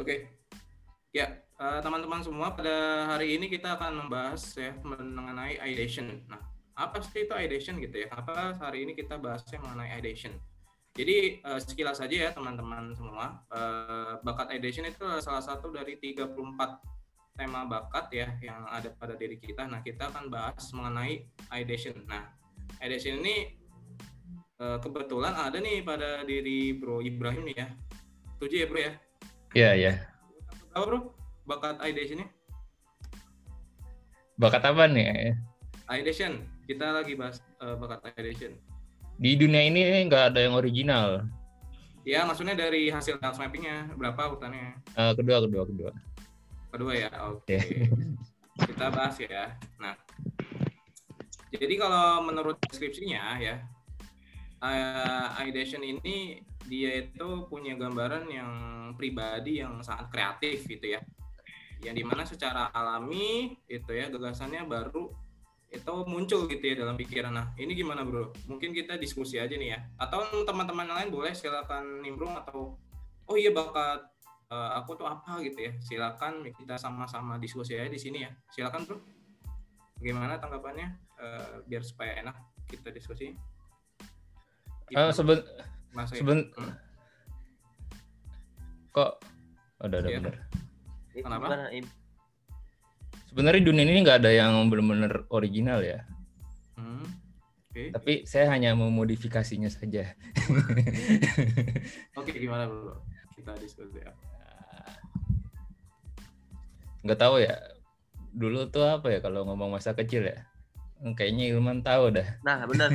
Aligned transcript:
Oke. 0.00 0.32
Ya, 1.12 1.44
eh, 1.60 1.80
teman-teman 1.84 2.24
semua 2.24 2.56
pada 2.56 3.04
hari 3.12 3.36
ini 3.36 3.52
kita 3.52 3.76
akan 3.76 4.08
membahas 4.08 4.40
ya 4.56 4.72
mengenai 4.80 5.60
ideation. 5.60 6.24
Nah, 6.24 6.40
apa 6.72 7.04
sih 7.04 7.28
itu 7.28 7.34
ideation 7.36 7.76
gitu 7.84 8.00
ya? 8.00 8.08
Apa 8.08 8.56
hari 8.56 8.88
ini 8.88 8.96
kita 8.96 9.20
bahasnya 9.20 9.60
mengenai 9.60 9.92
ideation? 10.00 10.32
Jadi 10.96 11.44
eh, 11.44 11.60
sekilas 11.60 12.00
saja 12.00 12.16
ya 12.16 12.30
teman-teman 12.32 12.96
semua, 12.96 13.44
eh, 13.52 14.16
bakat 14.24 14.56
ideation 14.56 14.88
itu 14.88 15.04
salah 15.20 15.44
satu 15.44 15.68
dari 15.68 16.00
34 16.00 16.80
tema 17.36 17.68
bakat 17.68 18.08
ya 18.08 18.28
yang 18.40 18.64
ada 18.72 18.88
pada 18.96 19.20
diri 19.20 19.36
kita. 19.36 19.68
Nah, 19.68 19.84
kita 19.84 20.08
akan 20.08 20.32
bahas 20.32 20.64
mengenai 20.72 21.28
ideation. 21.60 22.08
Nah, 22.08 22.24
ideation 22.80 23.20
ini 23.20 23.52
eh, 24.64 24.78
kebetulan 24.80 25.36
ada 25.36 25.60
nih 25.60 25.84
pada 25.84 26.24
diri 26.24 26.72
Bro 26.72 27.04
Ibrahim 27.04 27.44
nih 27.52 27.56
ya. 27.60 27.68
Setuju 28.40 28.56
ya, 28.64 28.68
Bro 28.72 28.80
ya? 28.80 29.09
Iya, 29.50 29.70
iya. 29.74 29.92
Apa 30.70 30.84
bro? 30.86 30.98
Bakat 31.42 31.82
ideation 31.82 32.22
Bakat 34.38 34.62
apa 34.62 34.86
nih? 34.86 35.34
Ideation. 35.90 36.46
Kita 36.70 36.94
lagi 36.94 37.18
bahas 37.18 37.42
uh, 37.58 37.74
bakat 37.74 38.14
ideation. 38.14 38.54
Di 39.18 39.34
dunia 39.34 39.66
ini 39.66 40.06
nggak 40.06 40.32
ada 40.32 40.40
yang 40.46 40.54
original. 40.54 41.26
Ya, 42.06 42.24
maksudnya 42.24 42.56
dari 42.56 42.88
hasil 42.88 43.20
dance 43.20 43.36
mappingnya 43.36 43.92
berapa 43.98 44.32
urutannya? 44.32 44.80
Uh, 44.96 45.12
kedua, 45.18 45.44
kedua, 45.44 45.62
kedua. 45.68 45.92
Kedua 46.70 46.92
ya, 46.94 47.10
oke. 47.28 47.44
Okay. 47.44 47.90
Kita 48.70 48.86
bahas 48.88 49.18
ya. 49.18 49.58
Nah, 49.76 49.98
jadi 51.52 51.74
kalau 51.76 52.24
menurut 52.24 52.56
deskripsinya 52.70 53.36
ya, 53.42 53.60
uh, 54.62 55.36
ideation 55.42 55.82
ini 55.82 56.40
dia 56.70 57.02
itu 57.02 57.50
punya 57.50 57.74
gambaran 57.74 58.30
yang 58.30 58.52
pribadi 58.94 59.58
yang 59.58 59.82
sangat 59.82 60.06
kreatif 60.14 60.62
gitu 60.70 60.94
ya. 60.94 61.02
Yang 61.82 61.94
di 61.98 62.04
mana 62.06 62.22
secara 62.22 62.70
alami 62.70 63.58
itu 63.66 63.90
ya 63.90 64.06
gagasannya 64.06 64.62
baru 64.70 65.10
itu 65.70 65.94
muncul 66.06 66.46
gitu 66.46 66.62
ya 66.62 66.74
dalam 66.86 66.94
pikiran. 66.94 67.34
Nah 67.34 67.46
ini 67.58 67.74
gimana 67.74 68.06
bro? 68.06 68.30
Mungkin 68.46 68.70
kita 68.70 68.94
diskusi 69.02 69.42
aja 69.42 69.50
nih 69.50 69.74
ya. 69.74 69.78
Atau 69.98 70.22
teman-teman 70.46 70.86
lain 70.86 71.10
boleh 71.10 71.34
silakan 71.34 72.06
nimbrung 72.06 72.38
atau 72.38 72.78
oh 73.26 73.36
iya 73.38 73.50
bakat 73.50 74.06
uh, 74.54 74.78
aku 74.78 74.94
tuh 74.94 75.10
apa? 75.10 75.42
gitu 75.42 75.58
ya. 75.58 75.72
Silakan 75.82 76.46
kita 76.54 76.78
sama-sama 76.78 77.34
diskusi 77.42 77.74
aja 77.74 77.90
di 77.90 77.98
sini 77.98 78.22
ya. 78.22 78.30
Silakan 78.54 78.86
bro. 78.86 78.98
Gimana 79.98 80.38
tanggapannya? 80.38 80.94
Uh, 81.18 81.66
biar 81.66 81.82
supaya 81.82 82.16
enak 82.22 82.32
kita 82.70 82.94
diskusi 82.94 83.36
uh, 84.96 85.12
seben 85.14 85.42
Mas 85.90 86.14
Seben 86.14 86.54
hmm. 86.54 86.74
kok 88.94 89.18
oh, 89.80 89.86
udah 89.86 89.98
udah 90.02 90.10
ya. 90.10 90.18
bener. 90.22 90.36
Kenapa? 91.10 91.46
Sebenarnya 93.30 93.62
dunia 93.62 93.86
ini 93.86 94.02
nggak 94.02 94.26
ada 94.26 94.30
yang 94.30 94.70
benar-benar 94.70 95.26
original 95.30 95.82
ya. 95.82 96.02
Hmm. 96.74 97.06
Okay. 97.70 97.94
Tapi 97.94 98.12
saya 98.26 98.50
hanya 98.50 98.74
memodifikasinya 98.74 99.70
saja. 99.70 100.10
Oke, 102.18 102.34
okay, 102.34 102.42
gimana 102.42 102.66
bro? 102.66 102.98
Kita 103.38 103.54
diskusi 103.62 104.02
ya. 104.02 104.10
Nggak 107.06 107.20
tahu 107.22 107.38
ya. 107.38 107.54
Dulu 108.34 108.66
tuh 108.74 108.90
apa 108.90 109.14
ya 109.14 109.22
kalau 109.22 109.46
ngomong 109.46 109.70
masa 109.70 109.94
kecil 109.94 110.26
ya? 110.26 110.49
Kayaknya 111.00 111.56
Ilman 111.56 111.80
tahu 111.80 112.12
dah. 112.12 112.28
Nah, 112.44 112.68
benar. 112.68 112.92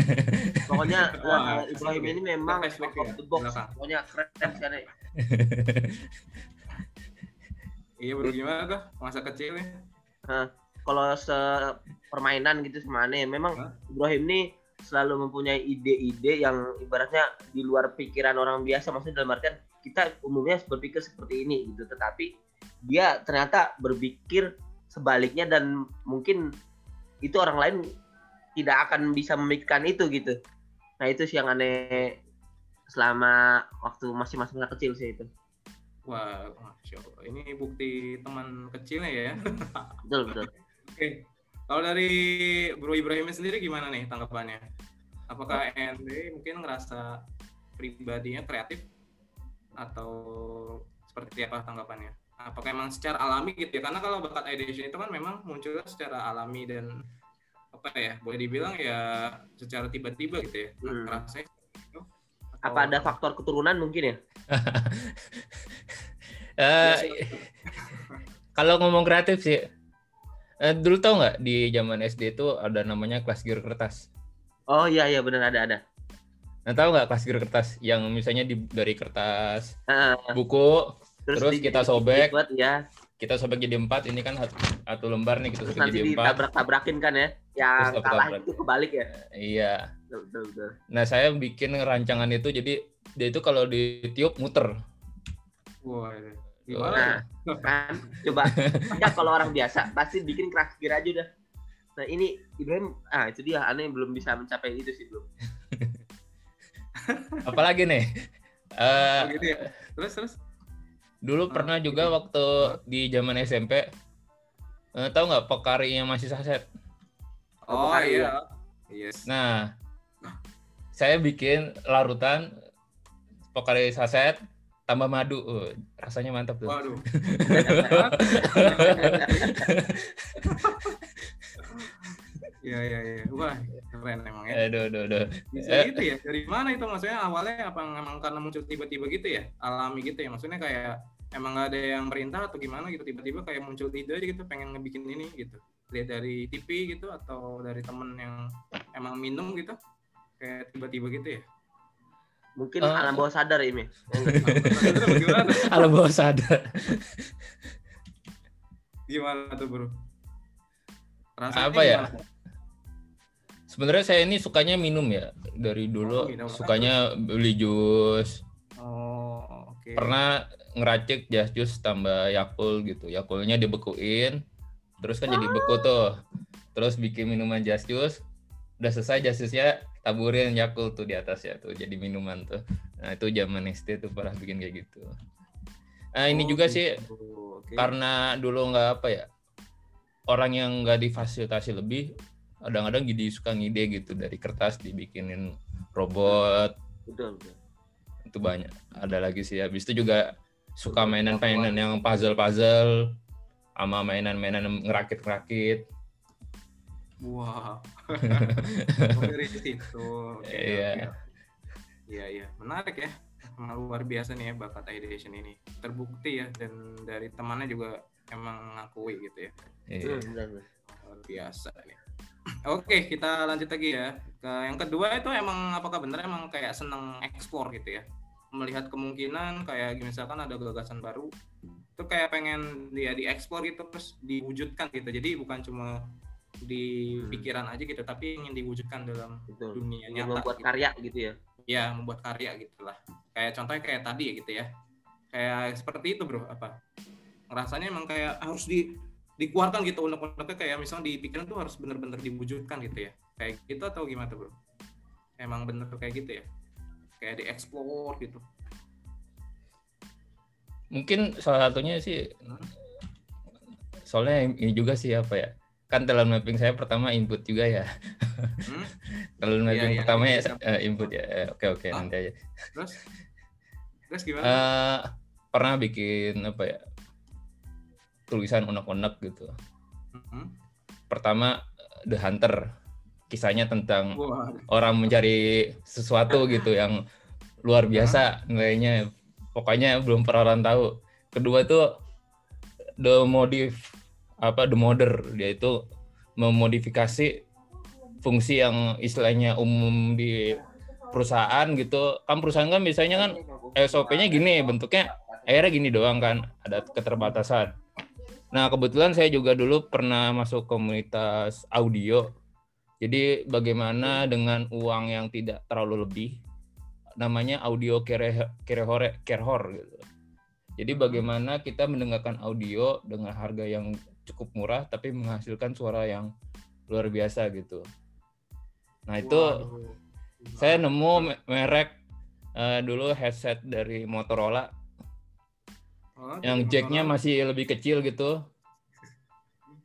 Pokoknya 0.68 1.12
Wah, 1.20 1.60
uh, 1.60 1.62
Ibrahim 1.68 2.04
ini 2.16 2.20
memang 2.32 2.64
out 2.64 2.96
of 2.96 3.12
the 3.20 3.24
box. 3.28 3.52
Pokoknya 3.76 4.00
keren 4.08 4.50
sekali. 4.56 4.80
iya, 8.00 8.16
bro 8.16 8.32
gimana 8.32 8.64
tuh 8.64 8.80
masa 8.96 9.20
kecilnya? 9.20 9.76
Nah, 10.24 10.48
kalau 10.88 11.12
se 11.20 11.36
permainan 12.08 12.64
gitu 12.64 12.80
sama 12.80 13.04
aneh, 13.04 13.28
memang 13.28 13.52
Hah? 13.60 13.76
Ibrahim 13.92 14.24
ini 14.24 14.40
selalu 14.80 15.28
mempunyai 15.28 15.60
ide-ide 15.60 16.40
yang 16.40 16.80
ibaratnya 16.80 17.28
di 17.52 17.60
luar 17.60 17.92
pikiran 17.92 18.40
orang 18.40 18.64
biasa. 18.64 18.88
Maksudnya 18.88 19.20
dalam 19.20 19.36
artian 19.36 19.60
kita 19.84 20.16
umumnya 20.24 20.64
berpikir 20.64 21.04
seperti 21.04 21.44
ini 21.44 21.68
gitu, 21.68 21.84
tetapi 21.84 22.32
dia 22.88 23.20
ternyata 23.20 23.76
berpikir 23.76 24.56
sebaliknya 24.88 25.44
dan 25.44 25.84
mungkin 26.08 26.56
itu 27.20 27.36
orang 27.38 27.58
lain 27.58 27.76
tidak 28.54 28.76
akan 28.90 29.12
bisa 29.12 29.34
memikirkan 29.34 29.84
itu 29.86 30.06
gitu. 30.10 30.38
Nah 31.02 31.06
itu 31.10 31.26
sih 31.26 31.36
yang 31.38 31.50
aneh 31.50 32.22
selama 32.86 33.64
waktu 33.82 34.06
masih 34.14 34.36
masih 34.38 34.62
kecil 34.78 34.92
sih 34.94 35.14
itu. 35.14 35.24
Wah 36.04 36.52
masya 36.60 37.00
allah 37.00 37.22
ini 37.26 37.56
bukti 37.56 38.20
teman 38.22 38.70
kecilnya 38.70 39.10
ya. 39.10 39.32
Betul 40.06 40.22
betul. 40.30 40.46
Oke. 40.92 41.08
Kalau 41.64 41.80
dari 41.80 42.12
Bro 42.76 42.92
Ibrahim 42.92 43.32
sendiri 43.32 43.56
gimana 43.56 43.88
nih 43.88 44.04
tanggapannya? 44.04 44.60
Apakah 45.32 45.72
ND 45.72 46.36
mungkin 46.36 46.60
ngerasa 46.60 47.24
pribadinya 47.80 48.44
kreatif 48.44 48.84
atau 49.72 50.12
seperti 51.08 51.48
apa 51.48 51.64
tanggapannya 51.64 52.23
apakah 52.38 52.70
emang 52.70 52.88
secara 52.90 53.18
alami 53.20 53.54
gitu 53.54 53.78
ya? 53.78 53.82
Karena 53.84 53.98
kalau 54.02 54.18
bakat 54.22 54.44
ideation 54.50 54.90
itu 54.90 54.98
kan 54.98 55.10
memang 55.10 55.42
muncul 55.46 55.78
secara 55.86 56.30
alami 56.30 56.66
dan 56.66 56.90
apa 57.74 57.90
ya 57.98 58.14
boleh 58.22 58.38
dibilang 58.38 58.74
ya 58.78 59.28
secara 59.58 59.90
tiba-tiba 59.90 60.40
gitu 60.46 60.56
ya. 60.56 60.70
Hmm. 60.80 61.04
rasanya 61.10 61.50
gitu, 61.76 62.00
apa 62.64 62.78
ada 62.88 62.98
faktor 63.04 63.36
keturunan 63.36 63.76
mungkin 63.76 64.02
ya? 64.14 64.16
Uh, 66.54 66.94
kalau 68.54 68.78
ngomong 68.78 69.02
kreatif 69.02 69.42
sih 69.42 69.58
uh, 70.62 70.70
dulu 70.70 71.02
tau 71.02 71.18
nggak 71.18 71.42
di 71.42 71.66
zaman 71.74 71.98
SD 71.98 72.38
itu 72.38 72.54
ada 72.62 72.86
namanya 72.86 73.26
kelas 73.26 73.42
gear 73.42 73.58
kertas? 73.58 74.14
Oh 74.70 74.86
iya 74.86 75.10
iya 75.10 75.18
benar 75.18 75.50
ada 75.50 75.66
ada. 75.66 75.78
Nah, 76.62 76.72
tahu 76.72 76.94
nggak 76.94 77.10
kelas 77.10 77.24
gear 77.26 77.38
kertas 77.42 77.68
yang 77.82 78.06
misalnya 78.14 78.46
di, 78.46 78.54
dari 78.70 78.94
kertas 78.94 79.74
uh, 79.90 80.14
buku 80.30 80.94
terus, 81.24 81.38
terus 81.40 81.60
kita 81.60 81.80
sobek. 81.82 82.30
dibuat, 82.30 82.48
ya. 82.54 82.88
Kita 83.16 83.34
sobek 83.40 83.58
jadi 83.64 83.80
empat 83.80 84.10
ini 84.10 84.20
kan 84.20 84.36
satu 84.36 85.06
lembar 85.08 85.40
nih 85.40 85.56
kita 85.56 85.64
sobek 85.72 85.88
jadi 85.88 86.12
empat. 86.12 86.24
tabrak 86.36 86.50
tabrakin 86.52 86.96
kan 87.00 87.12
ya. 87.16 87.28
Yang 87.56 88.04
kalah 88.04 88.26
itu 88.36 88.52
kebalik 88.52 88.92
ya. 88.92 89.06
Iya. 89.32 89.74
Betul, 90.14 90.46
betul, 90.46 90.70
nah 90.86 91.02
saya 91.02 91.34
bikin 91.34 91.74
rancangan 91.74 92.30
itu 92.30 92.54
jadi 92.54 92.86
dia 93.18 93.26
itu 93.34 93.40
kalau 93.42 93.66
ditiup 93.66 94.38
muter. 94.38 94.78
Wah 95.82 96.14
gimana? 96.64 97.20
Nah, 97.44 97.58
kan? 97.60 97.94
Coba. 98.24 98.48
Ya 98.96 99.08
kalau 99.12 99.30
orang 99.36 99.50
biasa 99.52 99.92
pasti 99.92 100.24
bikin 100.24 100.48
keras 100.48 100.78
gear 100.80 100.96
aja 100.96 101.08
udah. 101.20 101.28
Nah 101.94 102.06
ini 102.08 102.38
Ibrahim 102.58 102.96
ah 103.12 103.28
itu 103.30 103.42
dia. 103.44 103.66
Aneh 103.68 103.90
belum 103.90 104.16
bisa 104.16 104.34
mencapai 104.34 104.74
itu 104.74 104.90
sih 104.94 105.06
belum. 105.10 105.24
Apalagi 107.50 107.84
nih? 107.84 108.04
Uh, 108.74 109.30
gitu 109.38 109.46
ya. 109.54 109.58
terus 109.94 110.12
terus 110.18 110.32
Dulu 111.24 111.48
pernah 111.48 111.80
juga 111.80 112.12
waktu 112.12 112.44
di 112.84 113.08
zaman 113.08 113.40
SMP, 113.40 113.88
uh, 114.92 115.08
tahu 115.08 115.24
nggak 115.32 115.48
Pokari 115.48 115.96
yang 115.96 116.04
masih 116.04 116.28
saset? 116.28 116.68
Oh, 117.64 117.88
oh 117.88 118.00
iya. 118.04 118.44
Yes. 118.92 119.24
Nah, 119.24 119.72
saya 120.92 121.16
bikin 121.16 121.72
larutan 121.88 122.52
Pokari 123.56 123.88
saset 123.88 124.36
tambah 124.84 125.08
madu, 125.08 125.40
uh, 125.48 125.72
rasanya 125.96 126.28
mantap 126.28 126.60
tuh. 126.60 126.68
Waduh. 126.68 127.00
Iya 132.64 132.80
iya 132.80 132.98
iya. 133.04 133.24
Wah, 133.28 133.60
keren 133.92 134.24
emang 134.24 134.48
ya. 134.48 134.72
Aduh, 134.72 134.88
aduh, 134.88 135.04
aduh. 135.04 135.28
Bisa 135.52 135.84
gitu 135.84 136.00
ya. 136.00 136.16
Dari 136.16 136.48
mana 136.48 136.72
itu 136.72 136.88
maksudnya 136.88 137.20
awalnya 137.20 137.68
apa 137.68 137.76
emang 137.84 138.16
karena 138.24 138.40
muncul 138.40 138.64
tiba-tiba 138.64 139.04
gitu 139.12 139.28
ya? 139.36 139.52
Alami 139.60 140.00
gitu 140.00 140.24
ya. 140.24 140.32
Maksudnya 140.32 140.56
kayak 140.56 141.04
emang 141.34 141.58
gak 141.58 141.74
ada 141.74 141.80
yang 141.98 142.06
perintah 142.06 142.46
atau 142.46 142.56
gimana 142.62 142.86
gitu 142.94 143.02
tiba-tiba 143.02 143.42
kayak 143.42 143.66
muncul 143.66 143.90
ide 143.90 144.14
aja 144.14 144.24
gitu 144.24 144.42
pengen 144.46 144.70
ngebikin 144.72 145.02
ini 145.04 145.26
gitu. 145.34 145.58
Lihat 145.90 146.08
dari 146.08 146.46
TV 146.46 146.94
gitu 146.94 147.10
atau 147.10 147.60
dari 147.60 147.82
temen 147.82 148.14
yang 148.14 148.46
emang 148.94 149.18
minum 149.18 149.52
gitu 149.58 149.74
kayak 150.38 150.70
tiba-tiba 150.70 151.10
gitu 151.10 151.28
ya? 151.38 151.42
Mungkin 152.54 152.86
uh, 152.86 152.94
alam 152.94 153.18
bawah 153.18 153.34
sadar 153.34 153.58
ini 153.66 153.82
alam 155.74 155.90
bawah 155.90 156.12
sadar 156.14 156.70
gimana? 159.10 159.50
Tuh 159.58 159.66
bro? 159.66 159.86
Rasanya 161.34 161.66
apa 161.66 161.82
ya? 161.82 161.98
sebenarnya 163.66 164.06
saya 164.06 164.22
ini 164.22 164.38
sukanya 164.38 164.78
minum 164.78 165.10
ya 165.10 165.34
dari 165.58 165.90
dulu. 165.90 166.30
Oh, 166.30 166.46
sukanya 166.46 167.18
beli 167.18 167.58
jus. 167.58 168.46
Oh 168.78 169.74
okay. 169.84 170.00
pernah 170.00 170.48
ngeracik 170.74 171.30
jas 171.30 171.50
jus 171.54 171.78
tambah 171.78 172.30
Yakult 172.34 172.84
gitu. 172.86 173.06
Yakultnya 173.10 173.56
dibekuin, 173.56 174.42
terus 174.98 175.22
kan 175.22 175.30
jadi 175.30 175.46
beku 175.46 175.74
tuh. 175.80 176.18
Terus 176.74 176.98
bikin 176.98 177.30
minuman 177.30 177.62
jas 177.62 177.86
jus, 177.86 178.18
udah 178.82 178.90
selesai 178.90 179.22
jas 179.22 179.38
jusnya 179.38 179.80
taburin 180.02 180.52
Yakult 180.58 180.98
tuh 180.98 181.06
di 181.06 181.14
atas 181.14 181.46
ya 181.46 181.56
tuh 181.62 181.72
jadi 181.72 181.94
minuman 181.94 182.42
tuh. 182.44 182.60
Nah 182.98 183.14
itu 183.14 183.30
zaman 183.30 183.70
SD 183.70 184.02
tuh 184.02 184.10
pernah 184.10 184.34
bikin 184.34 184.58
kayak 184.58 184.84
gitu. 184.84 185.06
Nah, 186.14 186.30
ini 186.30 186.46
Oh, 186.46 186.54
juga 186.54 186.70
gitu. 186.70 186.74
sih 186.78 186.88
Oke. 187.58 187.74
karena 187.74 188.38
dulu 188.38 188.70
nggak 188.70 188.88
apa 189.00 189.08
ya 189.10 189.24
orang 190.30 190.52
yang 190.54 190.70
nggak 190.86 191.02
difasilitasi 191.02 191.74
lebih 191.74 192.14
kadang-kadang 192.62 193.04
jadi 193.04 193.24
suka 193.28 193.50
ngide 193.52 193.82
gitu 194.00 194.14
dari 194.16 194.38
kertas 194.40 194.78
dibikinin 194.80 195.52
robot 195.92 196.78
betul 197.04 197.36
betul 197.36 197.54
itu 198.24 198.38
banyak 198.40 198.72
ada 198.94 199.16
lagi 199.20 199.42
sih 199.44 199.60
habis 199.60 199.84
itu 199.84 200.00
juga 200.00 200.38
suka 200.74 201.06
mainan-mainan 201.06 201.74
yang 201.74 201.92
puzzle-puzzle 202.02 203.14
sama 203.74 204.02
mainan-mainan 204.06 204.86
ngerakit-ngerakit 204.86 205.86
Wah. 207.24 207.80
Oh, 209.16 209.22
dari 209.24 209.48
situ. 209.48 210.08
Oke, 210.40 210.52
Iya. 210.52 211.14
Iya, 212.04 212.26
iya. 212.28 212.46
Menarik 212.60 213.00
ya. 213.00 213.10
Emang 213.54 213.78
luar 213.78 214.02
biasa 214.04 214.34
nih 214.34 214.52
ya 214.52 214.54
bakat 214.58 214.84
ideation 214.92 215.32
ini. 215.32 215.56
Terbukti 215.80 216.42
ya 216.42 216.50
dan 216.52 216.98
dari 217.06 217.32
temannya 217.32 217.70
juga 217.70 218.02
emang 218.28 218.76
ngakui 218.76 219.16
gitu 219.24 219.38
ya. 219.48 219.52
Iya. 219.88 220.20
Luar 220.26 221.20
biasa 221.24 221.70
nih. 221.86 221.98
Oke, 222.76 223.08
kita 223.08 223.48
lanjut 223.48 223.72
lagi 223.72 223.96
ya. 223.96 224.20
Ke 224.42 224.68
yang 224.68 224.76
kedua 224.76 225.16
itu 225.16 225.28
emang 225.32 225.72
apakah 225.72 226.04
benar 226.04 226.28
emang 226.28 226.52
kayak 226.52 226.76
seneng 226.76 227.16
ekspor 227.24 227.72
gitu 227.72 228.00
ya? 228.00 228.02
Melihat 228.54 228.86
kemungkinan 228.86 229.66
kayak 229.66 229.98
misalkan 229.98 230.38
ada 230.38 230.54
gagasan 230.54 231.02
baru 231.02 231.26
itu 231.94 232.02
kayak 232.06 232.30
pengen 232.30 232.90
dia 232.90 233.14
diekspor 233.14 233.62
gitu 233.66 233.86
terus 233.90 234.14
diwujudkan 234.22 234.90
gitu. 234.94 235.10
Jadi 235.10 235.34
bukan 235.38 235.58
cuma 235.62 236.02
di 236.54 237.18
Hmm. 237.18 237.30
pikiran 237.34 237.66
aja 237.66 237.82
gitu, 237.82 238.02
tapi 238.06 238.38
ingin 238.38 238.54
diwujudkan 238.54 239.02
dalam 239.10 239.42
betul 239.42 239.74
dunia 239.74 240.06
nyata. 240.06 240.38
membuat 240.38 240.56
gitu. 240.58 240.66
karya 240.70 240.90
gitu 241.02 241.18
ya 241.18 241.34
Ya, 241.64 241.88
membuat 241.96 242.20
karya 242.20 242.60
gitulah. 242.60 242.92
Kayak 243.32 243.56
contohnya 243.56 243.80
kayak 243.82 244.02
tadi 244.04 244.22
ya 244.28 244.32
gitu 244.36 244.50
ya. 244.52 244.64
Kayak 245.32 245.80
seperti 245.80 246.06
itu, 246.14 246.22
Bro, 246.28 246.44
apa? 246.44 246.76
Ngerasanya 247.48 247.88
emang 247.88 248.04
kayak 248.04 248.36
harus 248.44 248.68
di 248.68 248.92
dikeluarkan 249.34 249.82
gitu 249.82 250.04
unek-uneknya 250.06 250.54
kayak 250.54 250.76
misalnya 250.78 251.10
di 251.10 251.18
pikiran 251.18 251.48
tuh 251.48 251.58
harus 251.58 251.74
bener-bener 251.80 252.20
diwujudkan 252.20 252.84
gitu 252.84 253.08
ya. 253.08 253.10
Kayak 253.40 253.64
gitu 253.66 253.82
atau 253.82 254.04
gimana 254.04 254.28
tuh, 254.28 254.44
Bro? 254.44 254.50
Emang 255.40 255.64
bener 255.64 255.88
kayak 255.88 256.14
gitu 256.14 256.30
ya? 256.38 256.44
Kayak 257.24 257.40
dieksplor 257.40 258.20
gitu. 258.20 258.36
mungkin 260.92 261.34
salah 261.40 261.66
satunya 261.66 261.96
sih 261.98 262.28
Hmm. 262.38 262.60
soalnya 264.04 264.44
ini 264.46 264.70
juga 264.70 264.92
sih 264.94 265.10
apa 265.10 265.34
ya 265.34 265.48
kan 265.88 266.04
talent 266.04 266.28
mapping 266.28 266.54
saya 266.54 266.70
pertama 266.70 267.10
input 267.10 267.40
juga 267.42 267.64
ya 267.64 267.84
Hmm? 268.60 268.84
talent 269.40 269.64
Iya, 269.64 269.66
mapping 269.66 269.90
iya, 269.90 270.00
pertama 270.04 270.24
ya 270.24 270.38
input. 270.38 270.60
eh, 270.60 270.78
input 270.84 271.10
ya 271.10 271.24
Eh, 271.24 271.46
oke 271.48 271.66
oke 271.72 271.86
Ah. 271.88 271.96
nanti 271.96 272.14
aja 272.20 272.32
Terus 272.70 272.92
terus 274.04 274.22
gimana? 274.22 274.44
Eh, 274.44 274.98
pernah 275.48 275.74
bikin 275.74 276.44
apa 276.44 276.62
ya 276.62 276.78
tulisan 278.24 278.62
unek-unek 278.64 279.18
gitu 279.22 279.48
Hmm? 280.12 280.46
pertama 281.06 281.58
The 282.04 282.20
Hunter 282.20 282.70
kisahnya 283.28 283.66
tentang 283.66 284.14
Wah, 284.14 284.52
orang 284.70 285.00
mencari 285.00 285.70
sesuatu 285.82 286.44
gitu 286.46 286.76
yang 286.76 287.08
luar 287.64 287.88
biasa 287.88 288.44
nilainya. 288.46 289.08
Pokoknya 289.56 290.02
belum 290.02 290.26
pernah 290.26 290.52
orang 290.52 290.62
tahu. 290.62 290.84
Kedua 291.32 291.64
tuh 291.64 291.98
the 293.00 293.24
modif 293.24 293.94
apa 294.38 294.68
the 294.68 294.76
modder. 294.76 295.24
Dia 295.34 295.56
itu 295.56 295.88
memodifikasi 296.36 297.46
fungsi 298.20 298.60
yang 298.60 298.98
istilahnya 299.00 299.56
umum 299.56 300.18
di 300.18 300.54
perusahaan 301.10 301.66
gitu. 301.78 302.20
Kan 302.28 302.38
perusahaan 302.44 302.70
kan 302.70 302.82
biasanya 302.82 303.16
kan 303.18 303.30
SOP-nya 303.74 304.28
gini 304.28 304.60
bentuknya 304.62 305.16
akhirnya 305.48 305.70
gini 305.72 305.88
doang 305.88 306.18
kan. 306.20 306.50
Ada 306.66 306.84
keterbatasan. 306.92 307.72
Nah 308.54 308.70
kebetulan 308.70 309.16
saya 309.16 309.32
juga 309.32 309.56
dulu 309.58 309.90
pernah 309.90 310.30
masuk 310.30 310.70
komunitas 310.70 311.66
audio 311.72 312.30
jadi 313.02 313.46
bagaimana 313.50 314.26
dengan 314.30 314.70
uang 314.70 315.10
yang 315.10 315.26
tidak 315.30 315.66
terlalu 315.66 316.06
lebih 316.06 316.30
namanya 317.14 317.62
audio 317.62 318.02
kere 318.02 318.50
kerehore 318.66 319.22
kerhor 319.22 319.62
gitu. 319.70 319.98
Jadi 320.74 320.92
bagaimana 320.98 321.62
kita 321.62 321.86
mendengarkan 321.86 322.42
audio 322.42 322.98
dengan 323.06 323.30
harga 323.30 323.62
yang 323.62 323.94
cukup 324.26 324.50
murah 324.58 324.82
tapi 324.90 325.14
menghasilkan 325.14 325.74
suara 325.78 326.06
yang 326.10 326.34
luar 326.90 327.06
biasa 327.06 327.46
gitu. 327.54 327.86
Nah 329.06 329.22
itu 329.22 329.38
waduh. 329.38 329.94
saya 330.58 330.74
nemu 330.82 331.12
me- 331.30 331.40
merek 331.46 331.94
eh, 332.58 332.82
dulu 332.82 333.14
headset 333.14 333.62
dari 333.62 334.02
Motorola 334.06 334.70
Oh, 336.14 336.38
yang 336.46 336.70
jacknya 336.70 337.02
masih 337.02 337.42
lebih 337.50 337.66
kecil 337.66 337.98
gitu. 338.00 338.40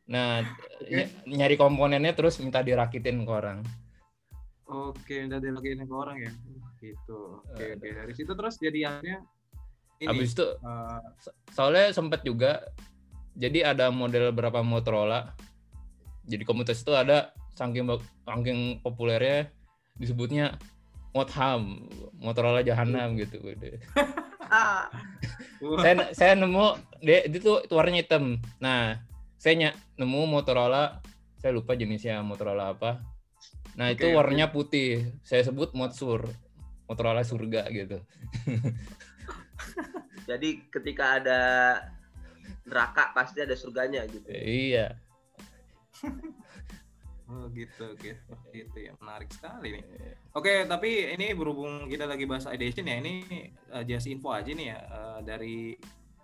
Nah 0.10 0.42
ny- 0.84 1.10
nyari 1.30 1.56
komponennya 1.56 2.18
terus 2.18 2.42
minta 2.42 2.60
dirakitin 2.60 3.24
ke 3.24 3.32
orang. 3.32 3.62
Oke, 4.70 5.26
udah 5.26 5.38
dilakuin 5.42 5.86
ke 5.86 5.96
orang 5.96 6.18
ya. 6.20 6.32
Gitu. 6.82 7.42
Oke, 7.46 7.64
Eh, 7.64 7.78
oke. 7.78 7.88
Dari 7.88 8.14
situ 8.14 8.32
terus 8.34 8.58
jadi 8.58 8.80
akhirnya 8.90 9.20
ini 10.00 10.08
Habis 10.10 10.32
itu 10.34 10.46
So- 11.20 11.36
soalnya 11.54 11.92
sempat 11.92 12.24
juga 12.24 12.64
jadi 13.36 13.72
ada 13.76 13.92
model 13.92 14.32
berapa 14.32 14.64
Motorola 14.64 15.32
jadi 16.24 16.44
komunitas 16.46 16.82
itu 16.86 16.94
ada 16.94 17.32
saking 17.58 17.84
saking 18.24 18.60
populernya 18.80 19.52
disebutnya 20.00 20.56
Motham 21.12 21.90
Motorola 22.16 22.64
Jahanam 22.64 23.20
gitu 23.20 23.40
ah 24.48 24.88
saya 25.84 26.12
saya 26.16 26.32
nemu 26.40 26.80
dia 27.04 27.28
itu 27.28 27.52
warnanya 27.72 28.04
hitam 28.08 28.40
nah 28.60 29.04
saya 29.40 29.54
ny- 29.56 29.78
nemu 29.96 30.28
Motorola 30.28 31.00
saya 31.40 31.56
lupa 31.56 31.74
jenisnya 31.80 32.20
Motorola 32.20 32.76
apa 32.76 33.00
nah 33.80 33.88
itu 33.88 34.04
Oke, 34.04 34.12
oke. 34.12 34.18
warnanya 34.20 34.52
putih 34.52 35.08
saya 35.24 35.42
sebut 35.48 35.72
Motsur 35.72 36.28
Motorola 36.92 37.24
surga 37.24 37.72
gitu 37.72 38.04
jadi 40.30 40.50
ketika 40.68 41.24
ada 41.24 41.40
neraka 42.68 43.16
pasti 43.16 43.40
ada 43.40 43.56
surganya 43.56 44.04
gitu 44.06 44.28
iya 44.30 45.00
Oh 47.30 47.46
gitu, 47.54 47.94
oke. 47.94 48.10
Seperti 48.26 48.58
itu 48.66 48.78
ya, 48.90 48.98
menarik 48.98 49.30
sekali 49.30 49.78
nih. 49.78 49.86
Oke, 50.34 50.66
tapi 50.66 51.14
ini 51.14 51.30
berhubung 51.38 51.86
kita 51.86 52.10
lagi 52.10 52.26
bahas 52.26 52.50
ideation 52.50 52.90
ya, 52.90 52.98
ini 52.98 53.22
uh, 53.70 53.86
just 53.86 54.10
info 54.10 54.34
aja 54.34 54.50
nih 54.50 54.74
ya 54.74 54.82
uh, 54.90 55.20
dari 55.22 55.78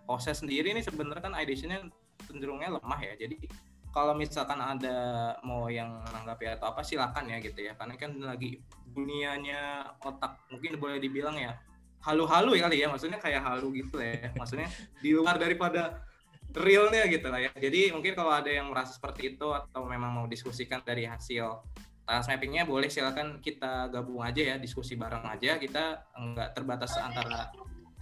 proses 0.09 0.41
sendiri 0.41 0.73
nih 0.73 0.81
sebenarnya 0.81 1.21
kan 1.29 1.37
ideationnya 1.37 1.85
cenderungnya 2.23 2.79
lemah 2.79 2.99
ya. 3.03 3.13
Jadi 3.19 3.47
kalau 3.91 4.11
misalkan 4.15 4.59
ada 4.59 4.97
mau 5.43 5.71
yang 5.71 6.03
menanggapi 6.03 6.59
atau 6.59 6.71
apa 6.71 6.83
silakan 6.83 7.31
ya 7.31 7.39
gitu 7.39 7.63
ya, 7.63 7.75
karena 7.79 7.95
kan 7.95 8.11
lagi 8.19 8.59
dunianya 8.91 9.91
otak 10.03 10.39
mungkin 10.51 10.79
boleh 10.79 10.99
dibilang 10.99 11.35
ya 11.35 11.55
halu-halu 12.03 12.59
ya 12.59 12.67
kali 12.67 12.83
ya, 12.83 12.87
maksudnya 12.91 13.19
kayak 13.19 13.41
halu 13.41 13.71
gitu 13.75 13.97
ya, 13.97 14.31
maksudnya 14.35 14.67
di 14.99 15.15
luar 15.15 15.39
daripada 15.39 16.03
realnya 16.51 17.07
gitu 17.07 17.27
lah 17.27 17.39
ya. 17.39 17.51
Jadi 17.55 17.91
mungkin 17.95 18.15
kalau 18.15 18.31
ada 18.35 18.51
yang 18.51 18.67
merasa 18.71 18.95
seperti 18.95 19.35
itu 19.35 19.47
atau 19.51 19.87
memang 19.87 20.11
mau 20.11 20.25
diskusikan 20.27 20.83
dari 20.83 21.07
hasil 21.07 21.63
task 22.05 22.29
mappingnya 22.29 22.69
boleh 22.69 22.85
silakan 22.85 23.41
kita 23.41 23.89
gabung 23.89 24.21
aja 24.21 24.53
ya 24.53 24.55
diskusi 24.61 24.93
bareng 24.93 25.25
aja 25.25 25.57
kita 25.57 26.05
nggak 26.13 26.53
terbatas 26.53 26.93
antara 27.01 27.49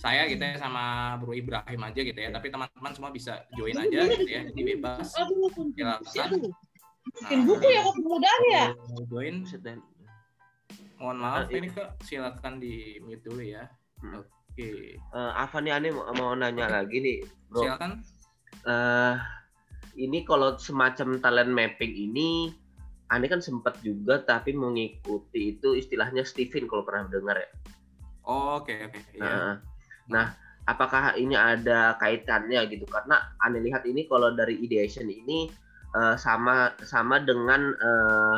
saya 0.02 0.26
gitu 0.28 0.42
ya 0.42 0.56
sama 0.60 1.16
Bro 1.22 1.38
Ibrahim 1.38 1.82
aja 1.86 2.02
gitu 2.02 2.20
ya 2.20 2.30
tapi 2.34 2.50
teman-teman 2.50 2.92
semua 2.92 3.12
bisa 3.14 3.46
join 3.54 3.78
aja 3.78 4.00
gitu 4.10 4.30
ya 4.30 4.42
jadi 4.52 4.62
bebas. 4.76 5.14
Silakan. 5.14 6.40
aduh. 6.40 6.54
Bikin 7.04 7.40
buku 7.44 7.68
ya 7.68 7.82
kemudahan 7.84 8.42
ya. 8.48 8.66
mau 8.90 9.04
join 9.06 9.44
mohon 11.04 11.18
maaf 11.20 11.52
Ah, 11.52 11.52
ini 11.52 11.68
kak 11.68 12.00
silakan 12.00 12.64
di 12.64 12.96
mute 13.04 13.24
dulu 13.28 13.44
ya. 13.44 13.68
Hmm. 14.00 14.24
oke. 14.24 14.70
Eh, 14.96 15.32
apa 15.36 15.60
nih 15.60 15.76
aneh 15.76 15.92
mau, 15.92 16.08
mau 16.16 16.32
nanya 16.32 16.72
lagi 16.72 16.98
nih 17.04 17.18
bro. 17.52 17.68
Silakan. 17.68 17.92
Eh 18.64 19.16
ini 20.00 20.26
kalau 20.26 20.58
semacam 20.58 21.22
talent 21.22 21.52
mapping 21.52 21.94
ini 21.94 22.50
aneh 23.12 23.30
kan 23.30 23.44
sempat 23.44 23.78
juga 23.86 24.24
tapi 24.26 24.56
mengikuti 24.58 25.54
itu 25.54 25.78
istilahnya 25.78 26.26
Steven 26.26 26.66
kalau 26.66 26.82
pernah 26.88 27.06
dengar 27.12 27.38
ya? 27.38 27.50
Oh, 28.24 28.64
oke 28.64 28.74
oke. 28.90 29.00
Iya. 29.14 29.22
Nah, 29.22 29.52
nah, 30.10 30.36
apakah 30.68 31.16
ini 31.20 31.36
ada 31.36 31.96
kaitannya 32.00 32.68
gitu? 32.72 32.88
Karena 32.88 33.36
aneh 33.44 33.64
lihat 33.64 33.84
ini 33.88 34.08
kalau 34.08 34.32
dari 34.32 34.60
ideation 34.60 35.08
ini 35.08 35.52
eh, 35.96 36.16
sama 36.20 36.74
sama 36.84 37.22
dengan 37.22 37.72
eh, 37.76 38.38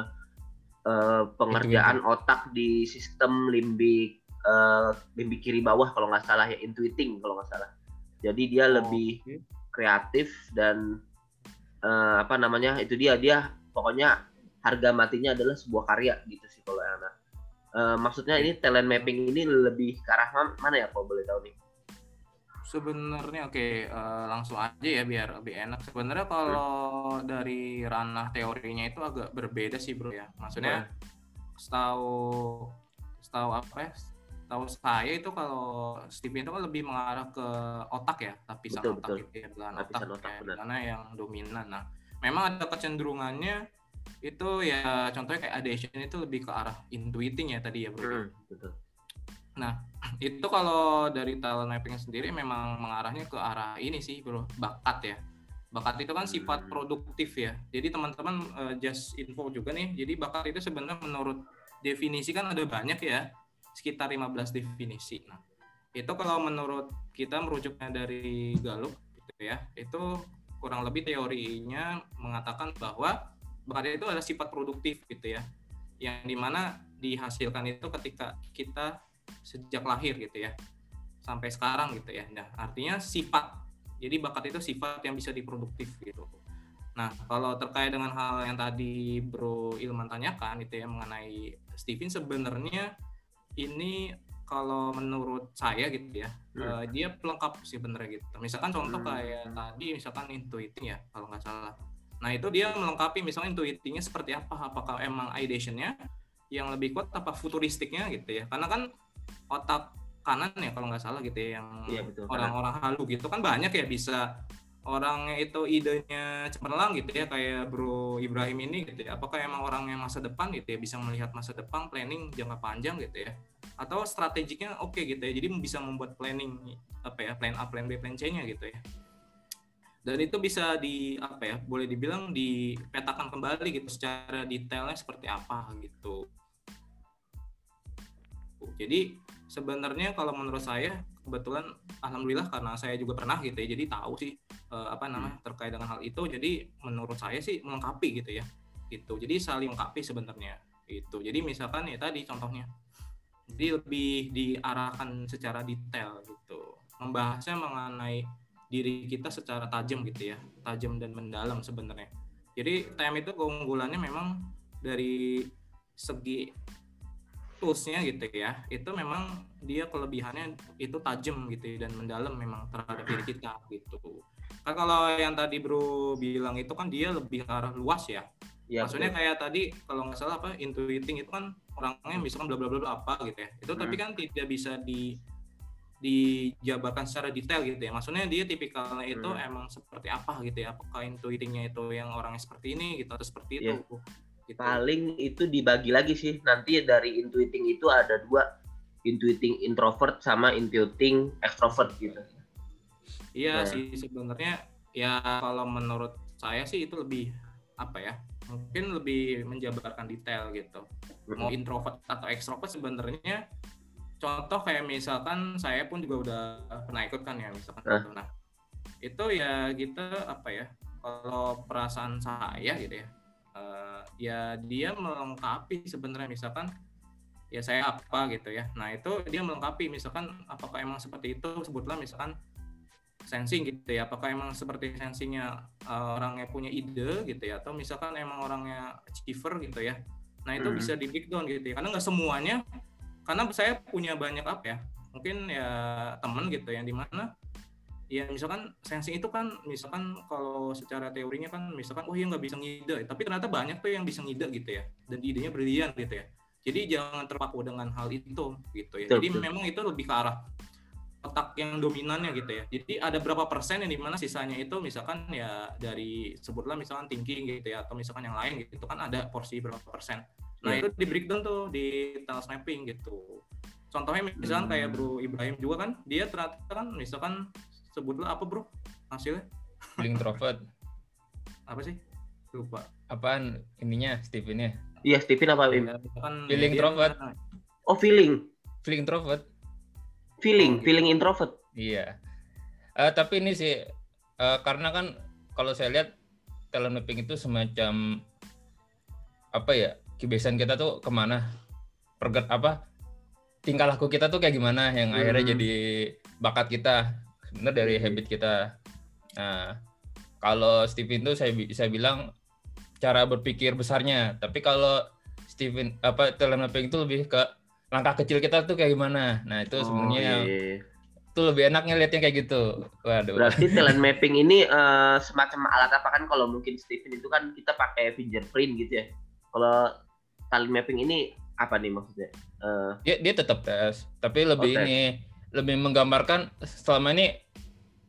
eh, 0.85 1.23
pengerjaan 1.37 2.01
otak 2.05 2.53
di 2.53 2.85
sistem 2.85 3.49
limbik 3.49 4.21
eh, 4.45 4.89
limbik 5.17 5.41
kiri 5.41 5.61
bawah 5.61 5.93
kalau 5.93 6.09
nggak 6.11 6.25
salah 6.25 6.49
ya 6.49 6.57
intuiting 6.61 7.21
kalau 7.21 7.39
nggak 7.39 7.49
salah. 7.49 7.69
Jadi 8.25 8.43
dia 8.49 8.65
lebih 8.65 9.21
Oke. 9.21 9.35
kreatif 9.71 10.33
dan 10.57 11.01
eh, 11.85 12.15
apa 12.21 12.35
namanya 12.35 12.81
itu 12.81 12.97
dia 12.97 13.15
dia 13.15 13.53
pokoknya 13.71 14.25
harga 14.65 14.89
matinya 14.89 15.37
adalah 15.37 15.53
sebuah 15.53 15.83
karya 15.85 16.17
gitu 16.25 16.45
sih 16.49 16.61
kalau 16.65 16.81
anak. 16.81 17.13
Eh, 17.75 17.97
maksudnya 17.99 18.39
ini 18.39 18.55
talent 18.63 18.87
mapping 18.87 19.35
ini 19.35 19.43
lebih 19.43 19.99
ke 19.99 20.09
arah 20.15 20.31
ma- 20.31 20.55
mana 20.63 20.75
ya 20.79 20.87
kalau 20.95 21.11
boleh 21.11 21.27
tahu 21.27 21.43
nih? 21.43 21.55
sebenarnya 22.65 23.41
oke 23.45 23.65
eh, 23.85 24.25
langsung 24.25 24.57
aja 24.57 24.89
ya 24.89 25.03
biar 25.05 25.37
lebih 25.39 25.53
enak. 25.69 25.79
Sebenarnya 25.85 26.25
kalau 26.25 27.21
dari 27.21 27.85
ranah 27.85 28.33
teorinya 28.33 28.89
itu 28.89 28.99
agak 29.05 29.31
berbeda 29.37 29.77
sih 29.77 29.93
bro 29.93 30.09
ya. 30.09 30.25
Maksudnya 30.41 30.89
setahu 31.55 32.65
setahu 33.21 33.49
apa 33.53 33.77
ya? 33.85 33.91
Setahu 34.45 34.63
saya 34.69 35.11
itu 35.13 35.29
kalau 35.29 35.97
Stephen 36.09 36.45
itu 36.45 36.51
kan 36.53 36.63
lebih 36.65 36.81
mengarah 36.85 37.29
ke 37.29 37.47
otak 37.93 38.17
ya, 38.21 38.33
lapisan 38.49 38.81
Betul, 38.81 38.93
otak 38.97 39.09
betul. 39.13 39.17
gitu 39.25 39.35
ya, 39.41 39.47
belahan 39.53 39.75
otak, 39.81 39.99
otak, 40.09 40.29
ya, 40.29 40.39
benar. 40.41 40.55
mana 40.61 40.75
yang 40.81 41.01
dominan. 41.17 41.65
Nah, 41.69 41.83
memang 42.21 42.43
ada 42.53 42.65
kecenderungannya 42.69 43.55
itu 44.21 44.49
ya 44.65 45.09
contohnya 45.13 45.49
kayak 45.49 45.55
adhesion 45.61 46.01
itu 46.01 46.17
lebih 46.17 46.49
ke 46.49 46.51
arah 46.51 46.75
intuiting 46.89 47.53
ya 47.53 47.59
tadi 47.61 47.85
ya 47.85 47.93
bro. 47.93 48.05
Hmm, 48.05 48.27
betul. 48.49 48.71
itu 50.21 50.47
kalau 50.47 51.09
dari 51.09 51.39
talent 51.39 51.71
mapping 51.71 51.97
sendiri 51.97 52.29
memang 52.29 52.77
mengarahnya 52.79 53.25
ke 53.25 53.37
arah 53.39 53.75
ini 53.79 53.99
sih 53.99 54.21
bro 54.21 54.45
bakat 54.59 55.15
ya 55.15 55.17
bakat 55.73 56.07
itu 56.07 56.13
kan 56.15 56.25
sifat 56.27 56.65
Hmm. 56.65 56.71
produktif 56.71 57.35
ya 57.35 57.57
jadi 57.73 57.91
teman-teman 57.91 58.35
eh, 58.55 58.73
just 58.79 59.17
info 59.19 59.51
juga 59.51 59.75
nih 59.75 59.91
jadi 59.97 60.13
bakat 60.15 60.55
itu 60.55 60.59
sebenarnya 60.63 61.03
menurut 61.03 61.43
definisi 61.83 62.31
kan 62.31 62.47
ada 62.51 62.63
banyak 62.63 62.99
ya 63.03 63.27
sekitar 63.75 64.07
15 64.07 64.55
definisi 64.55 65.23
nah 65.27 65.39
itu 65.95 66.11
kalau 66.15 66.43
menurut 66.43 66.91
kita 67.15 67.39
merujuknya 67.39 67.91
dari 67.91 68.55
Gallup 68.59 68.91
gitu 69.15 69.51
ya 69.51 69.63
itu 69.75 70.19
kurang 70.59 70.83
lebih 70.87 71.07
teorinya 71.07 71.99
mengatakan 72.19 72.71
bahwa 72.79 73.34
bakat 73.65 73.97
itu 73.97 74.05
adalah 74.05 74.25
sifat 74.25 74.47
produktif 74.53 75.01
gitu 75.09 75.35
ya 75.35 75.41
yang 75.97 76.23
di 76.23 76.35
mana 76.37 76.79
dihasilkan 77.01 77.65
itu 77.67 77.87
ketika 77.99 78.37
kita 78.53 78.99
sejak 79.41 79.83
lahir 79.85 80.17
gitu 80.17 80.37
ya 80.41 80.53
sampai 81.25 81.49
sekarang 81.49 81.97
gitu 81.97 82.13
ya. 82.13 82.29
Nah, 82.29 82.45
artinya 82.53 83.01
sifat. 83.01 83.57
Jadi 83.97 84.21
bakat 84.21 84.53
itu 84.53 84.61
sifat 84.61 85.01
yang 85.01 85.17
bisa 85.17 85.33
diproduktif 85.33 85.97
gitu. 85.97 86.29
Nah, 86.93 87.09
kalau 87.25 87.57
terkait 87.57 87.89
dengan 87.89 88.13
hal 88.13 88.45
yang 88.45 88.53
tadi 88.53 89.19
Bro 89.19 89.81
Ilman 89.81 90.05
tanyakan 90.05 90.61
itu 90.61 90.79
ya 90.79 90.85
mengenai 90.85 91.57
Steven 91.73 92.07
sebenarnya 92.07 92.93
ini 93.57 94.13
kalau 94.45 94.93
menurut 94.93 95.57
saya 95.57 95.89
gitu 95.89 96.21
ya, 96.21 96.29
Hmm. 96.53 96.61
eh, 96.61 96.83
dia 96.93 97.07
pelengkap 97.09 97.65
sih 97.65 97.81
benernya 97.81 98.21
gitu. 98.21 98.25
Misalkan 98.37 98.69
contoh 98.69 99.01
Hmm. 99.01 99.09
kayak 99.09 99.49
tadi 99.49 99.85
misalkan 99.97 100.29
intuiting 100.29 100.93
ya 100.93 101.01
kalau 101.09 101.25
nggak 101.33 101.41
salah. 101.41 101.73
Nah, 102.25 102.33
itu 102.33 102.49
dia 102.49 102.73
melengkapi 102.73 103.21
misalnya 103.21 103.53
intuitingnya 103.53 104.01
seperti 104.01 104.33
apa? 104.33 104.73
Apakah 104.73 104.97
emang 104.97 105.29
ideationnya 105.37 105.93
yang 106.49 106.73
lebih 106.73 106.97
kuat 106.97 107.13
apa 107.13 107.37
futuristiknya 107.37 108.09
gitu 108.09 108.41
ya? 108.41 108.49
Karena 108.49 108.65
kan 108.65 108.81
otak 109.45 109.93
kanan 110.25 110.49
ya 110.57 110.73
kalau 110.73 110.89
nggak 110.89 111.05
salah 111.05 111.21
gitu 111.21 111.37
ya 111.37 111.61
yang 111.61 111.85
Iya, 111.85 112.01
betul. 112.01 112.25
orang-orang 112.25 112.81
halu 112.81 113.05
gitu 113.13 113.29
kan 113.29 113.45
banyak 113.45 113.69
ya 113.69 113.85
bisa 113.85 114.41
orangnya 114.85 115.37
itu 115.37 115.69
idenya 115.69 116.49
cemerlang 116.49 116.97
gitu 116.97 117.13
ya 117.13 117.29
kayak 117.29 117.69
Bro 117.69 118.17
Ibrahim 118.17 118.57
ini 118.69 118.89
gitu 118.89 119.05
ya 119.05 119.17
apakah 119.17 119.37
emang 119.41 119.61
orangnya 119.65 119.97
masa 119.97 120.21
depan 120.21 120.49
gitu 120.49 120.65
ya 120.65 120.77
bisa 120.81 120.97
melihat 120.97 121.29
masa 121.33 121.53
depan 121.53 121.89
planning 121.93 122.33
jangka 122.33 122.57
panjang 122.57 122.97
gitu 123.01 123.25
ya 123.25 123.33
atau 123.81 124.05
strategiknya 124.05 124.77
oke 124.81 124.97
gitu 124.97 125.21
ya 125.21 125.33
jadi 125.33 125.45
bisa 125.57 125.77
membuat 125.81 126.17
planning 126.17 126.57
apa 127.01 127.21
ya 127.21 127.33
plan 127.33 127.57
A 127.57 127.65
plan 127.65 127.85
B 127.89 127.97
plan 127.97 128.13
C 128.13 128.29
nya 128.29 128.45
gitu 128.45 128.65
ya 128.69 128.77
dan 130.05 130.21
itu 130.21 130.37
bisa 130.37 130.77
di 130.77 131.17
apa 131.17 131.41
ya 131.41 131.55
boleh 131.65 131.89
dibilang 131.89 132.29
dipetakan 132.29 133.33
kembali 133.33 133.73
gitu 133.73 133.89
secara 133.89 134.45
detailnya 134.45 134.93
seperti 134.93 135.25
apa 135.25 135.73
gitu. 135.81 136.29
Jadi 138.77 139.17
sebenarnya 139.49 140.13
kalau 140.13 140.37
menurut 140.37 140.61
saya 140.61 141.01
kebetulan 141.25 141.65
alhamdulillah 142.05 142.53
karena 142.53 142.77
saya 142.77 142.93
juga 143.01 143.17
pernah 143.17 143.41
gitu 143.41 143.57
ya 143.57 143.73
jadi 143.73 143.83
tahu 143.89 144.13
sih 144.21 144.37
eh, 144.69 144.87
apa 144.93 145.09
namanya 145.09 145.41
terkait 145.41 145.73
dengan 145.73 145.89
hal 145.89 145.99
itu. 146.05 146.21
Jadi 146.29 146.69
menurut 146.85 147.17
saya 147.17 147.41
sih 147.41 147.65
melengkapi 147.65 148.21
gitu 148.21 148.37
ya 148.37 148.45
gitu. 148.93 149.17
Jadi 149.17 149.41
saling 149.41 149.73
melengkapi 149.73 150.05
sebenarnya 150.05 150.61
itu 150.85 151.17
jadi 151.17 151.41
misalkan 151.41 151.89
ya 151.89 151.97
tadi 151.97 152.21
contohnya 152.29 152.69
jadi 153.49 153.81
lebih 153.81 154.29
diarahkan 154.29 155.25
secara 155.25 155.65
detail 155.65 156.21
gitu. 156.21 156.77
Membahasnya 157.01 157.57
mengenai 157.57 158.44
diri 158.67 159.05
kita 159.05 159.29
secara 159.29 159.69
tajam 159.69 160.01
gitu 160.05 160.33
ya 160.33 160.37
tajam 160.65 160.97
dan 160.97 161.13
mendalam 161.13 161.61
sebenarnya 161.61 162.09
jadi 162.55 162.87
TM 162.95 163.15
itu 163.21 163.31
keunggulannya 163.35 163.99
memang 163.99 164.41
dari 164.79 165.43
segi 165.95 166.51
toolsnya 167.57 168.03
gitu 168.03 168.27
ya 168.35 168.67
itu 168.67 168.89
memang 168.91 169.47
dia 169.63 169.87
kelebihannya 169.87 170.59
itu 170.77 170.99
tajam 170.99 171.47
gitu 171.49 171.65
ya, 171.75 171.87
dan 171.87 171.91
mendalam 171.95 172.35
memang 172.35 172.67
terhadap 172.69 173.05
diri 173.07 173.23
kita 173.25 173.51
gitu 173.71 173.97
kan 174.61 174.73
kalau 174.75 175.09
yang 175.15 175.33
tadi 175.33 175.57
bro 175.63 176.13
bilang 176.19 176.59
itu 176.59 176.73
kan 176.75 176.91
dia 176.91 177.15
lebih 177.15 177.47
arah 177.47 177.71
luas 177.73 178.05
ya 178.09 178.27
Iya, 178.65 178.81
maksudnya 178.81 179.13
betul. 179.13 179.21
kayak 179.21 179.35
tadi 179.37 179.61
kalau 179.85 180.01
nggak 180.09 180.17
salah 180.17 180.41
apa 180.41 180.57
intuiting 180.57 181.21
itu 181.21 181.29
kan 181.29 181.53
orangnya 181.77 182.17
misalkan 182.17 182.49
bla 182.49 182.57
bla 182.57 182.65
bla 182.65 182.79
bla 182.81 182.91
apa 182.97 183.13
gitu 183.29 183.37
ya 183.45 183.49
itu 183.61 183.73
tapi 183.77 183.93
Hmm. 183.93 184.01
kan 184.01 184.09
tidak 184.17 184.45
bisa 184.49 184.71
di 184.81 185.21
dijabarkan 186.05 187.09
secara 187.09 187.33
detail 187.33 187.65
gitu 187.65 187.81
ya. 187.81 187.89
Maksudnya 187.89 188.29
dia 188.29 188.45
tipikalnya 188.45 189.05
itu 189.09 189.25
Hmm. 189.25 189.41
emang 189.41 189.65
seperti 189.73 190.07
apa 190.13 190.37
gitu 190.45 190.61
ya? 190.61 190.77
Apakah 190.77 191.01
intuitingnya 191.01 191.73
itu 191.73 191.81
yang 191.89 192.13
orangnya 192.13 192.37
seperti 192.37 192.77
ini 192.77 193.01
gitu 193.01 193.09
atau 193.17 193.25
seperti 193.25 193.53
Iya. 193.57 193.81
itu 193.81 193.97
gitu. 194.45 194.61
paling 194.61 195.17
itu 195.17 195.49
dibagi 195.49 195.89
lagi 195.89 196.13
sih. 196.13 196.37
Nanti 196.45 196.77
dari 196.85 197.17
intuiting 197.17 197.65
itu 197.65 197.89
ada 197.89 198.21
dua. 198.21 198.61
Intuiting 199.01 199.61
introvert 199.65 200.21
sama 200.21 200.53
intuiting 200.53 201.33
extrovert 201.41 201.93
gitu. 201.97 202.21
Iya 203.33 203.61
Nah. 203.61 203.65
sih 203.65 203.93
sebenarnya 203.97 204.65
ya 204.93 205.21
kalau 205.41 205.65
menurut 205.65 206.13
saya 206.37 206.65
sih 206.65 206.85
itu 206.85 206.93
lebih 207.01 207.33
apa 207.75 207.97
ya? 207.97 208.13
Mungkin 208.45 208.93
lebih 209.01 209.41
menjabarkan 209.49 210.05
detail 210.05 210.53
gitu. 210.53 210.85
Mau 211.33 211.49
introvert 211.49 211.97
atau 212.05 212.29
extrovert 212.29 212.69
sebenarnya 212.69 213.49
contoh 214.25 214.59
kayak 214.65 214.89
misalkan 214.89 215.53
saya 215.61 215.85
pun 215.85 216.01
juga 216.01 216.15
udah 216.25 216.41
pernah 216.89 217.01
ikut 217.05 217.21
kan 217.21 217.37
ya 217.37 217.53
misalkan 217.53 217.85
gitu. 217.85 218.09
nah 218.17 218.25
itu 219.05 219.25
ya 219.37 219.69
kita 219.69 220.25
apa 220.25 220.49
ya 220.49 220.65
kalau 221.05 221.61
perasaan 221.69 222.17
saya 222.17 222.73
gitu 222.81 223.05
ya 223.05 223.07
eh, 223.53 224.01
ya 224.17 224.39
dia 224.57 224.97
melengkapi 224.97 225.85
sebenarnya 225.85 226.25
misalkan 226.25 226.73
ya 227.53 227.61
saya 227.61 227.85
apa 227.85 228.33
gitu 228.33 228.49
ya 228.49 228.65
nah 228.73 228.89
itu 228.89 229.21
dia 229.29 229.45
melengkapi 229.45 229.85
misalkan 229.93 230.33
apakah 230.49 230.81
emang 230.81 230.97
seperti 230.97 231.37
itu 231.37 231.61
sebutlah 231.61 231.93
misalkan 231.93 232.33
sensing 233.25 233.65
gitu 233.65 233.89
ya 233.93 234.09
apakah 234.09 234.33
emang 234.33 234.51
seperti 234.53 234.97
sensingnya 234.97 235.65
uh, 235.85 236.17
orangnya 236.17 236.45
punya 236.49 236.69
ide 236.69 237.25
gitu 237.25 237.43
ya 237.45 237.61
atau 237.61 237.73
misalkan 237.73 238.13
emang 238.17 238.41
orangnya 238.41 238.97
achiever 239.05 239.61
gitu 239.61 239.81
ya 239.85 239.97
nah 240.45 240.53
itu 240.53 240.69
Hmm. 240.69 240.77
bisa 240.77 240.93
di 240.93 241.09
breakdown 241.09 241.45
gitu 241.49 241.73
ya 241.73 241.75
karena 241.77 241.89
nggak 241.93 242.05
semuanya 242.05 242.61
karena 243.25 243.43
saya 243.51 243.81
punya 243.81 244.13
banyak 244.13 244.45
apa 244.45 244.63
ya 244.63 244.77
mungkin 245.11 245.49
ya 245.49 245.69
temen 246.21 246.47
gitu 246.51 246.69
yang 246.71 246.85
di 246.85 246.93
mana 246.93 247.33
ya 248.05 248.29
misalkan 248.29 248.69
sensing 248.85 249.17
itu 249.17 249.25
kan 249.33 249.49
misalkan 249.65 250.13
kalau 250.29 250.69
secara 250.77 251.09
teorinya 251.09 251.49
kan 251.49 251.73
misalkan 251.73 252.05
oh 252.05 252.13
ya 252.13 252.29
nggak 252.29 252.43
bisa 252.43 252.55
ngide. 252.57 253.09
Tapi 253.09 253.21
ternyata 253.25 253.49
banyak 253.49 253.81
tuh 253.81 253.89
yang 253.89 254.05
bisa 254.05 254.21
ngide 254.21 254.45
gitu 254.53 254.69
ya 254.77 254.83
dan 255.09 255.19
idenya 255.21 255.49
brilian 255.49 255.89
gitu 255.97 256.21
ya. 256.21 256.25
Jadi 256.65 256.97
jangan 256.97 257.25
terpaku 257.29 257.61
dengan 257.61 257.89
hal 257.93 258.09
itu 258.09 258.57
gitu 258.73 258.95
ya. 258.97 259.07
Jadi 259.09 259.27
memang 259.33 259.65
itu 259.65 259.81
lebih 259.81 260.05
ke 260.05 260.13
arah 260.13 260.41
otak 261.25 261.57
yang 261.57 261.81
dominannya 261.81 262.29
gitu 262.37 262.51
ya. 262.53 262.63
Jadi 262.69 262.93
ada 263.01 263.17
berapa 263.17 263.49
persen 263.49 263.81
yang 263.81 263.89
di 263.89 263.97
mana 263.97 264.17
sisanya 264.17 264.53
itu 264.57 264.77
misalkan 264.77 265.25
ya 265.33 265.73
dari 265.81 266.37
sebutlah 266.37 266.77
misalkan 266.77 267.09
thinking 267.09 267.49
gitu 267.49 267.73
ya 267.73 267.81
atau 267.81 267.97
misalkan 267.97 268.29
yang 268.29 268.37
lain 268.37 268.61
gitu 268.61 268.85
kan 268.85 269.09
ada 269.09 269.25
porsi 269.33 269.57
berapa 269.57 269.81
persen 269.81 270.21
nah 270.65 270.71
Iya. 270.71 270.81
itu 270.81 270.87
di 270.91 271.05
breakdown 271.05 271.41
tuh 271.41 271.69
di 271.69 271.85
task 272.23 272.49
mapping 272.49 272.89
gitu 272.89 273.45
contohnya 273.87 274.25
misalkan 274.27 274.65
Hmm. 274.65 274.71
kayak 274.71 274.87
bro 274.91 275.09
Ibrahim 275.17 275.55
juga 275.55 275.75
kan 275.79 275.89
dia 276.03 276.25
ternyata 276.25 276.57
kan 276.67 276.87
misalkan 276.91 277.33
sebutlah 277.91 278.33
apa 278.33 278.43
bro 278.43 278.65
hasilnya 279.07 279.45
Feeling 279.95 280.17
introvert. 280.17 280.59
apa 281.63 281.79
sih 281.79 281.95
lupa 282.51 282.81
Apaan 283.05 283.61
ininya 283.77 284.17
Stevennya? 284.19 284.73
iya 285.01 285.17
Stephen 285.17 285.49
apa 285.49 285.69
Ya, 285.69 285.95
misalkan 285.95 286.49
Feeling 286.49 286.73
introvert. 286.73 287.13
oh 287.83 287.93
feeling 287.93 288.49
Feeling 288.81 289.01
introvert. 289.01 289.45
feeling 290.37 290.71
Oh, 290.71 290.77
gitu. 290.77 290.85
feeling 290.85 291.07
introvert 291.07 291.51
Iya. 291.71 292.17
Eh, 292.93 293.11
tapi 293.11 293.37
ini 293.37 293.51
sih 293.51 293.83
eh, 294.35 294.57
karena 294.61 294.89
kan 294.89 295.13
kalau 295.51 295.71
saya 295.71 295.89
lihat 295.89 296.09
talent 296.69 296.95
mapping 296.95 297.21
itu 297.21 297.35
semacam 297.35 298.19
apa 299.49 299.71
ya 299.71 299.91
kebiasaan 300.15 300.55
kita 300.55 300.75
tuh 300.75 301.03
ke 301.03 301.11
mana 301.11 301.43
perget 302.15 302.47
apa 302.47 302.87
tingkah 303.65 303.89
laku 303.89 304.07
kita 304.07 304.29
tuh 304.29 304.37
kayak 304.37 304.55
gimana 304.55 304.93
yang 304.93 305.11
Hmm. 305.11 305.19
akhirnya 305.19 305.57
jadi 305.57 305.73
bakat 306.37 306.67
kita 306.69 306.95
sebenarnya 307.49 307.75
dari 307.75 307.95
Hmm. 307.97 308.03
habit 308.05 308.25
kita. 308.29 308.53
Nah 309.35 309.81
kalau 310.39 310.85
Steven 310.85 311.25
tuh 311.25 311.33
saya 311.33 311.49
bisa 311.51 311.89
bilang 311.89 312.29
cara 313.01 313.25
berpikir 313.25 313.73
besarnya 313.73 314.37
tapi 314.37 314.61
kalau 314.61 315.01
Steven 315.49 315.97
apa 315.99 316.35
talent 316.37 316.67
mapping 316.67 316.87
itu 316.87 316.97
lebih 317.01 317.25
ke 317.25 317.41
langkah 317.89 318.17
kecil 318.21 318.37
kita 318.39 318.63
tuh 318.69 318.77
kayak 318.77 318.93
gimana. 318.93 319.41
Nah 319.45 319.65
itu 319.65 319.81
sebenarnya 319.81 320.19
oh, 320.19 320.25
yang 320.25 320.41
tuh 321.35 321.51
lebih 321.51 321.67
enaknya 321.67 321.95
liatnya 321.99 322.19
kayak 322.21 322.35
gitu. 322.47 322.85
Waduh. 323.03 323.35
Berarti 323.35 323.65
talent 323.73 323.99
mapping 323.99 324.35
ini 324.39 324.63
eh, 324.63 325.17
semacam 325.19 325.67
alat 325.73 325.91
apa 325.91 326.07
kan 326.11 326.23
kalau 326.29 326.47
mungkin 326.47 326.77
Steven 326.77 327.17
itu 327.17 327.27
kan 327.27 327.51
kita 327.57 327.73
pakai 327.75 328.13
fingerprint 328.15 328.77
gitu 328.77 328.93
ya. 329.01 329.05
Kalau 329.51 329.95
talent 330.49 330.71
mapping 330.71 330.99
ini 331.01 331.17
apa 331.55 331.79
nih 331.79 331.91
maksudnya? 331.91 332.29
Eh, 332.59 332.91
Dia 333.03 333.15
dia 333.21 333.33
tetap 333.35 333.63
tes, 333.63 334.05
tapi 334.19 334.43
lebih 334.43 334.75
Oh, 334.75 334.77
tes. 334.79 334.85
ini 334.85 334.99
lebih 335.55 335.75
menggambarkan 335.79 336.51
selama 336.63 337.15
ini 337.15 337.39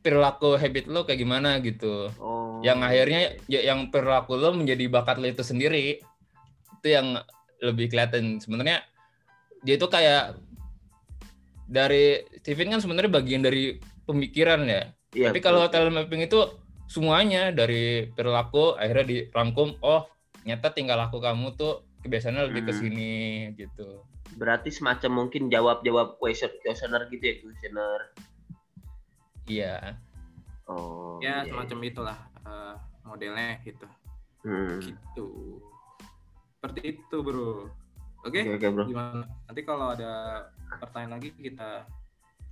perilaku 0.03 0.55
habit 0.55 0.87
lo 0.87 1.03
kayak 1.03 1.19
gimana 1.19 1.59
gitu. 1.63 2.11
oh. 2.19 2.59
Yang 2.63 2.79
akhirnya 2.83 3.21
ya, 3.47 3.61
yang 3.63 3.87
perilaku 3.91 4.35
lo 4.35 4.51
menjadi 4.55 4.87
bakat 4.87 5.19
lo 5.19 5.27
itu 5.27 5.43
sendiri. 5.43 5.99
Itu 6.79 6.87
yang 6.87 7.19
lebih 7.63 7.89
kelihatan 7.89 8.37
sebenarnya 8.37 8.85
dia 9.65 9.75
itu 9.75 9.87
kayak 9.89 10.37
dari 11.67 12.23
Steven 12.39 12.77
kan 12.77 12.79
sebenarnya 12.79 13.11
bagian 13.11 13.43
dari 13.43 13.75
pemikiran 14.07 14.63
ya. 14.63 14.91
Iya, 15.15 15.31
Tapi 15.31 15.39
kalau 15.43 15.67
talent 15.67 15.95
mapping 15.95 16.27
itu 16.27 16.39
semuanya 16.87 17.51
dari 17.51 18.07
perilaku 18.11 18.75
akhirnya 18.79 19.05
dirangkum, 19.07 19.75
oh 19.83 20.07
nyata 20.47 20.71
tinggal 20.71 20.95
laku 20.95 21.19
kamu 21.19 21.55
tuh 21.59 21.83
kebiasaannya 22.01 22.43
lebih 22.47 22.61
ke 22.63 22.73
Hmm. 22.73 22.79
sini 22.79 23.11
gitu. 23.55 24.03
berarti 24.37 24.69
semacam 24.69 25.25
mungkin 25.25 25.49
jawab-jawab 25.49 26.19
question 26.19 26.51
questionnaire 26.61 27.07
gitu 27.09 27.23
ya, 27.23 27.35
questionnaire. 27.41 28.05
Iya. 29.47 29.75
Oh. 30.67 31.15
ya 31.17 31.41
iya, 31.41 31.47
semacam 31.47 31.79
itulah 31.81 32.17
eh, 32.43 32.75
modelnya 33.01 33.55
gitu 33.63 33.87
iya. 34.43 34.51
Hmm. 34.67 34.79
gitu 34.83 35.27
seperti 36.53 36.79
itu 36.91 37.15
bro 37.23 37.71
oke 38.21 38.35
Oke, 38.35 38.51
oke, 38.51 38.67
Bro. 38.67 38.83
gimana 38.85 39.23
nanti 39.47 39.61
kalau 39.63 39.95
ada 39.95 40.43
pertanyaan 40.75 41.15
lagi 41.15 41.31
kita 41.33 41.87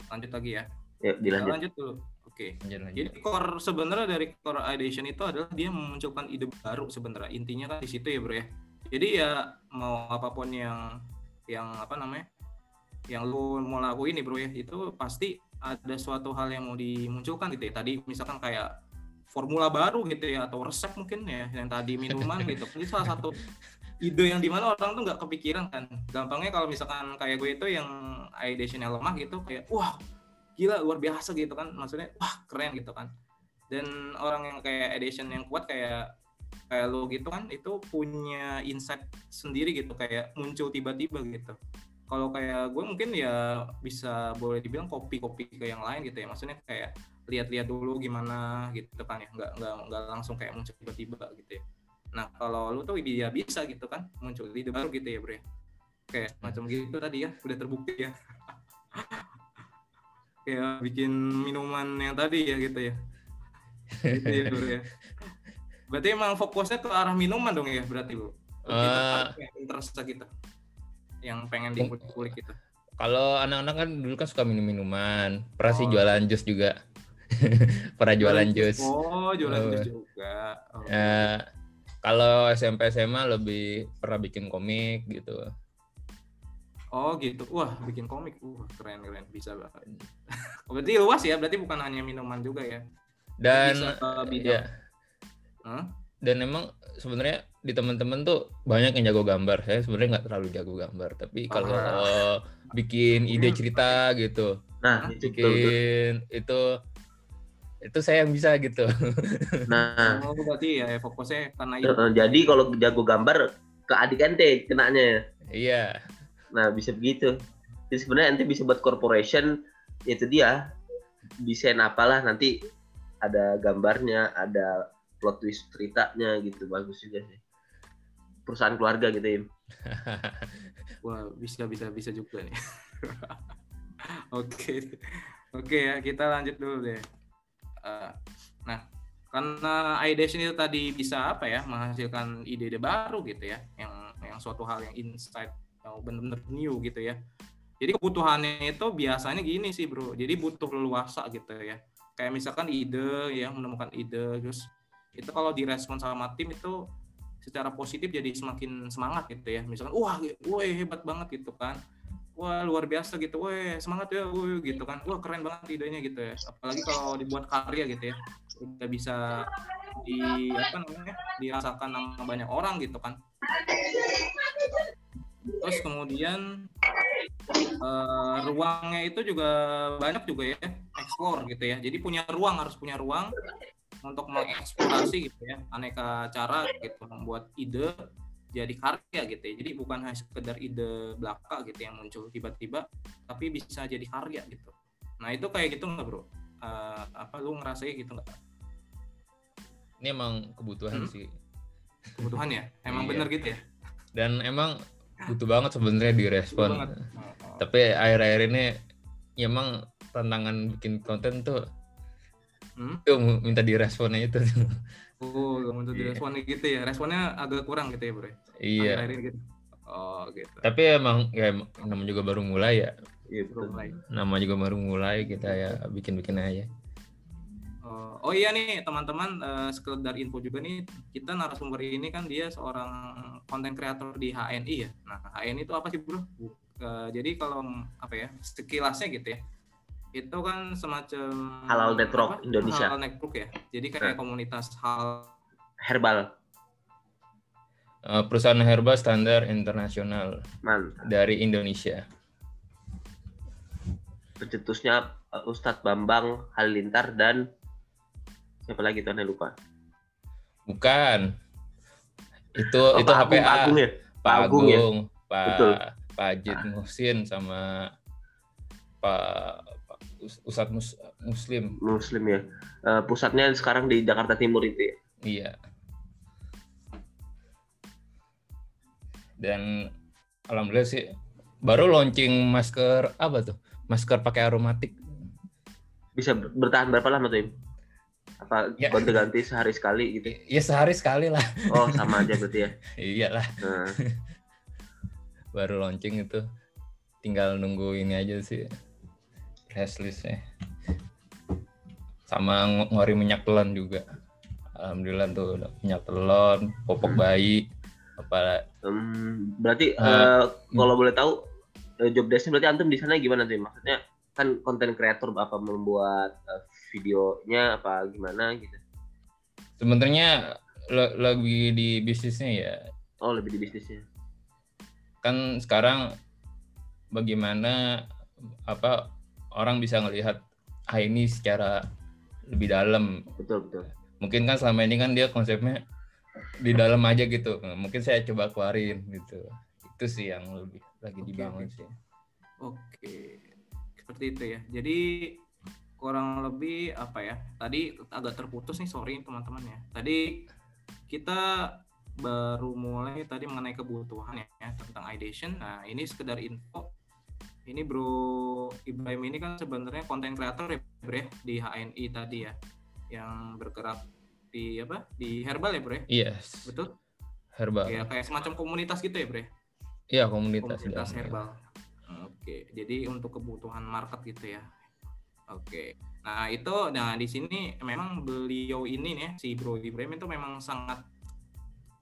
lanjut 0.07 0.31
lagi 0.31 0.51
ya 0.55 0.63
Yuk, 1.03 1.15
kita 1.19 1.23
dilanjut. 1.27 1.51
lanjut 1.51 1.71
dulu 1.75 1.93
oke 2.25 2.47
Lanjut, 2.63 2.79
lanjut. 2.81 2.95
Jadi 3.03 3.09
core 3.19 3.49
sebenarnya 3.59 4.07
dari 4.07 4.25
core 4.39 4.61
ideation 4.71 5.05
itu 5.05 5.21
adalah 5.21 5.51
dia 5.51 5.67
memunculkan 5.67 6.25
ide 6.25 6.47
baru 6.63 6.87
sebenarnya. 6.87 7.31
Intinya 7.31 7.65
kan 7.67 7.77
di 7.79 7.89
situ 7.89 8.07
ya, 8.07 8.19
Bro 8.19 8.33
ya. 8.33 8.45
Jadi 8.89 9.19
ya 9.19 9.57
mau 9.73 10.07
apa 10.07 10.31
pun 10.31 10.49
yang 10.53 11.01
yang 11.49 11.69
apa 11.77 11.97
namanya? 11.97 12.27
yang 13.05 13.21
lu 13.21 13.61
mau 13.61 13.77
lakuin 13.77 14.17
nih, 14.17 14.25
Bro 14.25 14.41
ya, 14.41 14.49
itu 14.49 14.89
pasti 14.97 15.37
ada 15.61 15.93
suatu 15.93 16.33
hal 16.33 16.49
yang 16.49 16.65
mau 16.65 16.73
dimunculkan 16.73 17.53
gitu 17.53 17.69
ya. 17.69 17.73
Tadi 17.77 18.01
misalkan 18.09 18.41
kayak 18.41 18.81
formula 19.29 19.69
baru 19.69 20.01
gitu 20.09 20.25
ya 20.25 20.49
atau 20.49 20.65
resep 20.65 20.89
mungkin 20.97 21.21
ya 21.29 21.45
yang 21.53 21.69
tadi 21.69 22.01
minuman 22.01 22.41
gitu. 22.49 22.65
Ini 22.65 22.85
salah 22.89 23.13
satu 23.13 23.29
ide 24.01 24.25
yang 24.25 24.41
di 24.41 24.49
mana 24.49 24.73
orang 24.73 24.97
tuh 24.97 25.05
nggak 25.05 25.21
kepikiran 25.21 25.69
kan. 25.69 25.85
Gampangnya 26.09 26.49
kalau 26.49 26.65
misalkan 26.65 27.13
kayak 27.21 27.37
gue 27.37 27.49
itu 27.61 27.65
yang 27.77 27.85
ideationnya 28.41 28.89
lemah 28.89 29.13
gitu 29.21 29.45
kayak 29.45 29.69
wah 29.69 30.01
gila 30.55 30.79
luar 30.81 30.97
biasa 30.99 31.35
gitu 31.35 31.51
kan 31.51 31.71
maksudnya 31.75 32.11
wah 32.15 32.33
keren 32.47 32.71
gitu 32.75 32.95
kan 32.95 33.11
dan 33.67 34.15
orang 34.19 34.47
yang 34.47 34.57
kayak 34.63 34.95
edition 34.95 35.27
yang 35.27 35.43
kuat 35.51 35.67
kayak 35.67 36.15
kayak 36.65 36.87
lo 36.89 37.05
gitu 37.07 37.27
kan 37.29 37.45
itu 37.53 37.77
punya 37.89 38.59
insight 38.65 39.05
sendiri 39.29 39.71
gitu 39.75 39.93
kayak 39.93 40.33
muncul 40.33 40.73
tiba-tiba 40.73 41.21
gitu. 41.25 41.53
Kalau 42.05 42.29
kayak 42.29 42.69
gue 42.69 42.83
mungkin 42.85 43.09
ya 43.17 43.65
bisa 43.81 44.37
boleh 44.37 44.61
dibilang 44.61 44.85
kopi-kopi 44.85 45.49
ke 45.49 45.65
yang 45.65 45.81
lain 45.81 46.05
gitu 46.05 46.21
ya. 46.21 46.27
Maksudnya 46.29 46.57
kayak 46.65 46.93
lihat-lihat 47.25 47.65
dulu 47.65 47.97
gimana 47.97 48.69
gitu 48.77 49.01
kan 49.05 49.21
ya. 49.21 49.29
Nggak 49.33 49.51
nggak 49.57 49.73
nggak 49.89 50.03
langsung 50.13 50.35
kayak 50.37 50.53
muncul 50.53 50.73
tiba-tiba 50.77 51.21
gitu 51.37 51.51
ya. 51.57 51.63
Nah 52.13 52.29
kalau 52.37 52.71
lu 52.73 52.81
tuh 52.85 52.97
dia 53.01 53.27
bisa 53.33 53.65
gitu 53.65 53.89
kan 53.89 54.05
muncul 54.21 54.49
ide 54.53 54.69
baru 54.69 54.87
gitu 54.93 55.09
ya 55.09 55.19
bro 55.19 55.33
ya 55.35 55.41
kayak 56.05 56.37
macam 56.37 56.69
gitu 56.69 56.95
tadi 57.01 57.25
ya 57.25 57.29
udah 57.41 57.57
terbukti 57.57 57.93
ya. 57.97 58.11
Kayak 60.45 60.77
bikin 60.85 61.09
minuman 61.41 61.97
yang 61.97 62.13
tadi 62.13 62.45
ya 62.45 62.55
gitu 62.61 62.93
ya. 62.93 62.93
Gitu 64.05 64.29
ya 64.29 64.43
bro 64.53 64.61
ya 64.61 64.81
berarti 65.85 66.07
emang 66.11 66.33
fokusnya 66.33 66.77
ke 66.77 66.89
arah 66.89 67.13
minuman 67.13 67.51
dong 67.51 67.65
ya 67.65 67.81
berarti 67.81 68.13
bu 68.13 68.33
kita 68.65 69.33
Eh. 69.37 69.61
interest 69.61 69.93
gitu 69.93 70.25
yang 71.21 71.45
pengen 71.47 71.73
dikulik-kulik 71.73 72.33
gitu 72.35 72.53
Kalau 72.95 73.35
anak-anak 73.35 73.75
kan 73.75 73.89
dulu 73.91 74.15
kan 74.15 74.23
suka 74.23 74.41
minum-minuman, 74.41 75.43
pernah 75.53 75.73
sih 75.73 75.83
Oh. 75.83 75.91
jualan 75.91 76.23
jus 76.25 76.41
juga. 76.41 76.79
pernah 77.99 78.15
jualan 78.15 78.47
jus. 78.49 78.79
oh 78.79 79.35
jualan 79.35 79.59
Oh. 79.59 79.69
jus 79.69 79.83
juga 79.85 80.55
oh. 80.71 80.85
Eh, 80.87 81.37
kalau 81.99 82.47
SMP 82.49 82.87
SMA 82.87 83.27
lebih 83.27 83.91
pernah 83.99 84.15
bikin 84.15 84.47
komik 84.47 85.03
gitu. 85.07 85.35
oh 86.87 87.19
gitu 87.19 87.43
wah 87.49 87.75
bikin 87.83 88.07
komik 88.07 88.39
uh 88.39 88.63
keren 88.73 89.03
keren 89.03 89.27
bisa 89.27 89.51
banget 89.51 89.99
berarti 90.71 90.91
luas 90.95 91.19
ya 91.19 91.35
berarti 91.35 91.57
bukan 91.57 91.75
hanya 91.77 91.99
minuman 91.99 92.39
juga 92.39 92.63
ya 92.63 92.79
Dan 93.35 93.75
Bisa 93.75 93.99
ke 93.99 94.09
bidang. 94.31 94.47
ya, 94.47 94.61
Dan 96.21 96.41
emang 96.41 96.71
sebenarnya 96.95 97.43
di 97.59 97.73
teman-teman 97.73 98.23
tuh 98.23 98.53
banyak 98.63 98.95
yang 98.95 99.11
jago 99.11 99.25
gambar. 99.25 99.65
Saya 99.65 99.83
sebenarnya 99.83 100.17
nggak 100.17 100.25
terlalu 100.29 100.47
jago 100.53 100.73
gambar, 100.77 101.09
tapi 101.19 101.49
kalau 101.49 101.75
Ah. 101.75 102.37
bikin 102.71 103.25
ide 103.25 103.51
cerita 103.51 104.13
gitu, 104.15 104.61
Nah, 104.79 105.09
itu 105.09 105.29
betul, 105.29 105.33
betul. 105.33 105.49
bikin 105.53 106.13
itu 106.29 106.61
itu 107.81 107.99
saya 108.01 108.25
yang 108.25 108.33
bisa 108.33 108.57
gitu. 108.57 108.85
Nah, 109.71 110.21
oh 110.25 110.33
berarti 110.33 110.81
ya 110.81 110.97
fokusnya 110.97 111.53
karena 111.53 111.75
itu 111.77 111.93
jadi 112.17 112.39
kalau 112.45 112.63
jago 112.73 113.01
gambar 113.05 113.37
ke 113.85 113.93
adik 113.93 114.21
ente 114.25 114.49
kenanya 114.65 115.03
ya. 115.03 115.19
Iya. 115.53 115.83
Nah, 116.49 116.73
bisa 116.73 116.89
begitu. 116.89 117.37
Jadi 117.91 117.97
sebenarnya 118.01 118.27
ente 118.33 118.43
bisa 118.49 118.65
buat 118.65 118.81
corporation 118.81 119.61
itu 120.09 120.25
dia 120.25 120.73
desain 121.41 121.77
apalah 121.77 122.25
nanti 122.25 122.61
ada 123.21 123.57
gambarnya, 123.61 124.33
ada 124.33 124.89
plot 125.25 125.41
twist 125.41 125.73
ceritanya 125.73 126.37
gitu 126.45 126.69
bagus 126.69 127.01
juga 127.01 127.25
sih. 127.25 127.41
Perusahaan 128.45 128.77
keluarga 128.77 129.09
gitu 129.09 129.25
ya. 129.25 129.41
Wah, 131.05 131.33
bisa 131.33 131.65
bisa 131.65 131.89
bisa 131.89 132.13
juga 132.13 132.45
nih. 132.45 132.53
Oke. 134.37 135.01
Oke 135.49 135.77
ya, 135.89 135.97
kita 135.97 136.29
lanjut 136.29 136.61
dulu 136.61 136.85
deh. 136.85 137.01
Eh, 137.81 138.11
nah, 138.69 138.85
karena 139.33 139.97
ideation 140.05 140.45
itu 140.45 140.53
tadi 140.53 140.93
bisa 140.93 141.33
apa 141.33 141.49
ya, 141.49 141.65
menghasilkan 141.65 142.45
ide-ide 142.45 142.77
baru 142.77 143.25
gitu 143.25 143.49
ya, 143.49 143.65
yang 143.81 144.13
yang 144.21 144.37
suatu 144.37 144.61
hal 144.61 144.85
yang 144.85 144.93
insight 144.93 145.49
yang 145.81 146.05
benar-benar 146.05 146.45
new 146.53 146.77
gitu 146.85 147.01
ya. 147.01 147.17
Jadi 147.81 147.91
kebutuhannya 147.97 148.71
itu 148.71 148.87
biasanya 148.93 149.41
gini 149.43 149.73
sih, 149.73 149.89
Bro. 149.89 150.15
Jadi 150.15 150.33
butuh 150.39 150.69
leluasa 150.71 151.27
gitu 151.33 151.51
ya. 151.59 151.81
Kayak 152.15 152.31
misalkan 152.31 152.71
ide 152.71 153.35
ya, 153.35 153.51
menemukan 153.51 153.91
ide 153.91 154.39
terus 154.39 154.63
itu 155.15 155.29
kalau 155.31 155.55
direspon 155.55 155.97
sama 155.97 156.35
tim 156.35 156.51
itu 156.51 156.85
secara 157.45 157.69
positif 157.69 158.09
jadi 158.09 158.33
semakin 158.33 158.89
semangat 158.89 159.29
gitu 159.29 159.47
ya. 159.53 159.61
Misalkan 159.63 159.93
wah 159.93 160.17
woi 160.49 160.73
hebat 160.73 161.05
banget 161.05 161.39
gitu 161.41 161.53
kan. 161.53 161.77
Wah 162.35 162.65
luar 162.67 162.89
biasa 162.89 163.15
gitu. 163.21 163.47
Woi 163.47 163.77
semangat 163.77 164.11
ya 164.11 164.25
woi 164.27 164.59
gitu 164.65 164.83
kan. 164.83 164.99
Wah 165.05 165.21
keren 165.21 165.45
banget 165.45 165.77
idenya 165.77 166.01
gitu 166.01 166.19
ya. 166.19 166.33
Apalagi 166.49 166.81
kalau 166.83 167.13
dibuat 167.15 167.45
karya 167.47 167.85
gitu 167.93 168.11
ya. 168.11 168.15
Udah 168.59 168.87
bisa 168.89 169.15
di 170.03 170.19
apa 170.51 170.83
namanya 170.83 171.15
dirasakan 171.39 171.89
sama 172.17 172.23
banyak 172.25 172.49
orang 172.49 172.81
gitu 172.81 172.97
kan. 172.97 173.15
Terus 175.45 175.77
kemudian 175.85 176.65
eh, 177.77 178.37
ruangnya 178.41 179.05
itu 179.05 179.21
juga 179.21 179.49
banyak 180.01 180.25
juga 180.25 180.57
ya. 180.57 180.59
Explore 180.97 181.45
gitu 181.53 181.63
ya. 181.63 181.77
Jadi 181.77 181.97
punya 182.01 182.25
ruang 182.25 182.57
harus 182.57 182.73
punya 182.73 182.97
ruang 182.97 183.29
untuk 184.05 184.25
mengeksplorasi 184.27 185.17
gitu 185.25 185.41
ya 185.41 185.57
aneka 185.69 186.29
cara 186.29 186.69
gitu 186.77 187.01
membuat 187.05 187.49
ide 187.55 187.89
jadi 188.49 188.71
karya 188.73 189.21
gitu 189.27 189.43
ya 189.43 189.53
jadi 189.57 189.71
bukan 189.73 189.99
hanya 190.01 190.15
sekedar 190.15 190.55
ide 190.57 190.87
belaka 191.15 191.59
gitu 191.63 191.79
yang 191.81 191.97
muncul 191.97 192.29
tiba-tiba 192.29 192.85
tapi 193.25 193.49
bisa 193.49 193.83
jadi 193.83 194.05
karya 194.05 194.45
gitu 194.45 194.69
nah 195.17 195.29
itu 195.29 195.47
kayak 195.47 195.75
gitu 195.75 195.85
nggak 195.85 196.05
bro 196.05 196.23
Eh, 196.55 197.03
apa 197.13 197.35
lu 197.37 197.51
ngerasain 197.55 197.93
gitu 197.93 198.15
nggak 198.15 198.25
Ini 199.97 200.07
emang 200.09 200.33
kebutuhan 200.55 201.03
Hmm. 201.03 201.09
sih. 201.09 201.27
kebutuhan 202.15 202.47
ya 202.47 202.63
emang 202.87 203.05
Iya. 203.05 203.09
bener 203.11 203.27
gitu 203.29 203.45
ya 203.51 203.57
Dan 204.13 204.39
emang 204.39 204.79
butuh 205.27 205.43
banget 205.45 205.75
sebenarnya 205.75 206.13
direspon. 206.15 206.79
Banget. 206.79 206.89
Oh, 206.95 207.19
oh. 207.19 207.57
Tapi 207.59 207.91
akhir-akhir 207.91 208.41
ini 208.47 208.63
ya 209.35 209.45
emang 209.45 209.83
tantangan 210.09 210.71
bikin 210.71 211.03
konten 211.03 211.43
tuh 211.43 211.67
Hmm? 212.75 212.99
tuh 213.01 213.15
minta 213.39 213.63
diresponnya 213.63 214.19
itu. 214.27 214.39
Oh, 215.23 215.63
untuk 215.79 215.95
Iya. 215.95 216.11
direspon 216.11 216.35
gitu 216.43 216.65
ya. 216.67 216.83
Responnya 216.83 217.33
agak 217.35 217.63
kurang 217.63 217.87
gitu 217.95 218.03
ya, 218.03 218.13
Bro. 218.13 218.27
iya. 218.59 218.83
Akhir-akhir 218.99 219.11
ini 219.11 219.23
gitu. 219.31 219.39
Oh, 219.85 220.27
gitu. 220.33 220.55
Tapi 220.59 220.81
emang 220.97 221.31
ya 221.31 221.55
namanya 221.81 222.07
juga 222.11 222.21
baru 222.21 222.41
mulai 222.43 222.83
ya. 222.83 222.91
Iya 223.25 223.43
Bro, 223.47 223.71
mulai. 223.71 223.95
Nama 224.11 224.35
juga 224.37 224.55
baru 224.59 224.75
mulai 224.75 225.23
kita 225.23 225.49
ya 225.49 225.71
bikin-bikin 225.87 226.35
aja. 226.35 226.65
Oh, 227.85 228.17
oh 228.19 228.33
iya 228.33 228.49
nih 228.49 228.81
teman-teman 228.81 229.37
eh, 229.39 229.69
sekedar 229.69 230.17
info 230.17 230.41
juga 230.41 230.57
nih 230.57 230.83
kita 231.13 231.37
narasumber 231.37 231.77
ini 231.79 232.09
kan 232.09 232.25
dia 232.25 232.49
seorang 232.49 233.13
konten 233.45 233.77
kreator 233.77 234.17
di 234.17 234.33
HNI 234.33 234.75
ya. 234.75 234.89
Nah 235.05 235.21
HNI 235.37 235.61
itu 235.63 235.73
apa 235.77 235.93
sih 235.93 236.01
bro? 236.01 236.17
Eh, 236.75 237.07
jadi 237.13 237.37
kalau 237.37 237.61
apa 238.01 238.13
ya 238.17 238.27
sekilasnya 238.41 239.07
gitu 239.13 239.37
ya 239.37 239.39
itu 240.15 240.37
kan 240.39 240.71
semacam 240.71 241.59
Halal 241.67 241.99
Network 241.99 242.39
apa? 242.39 242.47
Indonesia. 242.47 242.87
Halal 242.87 243.03
Network 243.03 243.33
ya. 243.35 243.47
Jadi 243.75 243.87
kayak 243.91 244.15
Nah. 244.15 244.17
komunitas 244.17 244.71
hal 244.79 245.27
Herbal. 245.75 246.31
Eh, 248.05 248.23
perusahaan 248.29 248.61
herbal 248.61 248.95
standar 248.95 249.43
internasional 249.43 250.39
dari 251.03 251.41
Indonesia. 251.41 252.05
Pencetusnya 254.35 255.09
uh, 255.31 255.43
Ustadz 255.47 255.81
Bambang 255.81 256.47
Halilintar 256.53 257.15
dan 257.15 257.49
siapa 258.61 258.83
lagi 258.83 259.01
tuh 259.01 259.11
aneh 259.11 259.25
lupa. 259.25 259.51
Bukan. 260.63 261.33
Itu 262.53 262.81
Oh, 262.95 262.99
itu 262.99 263.09
Pak 263.09 263.19
Agung, 263.25 263.35
HPA. 263.35 263.43
Pak 263.43 263.55
Agung 263.57 263.75
ya. 263.75 263.89
Pak 264.21 264.35
Agung 264.37 264.65
ya? 264.65 264.77
Agung, 264.79 264.97
Pak 265.25 265.45
Betul. 265.49 265.71
Pak 266.15 266.27
Ajit 266.31 266.59
Muhsin 266.71 267.17
sama 267.27 267.91
Pak, 269.01 269.74
Ustadz 270.43 270.69
Mus- 270.69 270.97
Muslim. 271.21 271.77
Muslim 271.79 272.23
ya. 272.25 272.39
Eh, 272.81 273.01
pusatnya 273.05 273.49
sekarang 273.51 273.85
di 273.85 274.01
Jakarta 274.01 274.33
Timur 274.33 274.61
itu 274.61 274.77
ya. 274.79 274.95
Iya. 275.21 275.49
Dan 279.35 279.91
alhamdulillah 280.47 280.87
sih 280.87 281.11
baru 281.59 281.89
launching 281.89 282.31
masker 282.47 283.13
apa 283.17 283.37
tuh? 283.43 283.57
Masker 283.85 284.21
pakai 284.21 284.47
aromatik. 284.47 284.95
Bisa 286.15 286.31
ber- 286.33 286.53
bertahan 286.55 286.89
berapa 286.89 287.09
lama 287.11 287.27
tuh? 287.27 287.39
Im? 287.43 287.49
Apa 288.35 288.73
Ya. 288.75 288.89
ganti-ganti 288.89 289.43
sehari 289.43 289.71
sekali 289.71 290.17
gitu? 290.19 290.29
Ya 290.55 290.61
sehari 290.63 290.95
sekali 290.95 291.27
lah. 291.29 291.43
Oh 291.69 291.91
sama 291.91 292.23
aja 292.23 292.33
berarti 292.35 292.59
ya. 292.65 292.69
Iyalah, 292.97 293.47
Nah, 293.61 293.87
baru 295.55 295.83
launching 295.83 296.23
itu. 296.23 296.41
Tinggal 297.21 297.57
nunggu 297.57 297.97
ini 297.97 298.13
aja 298.13 298.37
sih. 298.39 298.69
Press 299.75 299.99
listnya. 299.99 300.39
Sama 302.23 302.63
ng- 302.63 302.95
ngori 302.95 303.11
minyak 303.11 303.43
telon 303.43 303.75
juga. 303.75 304.07
Alhamdulillah 304.71 305.27
tuh 305.35 305.59
minyak 305.83 306.07
telon, 306.07 306.71
popok 306.87 307.11
Hmm. 307.11 307.19
bayi, 307.19 307.67
apa 308.15 308.63
em, 308.87 309.51
berarti 309.59 309.99
Eh, 309.99 309.99
eh, 309.99 310.43
kalau 310.71 310.95
boleh 310.95 311.11
tahu 311.11 311.43
eh, 311.99 312.07
job 312.15 312.31
desk 312.31 312.47
berarti 312.47 312.71
antum 312.71 312.87
di 312.87 312.95
sana 312.95 313.19
gimana 313.19 313.43
tuh? 313.43 313.59
Maksudnya 313.59 313.99
kan 314.31 314.63
konten 314.63 314.95
kreator 314.95 315.35
apa 315.35 315.59
membuat 315.59 316.39
eh, 316.47 316.61
videonya 316.95 317.75
apa 317.75 318.07
gimana 318.07 318.55
gitu? 318.55 318.79
sebenarnya 319.75 320.55
le- 320.87 321.15
lagi 321.19 321.75
di 321.75 321.99
bisnisnya 321.99 322.47
ya 322.47 322.75
Oh 323.19 323.35
lebih 323.35 323.51
di 323.51 323.59
bisnisnya. 323.59 324.07
kan 325.19 325.59
sekarang 325.59 326.15
bagaimana 327.11 328.05
apa 328.63 329.11
orang 329.55 329.79
bisa 329.81 330.03
ngelihat 330.03 330.43
ah 330.85 330.99
ini 331.01 331.25
secara 331.25 331.81
lebih 332.51 332.69
dalam 332.69 333.25
Betul 333.39 333.65
betul. 333.65 333.83
mungkin 334.21 334.45
kan 334.45 334.59
selama 334.61 334.85
ini 334.85 334.95
kan 335.01 335.17
dia 335.17 335.33
konsepnya 335.33 335.81
di 336.59 336.75
dalam 336.75 337.01
aja 337.07 337.25
gitu 337.25 337.63
mungkin 337.79 338.03
saya 338.03 338.21
coba 338.27 338.51
keluarin 338.51 339.01
gitu 339.09 339.39
itu 339.95 340.05
sih 340.05 340.29
yang 340.29 340.43
lebih 340.53 340.83
lagi 340.99 341.19
Oke, 341.23 341.27
dibangun 341.31 341.65
oke. 341.65 341.73
sih 341.73 341.87
Oke, 342.63 343.43
seperti 343.99 344.23
itu 344.31 344.43
ya. 344.55 344.59
Jadi 344.71 344.99
kurang 345.99 346.39
lebih 346.39 346.95
apa 346.95 347.19
ya? 347.19 347.35
Tadi 347.59 347.99
agak 348.07 348.39
terputus 348.39 348.79
nih, 348.79 348.87
sorry 348.87 349.19
teman-teman 349.19 349.67
ya. 349.67 349.77
Tadi 349.91 350.47
kita 351.11 351.67
baru 352.15 352.71
mulai 352.71 353.27
tadi 353.27 353.43
mengenai 353.43 353.75
kebutuhan 353.75 354.39
ya, 354.39 354.47
ya, 354.63 354.71
tentang 354.79 355.03
ideation. 355.11 355.59
Nah 355.59 355.83
ini 355.83 356.07
sekedar 356.07 356.39
info. 356.39 356.94
Ini 357.65 357.81
Bro 357.81 358.69
Ibrahim 358.85 359.21
ini 359.25 359.37
kan 359.41 359.57
sebenarnya 359.57 360.05
konten 360.05 360.37
kreator 360.37 360.69
ya, 360.69 360.79
Bro 361.01 361.17
ya, 361.17 361.25
di 361.41 361.55
HNI 361.57 362.05
tadi 362.13 362.37
ya, 362.45 362.53
yang 363.09 363.57
bergerak 363.57 364.05
di 364.53 364.77
apa? 364.77 365.09
Di 365.17 365.41
herbal 365.41 365.73
ya, 365.73 365.81
Bro 365.81 365.95
ya? 365.97 366.03
yes 366.05 366.69
Betul? 366.69 366.93
herbal 367.57 367.87
Ya 367.89 368.05
kayak 368.05 368.25
semacam 368.29 368.53
komunitas 368.53 369.01
gitu 369.01 369.17
ya, 369.17 369.25
Bro 369.25 369.39
ya? 369.41 369.47
iya 370.05 370.25
komunitas, 370.29 370.77
komunitas 370.77 371.09
herbal. 371.17 371.57
Oke, 372.29 372.69
jadi 372.69 373.09
untuk 373.09 373.41
kebutuhan 373.41 373.81
market 373.81 374.21
gitu 374.21 374.53
ya. 374.53 374.61
Oke. 375.49 375.97
Nah, 376.21 376.45
itu 376.53 376.93
nah 376.93 377.17
di 377.17 377.25
sini 377.25 377.73
memang 377.81 378.21
beliau 378.21 378.85
ini 378.85 379.17
nih 379.17 379.41
si 379.41 379.57
Bro 379.57 379.81
Ibrahim 379.81 380.21
itu 380.21 380.29
memang 380.29 380.61
sangat 380.61 381.01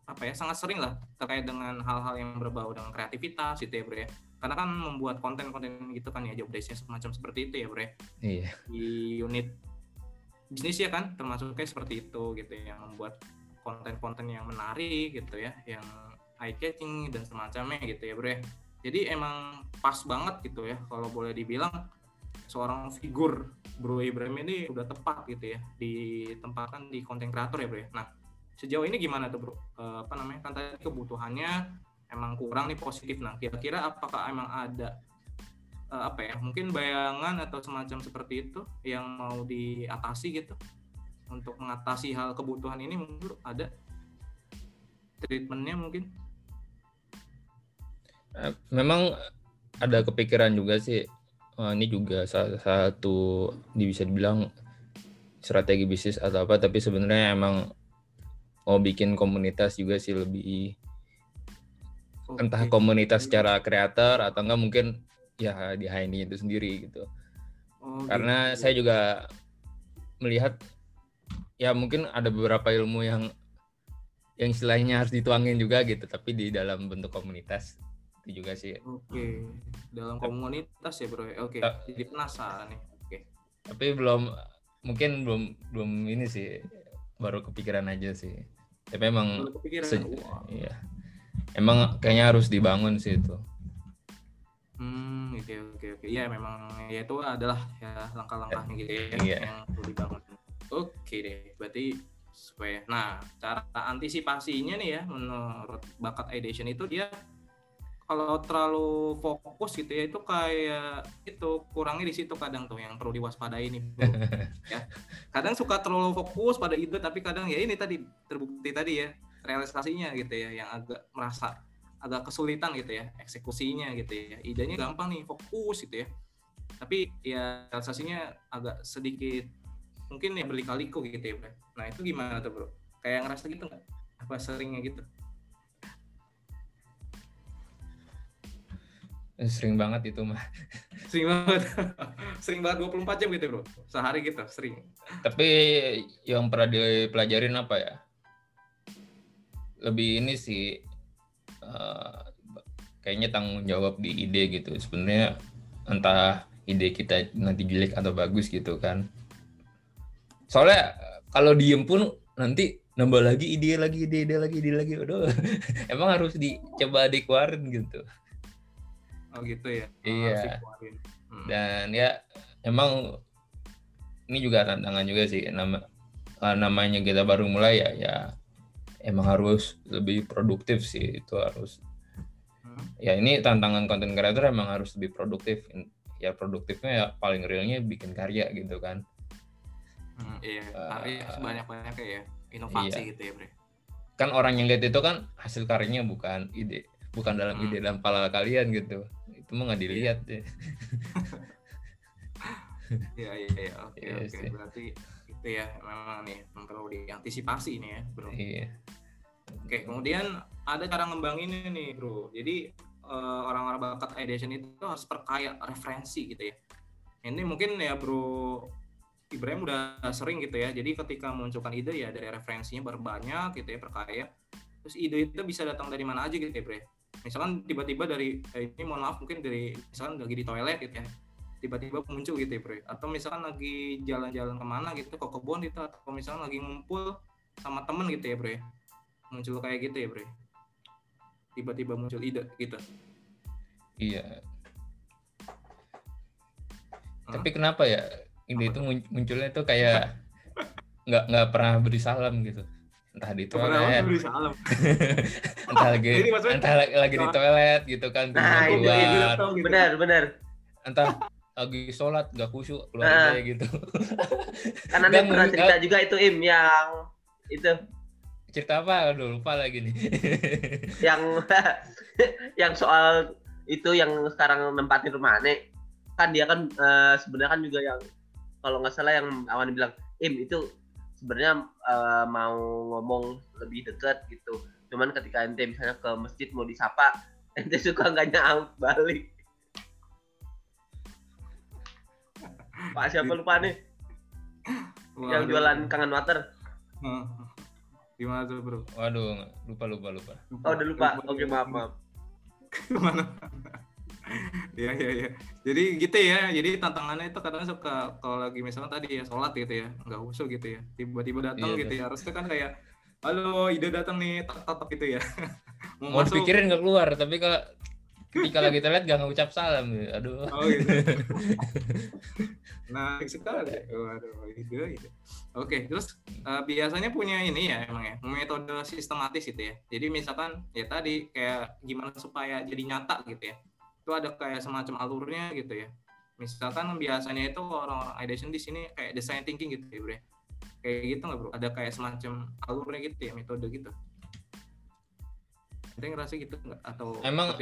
apa 0.03 0.27
ya, 0.27 0.35
sangat 0.35 0.59
sering 0.59 0.83
lah 0.83 0.99
terkait 1.15 1.47
dengan 1.47 1.79
hal-hal 1.79 2.19
yang 2.19 2.35
berbau 2.35 2.75
dengan 2.75 2.91
kreativitas 2.91 3.63
gitu 3.63 3.71
ya, 3.79 3.83
Bro 3.87 3.97
ya. 4.03 4.09
Karena 4.43 4.59
kan 4.59 4.67
membuat 4.75 5.23
konten-konten 5.23 5.95
gitu 5.95 6.11
kan 6.11 6.27
ya 6.27 6.35
job 6.35 6.51
desk-nya 6.51 6.75
semacam 6.75 7.15
seperti 7.15 7.47
itu 7.47 7.55
ya, 7.63 7.67
Bro 7.71 7.79
ya. 7.79 7.89
iya 8.19 8.49
Di 8.67 8.87
unit 9.23 9.47
bisnis 10.51 10.83
ya 10.83 10.91
kan 10.91 11.15
termasuk 11.15 11.55
kayak 11.55 11.71
seperti 11.71 12.03
itu 12.03 12.35
gitu 12.35 12.51
ya, 12.51 12.75
yang 12.75 12.83
membuat 12.83 13.23
konten-konten 13.63 14.27
yang 14.27 14.43
menarik 14.43 15.15
gitu 15.15 15.39
ya, 15.39 15.55
yang 15.63 15.87
eye 16.43 16.59
catching 16.59 17.07
dan 17.07 17.23
semacamnya 17.23 17.79
gitu 17.87 18.03
ya, 18.03 18.13
Bro 18.19 18.27
ya. 18.27 18.39
Jadi 18.83 18.99
emang 19.07 19.63
pas 19.79 19.95
banget 20.03 20.51
gitu 20.51 20.67
ya 20.67 20.75
kalau 20.91 21.07
boleh 21.07 21.31
dibilang 21.31 21.71
seorang 22.51 22.91
figur 22.91 23.55
Bro 23.79 24.03
Ibrahim 24.03 24.43
ini 24.45 24.67
udah 24.69 24.85
tepat 24.85 25.25
gitu 25.25 25.55
ya 25.55 25.59
ditempatkan 25.79 26.91
di 26.91 27.01
konten 27.01 27.33
kreator 27.33 27.63
ya 27.63 27.67
bro 27.71 27.79
ya. 27.79 27.87
Nah 27.95 28.05
sejauh 28.53 28.85
ini 28.85 29.01
gimana 29.01 29.31
tuh 29.33 29.39
bro? 29.41 29.53
Eh, 29.79 29.97
apa 30.05 30.13
namanya 30.13 30.45
kan 30.45 30.51
tadi 30.53 30.77
kebutuhannya 30.83 31.51
emang 32.13 32.37
kurang 32.37 32.69
nih 32.69 32.77
positif. 32.77 33.17
Nah 33.17 33.35
kira-kira 33.41 33.81
apakah 33.89 34.29
emang 34.29 34.45
ada 34.47 35.01
eh, 35.89 36.03
apa 36.05 36.21
ya 36.21 36.37
mungkin 36.37 36.69
bayangan 36.69 37.41
atau 37.41 37.59
semacam 37.59 37.99
seperti 37.99 38.47
itu 38.49 38.61
yang 38.85 39.03
mau 39.17 39.41
diatasi 39.43 40.37
gitu 40.37 40.53
untuk 41.33 41.57
mengatasi 41.57 42.13
hal 42.13 42.37
kebutuhan 42.37 42.77
ini 42.77 42.93
mungkin 42.93 43.33
ada 43.41 43.73
treatmentnya 45.25 45.73
mungkin? 45.73 46.05
Eh, 48.37 48.53
memang 48.69 49.17
ada 49.81 50.05
kepikiran 50.05 50.53
juga 50.53 50.77
sih 50.77 51.01
eh, 51.57 51.71
ini 51.73 51.85
juga 51.89 52.29
salah 52.29 52.61
satu 52.61 53.49
bisa 53.73 54.05
dibilang 54.05 54.49
strategi 55.43 55.83
bisnis 55.83 56.21
atau 56.21 56.47
apa 56.47 56.55
tapi 56.55 56.79
sebenarnya 56.79 57.35
emang 57.35 57.67
mau 58.63 58.79
bikin 58.79 59.19
komunitas 59.19 59.75
juga 59.75 59.99
sih 59.99 60.15
lebih 60.15 60.79
entah 62.39 62.63
Oke. 62.65 62.71
komunitas 62.71 63.25
secara 63.29 63.59
kreator 63.59 64.21
atau 64.21 64.41
enggak 64.41 64.59
mungkin 64.59 64.85
ya 65.37 65.73
di 65.73 65.85
HNI 65.89 66.29
itu 66.29 66.35
sendiri 66.39 66.89
gitu 66.89 67.05
Oh, 67.83 68.07
karena 68.07 68.53
gitu. 68.53 68.59
saya 68.63 68.73
juga 68.79 68.97
melihat 70.23 70.55
ya 71.59 71.75
mungkin 71.75 72.07
ada 72.09 72.31
beberapa 72.31 72.71
ilmu 72.71 73.03
yang 73.03 73.23
yang 74.39 74.49
istilahnya 74.49 75.03
harus 75.03 75.13
dituangin 75.13 75.59
juga 75.61 75.85
gitu 75.85 76.09
tapi 76.09 76.33
di 76.33 76.49
dalam 76.49 76.89
bentuk 76.89 77.13
komunitas 77.13 77.77
itu 78.23 78.41
juga 78.41 78.55
sih 78.55 78.79
Oke, 78.87 79.45
dalam 79.91 80.17
komunitas 80.17 80.95
ya 80.97 81.07
bro. 81.11 81.27
Oke, 81.43 81.59
Ta- 81.59 81.83
jadi 81.85 82.07
penasaran 82.07 82.71
nih. 82.71 82.79
Oke, 83.03 83.17
tapi 83.67 83.85
belum 83.93 84.31
mungkin 84.87 85.27
belum 85.27 85.41
belum 85.75 85.89
ini 86.07 86.25
sih 86.25 86.63
baru 87.19 87.43
kepikiran 87.45 87.87
aja 87.87 88.11
sih 88.15 88.35
tapi 88.87 89.11
emang 89.11 89.43
Baru 89.43 89.59
kepikiran. 89.59 89.87
se- 89.87 90.07
Wah. 90.07 90.43
iya 90.51 90.73
emang 91.53 91.97
kayaknya 92.01 92.29
harus 92.33 92.47
dibangun 92.47 92.97
sih 92.97 93.17
itu 93.17 93.35
Hmm, 94.73 95.37
oke 95.37 95.53
oke 95.77 95.87
oke. 96.01 96.07
Ya 96.09 96.25
memang 96.25 96.65
ya 96.89 97.05
itu 97.05 97.15
adalah 97.21 97.61
ya 97.77 98.09
langkah-langkahnya 98.17 98.73
gitu 98.73 98.91
ya 98.91 99.05
Iya. 99.21 99.37
yang 99.47 99.57
perlu 99.69 99.85
dibangun. 99.85 100.21
Oke 100.73 101.15
deh, 101.21 101.39
berarti 101.61 101.85
supaya 102.33 102.81
nah 102.89 103.21
cara 103.37 103.61
antisipasinya 103.93 104.73
nih 104.81 104.89
ya 104.97 105.01
menurut 105.05 105.85
bakat 106.01 106.33
ideation 106.33 106.65
itu 106.65 106.89
dia 106.89 107.05
kalau 108.03 108.41
terlalu 108.41 109.15
fokus 109.21 109.77
gitu 109.77 109.93
ya 109.93 110.09
itu 110.09 110.19
kayak 110.25 111.05
itu 111.23 111.49
kurangnya 111.71 112.09
di 112.09 112.15
situ 112.17 112.33
kadang 112.35 112.65
tuh 112.65 112.81
yang 112.81 112.97
perlu 112.97 113.13
diwaspadai 113.13 113.69
nih 113.69 113.81
bro. 113.93 114.03
ya 114.73 114.89
kadang 115.29 115.53
suka 115.53 115.77
terlalu 115.79 116.11
fokus 116.17 116.57
pada 116.57 116.73
ide 116.73 116.97
tapi 116.97 117.21
kadang 117.21 117.45
ya 117.45 117.61
ini 117.61 117.77
tadi 117.77 118.01
terbukti 118.27 118.73
tadi 118.73 118.93
ya 119.05 119.13
realisasinya 119.43 120.15
gitu 120.15 120.33
ya 120.33 120.63
yang 120.63 120.69
agak 120.71 121.03
merasa 121.11 121.59
agak 122.03 122.27
kesulitan 122.27 122.75
gitu 122.75 122.99
ya 122.99 123.11
eksekusinya 123.19 123.95
gitu 123.95 124.11
ya. 124.11 124.39
Idenya 124.43 124.75
gampang 124.75 125.11
nih 125.11 125.23
fokus 125.23 125.83
gitu 125.87 126.03
ya. 126.03 126.07
Tapi 126.79 127.11
ya 127.23 127.67
realisasinya 127.71 128.33
agak 128.51 128.83
sedikit 128.83 129.47
mungkin 130.11 130.35
ya 130.35 130.45
berlikaliku 130.47 131.03
gitu 131.07 131.23
ya 131.23 131.35
bro. 131.39 131.51
Nah 131.79 131.85
itu 131.87 131.99
gimana 132.03 132.43
tuh 132.43 132.51
bro? 132.51 132.67
Kayak 132.99 133.27
ngerasa 133.27 133.45
gitu 133.51 133.63
nggak? 133.67 133.83
Apa 134.23 134.35
seringnya 134.39 134.79
gitu? 134.83 135.03
Eh, 139.33 139.49
sering 139.49 139.75
banget 139.75 140.13
itu 140.13 140.21
mah 140.23 140.39
sering 141.11 141.27
banget. 141.27 141.61
Sering 142.43 142.59
banget 142.59 142.83
24 142.83 143.19
jam 143.23 143.29
gitu 143.31 143.45
bro. 143.47 143.61
Sehari 143.87 144.19
gitu 144.23 144.43
sering. 144.51 144.83
Tapi 145.23 145.47
yang 146.27 146.51
pernah 146.51 146.67
dipelajarin 146.67 147.55
apa 147.55 147.75
ya 147.79 147.93
lebih 149.83 150.23
ini 150.23 150.33
sih 150.39 150.79
eh, 151.61 152.19
kayaknya 153.03 153.29
tanggung 153.29 153.67
jawab 153.67 153.99
di 153.99 154.23
ide 154.23 154.47
gitu. 154.49 154.71
Sebenarnya 154.79 155.35
entah 155.91 156.47
ide 156.63 156.95
kita 156.95 157.27
nanti 157.35 157.67
jelek 157.67 157.91
atau 157.99 158.15
bagus 158.15 158.47
gitu 158.47 158.79
kan. 158.79 159.11
Soalnya 160.47 160.95
kalau 161.35 161.51
diem 161.51 161.83
pun 161.83 162.15
nanti 162.39 162.79
nambah 162.95 163.25
lagi 163.25 163.57
ide 163.57 163.75
lagi 163.75 164.07
ide 164.07 164.23
ide 164.23 164.35
lagi 164.39 164.57
ide 164.63 164.71
lagi. 164.71 164.93
Udah 164.95 165.27
emang 165.93 166.09
harus 166.15 166.33
dicoba 166.39 167.11
dikeluarin 167.11 167.67
gitu. 167.67 167.99
Oh 169.35 169.41
gitu 169.43 169.67
ya? 169.67 169.87
Oh, 169.89 170.07
Iya. 170.07 170.61
Hmm. 171.33 171.49
dan 171.49 171.89
ya 171.89 172.21
emang 172.61 173.17
ini 174.29 174.39
juga 174.39 174.63
tantangan 174.63 175.03
juga 175.03 175.25
sih. 175.27 175.43
Nama 175.49 175.81
eh, 176.39 176.55
namanya 176.55 177.01
kita 177.03 177.25
baru 177.27 177.49
mulai 177.49 177.81
ya 177.81 177.89
ya 177.97 178.15
emang 179.03 179.27
harus 179.27 179.75
lebih 179.85 180.25
produktif 180.25 180.81
sih 180.83 181.19
itu 181.19 181.35
harus 181.37 181.77
Hmm. 182.63 182.79
ya 182.95 183.19
ini 183.19 183.43
tantangan 183.43 183.91
konten 183.91 184.15
creator 184.15 184.47
emang 184.47 184.71
harus 184.71 184.95
lebih 184.95 185.11
produktif 185.11 185.67
ya 186.15 186.31
produktifnya 186.31 186.91
ya 186.95 187.05
paling 187.19 187.43
realnya 187.43 187.83
bikin 187.83 188.15
karya 188.15 188.47
gitu 188.55 188.79
kan 188.79 189.03
Hmm, 190.13 190.37
iya, 190.39 190.63
Eh, 190.71 190.87
karya 190.93 191.25
sebanyak 191.27 191.65
banyaknya 191.65 192.05
ya, 192.05 192.21
inovasi 192.53 193.01
iya. 193.01 193.09
gitu 193.11 193.21
ya, 193.27 193.31
Bre. 193.35 193.47
kan 194.15 194.29
orang 194.31 194.55
yang 194.61 194.69
lihat 194.69 194.85
itu 194.85 194.99
kan 195.01 195.25
hasil 195.35 195.65
karyanya 195.67 196.05
bukan 196.05 196.47
ide 196.53 196.85
bukan 197.11 197.33
dalam 197.35 197.57
Hmm. 197.59 197.65
ide 197.67 197.81
dalam 197.81 197.97
kepala 197.99 198.29
kalian 198.31 198.71
gitu 198.71 199.03
itu 199.33 199.51
mah 199.51 199.73
nggak 199.73 199.81
dilihat 199.83 200.17
deh 200.23 200.45
Iya, 203.17 203.31
iya, 203.35 203.49
iya. 203.57 203.73
Oke, 203.89 203.99
Iya 204.05 204.15
oke. 204.21 204.39
Berarti 204.53 204.85
ya 205.47 205.67
memang 205.79 206.23
nih 206.27 206.45
perlu 206.53 206.87
diantisipasi 206.87 207.79
nih 207.79 207.89
ya, 207.89 208.01
Bro. 208.15 208.29
iya 208.31 208.67
Oke, 209.63 209.85
kemudian 209.85 210.41
ada 210.65 210.85
cara 210.89 211.07
ngembanginnya 211.07 211.69
nih, 211.69 211.93
Bro. 211.95 212.33
Jadi 212.33 212.71
eh, 213.03 213.41
orang-orang 213.47 213.79
bakat 213.97 214.17
ideation 214.19 214.51
itu 214.51 214.83
harus 214.83 215.05
perkaya 215.05 215.55
referensi 215.61 216.25
gitu 216.29 216.49
ya. 216.49 216.55
Ini 217.23 217.43
mungkin 217.47 217.79
ya, 217.79 217.95
Bro 217.95 218.67
Ibrahim 219.33 219.65
udah 219.65 220.03
sering 220.13 220.43
gitu 220.43 220.57
ya. 220.59 220.69
Jadi 220.69 220.93
ketika 220.93 221.31
munculkan 221.33 221.73
ide 221.73 221.95
ya 221.95 222.13
dari 222.13 222.29
referensinya 222.29 222.93
berbanyak 222.93 223.57
gitu 223.57 223.69
ya, 223.77 223.79
perkaya. 223.79 224.25
Terus 224.83 224.95
ide 224.99 225.31
itu 225.31 225.41
bisa 225.47 225.63
datang 225.63 225.87
dari 225.87 226.03
mana 226.03 226.27
aja 226.27 226.35
gitu 226.35 226.51
ya, 226.51 226.63
Bre. 226.63 226.79
Misalkan 227.23 227.63
tiba-tiba 227.63 228.03
dari 228.03 228.43
eh, 228.53 228.73
ini 228.75 228.83
mohon 228.83 229.05
maaf 229.05 229.21
mungkin 229.23 229.39
dari 229.39 229.71
misalkan 229.71 230.19
lagi 230.19 230.35
di 230.35 230.45
toilet 230.45 230.77
gitu 230.83 230.95
ya. 230.99 231.05
Tiba-tiba 231.63 232.03
muncul 232.03 232.35
gitu 232.35 232.51
ya, 232.51 232.59
Bre. 232.59 232.83
Atau 232.83 233.07
misalkan 233.07 233.47
lagi 233.47 234.03
jalan-jalan 234.03 234.59
ke 234.59 234.65
mana 234.67 234.91
gitu 234.99 235.15
ke 235.15 235.27
kebun 235.31 235.63
gitu 235.63 235.79
atau 235.79 236.11
misalkan 236.11 236.43
lagi 236.43 236.59
ngumpul 236.59 237.15
sama 237.63 237.87
temen 237.87 238.11
gitu 238.11 238.27
ya, 238.27 238.35
Bre 238.35 238.59
muncul 239.33 239.57
kayak 239.57 239.89
gitu 239.89 239.97
ya 240.05 240.07
bre 240.13 240.25
tiba-tiba 241.57 241.97
muncul 241.97 242.21
ide 242.21 242.45
gitu 242.61 242.77
iya 243.97 244.45
Hah? 247.25 247.33
tapi 247.41 247.49
kenapa 247.49 247.89
ya 247.89 248.05
ide 248.45 248.69
itu 248.69 248.79
mun- 248.79 249.07
munculnya 249.09 249.49
tuh 249.49 249.65
kayak 249.65 250.13
nggak 251.09 251.23
nggak 251.33 251.47
pernah 251.49 251.73
beri 251.81 251.99
salam 251.99 252.45
gitu 252.45 252.61
entah 253.13 253.33
di 253.33 253.45
toilet 253.49 254.05
beri 254.05 254.21
salam 254.21 254.53
entah 255.73 255.89
lagi 255.97 256.13
entah 256.29 256.73
lagi, 256.77 256.93
lagi 256.93 257.15
di 257.17 257.27
toilet 257.33 257.81
gitu 257.89 258.07
kan 258.13 258.25
Nah, 258.33 258.65
itu, 258.69 258.85
itu. 258.85 259.45
Gitu. 259.57 259.65
Benar, 259.65 259.89
benar. 259.97 260.23
entah 260.85 261.05
lagi 261.53 261.93
sholat 261.93 262.33
gak 262.33 262.49
khusyuk 262.49 262.89
keluar 262.89 263.05
Nah. 263.09 263.37
aja 263.37 263.41
gitu. 263.45 263.67
Karena 264.91 265.07
dia 265.13 265.23
pernah 265.25 265.47
cerita 265.49 265.75
juga 265.77 265.97
itu 266.01 266.15
Im 266.17 266.37
yang 266.41 266.87
itu. 267.49 267.71
Cerita 268.53 268.81
apa? 268.81 269.13
Aduh 269.13 269.37
lupa 269.37 269.57
lagi 269.57 269.81
nih. 269.81 269.95
Yang 271.07 271.21
yang 272.61 272.73
soal 272.77 273.33
itu 273.65 273.95
yang 273.97 274.11
sekarang 274.33 274.75
nempatin 274.77 275.13
rumah 275.13 275.39
aneh 275.41 275.71
kan 276.13 276.29
dia 276.29 276.45
kan 276.45 276.69
eh, 276.69 277.15
sebenarnya 277.17 277.51
kan 277.57 277.61
juga 277.65 277.79
yang 277.81 277.99
kalau 278.61 278.77
nggak 278.85 278.93
salah 278.93 279.17
yang 279.17 279.49
awan 279.49 279.73
bilang 279.73 279.89
im 280.21 280.37
itu 280.37 280.69
sebenarnya 281.17 281.65
eh, 281.65 282.25
mau 282.29 282.53
ngomong 282.97 283.41
lebih 283.65 283.89
dekat 283.89 284.21
gitu. 284.29 284.61
Cuman 284.93 285.09
ketika 285.09 285.41
ente 285.41 285.65
misalnya 285.65 285.97
ke 285.97 286.09
masjid 286.17 286.49
mau 286.53 286.65
disapa 286.69 287.17
ente 287.57 287.77
suka 287.81 288.13
nggak 288.13 288.29
nyaut 288.37 288.69
balik 288.77 289.32
Pak 292.91 293.07
siapa 293.07 293.31
lupa 293.31 293.63
nih? 293.63 293.73
Yang 295.15 295.41
Waduh. 295.45 295.49
jualan 295.49 295.77
kangen 295.87 296.11
water. 296.11 296.37
Hmm. 296.99 297.23
gimana 298.13 298.45
tuh 298.45 298.61
bro? 298.61 298.79
Waduh 298.95 299.47
lupa 299.67 299.83
lupa 299.87 300.07
lupa. 300.11 300.33
Oh 300.63 300.71
udah 300.71 300.85
lupa. 300.85 301.07
Oke 301.23 301.43
maaf 301.43 301.67
maaf. 301.67 301.91
Gimana? 302.87 303.23
ya 304.73 304.89
ya 304.95 305.09
ya 305.13 305.27
jadi 305.61 305.83
gitu 305.99 306.17
ya 306.17 306.49
jadi 306.49 306.79
tantangannya 306.81 307.29
itu 307.29 307.37
kadang 307.43 307.61
suka 307.67 308.17
kalau 308.17 308.41
lagi 308.41 308.63
misalnya 308.65 308.89
tadi 308.97 309.19
ya 309.19 309.23
sholat 309.27 309.51
gitu 309.53 309.85
ya 309.85 309.87
nggak 310.07 310.21
usul 310.23 310.47
gitu 310.47 310.79
ya. 310.79 310.81
Tiba-tiba 310.95 311.53
datang 311.53 311.75
Iya, 311.75 311.79
gitu 311.85 311.93
ya 311.99 312.03
harusnya 312.07 312.31
kan 312.31 312.45
kayak 312.47 312.71
halo 313.21 313.67
ide 313.69 313.87
datang 313.91 314.17
nih 314.17 314.43
tak 314.47 314.63
tak 314.63 314.75
tak 314.79 314.87
gitu 314.95 315.05
ya. 315.17 315.21
Mau 316.01 316.23
dipikirin 316.23 316.71
nggak 316.71 316.81
keluar 316.81 317.07
tapi 317.13 317.35
kalau 318.33 318.49
ketika 318.49 318.59
lagi 318.65 318.79
toilet 318.81 319.03
gak 319.05 319.19
ngucap 319.21 319.49
salam 319.53 319.85
gitu. 319.93 320.09
aduh 320.09 320.49
Oh 320.49 320.65
gitu. 320.65 320.89
nah 322.93 323.21
sekali. 323.21 323.73
Waduh, 323.89 324.49
ide 324.57 324.81
ide. 324.97 325.09
Oke, 325.53 325.85
terus 325.85 326.17
eh, 326.25 326.61
biasanya 326.65 327.13
punya 327.13 327.41
ini 327.45 327.69
ya 327.69 327.85
emang 327.85 328.03
ya 328.05 328.15
metode 328.25 328.73
sistematis 328.89 329.45
gitu 329.45 329.61
ya. 329.61 329.73
Jadi 329.89 330.09
misalkan 330.09 330.65
ya 330.73 330.89
tadi 330.89 331.29
kayak 331.29 331.77
gimana 331.85 332.13
supaya 332.17 332.65
jadi 332.65 332.81
nyata 332.89 333.21
gitu 333.29 333.53
ya. 333.53 333.55
Itu 334.01 334.11
ada 334.17 334.33
kayak 334.33 334.65
semacam 334.65 334.97
alurnya 334.97 335.53
gitu 335.53 335.85
ya. 335.85 335.89
Misalkan 336.41 336.97
biasanya 336.97 337.53
itu 337.53 337.61
orang-orang 337.61 338.17
ideation 338.25 338.49
di 338.49 338.57
sini 338.57 338.89
kayak 338.97 339.13
design 339.13 339.45
thinking 339.45 339.69
gitu 339.77 339.85
ya, 339.87 340.01
Bre. 340.01 340.17
Kayak 340.81 340.99
gitu 341.15 341.23
nggak, 341.29 341.39
Bro? 341.39 341.49
Ada 341.53 341.67
kayak 341.71 341.91
semacam 341.93 342.33
alurnya 342.65 342.99
gitu 343.07 343.21
ya, 343.29 343.31
metode 343.37 343.65
gitu. 343.69 343.91
Ente 345.93 346.05
ngerasa 346.09 346.33
gitu 346.35 346.57
nggak? 346.57 346.81
Atau 346.81 347.21
Emang-? 347.21 347.53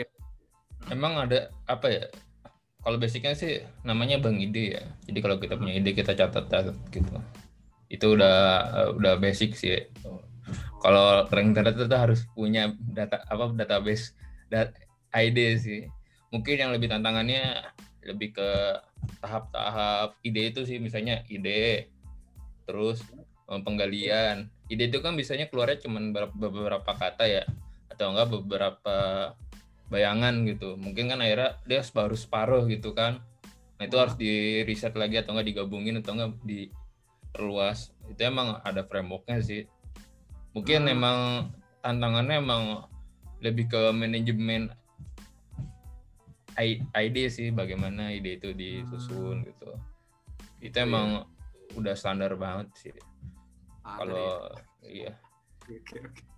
Emang 0.89 1.29
ada 1.29 1.53
apa 1.69 1.87
ya? 1.91 2.05
Kalau 2.81 2.97
basicnya 2.97 3.37
sih 3.37 3.61
namanya 3.85 4.17
bang 4.17 4.41
ide 4.41 4.81
ya. 4.81 4.83
Jadi 5.05 5.19
kalau 5.21 5.37
kita 5.37 5.53
punya 5.53 5.77
ide 5.77 5.93
kita 5.93 6.17
catat 6.17 6.49
catat 6.49 6.77
gitu. 6.89 7.13
Itu 7.91 8.17
udah 8.17 8.37
udah 8.97 9.13
basic 9.21 9.53
sih. 9.53 9.85
Kalau 10.81 11.29
orang 11.29 11.53
internet 11.53 11.77
itu 11.77 11.85
harus 11.93 12.25
punya 12.33 12.73
data 12.81 13.21
apa 13.29 13.53
database 13.53 14.17
dat 14.49 14.73
ide 15.13 15.61
sih. 15.61 15.81
Mungkin 16.33 16.57
yang 16.57 16.71
lebih 16.73 16.89
tantangannya 16.89 17.69
lebih 18.01 18.33
ke 18.33 18.49
tahap-tahap 19.21 20.17
ide 20.25 20.49
itu 20.49 20.65
sih. 20.65 20.81
Misalnya 20.81 21.21
ide 21.29 21.93
terus 22.65 23.05
eh, 23.45 23.61
penggalian. 23.61 24.49
Ide 24.73 24.89
itu 24.89 25.05
kan 25.05 25.13
biasanya 25.13 25.53
keluarnya 25.53 25.85
cuma 25.85 26.01
beberapa 26.33 26.97
kata 26.97 27.29
ya 27.29 27.45
atau 27.91 28.15
enggak 28.15 28.33
beberapa 28.33 28.97
bayangan 29.91 30.47
gitu 30.47 30.79
mungkin 30.79 31.11
kan 31.11 31.19
akhirnya 31.19 31.59
dia 31.67 31.83
separuh 31.83 32.15
separuh 32.15 32.63
gitu 32.65 32.95
kan 32.95 33.19
nah 33.75 33.83
itu 33.83 33.97
harus 33.99 34.15
di 34.15 34.63
riset 34.63 34.95
lagi 34.95 35.19
atau 35.19 35.35
enggak 35.35 35.51
digabungin 35.51 35.99
atau 35.99 36.15
enggak 36.15 36.31
diperluas 36.47 37.91
itu 38.07 38.21
emang 38.23 38.63
ada 38.63 38.87
frameworknya 38.87 39.43
sih 39.43 39.67
mungkin 40.55 40.87
Hmm. 40.87 40.95
emang 40.95 41.17
tantangannya 41.83 42.39
emang 42.39 42.63
lebih 43.41 43.67
ke 43.67 43.81
manajemen 43.91 44.71
ide 46.93 47.25
sih 47.27 47.49
bagaimana 47.49 48.13
ide 48.13 48.37
itu 48.37 48.53
disusun 48.53 49.43
gitu 49.43 49.71
itu 50.61 50.77
Iya. 50.77 50.85
emang 50.85 51.25
udah 51.73 51.95
standar 51.97 52.37
banget 52.37 52.69
sih 52.77 52.93
Ada 52.93 53.01
ya? 53.01 53.97
kalau 53.97 54.29
iya 54.85 55.11
Oke, 55.61 55.77
oke. 56.05 56.30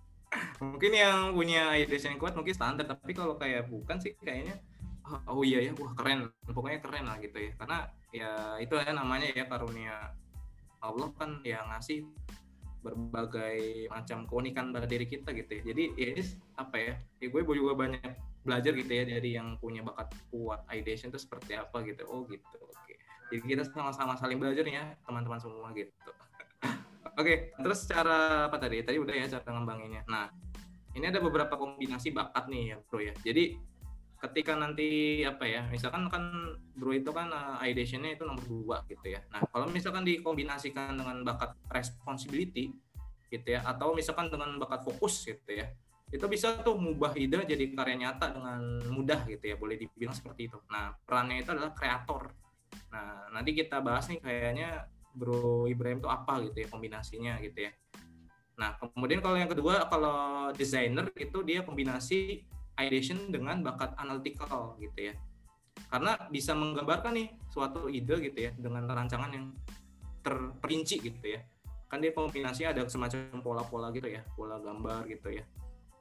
Mungkin 0.60 0.92
yang 0.92 1.18
punya 1.34 1.74
ide 1.78 1.96
yang 1.96 2.18
kuat 2.18 2.34
mungkin 2.34 2.54
standar, 2.54 2.84
tapi 2.86 3.12
kalau 3.14 3.38
kayak 3.38 3.68
bukan 3.70 3.98
sih 4.00 4.14
kayaknya 4.18 4.58
oh, 5.06 5.40
oh 5.40 5.42
iya 5.44 5.60
ya, 5.60 5.72
wah 5.76 5.92
keren, 5.92 6.32
pokoknya 6.48 6.78
keren 6.80 7.04
lah 7.06 7.16
gitu 7.20 7.36
ya. 7.38 7.52
Karena 7.60 7.78
ya 8.14 8.30
itu 8.62 8.74
ya 8.78 8.92
namanya 8.94 9.28
ya 9.34 9.44
karunia 9.46 10.14
Allah 10.84 11.08
kan 11.16 11.40
ya 11.44 11.64
ngasih 11.72 12.04
berbagai 12.84 13.88
macam 13.88 14.28
keunikan 14.28 14.68
pada 14.70 14.84
diri 14.84 15.08
kita 15.08 15.32
gitu 15.32 15.50
ya. 15.60 15.62
Jadi 15.72 15.82
ya 15.96 16.06
ini 16.12 16.22
apa 16.60 16.76
ya? 16.76 16.94
Ya 17.20 17.26
gue 17.32 17.42
juga 17.56 17.72
banyak 17.72 18.12
belajar 18.44 18.76
gitu 18.76 18.92
ya 18.92 19.04
dari 19.08 19.30
yang 19.32 19.56
punya 19.56 19.80
bakat 19.80 20.12
kuat 20.28 20.60
ideation 20.68 21.08
itu 21.08 21.16
seperti 21.16 21.56
apa 21.56 21.80
gitu. 21.88 22.04
Oh 22.04 22.28
gitu. 22.28 22.60
Oke. 22.60 23.00
Jadi 23.32 23.40
kita 23.56 23.64
sama-sama 23.72 24.20
saling 24.20 24.36
belajar 24.36 24.68
ya 24.68 24.92
teman-teman 25.08 25.40
semua 25.40 25.72
gitu. 25.72 26.12
Oke, 27.14 27.54
terus 27.54 27.86
cara 27.86 28.50
apa 28.50 28.56
tadi? 28.58 28.82
Tadi 28.82 28.98
udah 28.98 29.14
ya 29.14 29.26
cara 29.38 29.50
ngembanginnya. 29.54 30.02
Nah, 30.10 30.26
ini 30.94 31.04
ada 31.06 31.22
beberapa 31.22 31.54
kombinasi 31.54 32.10
bakat 32.10 32.50
nih 32.50 32.74
ya, 32.74 32.76
Bro 32.86 33.00
ya. 33.02 33.14
Jadi 33.22 33.54
ketika 34.18 34.56
nanti 34.56 35.20
apa 35.22 35.44
ya, 35.46 35.62
misalkan 35.70 36.10
kan 36.10 36.54
Bro 36.74 36.90
itu 36.94 37.10
kan 37.14 37.30
uh, 37.30 37.58
ideation-nya 37.62 38.18
itu 38.18 38.26
nomor 38.26 38.44
dua 38.46 38.76
gitu 38.90 39.14
ya. 39.14 39.22
Nah, 39.30 39.46
kalau 39.50 39.70
misalkan 39.70 40.02
dikombinasikan 40.02 40.98
dengan 40.98 41.22
bakat 41.22 41.54
responsibility 41.70 42.74
gitu 43.30 43.46
ya, 43.46 43.62
atau 43.62 43.94
misalkan 43.94 44.30
dengan 44.30 44.58
bakat 44.58 44.82
fokus 44.82 45.22
gitu 45.22 45.50
ya, 45.54 45.70
itu 46.10 46.26
bisa 46.26 46.58
tuh 46.62 46.78
mengubah 46.78 47.14
ide 47.18 47.42
jadi 47.46 47.64
karya 47.74 47.96
nyata 48.06 48.34
dengan 48.34 48.60
mudah 48.90 49.22
gitu 49.30 49.54
ya, 49.54 49.56
boleh 49.58 49.78
dibilang 49.78 50.14
seperti 50.14 50.50
itu. 50.50 50.58
Nah, 50.70 50.94
perannya 51.06 51.42
itu 51.42 51.50
adalah 51.54 51.70
kreator 51.74 52.34
Nah, 52.94 53.26
nanti 53.34 53.50
kita 53.54 53.82
bahas 53.82 54.06
nih 54.06 54.22
kayaknya 54.22 54.86
Bro 55.14 55.70
Ibrahim 55.70 56.02
itu 56.02 56.10
apa 56.10 56.42
gitu 56.42 56.66
ya 56.66 56.68
kombinasinya 56.68 57.38
gitu 57.40 57.70
ya. 57.70 57.72
Nah, 58.54 58.78
kemudian 58.78 59.18
kalau 59.18 59.34
yang 59.38 59.50
kedua 59.50 59.86
kalau 59.90 60.50
desainer 60.54 61.10
itu 61.18 61.42
dia 61.42 61.66
kombinasi 61.66 62.46
ideation 62.78 63.30
dengan 63.30 63.62
bakat 63.62 63.94
analytical 63.98 64.78
gitu 64.78 65.10
ya. 65.10 65.14
Karena 65.90 66.18
bisa 66.30 66.54
menggambarkan 66.54 67.14
nih 67.14 67.28
suatu 67.50 67.86
ide 67.90 68.18
gitu 68.30 68.38
ya 68.38 68.50
dengan 68.54 68.86
rancangan 68.90 69.30
yang 69.30 69.54
terperinci 70.22 71.02
gitu 71.02 71.38
ya. 71.38 71.40
Kan 71.90 72.02
dia 72.02 72.10
kombinasi 72.10 72.66
ada 72.66 72.82
semacam 72.90 73.38
pola-pola 73.42 73.94
gitu 73.94 74.10
ya, 74.10 74.22
pola 74.34 74.58
gambar 74.58 75.06
gitu 75.10 75.34
ya. 75.34 75.44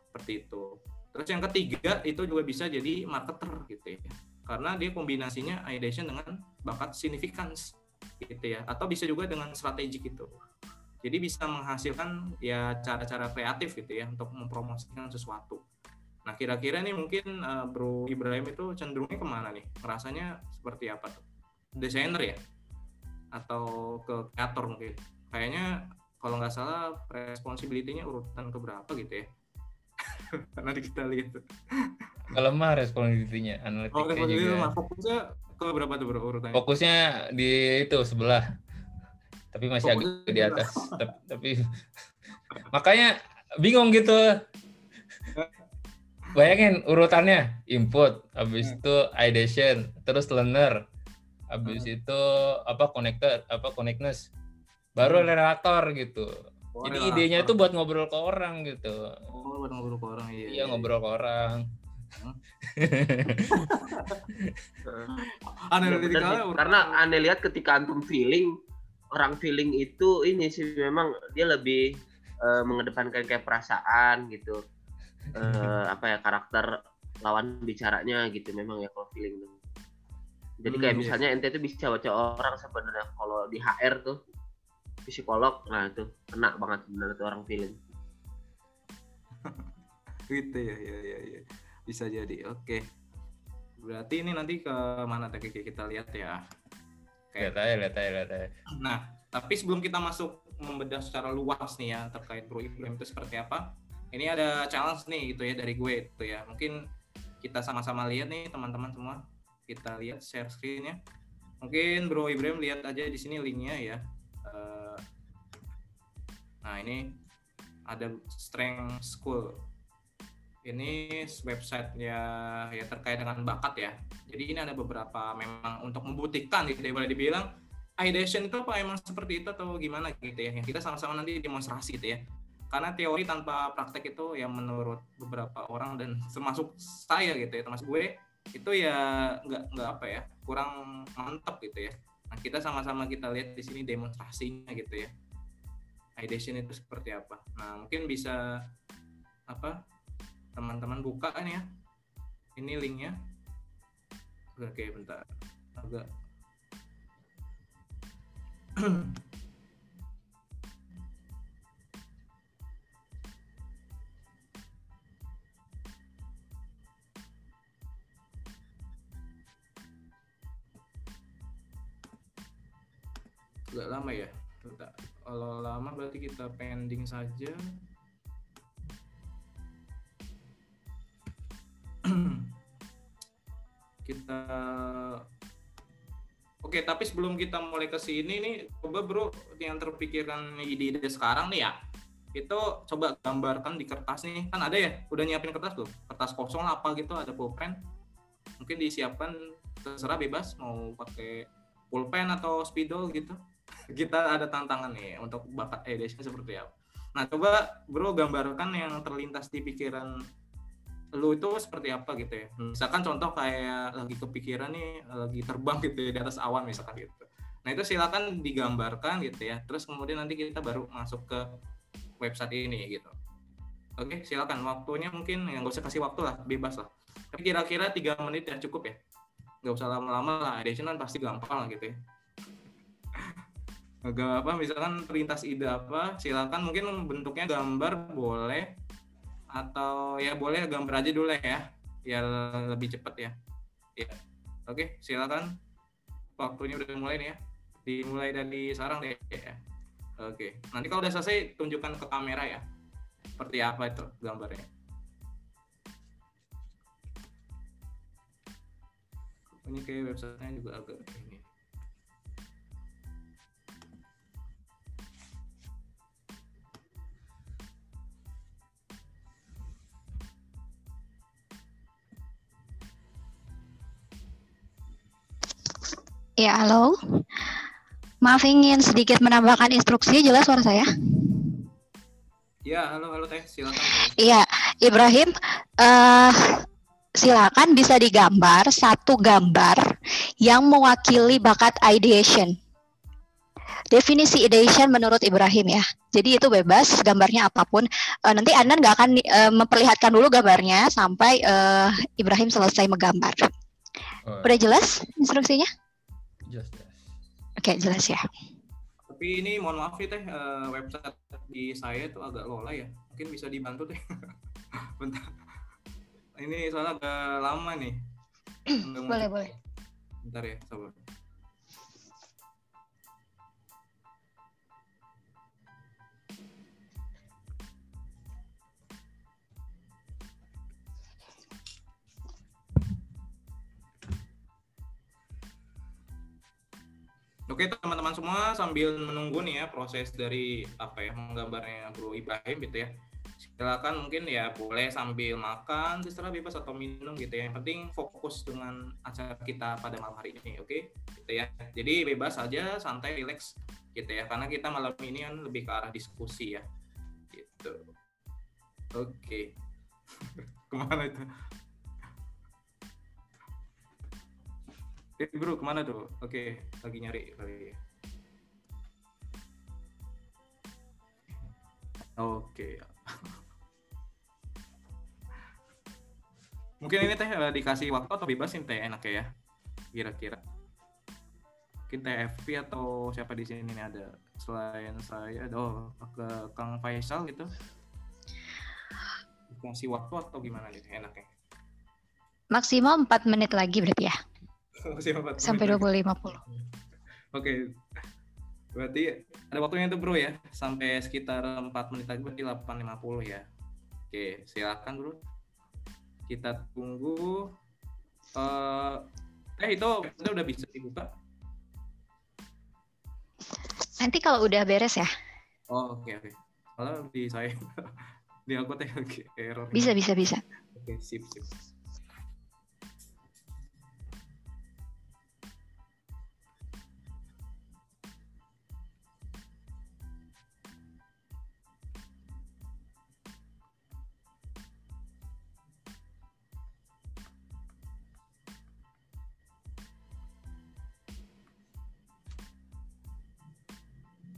Seperti 0.09 0.45
itu. 0.45 0.77
Terus 1.13 1.27
yang 1.29 1.41
ketiga 1.49 2.01
itu 2.01 2.21
juga 2.25 2.41
bisa 2.41 2.65
jadi 2.65 3.05
marketer 3.05 3.49
gitu 3.69 3.97
ya. 3.97 3.99
Karena 4.43 4.75
dia 4.77 4.89
kombinasinya 4.93 5.61
ideation 5.69 6.09
dengan 6.09 6.41
bakat 6.65 6.97
significance 6.97 7.77
gitu 8.19 8.45
ya. 8.45 8.65
Atau 8.65 8.87
bisa 8.89 9.03
juga 9.03 9.29
dengan 9.29 9.51
strategi 9.53 9.99
gitu. 9.99 10.27
Jadi 11.03 11.17
bisa 11.19 11.43
menghasilkan 11.43 12.39
ya 12.39 12.79
cara-cara 12.79 13.27
kreatif 13.35 13.75
gitu 13.75 13.91
ya 13.91 14.07
untuk 14.07 14.31
mempromosikan 14.31 15.11
sesuatu. 15.11 15.59
Nah 16.23 16.39
kira-kira 16.39 16.79
nih 16.79 16.95
mungkin 16.95 17.43
uh, 17.43 17.67
Bro 17.67 18.07
Ibrahim 18.07 18.47
itu 18.47 18.71
cenderungnya 18.79 19.19
ke 19.19 19.27
mana 19.27 19.51
nih? 19.51 19.67
Rasanya 19.83 20.39
seperti 20.55 20.87
apa 20.87 21.11
tuh? 21.11 21.23
Desainer 21.75 22.21
ya? 22.23 22.37
Atau 23.35 23.99
ke 24.07 24.31
kreator 24.31 24.71
mungkin? 24.71 24.95
Kayaknya 25.27 25.91
kalau 26.23 26.39
nggak 26.39 26.55
salah 26.55 26.95
responsibility-nya 27.11 28.07
urutan 28.07 28.47
keberapa 28.47 28.87
gitu 28.95 29.27
ya? 29.27 29.27
Nanti 30.63 30.87
kita 30.87 31.03
lihat 31.11 31.35
kalau 32.33 32.49
mah 32.55 32.73
responsibility-nya 32.73 33.61
oh, 33.61 33.83
responsibility 33.85 34.41
juga. 34.41 34.73
fokusnya 34.73 35.17
berapa 35.71 35.93
tuh 35.95 36.05
bro 36.09 36.19
urutannya? 36.19 36.53
Fokusnya 36.53 36.97
di 37.31 37.49
itu 37.87 37.97
sebelah. 38.03 38.43
Tapi 39.53 39.65
masih 39.71 39.95
Fokusnya 39.95 40.27
agak 40.27 40.33
di 40.33 40.41
atas. 40.41 40.69
tapi, 40.99 41.13
tapi 41.29 41.49
makanya 42.75 43.21
bingung 43.61 43.93
gitu. 43.93 44.17
Bayangin 46.35 46.81
urutannya 46.89 47.61
input, 47.69 48.25
habis 48.33 48.73
hmm. 48.73 48.81
itu 48.81 48.95
ideation, 49.13 49.93
terus 50.01 50.25
learner, 50.33 50.89
habis 51.45 51.85
hmm. 51.85 52.01
itu 52.01 52.21
apa 52.65 52.89
connector, 52.89 53.45
apa 53.45 53.69
connectness, 53.69 54.33
baru 54.97 55.21
hmm. 55.21 55.29
relator 55.29 55.83
gitu. 55.93 56.25
Oh, 56.73 56.89
Jadi 56.89 56.97
relator. 56.97 57.13
idenya 57.13 57.37
itu 57.45 57.53
buat 57.53 57.69
ngobrol 57.69 58.09
ke 58.09 58.17
orang 58.17 58.65
gitu. 58.65 59.13
Oh, 59.29 59.61
buat 59.61 59.69
ngobrol 59.69 60.01
ke 60.01 60.07
orang 60.09 60.27
iya. 60.33 60.47
Iya, 60.49 60.49
iya. 60.49 60.63
ngobrol 60.65 60.97
ke 60.97 61.09
orang. 61.21 61.69
karena 66.57 66.79
aneh 66.97 67.19
lihat 67.21 67.43
ketika 67.43 67.75
antum 67.77 68.01
feeling 68.01 68.57
orang 69.13 69.37
feeling 69.37 69.73
itu 69.77 70.25
ini 70.25 70.49
sih 70.49 70.73
memang 70.77 71.13
dia 71.37 71.45
lebih 71.45 71.93
uh, 72.41 72.65
mengedepankan 72.65 73.25
kayak 73.29 73.45
perasaan 73.45 74.25
gitu. 74.33 74.65
Uh, 75.37 75.85
apa 75.93 76.05
ya 76.15 76.17
karakter 76.19 76.81
lawan 77.21 77.61
bicaranya 77.61 78.27
gitu 78.33 78.51
memang 78.51 78.83
ya 78.83 78.91
kalau 78.91 79.07
feeling 79.15 79.39
tuh 79.39 79.63
jadi 80.63 80.75
kayak 80.79 80.95
hmm, 80.95 81.01
iya. 81.03 81.07
misalnya 81.11 81.27
ente 81.35 81.47
itu 81.51 81.59
bisa 81.59 81.91
baca 81.91 82.39
orang 82.39 82.55
sebenarnya 82.55 83.05
kalau 83.19 83.51
di 83.51 83.59
HR 83.59 83.93
tuh 83.99 84.17
psikolog 85.03 85.67
nah 85.67 85.91
itu 85.91 86.07
kena 86.31 86.55
banget 86.55 86.87
sebenarnya 86.87 87.15
tuh 87.19 87.27
orang 87.27 87.43
feeling. 87.43 87.75
Gitu 90.31 90.55
ya 90.55 90.75
ya 90.79 90.97
ya 91.03 91.17
ya 91.19 91.41
bisa 91.83 92.07
jadi 92.07 92.47
oke. 92.47 92.79
Berarti 93.83 94.23
ini 94.23 94.31
nanti 94.31 94.63
ke 94.63 94.75
mana 95.03 95.27
tadi 95.27 95.51
kita 95.51 95.87
lihat 95.87 96.09
ya? 96.15 96.43
Oke. 97.27 97.49
lihat 97.49 97.55
aja 97.57 97.73
lihat 97.75 97.95
aja 97.97 98.09
lihat 98.09 98.29
aja. 98.31 98.47
Nah 98.79 98.97
tapi 99.27 99.57
sebelum 99.57 99.81
kita 99.81 99.97
masuk 99.97 100.45
membedah 100.61 101.01
secara 101.01 101.33
luas 101.33 101.75
nih 101.81 101.97
ya 101.97 102.01
terkait 102.13 102.45
Bro 102.47 102.61
Ibrahim 102.63 102.95
itu 102.95 103.09
seperti 103.09 103.41
apa 103.41 103.73
ini 104.13 104.29
ada 104.29 104.69
challenge 104.69 105.09
nih 105.09 105.33
gitu 105.33 105.41
ya 105.41 105.53
dari 105.57 105.73
gue 105.73 105.93
itu 106.05 106.23
ya. 106.23 106.45
Mungkin 106.45 106.85
kita 107.41 107.65
sama-sama 107.65 108.05
lihat 108.05 108.29
nih 108.29 108.47
teman-teman 108.53 108.93
semua. 108.93 109.15
Kita 109.65 109.97
lihat 109.97 110.21
share 110.21 110.53
screennya. 110.53 111.01
Mungkin 111.59 112.07
Bro 112.07 112.29
Ibrahim 112.29 112.61
lihat 112.61 112.85
aja 112.85 113.09
di 113.09 113.17
sini 113.17 113.41
linknya 113.41 113.75
ya. 113.81 113.97
Uh, 114.45 114.95
nah 116.61 116.77
ini 116.77 117.09
ada 117.89 118.13
strength 118.31 119.01
school 119.01 119.72
ini 120.63 121.23
websitenya 121.43 122.19
ya 122.71 122.83
terkait 122.87 123.19
dengan 123.19 123.43
bakat 123.43 123.73
ya. 123.75 123.91
Jadi 124.31 124.43
ini 124.55 124.59
ada 124.63 124.71
beberapa 124.71 125.35
memang 125.35 125.83
untuk 125.83 126.07
membuktikan 126.07 126.63
gitu 126.71 126.79
ya 126.79 126.95
boleh 126.95 127.11
dibilang 127.11 127.51
ideation 127.99 128.47
itu 128.47 128.57
apa 128.63 128.79
emang 128.79 128.97
seperti 128.97 129.43
itu 129.43 129.47
atau 129.51 129.75
gimana 129.75 130.15
gitu 130.15 130.39
ya. 130.39 130.55
Yang 130.55 130.71
kita 130.71 130.79
sama-sama 130.79 131.19
nanti 131.19 131.43
demonstrasi 131.43 131.99
gitu 131.99 132.15
ya. 132.15 132.23
Karena 132.71 132.95
teori 132.95 133.21
tanpa 133.27 133.75
praktek 133.77 134.17
itu 134.17 134.33
yang 134.39 134.49
menurut 134.55 135.03
beberapa 135.21 135.69
orang 135.69 135.99
dan 135.99 136.17
termasuk 136.33 136.73
saya 136.79 137.37
gitu 137.37 137.53
ya, 137.53 137.61
termasuk 137.61 137.85
gue 137.85 138.17
itu 138.49 138.71
ya 138.75 138.97
nggak 139.45 139.63
nggak 139.77 139.89
apa 139.99 140.05
ya 140.09 140.21
kurang 140.41 141.03
mantap 141.13 141.61
gitu 141.61 141.91
ya. 141.91 141.93
Nah 142.33 142.37
kita 142.41 142.57
sama-sama 142.63 143.05
kita 143.05 143.29
lihat 143.29 143.53
di 143.53 143.61
sini 143.61 143.85
demonstrasinya 143.85 144.73
gitu 144.73 145.05
ya. 145.05 145.09
Ideation 146.17 146.57
itu 146.57 146.73
seperti 146.73 147.13
apa. 147.13 147.45
Nah 147.59 147.85
mungkin 147.85 148.09
bisa 148.09 148.63
apa 149.43 149.85
teman-teman 150.53 151.01
buka 151.01 151.33
kan 151.33 151.45
ya. 151.45 151.61
Ini 152.57 152.77
linknya. 152.77 153.17
Oke 154.61 154.93
bentar. 154.93 155.25
Agak. 155.73 156.05
Agak 173.73 173.89
lama 173.89 174.13
ya. 174.13 174.29
Kalau 175.23 175.65
lama 175.65 175.89
berarti 175.97 176.21
kita 176.21 176.45
pending 176.53 177.09
saja 177.09 177.49
kita 184.07 184.39
Oke, 186.63 186.79
tapi 186.79 187.03
sebelum 187.03 187.35
kita 187.35 187.59
mulai 187.59 187.91
ke 187.91 187.99
sini 187.99 188.39
nih, 188.39 188.55
coba 188.79 189.03
bro 189.03 189.35
yang 189.59 189.75
terpikirkan 189.75 190.55
ide-ide 190.63 191.11
sekarang 191.11 191.51
nih 191.51 191.67
ya, 191.67 191.75
itu 192.31 192.59
coba 192.87 193.19
gambarkan 193.19 193.75
di 193.75 193.83
kertas 193.83 194.23
nih, 194.23 194.47
kan 194.47 194.63
ada 194.63 194.79
ya, 194.79 195.03
udah 195.11 195.27
nyiapin 195.27 195.51
kertas 195.51 195.75
tuh, 195.75 195.85
kertas 196.07 196.31
kosong 196.31 196.63
apa 196.63 196.95
gitu, 196.95 197.19
ada 197.19 197.35
pulpen, 197.35 197.75
mungkin 198.63 198.79
disiapkan 198.79 199.35
terserah 199.83 200.15
bebas 200.15 200.55
mau 200.55 200.95
pakai 200.95 201.43
pulpen 201.91 202.31
atau 202.31 202.63
spidol 202.63 203.11
gitu. 203.11 203.35
kita 203.99 204.39
ada 204.39 204.47
tantangan 204.47 204.95
nih 204.95 205.19
untuk 205.19 205.43
bakat 205.51 205.83
edition 205.91 206.23
seperti 206.23 206.63
apa. 206.63 206.71
Nah, 207.13 207.29
coba 207.29 207.83
bro 207.85 208.15
gambarkan 208.15 208.73
yang 208.73 209.03
terlintas 209.05 209.51
di 209.51 209.61
pikiran 209.61 210.17
lu 211.13 211.37
itu 211.37 211.45
seperti 211.61 211.93
apa 211.93 212.17
gitu 212.17 212.33
ya. 212.33 212.47
Misalkan 212.57 213.05
contoh 213.05 213.29
kayak 213.37 213.93
lagi 213.93 214.15
kepikiran 214.17 214.73
nih 214.73 215.05
lagi 215.05 215.41
terbang 215.45 215.77
gitu 215.85 215.99
ya 216.09 216.11
di 216.13 216.19
atas 216.19 216.41
awan 216.41 216.65
misalkan 216.65 217.05
gitu. 217.05 217.23
Nah 217.63 217.69
itu 217.69 217.85
silakan 217.85 218.41
digambarkan 218.41 219.21
gitu 219.21 219.45
ya. 219.45 219.61
Terus 219.63 219.85
kemudian 219.85 220.17
nanti 220.17 220.33
kita 220.33 220.59
baru 220.59 220.89
masuk 220.89 221.29
ke 221.29 221.39
website 222.17 222.53
ini 222.57 222.97
gitu. 222.97 223.09
Oke 224.01 224.25
silakan. 224.25 224.65
Waktunya 224.65 225.13
mungkin 225.13 225.45
yang 225.45 225.61
gak 225.61 225.77
usah 225.77 225.85
kasih 225.85 226.01
waktu 226.01 226.25
lah 226.25 226.35
bebas 226.43 226.81
lah. 226.81 226.89
Tapi 227.29 227.41
kira-kira 227.45 227.93
tiga 227.93 228.17
menit 228.17 228.49
ya 228.49 228.57
cukup 228.57 228.89
ya. 228.89 228.95
Nggak 229.61 229.73
usah 229.77 229.87
lama-lama 229.93 230.33
lah. 230.41 230.53
Edition 230.65 230.89
kan 230.89 230.97
pasti 230.97 231.21
gampang 231.21 231.65
lah 231.65 231.67
gitu 231.69 231.93
ya. 231.93 231.95
Gak 234.03 234.43
apa 234.43 234.51
misalkan 234.57 235.05
perlintas 235.05 235.45
ide 235.45 235.69
apa 235.69 236.17
silakan. 236.17 236.65
Mungkin 236.65 237.05
bentuknya 237.05 237.45
gambar 237.45 238.11
boleh 238.17 238.82
atau 239.53 240.17
ya 240.17 240.33
boleh 240.33 240.65
gambar 240.65 241.05
aja 241.05 241.11
dulu 241.13 241.29
ya 241.29 241.69
biar 242.01 242.25
lebih 242.73 242.97
cepat 242.97 243.13
ya. 243.15 243.31
Ya 243.93 244.09
oke 244.65 244.97
silakan. 244.99 245.55
Waktunya 246.33 246.81
udah 246.81 246.97
mulai 246.97 247.15
nih 247.21 247.27
ya. 247.31 247.35
Dimulai 247.85 248.29
dari 248.33 248.73
sekarang 248.73 249.05
deh. 249.05 249.13
Ya 249.29 249.53
oke. 250.17 250.57
Nanti 250.73 250.87
kalau 250.89 251.05
udah 251.05 251.13
selesai 251.13 251.53
tunjukkan 251.55 252.01
ke 252.01 252.05
kamera 252.09 252.43
ya. 252.43 252.59
Seperti 253.23 253.57
apa 253.61 253.87
itu 253.87 254.03
gambarnya. 254.19 254.65
Ini 259.63 259.79
kayak 259.87 260.11
websitenya 260.11 260.59
juga 260.59 260.71
agak 260.75 260.99
ini 260.99 261.32
Ya, 276.43 276.59
halo. 276.59 276.99
Maaf 278.19 278.43
ingin 278.43 278.83
sedikit 278.83 279.23
menambahkan 279.23 279.71
instruksi, 279.71 280.19
jelas 280.19 280.43
suara 280.43 280.59
saya? 280.59 280.83
Ya, 282.67 282.83
halo, 282.91 283.15
halo 283.15 283.31
Teh, 283.31 283.47
silakan. 283.47 283.79
Iya, 284.19 284.43
Ibrahim, 284.83 285.31
uh, 285.79 286.35
silakan 287.15 287.71
bisa 287.79 287.95
digambar 287.95 288.67
satu 288.75 289.15
gambar 289.15 290.03
yang 290.35 290.67
mewakili 290.67 291.39
bakat 291.39 291.79
ideation. 291.79 292.59
Definisi 293.87 294.43
ideation 294.43 294.91
menurut 294.91 295.23
Ibrahim 295.23 295.79
ya. 295.79 295.83
Jadi 296.11 296.43
itu 296.43 296.51
bebas 296.51 296.99
gambarnya 297.07 297.47
apa 297.47 297.63
pun. 297.63 297.87
Uh, 298.19 298.35
nanti 298.35 298.51
Anda 298.51 298.75
nggak 298.75 298.93
akan 298.99 299.09
uh, 299.15 299.51
memperlihatkan 299.63 300.11
dulu 300.11 300.27
gambarnya 300.27 300.91
sampai 300.91 301.39
uh, 301.39 301.87
Ibrahim 302.19 302.51
selesai 302.51 302.83
menggambar. 302.91 303.31
Oh. 304.27 304.43
Udah 304.43 304.59
jelas 304.59 305.07
instruksinya? 305.15 305.71
Oke, 307.63 307.79
jelas 307.79 308.11
ya. 308.11 308.19
Tapi 309.07 309.39
ini 309.39 309.55
mohon 309.55 309.79
maaf 309.79 309.95
nih 309.95 310.11
teh 310.11 310.19
uh, 310.27 310.67
website 310.67 311.15
di 311.47 311.71
saya 311.71 312.11
tuh 312.11 312.27
agak 312.27 312.43
lola 312.43 312.75
ya. 312.75 312.91
Mungkin 313.15 313.31
bisa 313.31 313.47
dibantu 313.47 313.87
teh. 313.87 313.95
Bentar. 314.99 315.31
Ini 316.43 316.67
soalnya 316.67 316.99
agak 316.99 317.23
lama 317.39 317.71
nih. 317.79 317.95
boleh, 319.07 319.27
boleh. 319.31 319.49
Bentar 320.27 320.43
ya, 320.43 320.59
sabar. 320.67 320.91
Oke 337.51 337.67
teman-teman 337.67 338.15
semua 338.15 338.55
sambil 338.55 338.95
menunggu 338.95 339.43
nih 339.43 339.59
ya 339.59 339.65
proses 339.67 340.15
dari 340.15 340.63
apa 340.79 341.03
ya 341.03 341.11
menggambarnya 341.11 341.91
Bro 341.91 342.15
Ibrahim 342.15 342.57
gitu 342.63 342.87
ya. 342.87 342.89
Silakan 343.35 344.07
mungkin 344.07 344.23
ya 344.31 344.55
boleh 344.55 344.87
sambil 344.87 345.35
makan 345.35 345.99
terserah 345.99 346.31
bebas 346.31 346.55
atau 346.55 346.71
minum 346.71 347.11
gitu 347.19 347.35
ya. 347.35 347.51
Yang 347.51 347.55
penting 347.59 347.79
fokus 347.91 348.47
dengan 348.47 348.95
acara 349.03 349.35
kita 349.43 349.75
pada 349.83 349.99
malam 349.99 350.15
hari 350.15 350.39
ini, 350.39 350.55
oke? 350.63 350.95
Gitu 351.19 351.31
ya. 351.35 351.51
Jadi 351.75 352.07
bebas 352.07 352.39
aja, 352.39 352.79
santai, 352.79 353.19
relax 353.19 353.59
gitu 353.91 354.07
ya. 354.07 354.23
Karena 354.23 354.47
kita 354.47 354.71
malam 354.71 354.95
ini 355.03 355.27
kan 355.27 355.35
lebih 355.43 355.67
ke 355.67 355.71
arah 355.75 355.91
diskusi 355.91 356.55
ya. 356.55 356.63
Gitu. 357.27 357.73
Oke. 358.95 359.51
Ke 360.71 360.75
mana 360.79 361.11
itu? 361.11 361.21
Eh, 365.23 365.31
bro, 365.39 365.55
ke 365.55 365.63
mana 365.63 365.87
tuh? 365.87 366.11
Oke, 366.19 366.67
lagi 366.83 366.97
nyari 366.99 367.31
kali. 367.39 367.71
Oke. 372.19 372.83
Mungkin 376.83 377.07
ini 377.07 377.15
teh 377.15 377.23
eh, 377.31 377.51
dikasih 377.55 377.87
waktu 377.95 378.11
atau 378.11 378.27
bebas 378.27 378.51
teh 378.51 378.83
enak 378.83 378.99
ya? 379.07 379.23
Kira-kira. 379.95 380.43
Mungkin 381.87 382.03
teh 382.03 382.15
FP 382.35 382.59
atau 382.59 383.07
siapa 383.15 383.31
di 383.31 383.47
sini 383.47 383.63
nih 383.63 383.79
ada 383.79 384.19
selain 384.35 384.99
saya, 384.99 385.47
oh 385.55 385.95
ke 386.11 386.27
Kang 386.51 386.83
Faisal 386.83 387.23
gitu. 387.31 387.47
Dikasih 389.55 389.87
waktu 389.87 390.19
atau 390.19 390.43
gimana 390.43 390.67
nih 390.67 390.83
enaknya? 390.99 391.23
Maksimal 392.51 393.07
4 393.07 393.31
menit 393.31 393.55
lagi 393.55 393.79
berarti 393.79 394.11
ya? 394.11 394.32
Sampai 395.39 395.65
2050. 395.71 396.03
Oke. 396.03 396.35
Okay. 397.33 397.57
Berarti 398.73 399.03
ada 399.53 399.59
waktunya 399.61 399.85
itu 399.85 399.97
bro 400.01 400.17
ya, 400.17 400.33
sampai 400.49 400.97
sekitar 400.97 401.45
4 401.45 401.71
menit 401.93 402.09
lagi 402.09 402.21
berarti 402.25 402.41
8.50 402.41 403.31
ya. 403.31 403.41
Oke, 404.09 404.25
silakan 404.49 404.93
bro. 404.97 405.13
Kita 406.25 406.65
tunggu. 406.73 407.53
Uh, 408.33 409.05
eh 409.61 409.77
itu 409.77 409.85
udah 410.09 410.45
bisa 410.45 410.65
dibuka? 410.73 411.13
Nanti 414.01 414.17
kalau 414.19 414.43
udah 414.43 414.65
beres 414.65 414.97
ya. 414.97 415.07
Oh 415.69 415.95
oke 415.95 416.09
okay, 416.09 416.13
oke. 416.17 416.27
Okay. 416.27 416.33
Kalau 416.73 416.93
di 417.13 417.21
saya 417.29 417.49
di 418.49 418.53
aku 418.57 418.73
teh 418.75 418.89
error. 419.37 419.69
Bisa 419.69 419.93
bisa 419.93 420.17
bisa. 420.17 420.37
Oke 420.73 420.91
okay, 420.91 420.95
sip 420.99 421.23
sip. 421.29 421.72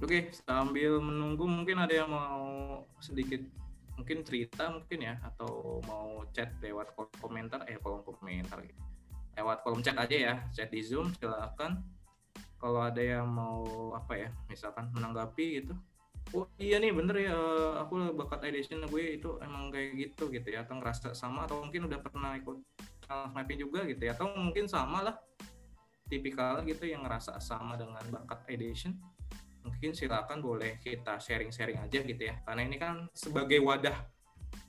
Oke, 0.05 0.29
sambil 0.45 1.01
menunggu 1.01 1.49
mungkin 1.49 1.81
ada 1.81 1.89
yang 1.89 2.13
mau 2.13 2.77
sedikit 3.01 3.41
mungkin 3.97 4.21
cerita 4.21 4.69
mungkin 4.69 5.01
ya 5.01 5.17
atau 5.17 5.81
mau 5.81 6.21
chat 6.29 6.53
lewat 6.61 6.93
kolom 6.93 7.09
komentar 7.17 7.65
eh 7.65 7.81
kolom 7.81 8.05
komentar 8.05 8.61
gitu. 8.61 8.77
Lewat 9.33 9.65
kolom 9.65 9.81
chat 9.81 9.97
aja 9.97 10.13
ya, 10.13 10.33
chat 10.53 10.69
di 10.69 10.85
Zoom 10.85 11.09
silakan. 11.17 11.81
Kalau 12.61 12.85
ada 12.85 13.01
yang 13.01 13.25
mau 13.25 13.65
apa 13.97 14.13
ya, 14.13 14.29
misalkan 14.45 14.93
menanggapi 14.93 15.65
gitu. 15.65 15.73
Oh 16.37 16.45
iya 16.61 16.77
nih 16.77 16.93
bener 16.93 17.25
ya, 17.25 17.33
aku 17.81 18.13
bakat 18.13 18.45
edition 18.45 18.85
gue 18.85 19.17
itu 19.17 19.41
emang 19.41 19.73
kayak 19.73 19.89
gitu 19.97 20.29
gitu 20.29 20.53
ya, 20.53 20.69
atau 20.69 20.77
ngerasa 20.77 21.17
sama 21.17 21.49
atau 21.49 21.65
mungkin 21.65 21.89
udah 21.89 21.97
pernah 21.97 22.37
ikut 22.37 22.61
mapping 23.33 23.57
juga 23.57 23.81
gitu 23.89 24.05
ya, 24.05 24.13
atau 24.13 24.29
mungkin 24.37 24.69
sama 24.69 25.01
lah 25.01 25.17
tipikal 26.05 26.61
gitu 26.61 26.85
yang 26.85 27.01
ngerasa 27.01 27.41
sama 27.41 27.73
dengan 27.73 28.05
bakat 28.13 28.45
edition 28.53 28.93
mungkin 29.65 29.97
silakan 29.97 30.45
boleh 30.45 30.77
kita 30.77 31.17
sharing-sharing 31.17 31.81
aja 31.81 31.99
gitu 32.05 32.21
ya. 32.21 32.37
Karena 32.45 32.61
ini 32.69 32.77
kan 32.77 33.09
sebagai 33.17 33.57
wadah 33.65 33.97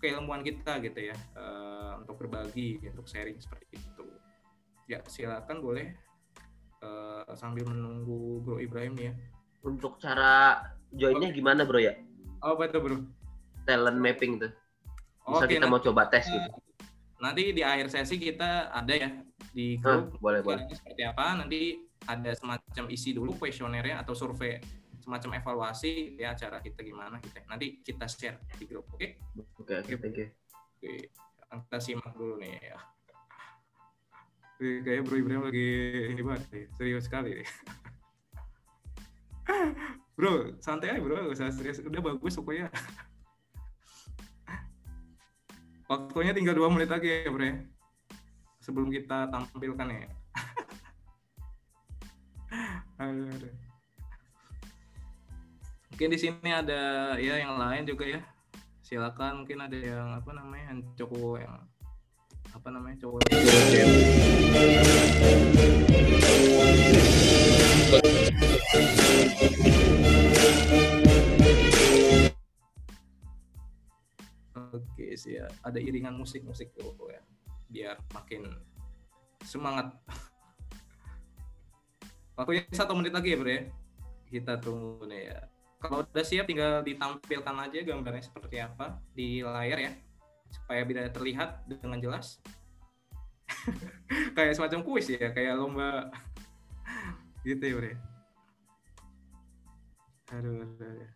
keilmuan 0.01 0.42
kita 0.42 0.82
gitu 0.82 1.12
ya 1.12 1.16
uh, 1.38 2.01
untuk 2.01 2.24
berbagi 2.24 2.80
untuk 2.88 3.05
sharing 3.07 3.36
seperti 3.36 3.76
itu. 3.76 4.07
Ya 4.88 5.05
silakan 5.05 5.61
boleh 5.61 5.92
uh, 6.80 7.28
sambil 7.36 7.68
menunggu 7.68 8.40
Bro 8.42 8.59
Ibrahim 8.64 8.97
ya. 8.97 9.12
Untuk 9.66 9.99
cara 10.01 10.62
joinnya 10.94 11.28
okay. 11.28 11.36
gimana 11.36 11.62
Bro 11.68 11.80
ya? 11.82 11.94
Oh 12.40 12.57
betul 12.57 12.80
Bro? 12.82 12.97
Talent 13.68 13.99
mapping 13.99 14.40
tuh. 14.40 14.53
Bisa 15.26 15.42
okay, 15.42 15.59
kita 15.59 15.66
nanti, 15.66 15.74
mau 15.74 15.80
coba 15.82 16.07
tes 16.07 16.24
gitu. 16.30 16.51
nanti 17.16 17.49
di 17.51 17.64
akhir 17.64 17.88
sesi 17.88 18.20
kita 18.20 18.68
ada 18.70 18.92
ya 18.92 19.09
di 19.57 19.80
grup 19.80 20.12
hmm, 20.12 20.20
boleh 20.20 20.40
boleh. 20.44 20.68
seperti 20.70 21.03
apa. 21.03 21.34
Nanti 21.42 21.82
ada 22.07 22.30
semacam 22.36 22.84
isi 22.92 23.11
dulu 23.16 23.34
kuesionernya 23.34 23.99
atau 24.05 24.14
survei 24.14 24.62
semacam 25.07 25.38
evaluasi 25.38 26.18
ya 26.18 26.34
acara 26.34 26.59
kita 26.59 26.82
gimana 26.82 27.22
kita 27.22 27.38
gitu. 27.38 27.46
nanti 27.46 27.66
kita 27.86 28.11
share 28.11 28.42
di 28.59 28.66
grup 28.66 28.90
oke 28.90 28.98
okay? 28.98 29.22
oke 29.38 29.62
okay, 29.62 29.94
oke 29.94 30.34
okay, 30.82 30.98
kita 31.46 31.78
simak 31.78 32.11
dulu 32.18 32.42
nih 32.42 32.59
ya 32.59 32.74
kayak 34.59 35.04
Bro 35.04 35.20
Ibrahim 35.20 35.42
lagi 35.46 35.68
ini 36.16 36.22
banget 36.24 36.48
nih, 36.48 36.64
serius 36.80 37.04
sekali 37.04 37.36
nih. 37.36 37.44
bro, 40.16 40.57
santai 40.64 40.96
aja 40.96 41.04
bro, 41.04 41.28
gak 41.28 41.36
usah 41.36 41.52
serius. 41.52 41.84
Udah 41.84 42.00
bagus 42.00 42.40
pokoknya. 42.40 42.72
Waktunya 45.92 46.32
tinggal 46.32 46.57
dua 46.57 46.72
menit 46.72 46.88
lagi 46.88 47.04
ya 47.04 47.28
bro 47.28 47.44
ya. 47.44 47.61
Sebelum 48.64 48.88
kita 48.88 49.28
tampilkan 49.28 49.92
ya. 49.92 50.09
Aduh 53.04 53.65
mungkin 55.97 56.12
di 56.12 56.20
sini 56.20 56.53
ada 56.53 57.16
ya 57.16 57.40
yang 57.40 57.57
lain 57.57 57.88
juga 57.88 58.05
ya 58.05 58.20
silakan 58.84 59.40
mungkin 59.40 59.64
ada 59.64 59.80
yang 59.80 60.12
apa 60.12 60.28
namanya 60.28 60.76
yang 60.76 60.84
cowok 60.92 61.40
yang 61.40 61.57
apa 62.53 62.68
namanya 62.68 63.01
cowok 63.01 63.24
Oke 74.76 75.16
sih 75.16 75.40
ya, 75.40 75.49
ada 75.64 75.80
iringan 75.80 76.12
musik-musik 76.12 76.76
tuh 76.76 76.92
ya, 77.09 77.24
biar 77.72 77.97
makin 78.12 78.44
semangat. 79.40 79.97
Waktunya 82.36 82.68
satu 82.76 82.92
menit 82.92 83.16
lagi 83.16 83.32
ya 83.32 83.40
bro 83.40 83.49
ya, 83.49 83.64
kita 84.28 84.61
tunggu 84.61 85.09
nih 85.09 85.32
ya. 85.32 85.55
Kalau 85.76 86.02
udah 86.02 86.24
siap 86.24 86.48
tinggal 86.48 86.80
ditampilkan 86.80 87.56
aja 87.68 87.78
gambarnya 87.84 88.24
seperti 88.24 88.56
apa 88.64 88.96
di 89.12 89.44
layar 89.44 89.78
ya 89.78 89.92
supaya 90.50 90.82
bisa 90.88 91.08
terlihat 91.12 91.62
dengan 91.68 92.00
jelas. 92.00 92.40
kayak 94.36 94.56
semacam 94.56 94.80
kuis 94.82 95.06
ya, 95.12 95.30
kayak 95.30 95.54
lomba 95.54 96.10
Gitu 97.46 97.62
ya? 97.62 97.94
Aduh, 100.34 100.66
aduh, 100.66 100.82
aduh. 100.82 101.10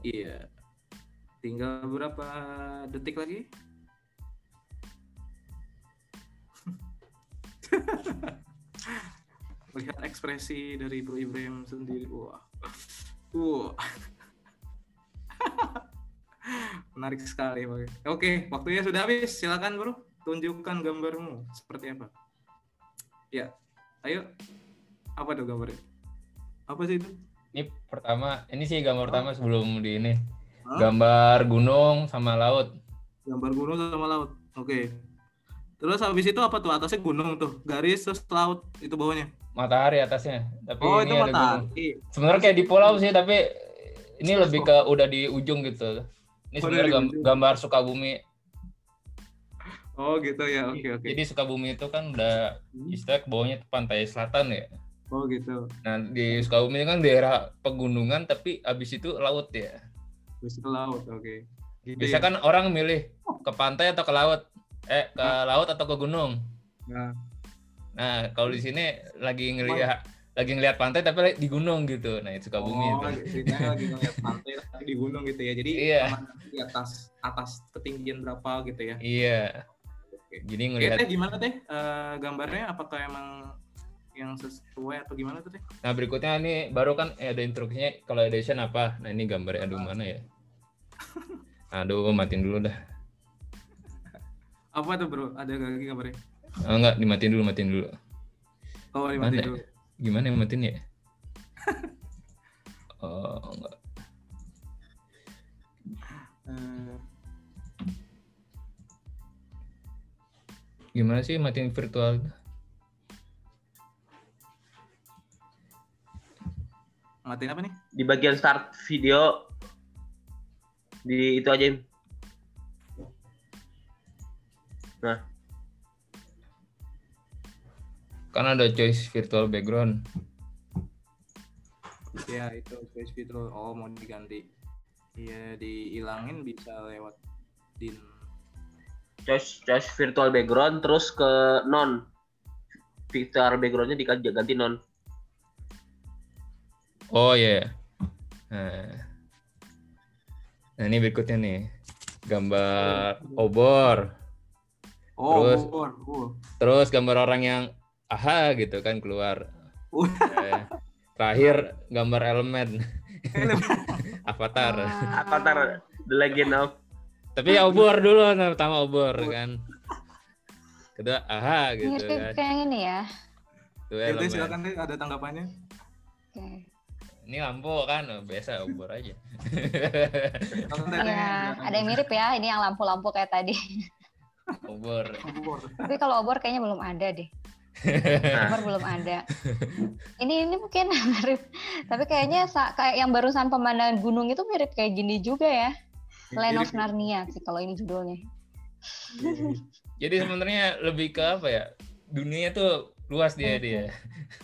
Iya. 0.00 0.48
Tinggal 1.44 1.84
berapa 1.84 2.26
detik 2.88 3.20
lagi? 3.20 3.44
Lihat 9.76 10.00
ekspresi 10.00 10.80
dari 10.80 11.04
Bro 11.04 11.20
Ibrahim 11.20 11.64
sendiri. 11.68 12.08
Wah. 12.08 12.40
Wah. 13.36 13.72
Menarik 16.96 17.20
sekali. 17.20 17.68
Oke, 18.08 18.48
waktunya 18.48 18.80
sudah 18.80 19.04
habis. 19.04 19.36
Silakan, 19.36 19.76
Bro. 19.76 19.92
Tunjukkan 20.24 20.80
gambarmu 20.84 21.48
seperti 21.52 21.92
apa. 21.92 22.08
Ya. 23.28 23.52
Ayo. 24.04 24.24
Apa 25.18 25.36
tuh 25.36 25.44
gambarnya? 25.44 25.76
Apa 26.68 26.84
sih 26.84 27.00
itu? 27.00 27.08
Ini 27.52 27.72
pertama, 27.88 28.44
ini 28.52 28.68
sih 28.68 28.84
gambar 28.84 29.08
pertama 29.08 29.32
sebelum 29.32 29.80
di 29.80 29.96
ini. 29.96 30.12
Hah? 30.68 30.78
Gambar 30.78 31.48
gunung 31.48 32.04
sama 32.12 32.36
laut. 32.36 32.76
Gambar 33.24 33.50
gunung 33.56 33.76
sama 33.76 34.06
laut. 34.06 34.30
Oke. 34.52 34.92
Terus 35.78 36.02
habis 36.02 36.26
itu 36.28 36.40
apa 36.42 36.60
tuh? 36.60 36.74
Atasnya 36.74 37.00
gunung 37.00 37.38
tuh, 37.38 37.62
garis 37.62 38.04
terus 38.04 38.20
laut 38.28 38.66
itu 38.82 38.92
bawahnya. 38.98 39.30
Matahari 39.58 39.98
atasnya. 39.98 40.46
Tapi 40.62 40.80
Oh, 40.80 41.02
ini 41.02 41.10
itu 41.10 41.14
ada 41.16 41.24
gunung. 41.24 41.34
matahari. 41.66 41.86
Sebenarnya 42.08 42.40
kayak 42.40 42.56
di 42.56 42.64
pulau 42.64 42.94
sih, 42.94 43.10
tapi 43.10 43.36
ini 44.16 44.32
lebih 44.32 44.62
ke 44.62 44.76
udah 44.84 45.06
di 45.06 45.26
ujung 45.26 45.60
gitu. 45.60 46.06
Ini 46.48 46.56
Oh, 46.56 46.60
sebenarnya 46.62 46.78
dari 46.80 46.92
gam- 46.94 47.10
ujung. 47.10 47.24
gambar 47.24 47.54
Sukabumi. 47.56 48.14
Oh, 49.94 50.14
gitu 50.18 50.44
ya. 50.46 50.70
Oke, 50.70 50.94
oke. 50.94 51.02
Jadi 51.04 51.22
Sukabumi 51.24 51.74
itu 51.74 51.90
kan 51.90 52.14
udah 52.14 52.62
istilah 52.86 53.18
ke 53.18 53.26
bawahnya 53.26 53.58
pantai 53.66 54.06
selatan 54.06 54.54
ya. 54.54 54.70
Oh, 55.10 55.26
gitu. 55.26 55.66
Nah 55.82 55.98
di 56.06 56.38
Sukabumi 56.38 56.86
kan 56.86 57.02
daerah 57.02 57.50
pegunungan 57.58 58.22
tapi 58.24 58.62
abis 58.62 58.94
itu 58.94 59.18
laut 59.18 59.50
ya. 59.50 59.74
Terus 60.38 60.54
ke 60.56 60.68
laut. 60.68 61.02
Oke. 61.02 61.50
Gitu 61.82 61.98
Biasa 61.98 62.14
ya. 62.14 62.22
kan 62.22 62.34
orang 62.38 62.70
milih 62.70 63.10
ke 63.42 63.50
pantai 63.50 63.90
atau 63.90 64.06
ke 64.06 64.12
laut. 64.12 64.46
Eh 64.86 65.10
ke 65.10 65.26
laut 65.44 65.66
atau 65.66 65.82
ke 65.82 65.96
gunung. 65.98 66.38
Nah, 66.86 67.10
Nah 67.98 68.30
kalau 68.30 68.54
di 68.54 68.62
sini 68.62 68.94
lagi 69.18 69.58
ngelihat 69.58 70.06
lagi 70.38 70.54
ngelihat 70.54 70.78
pantai 70.78 71.02
tapi 71.02 71.34
di 71.34 71.50
gunung 71.50 71.82
gitu. 71.90 72.22
Nah 72.22 72.30
itu 72.30 72.46
Sukabumi 72.46 72.86
oh, 72.94 73.10
itu. 73.10 73.42
lagi 73.50 73.84
ngeliat 73.90 74.16
pantai 74.22 74.52
tapi 74.70 74.82
di 74.86 74.94
gunung 74.94 75.26
gitu 75.26 75.42
ya. 75.42 75.52
Jadi 75.58 75.70
Iya. 75.74 76.02
di 76.46 76.58
atas 76.62 77.10
atas 77.18 77.58
ketinggian 77.74 78.22
berapa 78.22 78.62
gitu 78.70 78.94
ya. 78.94 78.96
Iya. 79.02 79.66
Oke. 80.14 80.46
Jadi 80.46 80.62
Oke, 80.62 80.72
ngelihat. 80.78 80.96
teh 81.02 81.08
gimana 81.10 81.34
teh 81.42 81.52
Eh, 81.58 82.12
gambarnya 82.22 82.70
apakah 82.70 83.02
emang 83.02 83.26
yang 84.14 84.38
sesuai 84.38 85.02
atau 85.02 85.18
gimana 85.18 85.42
tuh 85.42 85.50
teh? 85.50 85.62
Nah 85.82 85.90
berikutnya 85.90 86.38
ini 86.38 86.54
baru 86.70 86.94
kan 86.94 87.18
eh, 87.18 87.34
ada 87.34 87.42
instruksinya 87.42 87.90
kalau 88.06 88.22
edition 88.22 88.62
apa. 88.62 88.94
Nah 89.02 89.10
ini 89.10 89.26
gambarnya 89.26 89.66
aduh 89.66 89.82
mana 89.82 90.06
ya? 90.06 90.18
Aduh 91.82 92.14
matiin 92.14 92.46
dulu 92.46 92.62
dah. 92.62 92.78
Apa 94.70 94.94
tuh 94.94 95.10
bro? 95.10 95.34
Ada 95.34 95.58
lagi 95.58 95.82
gambarnya? 95.82 96.14
Oh, 96.66 96.74
enggak 96.74 96.98
dimatiin 96.98 97.32
dulu 97.32 97.42
matiin 97.44 97.68
dulu. 97.70 97.86
Oh, 98.92 99.06
Mana 99.06 99.14
dimatiin 99.14 99.38
ya? 99.38 99.46
dulu. 99.46 99.58
Gimana 99.98 100.24
yang 100.26 100.38
matiin 100.38 100.62
ya? 100.64 100.74
Oh 102.98 103.54
enggak. 103.54 103.76
Eh, 106.48 106.96
Gimana 110.90 111.22
sih 111.22 111.38
matiin 111.38 111.70
virtual? 111.70 112.18
matiin 117.22 117.52
apa 117.52 117.60
nih? 117.60 117.72
Di 117.92 118.02
bagian 118.02 118.34
start 118.34 118.72
video 118.88 119.46
di 121.04 121.38
itu 121.38 121.48
aja. 121.52 121.64
Im. 121.68 121.76
Kan 128.32 128.44
ada 128.44 128.68
choice 128.68 129.08
virtual 129.08 129.48
background. 129.48 130.04
Ya 132.26 132.50
itu 132.52 132.76
space 132.92 133.12
fitur. 133.14 133.48
Oh 133.54 133.72
mau 133.72 133.88
diganti. 133.88 134.44
Iya 135.14 135.56
dihilangin 135.58 136.42
bisa 136.42 136.72
lewat 136.86 137.14
din. 137.78 137.94
Choice 139.26 139.62
choice 139.62 139.88
virtual 139.94 140.30
background 140.34 140.82
terus 140.82 141.10
ke 141.14 141.62
non. 141.68 142.06
Virtual 143.08 143.56
backgroundnya 143.56 143.96
diganti 143.96 144.28
ganti 144.34 144.54
non. 144.54 144.76
Oh 147.08 147.32
iya. 147.32 147.72
Nah. 148.52 148.92
Nah, 150.78 150.84
ini 150.86 150.96
berikutnya 151.02 151.36
nih. 151.40 151.60
Gambar 152.28 153.24
obor. 153.34 154.14
Oh, 155.18 155.42
Terus- 155.42 155.66
bor, 155.66 155.90
bor. 156.06 156.26
Terus 156.62 156.92
gambar 156.94 157.26
orang 157.26 157.42
yang 157.42 157.62
aha 158.08 158.56
gitu 158.56 158.80
kan 158.80 159.04
keluar. 159.04 159.52
Eh, 159.92 160.60
terakhir 161.16 161.76
gambar 161.92 162.22
elemen. 162.36 162.80
Avatar. 164.30 164.74
Ah. 164.80 165.24
Avatar 165.24 165.58
The 166.08 166.14
Legend 166.16 166.52
of 166.56 166.70
Tapi 167.36 167.54
ya 167.54 167.70
obor 167.70 168.02
dulu, 168.02 168.34
pertama 168.34 168.82
obor 168.82 169.14
kan. 169.30 169.62
Kedua 170.98 171.22
aha 171.30 171.78
gitu 171.78 171.94
Mirip 171.94 172.10
kan. 172.10 172.34
kayak 172.34 172.50
yang 172.50 172.60
ini 172.66 172.78
ya. 172.82 173.00
Itu 173.86 173.94
Ya, 173.94 174.10
silakan 174.26 174.58
deh 174.66 174.74
ada 174.74 174.94
tanggapannya. 174.98 175.44
Oke. 176.34 176.66
Ini 177.28 177.44
lampu 177.44 177.84
kan, 177.84 178.08
oh, 178.08 178.24
biasa 178.24 178.64
obor 178.64 178.88
aja. 178.88 179.12
Ya, 181.04 181.52
ada 181.60 181.74
yang 181.76 181.86
mirip 181.86 182.08
ya. 182.08 182.34
Ini 182.40 182.56
yang 182.56 182.60
lampu-lampu 182.64 183.12
kayak 183.12 183.30
tadi. 183.30 183.54
obor. 184.64 185.06
Bor. 185.44 185.60
Tapi 185.76 185.94
kalau 186.00 186.24
obor 186.24 186.40
kayaknya 186.40 186.64
belum 186.64 186.80
ada 186.80 187.12
deh. 187.12 187.28
Nah, 187.80 188.48
Obor 188.48 188.60
belum 188.66 188.82
ada. 188.82 189.22
Ini 190.16 190.34
ini 190.44 190.56
mungkin 190.56 190.90
mirip. 191.12 191.40
Tapi 191.84 192.04
kayaknya 192.04 192.44
sa- 192.44 192.72
kayak 192.72 192.96
yang 192.96 193.10
barusan 193.10 193.46
pemandangan 193.46 193.98
gunung 193.98 194.26
itu 194.26 194.42
mirip 194.44 194.72
kayak 194.72 194.94
gini 194.94 195.18
juga 195.18 195.46
ya. 195.46 195.70
Land 196.30 196.58
of. 196.58 196.70
Narnia 196.72 197.24
sih 197.26 197.40
kalau 197.40 197.58
ini 197.58 197.72
judulnya. 197.72 198.18
Jadi 199.96 200.14
sebenarnya 200.16 200.78
lebih 200.80 201.10
ke 201.10 201.22
apa 201.22 201.46
ya? 201.46 201.64
Dunia 202.06 202.50
tuh 202.50 202.72
luas 203.06 203.32
dia 203.32 203.56
dia. 203.56 203.90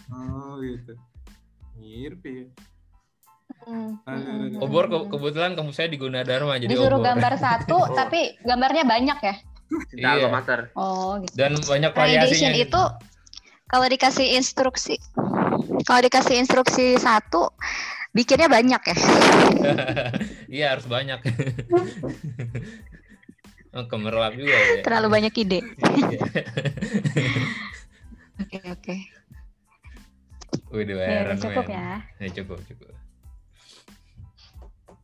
Oh 0.09 0.59
gitu. 0.59 0.95
Mirip 1.75 2.23
ya. 2.23 2.47
Hmm, 3.61 3.97
hmm, 3.99 4.21
hmm, 4.57 4.61
Obor 4.61 4.87
ke- 4.87 4.99
hmm. 4.99 5.11
kebetulan 5.11 5.53
kamu 5.55 5.71
saya 5.71 5.89
di 5.89 5.97
Gunadarma 5.97 6.57
jadi 6.57 6.69
Disuruh 6.69 6.97
obor. 6.99 7.07
gambar 7.07 7.33
satu, 7.35 7.79
tapi 7.99 8.37
gambarnya 8.41 8.85
banyak 8.85 9.19
ya. 9.21 9.35
cinta 9.89 9.97
Iya. 9.97 10.11
alma 10.21 10.29
mater. 10.37 10.61
Oh, 10.75 11.17
gitu. 11.19 11.33
Dan 11.35 11.57
banyak 11.59 11.91
variasinya. 11.91 12.53
itu 12.55 12.83
kalau 13.75 13.91
dikasih 13.91 14.39
instruksi, 14.39 15.03
kalau 15.83 16.01
dikasih 16.07 16.39
instruksi 16.39 16.95
satu, 16.95 17.51
bikinnya 18.15 18.47
banyak 18.47 18.79
ya. 18.79 18.97
iya 20.63 20.67
harus 20.79 20.87
banyak. 20.87 21.19
oh, 23.75 23.85
kemerlap 23.91 24.39
juga 24.39 24.55
ya. 24.55 24.87
Terlalu 24.87 25.09
banyak 25.11 25.35
ide. 25.43 25.61
Iya. 28.35 28.35
Oke 28.35 28.59
oke. 28.67 28.95
Udah 30.75 31.07
Ya, 31.07 31.35
cukup 31.39 31.67
Man. 31.67 31.75
ya. 31.75 31.91
Ya, 32.19 32.29
cukup 32.35 32.59
cukup. 32.67 32.91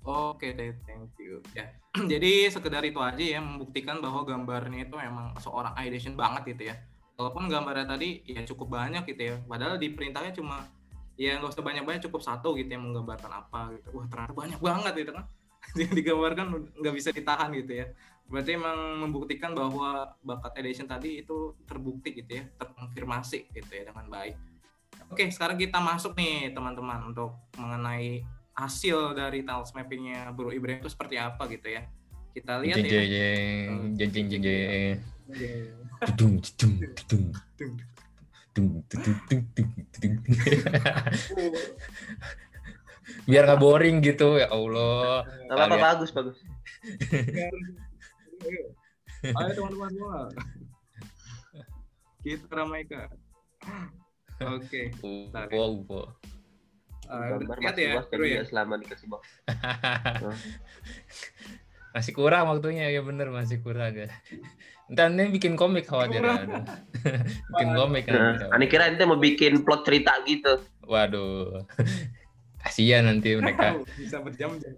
Oke 0.03 0.55
deh, 0.55 0.75
thank 0.87 1.15
you. 1.19 1.43
Ya. 1.59 1.75
Jadi 2.11 2.51
sekedar 2.51 2.83
itu 2.87 3.03
aja 3.03 3.19
ya 3.19 3.43
membuktikan 3.43 3.99
bahwa 3.99 4.23
gambarnya 4.27 4.87
itu 4.87 4.95
memang 4.95 5.35
seorang 5.43 5.75
ideation 5.79 6.15
banget 6.15 6.55
gitu 6.55 6.71
ya. 6.71 6.79
Walaupun 7.21 7.53
gambarnya 7.53 7.85
tadi 7.85 8.25
ya 8.25 8.41
cukup 8.49 8.81
banyak 8.81 9.05
gitu 9.05 9.23
ya. 9.29 9.37
Padahal 9.45 9.77
di 9.77 9.93
perintahnya 9.93 10.33
cuma 10.33 10.65
ya 11.21 11.37
nggak 11.37 11.53
usah 11.53 11.61
banyak-banyak 11.61 12.01
cukup 12.09 12.25
satu 12.25 12.57
gitu 12.57 12.73
yang 12.73 12.81
menggambarkan 12.89 13.29
apa 13.29 13.77
gitu. 13.77 13.93
Wah 13.93 14.09
ternyata 14.09 14.33
banyak 14.33 14.61
banget 14.65 14.93
gitu 15.05 15.13
kan. 15.13 15.25
Yang 15.77 15.93
digambarkan 16.01 16.47
nggak 16.81 16.95
bisa 16.97 17.13
ditahan 17.13 17.53
gitu 17.53 17.85
ya. 17.85 17.87
Berarti 18.33 18.57
emang 18.57 19.05
membuktikan 19.05 19.53
bahwa 19.53 20.17
bakat 20.25 20.57
edition 20.65 20.89
tadi 20.89 21.21
itu 21.21 21.53
terbukti 21.69 22.17
gitu 22.17 22.41
ya, 22.41 22.49
terkonfirmasi 22.57 23.53
gitu 23.53 23.69
ya 23.69 23.93
dengan 23.93 24.09
baik. 24.09 24.39
Oke, 25.13 25.29
sekarang 25.29 25.61
kita 25.61 25.83
masuk 25.83 26.17
nih 26.17 26.55
teman-teman 26.55 27.11
untuk 27.11 27.37
mengenai 27.59 28.25
hasil 28.55 29.19
dari 29.19 29.43
tiles 29.43 29.75
mappingnya 29.75 30.31
Bro 30.31 30.55
Ibrahim 30.55 30.81
itu 30.81 30.89
seperti 30.89 31.19
apa 31.19 31.45
gitu 31.51 31.69
ya. 31.69 31.85
Kita 32.31 32.63
lihat 32.63 32.79
Jeng 32.79 32.87
ya. 32.87 33.03
jeng 33.03 33.11
jeng 33.99 34.11
jeng 34.15 34.27
jeng 34.31 34.43
jeng. 34.47 34.97
Biar 43.27 43.43
nggak 43.47 43.61
boring 43.63 44.03
gitu 44.03 44.39
ya 44.43 44.51
Allah. 44.51 45.23
Gak 45.47 45.55
apa-apa 45.55 45.77
bagus 45.79 46.11
bagus. 46.11 46.37
Ayo 49.21 49.51
teman-teman 49.53 49.91
semua. 49.93 50.33
Kita 52.25 52.49
ramaikan. 52.53 53.09
Oke. 54.41 54.93
UFO, 55.05 55.61
UFO. 55.85 56.01
Uh, 57.11 57.43
Gambar 57.43 57.59
lihat 57.59 57.75
masih 57.75 57.85
ya, 57.91 58.03
tadi 58.07 58.29
ya. 58.31 58.39
ya 58.39 58.43
selama 58.47 58.75
dikasih 58.79 59.07
box. 59.11 59.23
masih 61.95 62.13
kurang 62.15 62.47
waktunya 62.47 62.87
ya 62.87 63.03
bener 63.03 63.35
masih 63.35 63.59
kurang 63.61 63.93
ya. 63.99 64.09
Ntar 64.91 65.07
ini 65.15 65.31
bikin 65.31 65.55
komik 65.55 65.87
khawatir 65.87 66.19
bikin 67.55 67.71
komik 67.79 68.11
Nah, 68.11 68.35
kan. 68.35 68.59
Ani 68.59 68.67
kira 68.67 68.91
ente 68.91 69.07
mau 69.07 69.15
bikin 69.15 69.63
plot 69.63 69.87
cerita 69.87 70.19
gitu. 70.27 70.59
Waduh. 70.83 71.63
Kasihan 72.59 73.07
nanti 73.07 73.39
mereka. 73.39 73.79
Bisa 73.95 74.19
berjam-jam. 74.19 74.75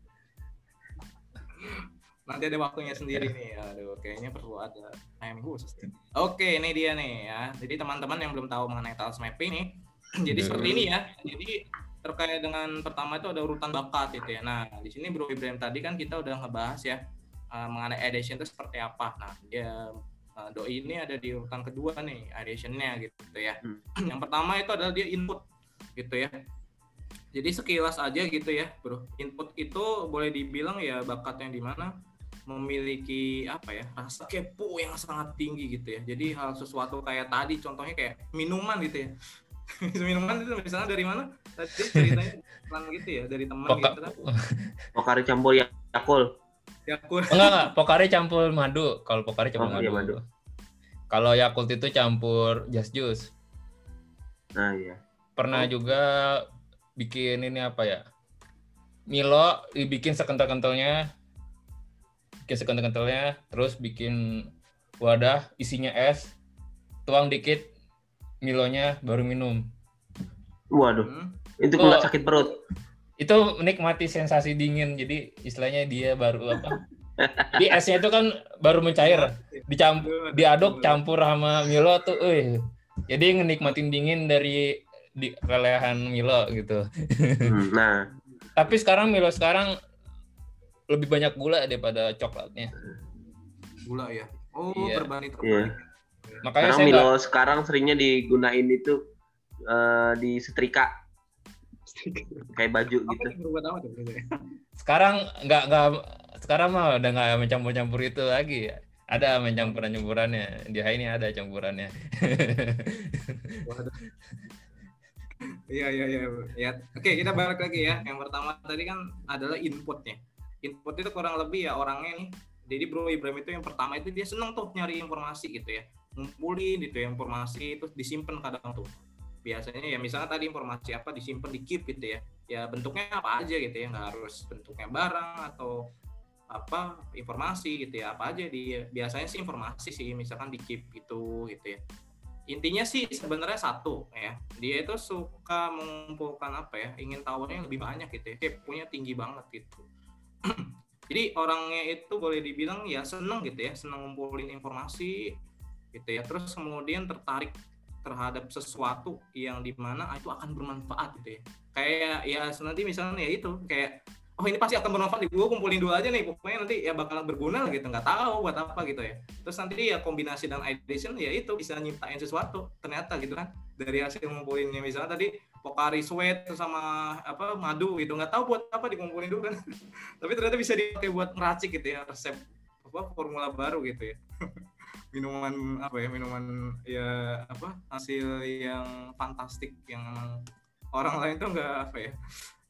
Nanti 2.23 2.45
ada 2.47 2.59
waktunya 2.61 2.95
sendiri 2.95 3.33
nih. 3.33 3.57
Aduh, 3.59 3.97
kayaknya 3.99 4.31
perlu 4.31 4.61
ada 4.61 4.93
time 5.19 5.41
khusus. 5.43 5.73
nih. 5.81 5.91
Oke, 6.15 6.61
ini 6.61 6.71
dia 6.77 6.93
nih 6.95 7.13
ya. 7.33 7.41
Jadi 7.57 7.75
teman-teman 7.81 8.21
yang 8.21 8.31
belum 8.37 8.47
tahu 8.47 8.69
mengenai 8.69 8.95
task 8.95 9.19
mapping 9.19 9.51
nih. 9.51 9.67
Jadi 10.29 10.39
Aduh. 10.39 10.47
seperti 10.47 10.67
ini 10.77 10.83
ya. 10.93 11.09
Jadi 11.25 11.67
terkait 12.03 12.43
dengan 12.45 12.69
pertama 12.85 13.17
itu 13.17 13.33
ada 13.33 13.41
urutan 13.41 13.73
bakat 13.73 14.21
gitu 14.21 14.29
ya. 14.39 14.45
Nah, 14.45 14.69
di 14.85 14.91
sini 14.93 15.09
Bro 15.09 15.33
Ibrahim 15.33 15.57
tadi 15.57 15.79
kan 15.81 15.97
kita 15.97 16.21
udah 16.21 16.35
ngebahas 16.45 16.83
ya 16.85 17.01
uh, 17.53 17.69
mengenai 17.69 18.01
ideation 18.09 18.41
itu 18.41 18.49
seperti 18.49 18.81
apa. 18.81 19.15
Nah, 19.21 19.33
dia 19.47 19.93
uh, 20.35 20.49
doi 20.57 20.81
ini 20.83 20.99
ada 20.99 21.15
di 21.21 21.37
urutan 21.37 21.61
kedua 21.61 22.01
nih 22.01 22.33
ideationnya 22.33 22.91
gitu 23.05 23.39
ya. 23.39 23.61
Hmm. 23.61 23.79
Yang 24.11 24.19
pertama 24.25 24.53
itu 24.59 24.71
adalah 24.73 24.93
dia 24.97 25.07
input 25.07 25.45
gitu 25.93 26.17
ya. 26.17 26.33
Jadi 27.33 27.49
sekilas 27.49 27.97
aja 27.97 28.29
gitu 28.29 28.51
ya, 28.53 28.69
bro. 28.85 29.09
Input 29.17 29.57
itu 29.57 29.85
boleh 30.09 30.29
dibilang 30.29 30.81
ya 30.81 31.01
bakat 31.01 31.41
yang 31.41 31.53
di 31.53 31.65
mana 31.65 31.97
memiliki 32.43 33.47
apa 33.47 33.71
ya 33.71 33.87
rasa 33.95 34.27
kepo 34.27 34.77
yang 34.77 34.93
sangat 35.01 35.33
tinggi 35.41 35.81
gitu 35.81 35.97
ya. 35.97 36.01
Jadi 36.05 36.37
hal 36.37 36.53
sesuatu 36.53 37.01
kayak 37.01 37.33
tadi, 37.33 37.57
contohnya 37.57 37.95
kayak 37.97 38.21
minuman 38.37 38.77
gitu 38.85 39.09
ya. 39.09 39.11
minuman 40.09 40.45
itu 40.45 40.53
misalnya 40.61 40.89
dari 40.93 41.05
mana? 41.09 41.23
Tadi 41.57 41.71
ceritanya 41.89 42.37
gitu 43.01 43.09
ya 43.09 43.25
dari 43.31 43.45
teman 43.49 43.69
gitu 43.81 44.01
kan. 44.01 44.13
Pokari 44.97 45.23
campur 45.25 45.57
ya 45.57 45.67
Yakul. 45.97 46.42
Ya 46.83 46.99
aku 46.99 47.23
Enggak, 47.23 47.49
enggak. 47.49 47.69
Pokari 47.75 48.07
campur 48.07 48.51
madu. 48.51 49.03
Kalau 49.07 49.23
Pokari 49.23 49.55
campur 49.55 49.71
Oh, 49.71 49.83
iya, 49.83 49.91
madu. 49.91 50.19
madu. 50.19 50.27
Kalau 51.07 51.33
Yakult 51.33 51.69
itu 51.69 51.87
campur 51.93 52.67
just 52.69 52.91
juice. 52.91 53.31
Nah 54.57 54.75
iya. 54.75 54.97
Pernah 55.33 55.65
juga 55.65 56.01
bikin 56.93 57.45
ini 57.45 57.61
apa 57.61 57.85
ya? 57.85 58.01
Milo 59.05 59.63
dibikin 59.71 60.13
sekental-kentalnya. 60.13 61.13
Bikin 62.43 62.57
sekental-kentalnya, 62.59 63.39
terus 63.49 63.77
bikin 63.77 64.47
wadah 64.99 65.47
isinya 65.57 65.91
es. 65.91 66.35
Tuang 67.03 67.29
dikit 67.29 67.63
Milonya 68.39 68.99
baru 69.01 69.23
minum. 69.23 69.63
Waduh, 70.67 71.07
hmm, 71.07 71.27
itu 71.61 71.75
Oh. 71.77 71.87
kuat 71.87 72.03
sakit 72.03 72.27
perut. 72.27 72.59
Itu 73.15 73.35
menikmati 73.57 74.05
sensasi 74.05 74.53
dingin. 74.53 74.95
Jadi 74.95 75.37
istilahnya 75.41 75.85
dia 75.85 76.15
baru 76.15 76.55
apa? 76.55 76.71
Di 77.61 77.69
esnya 77.69 77.97
itu 77.97 78.09
kan 78.09 78.33
baru 78.59 78.81
mencair. 78.81 79.37
Dicampur 79.65 80.33
diaduk 80.33 80.81
campur 80.81 81.19
sama 81.19 81.63
Milo 81.63 82.01
tuh, 82.01 82.19
eh. 82.23 82.59
Jadi 83.05 83.39
ngenikmatin 83.39 83.89
dingin 83.89 84.27
dari 84.27 84.81
di 85.11 85.29
lelehan 85.39 86.09
Milo 86.09 86.49
gitu. 86.49 86.89
Hmm, 87.39 87.69
nah, 87.77 88.09
Tapi 88.53 88.75
sekarang 88.75 89.09
Milo 89.09 89.29
sekarang 89.29 89.77
lebih 90.87 91.09
banyak 91.09 91.33
gula 91.35 91.65
daripada 91.65 92.13
coklatnya. 92.13 92.73
gula 93.83 94.09
ya. 94.09 94.25
Oh, 94.53 94.73
Iya. 94.73 95.01
berbanding 95.01 95.33
Iya. 95.33 95.39
terbalik. 95.39 95.73
Makanya 96.43 96.49
sekarang 96.65 96.73
saya 96.75 96.87
Milo 96.87 97.03
nggak- 97.03 97.21
sekarang 97.21 97.59
seringnya 97.63 97.95
digunain 97.95 98.67
itu 98.67 98.95
eh, 99.63 100.13
di 100.17 100.39
setrika 100.39 101.02
kayak 102.57 102.73
baju 102.73 102.97
Apa 103.05 103.13
gitu. 103.13 103.25
yang 103.29 103.39
berubah 103.45 103.61
apa 103.69 103.79
tuh? 103.85 103.91
sekarang 104.73 105.15
nggak 105.45 105.63
nggak 105.69 105.87
sekarang 106.43 106.69
mah 106.75 106.99
udah 106.99 107.11
nggak 107.13 107.39
mencampur-campur 107.39 108.01
itu 108.03 108.23
lagi. 108.27 108.73
Ada 109.07 109.45
mencampuran-campurannya. 109.45 110.73
Di 110.73 110.81
ini 110.81 111.05
ada 111.07 111.29
campurannya. 111.31 111.89
Iya 115.73 115.89
iya 115.91 116.05
iya. 116.07 116.21
Ya. 116.55 116.71
Oke 116.95 117.19
kita 117.19 117.35
balik 117.35 117.59
lagi 117.59 117.83
ya. 117.83 117.99
Yang 118.07 118.29
pertama 118.29 118.55
tadi 118.63 118.87
kan 118.87 119.11
adalah 119.27 119.59
inputnya. 119.59 120.21
Input 120.63 120.95
itu 120.95 121.11
kurang 121.11 121.35
lebih 121.41 121.67
ya 121.67 121.75
orangnya 121.75 122.15
nih. 122.15 122.29
Jadi 122.71 122.85
Bro 122.87 123.11
Ibrahim 123.11 123.43
itu 123.43 123.51
yang 123.51 123.65
pertama 123.65 123.99
itu 123.99 124.15
dia 124.15 124.23
seneng 124.23 124.55
tuh 124.55 124.71
nyari 124.71 125.03
informasi 125.03 125.51
gitu 125.51 125.67
ya. 125.67 125.83
Ngumpulin 126.15 126.79
gitu 126.87 126.97
ya 127.03 127.11
informasi 127.11 127.81
itu 127.81 127.91
disimpan 127.97 128.39
kadang 128.39 128.71
tuh. 128.71 128.87
Biasanya 129.43 129.91
ya 129.91 129.99
misalnya 129.99 130.31
tadi 130.31 130.47
informasi 130.47 130.95
apa 130.95 131.11
disimpan 131.11 131.51
di 131.51 131.61
keep 131.67 131.83
gitu 131.87 132.19
ya. 132.19 132.21
Ya 132.47 132.61
bentuknya 132.71 133.11
apa 133.11 133.43
aja 133.43 133.59
gitu 133.59 133.75
ya. 133.75 133.87
Nggak 133.91 134.07
harus 134.15 134.47
bentuknya 134.47 134.89
barang 134.89 135.39
atau 135.55 135.91
apa 136.53 137.01
informasi 137.17 137.89
gitu 137.89 138.05
ya 138.05 138.13
apa 138.13 138.37
aja 138.37 138.45
dia 138.45 138.85
biasanya 138.93 139.25
sih 139.25 139.41
informasi 139.41 139.89
sih 139.89 140.13
misalkan 140.13 140.53
di 140.53 140.61
keep 140.61 140.85
gitu 140.93 141.49
gitu 141.49 141.65
ya 141.65 141.81
intinya 142.51 142.85
sih 142.85 143.09
sebenarnya 143.09 143.57
satu 143.57 144.13
ya 144.13 144.37
dia 144.61 144.85
itu 144.85 144.93
suka 145.01 145.73
mengumpulkan 145.73 146.53
apa 146.53 146.75
ya 146.77 146.91
ingin 147.01 147.25
tahunya 147.25 147.63
yang 147.63 147.67
lebih 147.71 147.81
banyak 147.81 148.09
gitu 148.13 148.27
ya 148.35 148.37
kayak 148.37 148.55
punya 148.69 148.85
tinggi 148.91 149.17
banget 149.17 149.49
gitu 149.49 149.81
jadi 151.09 151.33
orangnya 151.41 151.83
itu 151.89 152.15
boleh 152.21 152.45
dibilang 152.45 152.85
ya 152.85 153.01
seneng 153.07 153.41
gitu 153.49 153.57
ya 153.57 153.73
seneng 153.73 154.13
ngumpulin 154.13 154.53
informasi 154.53 155.33
gitu 155.95 156.09
ya 156.09 156.21
terus 156.27 156.53
kemudian 156.53 157.09
tertarik 157.09 157.57
terhadap 158.03 158.51
sesuatu 158.51 159.23
yang 159.33 159.63
di 159.63 159.73
mana 159.79 160.11
itu 160.19 160.29
akan 160.29 160.53
bermanfaat 160.53 161.17
gitu 161.23 161.39
ya. 161.39 161.41
Kayak 161.73 162.19
ya 162.29 162.41
nanti 162.51 162.83
misalnya 162.85 163.23
ya 163.23 163.31
itu 163.33 163.51
kayak 163.65 164.05
oh 164.37 164.45
ini 164.49 164.59
pasti 164.59 164.75
akan 164.75 164.91
bermanfaat 164.91 165.31
gue 165.31 165.47
kumpulin 165.47 165.79
dulu 165.79 165.95
aja 165.95 166.11
nih 166.11 166.27
pokoknya 166.27 166.59
nanti 166.67 166.77
ya 166.83 166.93
bakal 166.93 167.23
berguna 167.25 167.71
gitu. 167.71 167.87
Nggak 167.89 168.05
tahu 168.05 168.45
buat 168.45 168.57
apa 168.59 168.81
gitu 168.85 169.01
ya. 169.01 169.15
Terus 169.47 169.57
nanti 169.57 169.83
ya 169.89 169.99
kombinasi 170.03 170.51
dan 170.51 170.61
ideation 170.67 171.15
ya 171.17 171.31
itu 171.31 171.55
bisa 171.55 171.79
nyiptain 171.79 172.19
sesuatu 172.19 172.69
ternyata 172.83 173.17
gitu 173.23 173.39
kan. 173.39 173.55
Dari 173.79 174.05
hasil 174.05 174.23
ngumpulinnya 174.23 174.83
misalnya 174.85 175.17
tadi 175.17 175.33
Pokari 175.63 176.03
sweat 176.03 176.51
sama 176.59 177.15
apa 177.23 177.55
madu 177.55 177.95
gitu 178.03 178.19
nggak 178.19 178.35
tahu 178.35 178.51
buat 178.51 178.67
apa 178.75 178.91
dikumpulin 178.91 179.31
dulu 179.31 179.43
kan. 179.47 179.55
Tapi 180.21 180.33
ternyata 180.35 180.59
bisa 180.59 180.75
dipakai 180.75 181.09
buat 181.09 181.31
ngeracik 181.39 181.79
gitu 181.79 181.95
ya 181.95 182.03
resep 182.03 182.35
apa 182.93 183.09
formula 183.17 183.49
baru 183.49 183.81
gitu 183.89 184.13
ya 184.13 184.17
minuman 185.13 185.85
apa 185.85 185.97
ya 186.01 186.09
minuman 186.09 186.45
ya 186.89 187.09
apa 187.47 187.77
hasil 187.93 188.41
yang 188.43 189.13
fantastik 189.21 189.77
yang 189.85 190.03
orang 190.93 191.21
lain 191.21 191.37
tuh 191.37 191.49
nggak 191.53 191.75
apa 191.89 191.97
ya 192.01 192.13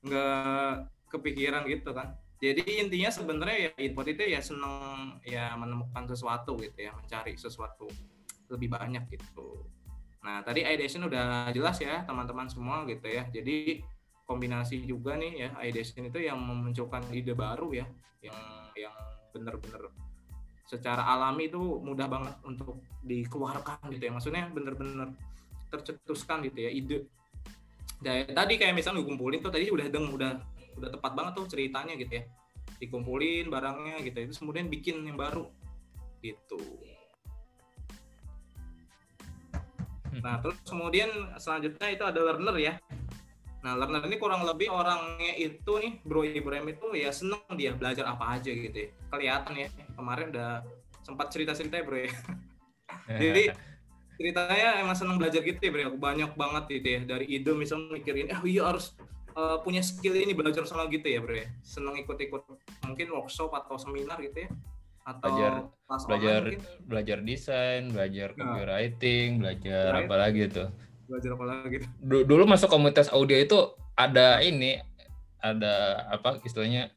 nggak 0.03 0.73
kepikiran 1.11 1.63
gitu 1.71 1.95
kan. 1.95 2.19
Jadi 2.43 2.83
intinya 2.83 3.07
sebenarnya 3.07 3.71
ya 3.71 3.71
input 3.79 4.07
itu 4.11 4.27
ya 4.27 4.43
seneng 4.43 5.23
ya 5.23 5.55
menemukan 5.55 6.11
sesuatu 6.11 6.59
gitu 6.59 6.75
ya 6.75 6.91
mencari 6.91 7.39
sesuatu 7.39 7.87
lebih 8.51 8.75
banyak 8.75 9.07
gitu. 9.15 9.63
Nah 10.27 10.43
tadi 10.43 10.67
ideation 10.67 11.07
udah 11.07 11.55
jelas 11.55 11.79
ya 11.79 12.03
teman-teman 12.03 12.51
semua 12.51 12.83
gitu 12.91 13.07
ya. 13.07 13.31
Jadi 13.31 13.87
kombinasi 14.27 14.83
juga 14.83 15.15
nih 15.15 15.47
ya 15.47 15.51
ideation 15.63 16.03
itu 16.11 16.19
yang 16.19 16.43
memunculkan 16.43 17.07
ide 17.15 17.35
baru 17.39 17.71
ya 17.71 17.87
yang 18.23 18.39
yang 18.75 18.95
bener-bener 19.31 19.91
secara 20.73 21.05
alami 21.05 21.53
itu 21.53 21.61
mudah 21.85 22.09
banget 22.09 22.35
untuk 22.49 22.81
dikeluarkan 23.05 23.93
gitu 23.93 24.09
ya. 24.09 24.13
Maksudnya 24.17 24.49
bener-bener 24.49 25.13
tercetuskan 25.69 26.49
gitu 26.49 26.65
ya 26.65 26.71
ide. 26.73 26.99
Dari 28.01 28.33
tadi 28.33 28.57
kayak 28.57 28.73
misalnya 28.73 29.05
dikumpulin 29.05 29.45
tuh 29.45 29.53
tadi 29.53 29.69
udah 29.69 29.87
deng 29.93 30.09
udah 30.09 30.33
udah 30.81 30.89
tepat 30.89 31.13
banget 31.13 31.33
tuh 31.37 31.47
ceritanya 31.53 31.93
gitu 32.01 32.13
ya. 32.17 32.25
Dikumpulin 32.81 33.53
barangnya 33.53 34.01
gitu 34.01 34.17
itu 34.25 34.33
kemudian 34.41 34.73
bikin 34.73 35.05
yang 35.05 35.21
baru 35.21 35.45
gitu. 36.25 36.61
Nah 40.25 40.41
terus 40.41 40.57
kemudian 40.65 41.37
selanjutnya 41.37 41.89
itu 41.93 42.05
ada 42.09 42.21
learner 42.21 42.57
ya 42.57 42.75
nah 43.63 43.79
learner 43.79 44.03
ini 44.05 44.19
kurang 44.19 44.43
lebih 44.43 44.69
orangnya 44.69 45.39
itu 45.39 45.73
nih 45.79 46.03
bro 46.03 46.27
Ibrahim 46.27 46.75
itu 46.75 46.87
ya 46.99 47.15
seneng 47.15 47.39
dia 47.55 47.71
belajar 47.73 48.11
apa 48.11 48.35
aja 48.35 48.51
gitu 48.51 48.75
ya. 48.75 48.89
Kelihatan 49.09 49.55
ya 49.55 49.69
kemarin 49.95 50.35
udah 50.35 50.67
sempat 51.01 51.31
cerita-cerita 51.31 51.79
ya 51.79 51.85
bro 51.87 51.99
ya. 52.03 52.11
Jadi 53.23 53.43
ceritanya 54.19 54.83
emang 54.83 54.97
seneng 54.99 55.17
belajar 55.19 55.41
gitu 55.43 55.59
ya 55.59 55.71
bro 55.71 55.95
banyak 55.95 56.35
banget 56.35 56.65
gitu 56.75 56.89
ya. 56.91 57.01
Dari 57.07 57.27
ide 57.31 57.51
misalnya 57.55 57.95
mikirin 57.95 58.35
ah 58.35 58.43
iya 58.43 58.67
harus 58.67 58.99
uh, 59.35 59.63
punya 59.63 59.79
skill 59.81 60.19
ini 60.19 60.35
belajar 60.35 60.67
sama 60.67 60.91
gitu 60.91 61.07
ya 61.07 61.23
bro 61.23 61.39
ya. 61.39 61.47
Seneng 61.63 61.95
ikut-ikut 62.03 62.43
mungkin 62.83 63.07
workshop 63.15 63.55
atau 63.55 63.79
seminar 63.79 64.19
gitu 64.19 64.43
ya. 64.43 64.51
Atau 65.03 65.35
Belajar- 65.35 65.67
belajar 66.07 66.41
online 66.47 66.87
belajar 66.87 67.19
desain, 67.23 67.83
belajar 67.91 68.29
Nah. 68.35 68.39
copywriting, 68.39 69.29
belajar 69.39 69.87
Right. 69.95 70.07
apa 70.07 70.15
lagi 70.19 70.43
tuh. 70.47 70.69
Belajar 71.13 71.37
apa 71.37 71.45
lagi 71.45 71.67
gitu 71.77 71.87
Du- 72.01 72.25
Dulu 72.25 72.49
masuk 72.49 72.73
komunitas 72.73 73.13
audio 73.13 73.37
itu 73.37 73.59
ada 73.93 74.41
ini, 74.41 74.81
ada 75.39 76.09
apa 76.09 76.41
istilahnya? 76.43 76.89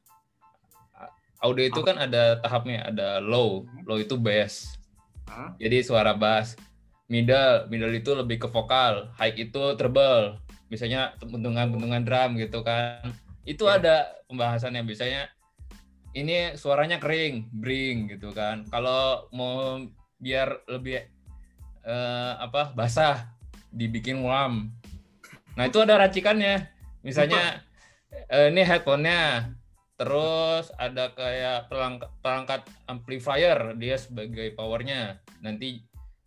Audio 1.44 1.68
itu 1.68 1.84
kan 1.84 2.00
ada 2.00 2.40
tahapnya, 2.40 2.88
ada 2.90 3.20
low, 3.20 3.68
low 3.84 4.00
itu 4.00 4.16
bass. 4.16 4.80
Hah? 5.28 5.54
Jadi 5.60 5.84
suara 5.84 6.16
bass. 6.16 6.56
middle 7.06 7.70
middle 7.70 7.94
itu 7.94 8.18
lebih 8.18 8.42
ke 8.42 8.48
vokal. 8.50 9.14
High 9.14 9.38
itu 9.38 9.62
treble. 9.78 10.42
Biasanya 10.74 11.14
bentungan-bentungan 11.22 12.02
drum 12.02 12.34
gitu 12.42 12.66
kan. 12.66 13.14
Itu 13.46 13.70
Ya. 13.70 13.78
ada 13.78 13.96
pembahasannya. 14.26 14.82
Biasanya 14.82 15.30
ini 16.18 16.58
suaranya 16.58 16.98
kering 16.98 17.54
bring 17.54 18.10
gitu 18.10 18.34
kan. 18.34 18.66
Kalau 18.74 19.30
mau 19.30 19.86
biar 20.18 20.66
lebih 20.66 21.06
eh, 21.86 22.34
apa 22.42 22.74
basah 22.74 23.35
dibikin 23.76 24.24
warm. 24.24 24.72
Nah 25.54 25.68
itu 25.68 25.78
ada 25.78 26.00
racikannya. 26.00 26.72
Misalnya 27.04 27.60
eh, 28.32 28.48
ini 28.50 28.64
headphone-nya. 28.64 29.52
Terus 29.96 30.76
ada 30.76 31.16
kayak 31.16 31.72
perangkat, 31.72 32.12
perangkat 32.20 32.62
amplifier 32.88 33.76
dia 33.76 33.96
sebagai 33.96 34.52
powernya. 34.52 35.20
Nanti 35.40 35.84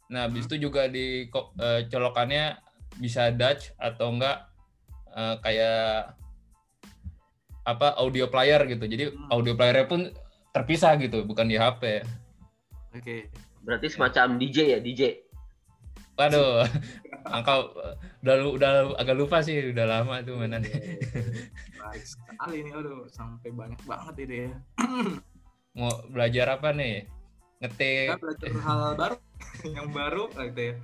nah 0.08 0.24
habis 0.24 0.48
itu 0.48 0.56
juga 0.56 0.88
di 0.88 1.28
eh, 1.28 1.80
colokannya 1.88 2.56
bisa 2.96 3.28
Dutch 3.28 3.72
atau 3.76 4.12
enggak 4.12 4.48
eh, 5.12 5.36
kayak 5.40 6.16
apa 7.64 7.92
audio 7.96 8.28
player 8.28 8.64
gitu. 8.64 8.84
Jadi 8.84 9.04
Hmm. 9.12 9.28
audio 9.28 9.52
playernya 9.52 9.84
pun 9.84 10.08
terpisah 10.48 10.96
gitu 10.96 11.22
bukan 11.22 11.44
di 11.44 11.60
HP 11.60 12.00
Oke. 12.96 13.28
Berarti 13.60 13.86
semacam 13.92 14.40
DJ 14.40 14.58
ya, 14.72 14.78
DJ. 14.80 15.02
waduh 16.16 16.64
angka 17.30 17.52
udah 18.24 18.34
lu- 18.40 18.54
udah 18.56 18.70
agak 18.96 19.16
lupa 19.16 19.38
sih 19.44 19.70
udah 19.70 19.84
lama 19.86 20.20
tuh 20.24 20.34
mainan 20.40 20.64
Baik 21.80 22.04
sekali 22.04 22.66
nih, 22.66 22.72
aduh 22.74 23.06
sampai 23.08 23.48
banyak 23.54 23.80
banget 23.86 24.14
ini 24.26 24.36
ya. 24.44 24.52
mau 25.78 25.92
belajar 26.10 26.58
apa 26.58 26.74
nih 26.74 27.06
ngetik 27.62 28.08
Kita 28.10 28.18
belajar 28.18 28.48
hal 28.62 28.80
baru, 28.98 29.16
yang 29.76 29.88
baru 29.90 30.24
gitu 30.30 30.62
ya. 30.62 30.74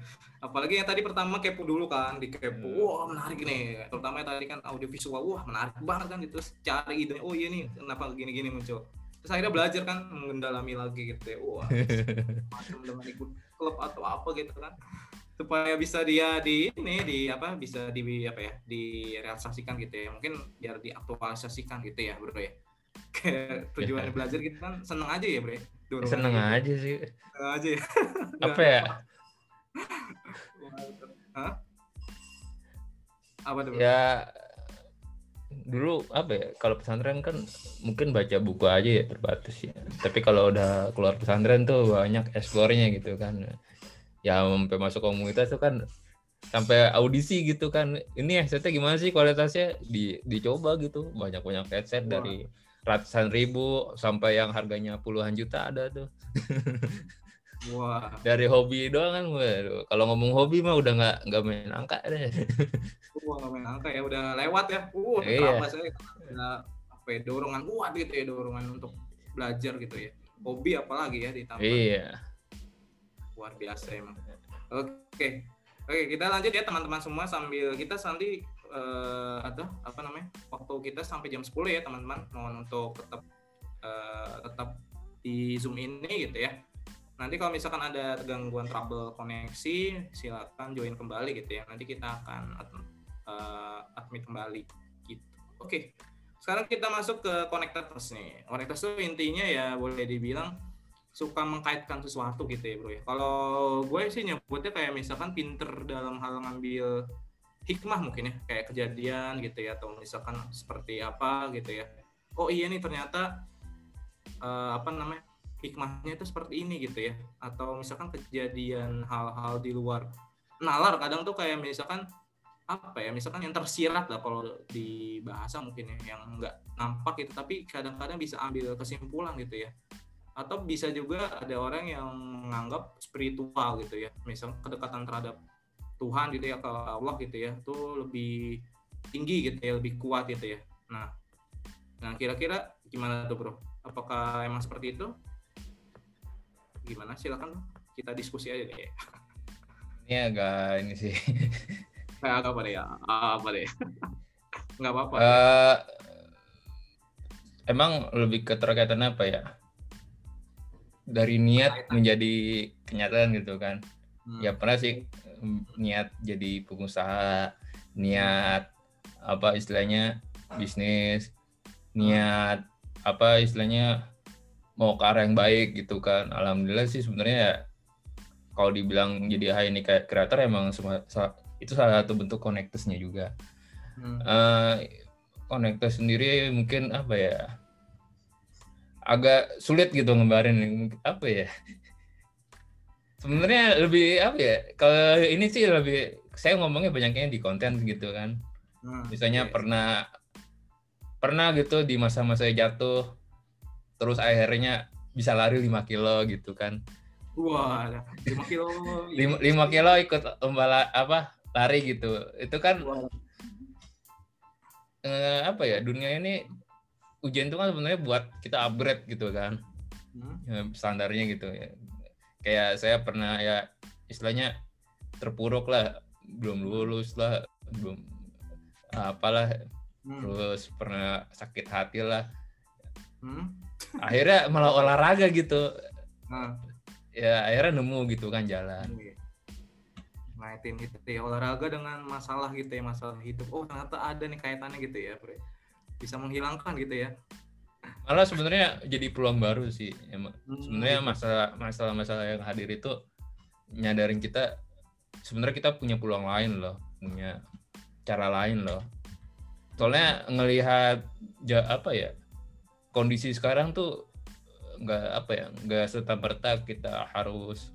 Apalagi 0.45 0.77
yang 0.77 0.85
tadi 0.85 1.01
pertama 1.01 1.41
kepo 1.41 1.65
dulu 1.65 1.89
kan, 1.89 2.21
di 2.21 2.29
kepo, 2.29 2.69
wah 2.69 3.09
menarik 3.09 3.41
nih. 3.41 3.89
Terutama 3.89 4.21
yang 4.21 4.29
tadi 4.29 4.45
kan 4.45 4.61
audio 4.61 4.89
visual, 4.93 5.25
wah 5.25 5.41
menarik 5.49 5.73
banget 5.81 6.07
kan. 6.13 6.19
Terus 6.21 6.53
cari 6.61 7.09
ide, 7.09 7.17
oh 7.25 7.33
iya 7.33 7.49
nih, 7.49 7.73
kenapa 7.73 8.13
gini-gini 8.13 8.53
muncul. 8.53 8.85
Terus 9.25 9.31
akhirnya 9.33 9.49
belajar 9.49 9.83
kan, 9.89 10.05
mendalami 10.13 10.77
lagi 10.77 11.17
gitu 11.17 11.27
ya. 11.33 11.39
Wah, 11.41 11.65
macam 12.53 12.77
dengan 12.85 13.05
ikut 13.09 13.29
klub 13.57 13.77
atau 13.81 14.03
apa 14.05 14.29
gitu 14.37 14.53
kan. 14.61 14.77
Supaya 15.35 15.75
bisa 15.75 16.07
dia 16.07 16.39
di 16.39 16.71
ini, 16.71 16.97
di 17.03 17.19
apa, 17.27 17.59
bisa 17.59 17.91
di 17.91 18.23
apa 18.27 18.41
ya, 18.41 18.53
direalisasikan 18.65 19.75
gitu 19.83 19.95
ya. 20.07 20.09
Mungkin 20.15 20.33
biar 20.63 20.79
diaktualisasikan 20.79 21.83
gitu 21.83 22.01
ya 22.07 22.15
bro 22.19 22.35
ya. 22.39 22.53
Kayak 23.15 23.75
tujuannya 23.75 24.13
belajar 24.17 24.39
gitu 24.39 24.59
kan 24.63 24.81
seneng 24.87 25.11
aja 25.11 25.27
ya 25.27 25.41
bro 25.43 25.55
ya. 25.59 25.63
Dorongan 25.95 26.11
seneng 26.11 26.35
gitu. 26.35 26.55
aja 26.57 26.73
sih 26.81 26.95
Seneng 27.05 27.51
aja 27.55 27.69
ya. 27.69 27.81
apa 28.47 28.63
ya 28.63 28.83
Hah? 31.35 31.53
Apa 33.45 33.61
tuh? 33.67 33.73
ya 33.77 34.25
dulu 35.55 36.03
apa 36.11 36.33
ya 36.35 36.47
kalau 36.59 36.75
pesantren 36.83 37.23
kan 37.23 37.39
mungkin 37.87 38.11
baca 38.11 38.43
buku 38.43 38.67
aja 38.67 38.91
ya 38.91 39.05
terbatas 39.07 39.55
ya 39.63 39.75
tapi 40.03 40.19
kalau 40.19 40.51
udah 40.51 40.91
keluar 40.99 41.15
pesantren 41.15 41.63
tuh 41.63 41.95
banyak 41.95 42.35
eksplornya 42.35 42.91
gitu 42.91 43.15
kan 43.15 43.39
ya 44.25 44.41
sampai 44.41 44.79
masuk 44.81 45.05
komunitas 45.05 45.53
tuh 45.53 45.61
kan 45.61 45.85
sampai 46.49 46.89
audisi 46.93 47.45
gitu 47.45 47.69
kan 47.69 47.97
ini 48.17 48.41
headsetnya 48.41 48.73
gimana 48.73 48.97
sih 48.97 49.13
kualitasnya 49.13 49.77
di 49.81 50.21
dicoba 50.25 50.77
gitu 50.81 51.13
banyak 51.13 51.41
banyak 51.41 51.69
headset 51.69 52.09
Wah. 52.09 52.21
dari 52.21 52.49
ratusan 52.85 53.29
ribu 53.33 53.93
sampai 53.97 54.37
yang 54.37 54.53
harganya 54.53 54.97
puluhan 55.01 55.33
juta 55.33 55.69
ada 55.69 55.89
tuh 55.89 56.09
Wah, 57.73 58.13
dari 58.21 58.45
hobi 58.45 58.93
doang 58.93 59.13
kan 59.17 59.25
waduh. 59.33 59.89
kalau 59.89 60.05
ngomong 60.13 60.37
hobi 60.37 60.61
mah 60.61 60.77
udah 60.77 60.93
nggak 61.01 61.17
nggak 61.33 61.43
main 61.49 61.73
angka 61.73 61.97
deh 62.05 62.29
wah 63.25 63.41
nggak 63.41 63.51
main 63.57 63.65
angka 63.65 63.89
ya, 63.89 64.01
udah 64.05 64.37
lewat 64.37 64.67
ya. 64.69 64.81
Uh, 64.93 65.17
Iya. 65.25 65.65
saya 65.73 65.89
apa 66.93 67.09
ya, 67.09 67.19
dorongan 67.25 67.65
kuat 67.65 67.97
gitu 67.97 68.13
ya, 68.13 68.25
dorongan 68.29 68.65
untuk 68.69 68.93
belajar 69.33 69.81
gitu 69.81 69.97
ya. 69.97 70.13
Hobi 70.45 70.77
apalagi 70.77 71.25
ya 71.25 71.31
ditambah 71.33 71.65
iya 71.65 72.21
luar 73.35 73.53
biasa 73.59 73.95
emang. 73.95 74.17
Oke, 74.71 75.45
oke 75.87 76.03
kita 76.11 76.25
lanjut 76.31 76.53
ya 76.55 76.63
teman-teman 76.65 77.01
semua 77.03 77.25
sambil 77.27 77.75
kita 77.75 77.99
nanti 78.01 78.43
eh, 78.71 79.39
atau 79.43 79.67
apa 79.87 80.01
namanya 80.03 80.31
waktu 80.51 80.75
kita 80.91 81.03
sampai 81.07 81.31
jam 81.31 81.43
10 81.43 81.55
ya 81.71 81.81
teman-teman. 81.83 82.27
Mohon 82.35 82.55
untuk 82.67 82.99
tetap 82.99 83.23
eh, 83.83 84.35
tetap 84.43 84.69
di 85.25 85.57
zoom 85.59 85.79
ini 85.79 86.31
gitu 86.31 86.39
ya. 86.47 86.53
Nanti 87.15 87.39
kalau 87.39 87.55
misalkan 87.55 87.79
ada 87.79 88.19
gangguan 88.27 88.67
trouble 88.67 89.15
koneksi, 89.15 90.11
silakan 90.11 90.75
join 90.75 90.99
kembali 90.99 91.31
gitu 91.45 91.63
ya. 91.63 91.63
Nanti 91.71 91.85
kita 91.87 92.23
akan 92.23 92.59
eh, 93.31 93.81
admit 93.99 94.23
kembali 94.27 94.63
gitu. 95.11 95.25
Oke. 95.63 95.95
Sekarang 96.45 96.69
kita 96.69 96.93
masuk 96.93 97.25
ke 97.25 97.49
connectors 97.49 98.13
nih. 98.13 98.45
Connectors 98.45 98.85
itu 98.85 99.01
intinya 99.01 99.49
ya 99.49 99.81
boleh 99.81 100.05
dibilang 100.05 100.53
suka 101.15 101.47
mengkaitkan 101.47 102.03
sesuatu 102.03 102.43
gitu 102.51 102.65
ya 102.67 102.77
bro 102.83 102.91
ya. 102.91 103.01
Kalau 103.07 103.37
gue 103.87 104.03
sih 104.11 104.27
nyebutnya 104.27 104.75
kayak 104.75 104.91
misalkan 104.99 105.31
pinter 105.31 105.87
dalam 105.87 106.19
hal 106.19 106.43
ngambil 106.43 107.07
hikmah 107.65 108.03
mungkin 108.03 108.29
ya 108.29 108.35
kayak 108.51 108.65
kejadian 108.75 109.39
gitu 109.39 109.63
ya 109.63 109.79
atau 109.79 109.95
misalkan 109.95 110.35
seperti 110.51 110.99
apa 110.99 111.55
gitu 111.55 111.79
ya. 111.79 111.87
Oh 112.35 112.51
iya 112.51 112.67
nih 112.67 112.83
ternyata 112.83 113.47
eh, 114.43 114.71
apa 114.75 114.91
namanya 114.91 115.23
hikmahnya 115.63 116.19
itu 116.19 116.27
seperti 116.27 116.67
ini 116.67 116.83
gitu 116.83 117.07
ya. 117.07 117.15
Atau 117.39 117.79
misalkan 117.79 118.11
kejadian 118.11 119.07
hal-hal 119.07 119.63
di 119.63 119.71
luar 119.71 120.11
nalar 120.59 120.99
kadang 120.99 121.23
tuh 121.23 121.39
kayak 121.39 121.63
misalkan 121.63 122.11
apa 122.65 122.97
ya 122.97 123.13
misalkan 123.13 123.45
yang 123.45 123.53
tersirat 123.53 124.09
lah 124.09 124.25
kalau 124.25 124.41
di 124.73 125.21
bahasa 125.21 125.61
mungkin 125.61 125.85
ya 125.85 126.17
yang 126.17 126.41
nggak 126.41 126.81
nampak 126.81 127.21
gitu 127.21 127.37
tapi 127.37 127.69
kadang-kadang 127.69 128.17
bisa 128.17 128.41
ambil 128.41 128.73
kesimpulan 128.73 129.37
gitu 129.37 129.69
ya 129.69 129.71
atau 130.35 130.67
bisa 130.67 130.91
juga 130.91 131.31
ada 131.39 131.55
orang 131.55 131.87
yang 131.87 132.11
menganggap 132.45 132.99
spiritual 132.99 133.79
gitu 133.81 134.03
ya. 134.03 134.11
Misal 134.27 134.59
kedekatan 134.61 135.07
terhadap 135.07 135.39
Tuhan 136.03 136.35
gitu 136.35 136.47
ya 136.51 136.59
ke 136.59 136.69
Allah 136.69 137.15
gitu 137.23 137.37
ya 137.39 137.55
itu 137.55 137.77
lebih 138.05 138.61
tinggi 139.15 139.47
gitu 139.47 139.59
ya 139.63 139.73
lebih 139.79 139.95
kuat 139.97 140.27
gitu 140.27 140.59
ya. 140.59 140.61
Nah 140.91 141.09
nah 142.03 142.13
kira-kira 142.19 142.75
gimana 142.91 143.31
tuh 143.31 143.39
bro? 143.39 143.53
Apakah 143.87 144.43
emang 144.43 144.61
seperti 144.61 144.99
itu? 144.99 145.07
Gimana? 146.85 147.15
Silakan 147.15 147.55
kita 147.95 148.11
diskusi 148.13 148.51
aja 148.51 148.67
deh. 148.67 148.91
Ini 150.05 150.35
agak 150.35 150.83
ini 150.85 150.95
sih. 150.99 151.15
Kayak 152.21 152.45
apa 152.45 152.61
deh 152.67 152.73
ya 152.75 152.85
apa 153.07 153.49
deh. 153.55 153.69
Nggak 154.83 154.93
apa-apa. 154.93 155.17
Eh, 155.23 155.77
emang 157.71 158.11
lebih 158.13 158.43
keterkaitan 158.45 159.01
apa 159.01 159.25
ya 159.25 159.43
dari 161.15 161.39
niat 161.39 161.89
menjadi 161.89 162.33
kenyataan 162.85 163.31
gitu 163.39 163.57
kan 163.57 163.79
Hmm. 164.25 164.41
ya 164.41 164.57
pernah 164.57 164.81
sih 164.81 165.05
em, 165.45 165.69
niat 165.77 166.09
jadi 166.25 166.65
pengusaha 166.65 167.53
niat 167.93 168.73
apa 169.21 169.53
istilahnya 169.53 170.25
bisnis 170.57 171.29
niat 171.93 172.65
apa 173.05 173.45
istilahnya 173.45 174.09
mau 174.75 174.97
ke 174.97 175.05
arah 175.05 175.29
yang 175.29 175.37
baik 175.37 175.77
gitu 175.77 176.01
kan 176.01 176.33
alhamdulillah 176.33 176.89
sih 176.89 177.05
sebenarnya 177.05 177.37
ya 177.37 177.55
kalau 178.57 178.73
dibilang 178.73 179.29
jadi 179.29 179.53
high 179.53 179.69
ini 179.69 179.85
kayak 179.85 180.09
kreator 180.09 180.41
emang 180.41 180.73
semua 180.73 181.05
itu 181.61 181.77
salah 181.77 182.01
satu 182.01 182.17
bentuk 182.17 182.41
connectednya 182.41 182.97
juga 182.97 183.37
Hmm. 183.95 184.19
eh 184.25 185.05
konektor 185.47 185.87
sendiri 185.87 186.49
mungkin 186.51 186.91
apa 186.91 187.15
ya 187.15 187.39
agak 189.05 189.61
sulit 189.61 189.93
gitu 189.93 190.17
ngebarin 190.17 190.89
apa 191.05 191.27
ya 191.29 191.47
sebenarnya 193.21 193.81
lebih 193.81 194.21
apa 194.21 194.37
ya 194.37 194.57
kalau 194.77 195.17
ini 195.21 195.47
sih 195.49 195.65
lebih 195.65 196.21
saya 196.35 196.61
ngomongnya 196.61 196.93
banyaknya 196.93 197.31
di 197.31 197.39
konten 197.41 197.81
gitu 197.85 198.13
kan 198.13 198.37
Hmm. 198.85 199.09
misalnya 199.09 199.49
Oke. 199.49 199.53
pernah 199.57 200.05
pernah 201.17 201.57
gitu 201.57 201.89
di 201.89 201.97
masa-masa 201.97 202.45
jatuh 202.53 203.17
terus 203.97 204.21
akhirnya 204.21 204.93
bisa 205.17 205.33
lari 205.33 205.57
5 205.57 205.89
kilo 205.89 206.21
gitu 206.29 206.53
kan 206.53 206.85
wah 207.33 207.89
5 208.29 208.45
kilo 208.45 208.69
5, 209.41 209.65
kilo 209.73 209.93
ikut 209.97 210.21
lomba 210.45 210.65
la- 210.69 210.93
apa 210.93 211.33
lari 211.57 211.97
gitu 211.97 212.29
itu 212.37 212.57
kan 212.61 212.77
Wah. 212.85 213.09
eh, 215.01 215.41
apa 215.49 215.65
ya 215.65 215.81
dunia 215.81 216.21
ini 216.21 216.45
ujian 217.25 217.49
itu 217.49 217.57
kan 217.57 217.73
sebenarnya 217.73 218.01
buat 218.05 218.25
kita 218.45 218.69
upgrade 218.69 219.09
gitu 219.09 219.33
kan. 219.33 219.57
Hmm. 220.15 220.39
ya, 220.47 220.61
standarnya 220.77 221.25
gitu 221.33 221.49
ya. 221.51 221.73
Kayak 222.45 222.71
saya 222.79 222.97
pernah 223.01 223.41
ya 223.41 223.67
istilahnya 224.13 224.61
terpuruk 225.17 225.67
lah. 225.67 226.05
Belum 226.29 226.69
lulus 226.69 227.17
lah 227.17 227.49
belum 227.81 227.97
apalah. 228.93 229.49
Hmm. 230.05 230.21
terus 230.21 230.69
pernah 230.77 231.25
sakit 231.33 231.65
hati 231.65 232.05
lah. 232.05 232.29
Hmm. 233.25 233.57
akhirnya 234.05 234.53
malah 234.53 234.77
olahraga 234.77 235.33
gitu. 235.33 235.73
Nah, 236.29 236.61
ya 237.09 237.49
akhirnya 237.49 237.81
nemu 237.81 237.99
gitu 238.13 238.29
kan 238.29 238.45
jalan. 238.45 238.85
Iya. 239.01 239.17
ngaitin 240.45 240.77
itu 240.77 241.01
ya 241.09 241.25
olahraga 241.25 241.73
dengan 241.73 242.05
masalah 242.05 242.53
gitu 242.53 242.69
ya 242.69 242.85
masalah 242.85 243.17
hidup. 243.25 243.49
Oh 243.49 243.65
ternyata 243.65 243.97
ada 243.97 244.29
nih 244.29 244.37
kaitannya 244.37 244.77
gitu 244.77 245.01
ya 245.01 245.17
bro 245.17 245.33
bisa 245.99 246.19
menghilangkan 246.19 246.75
gitu 246.79 247.09
ya. 247.09 247.11
Malah 248.05 248.29
sebenarnya 248.29 248.85
jadi 248.85 249.09
peluang 249.09 249.41
baru 249.41 249.69
sih. 249.73 249.93
Hmm, 250.13 250.29
sebenarnya 250.61 251.01
gitu. 251.01 251.09
masalah 251.09 251.49
masalah-masalah 251.57 252.25
yang 252.37 252.43
hadir 252.45 252.69
itu 252.69 252.93
nyadarin 253.73 254.21
kita 254.21 254.61
sebenarnya 255.25 255.57
kita 255.57 255.71
punya 255.81 255.97
peluang 255.97 256.29
lain 256.29 256.61
loh 256.61 256.77
punya 257.01 257.41
cara 258.05 258.29
lain 258.29 258.65
loh. 258.65 258.85
Soalnya 259.81 260.29
ngelihat 260.29 261.03
ja- 261.43 261.67
apa 261.67 261.91
ya 261.97 262.11
kondisi 262.95 263.33
sekarang 263.35 263.73
tuh 263.75 264.07
nggak 264.79 265.05
apa 265.25 265.31
ya 265.33 265.47
nggak 265.65 265.85
serta 265.89 266.15
merta 266.21 266.61
kita 266.61 267.09
harus 267.11 267.73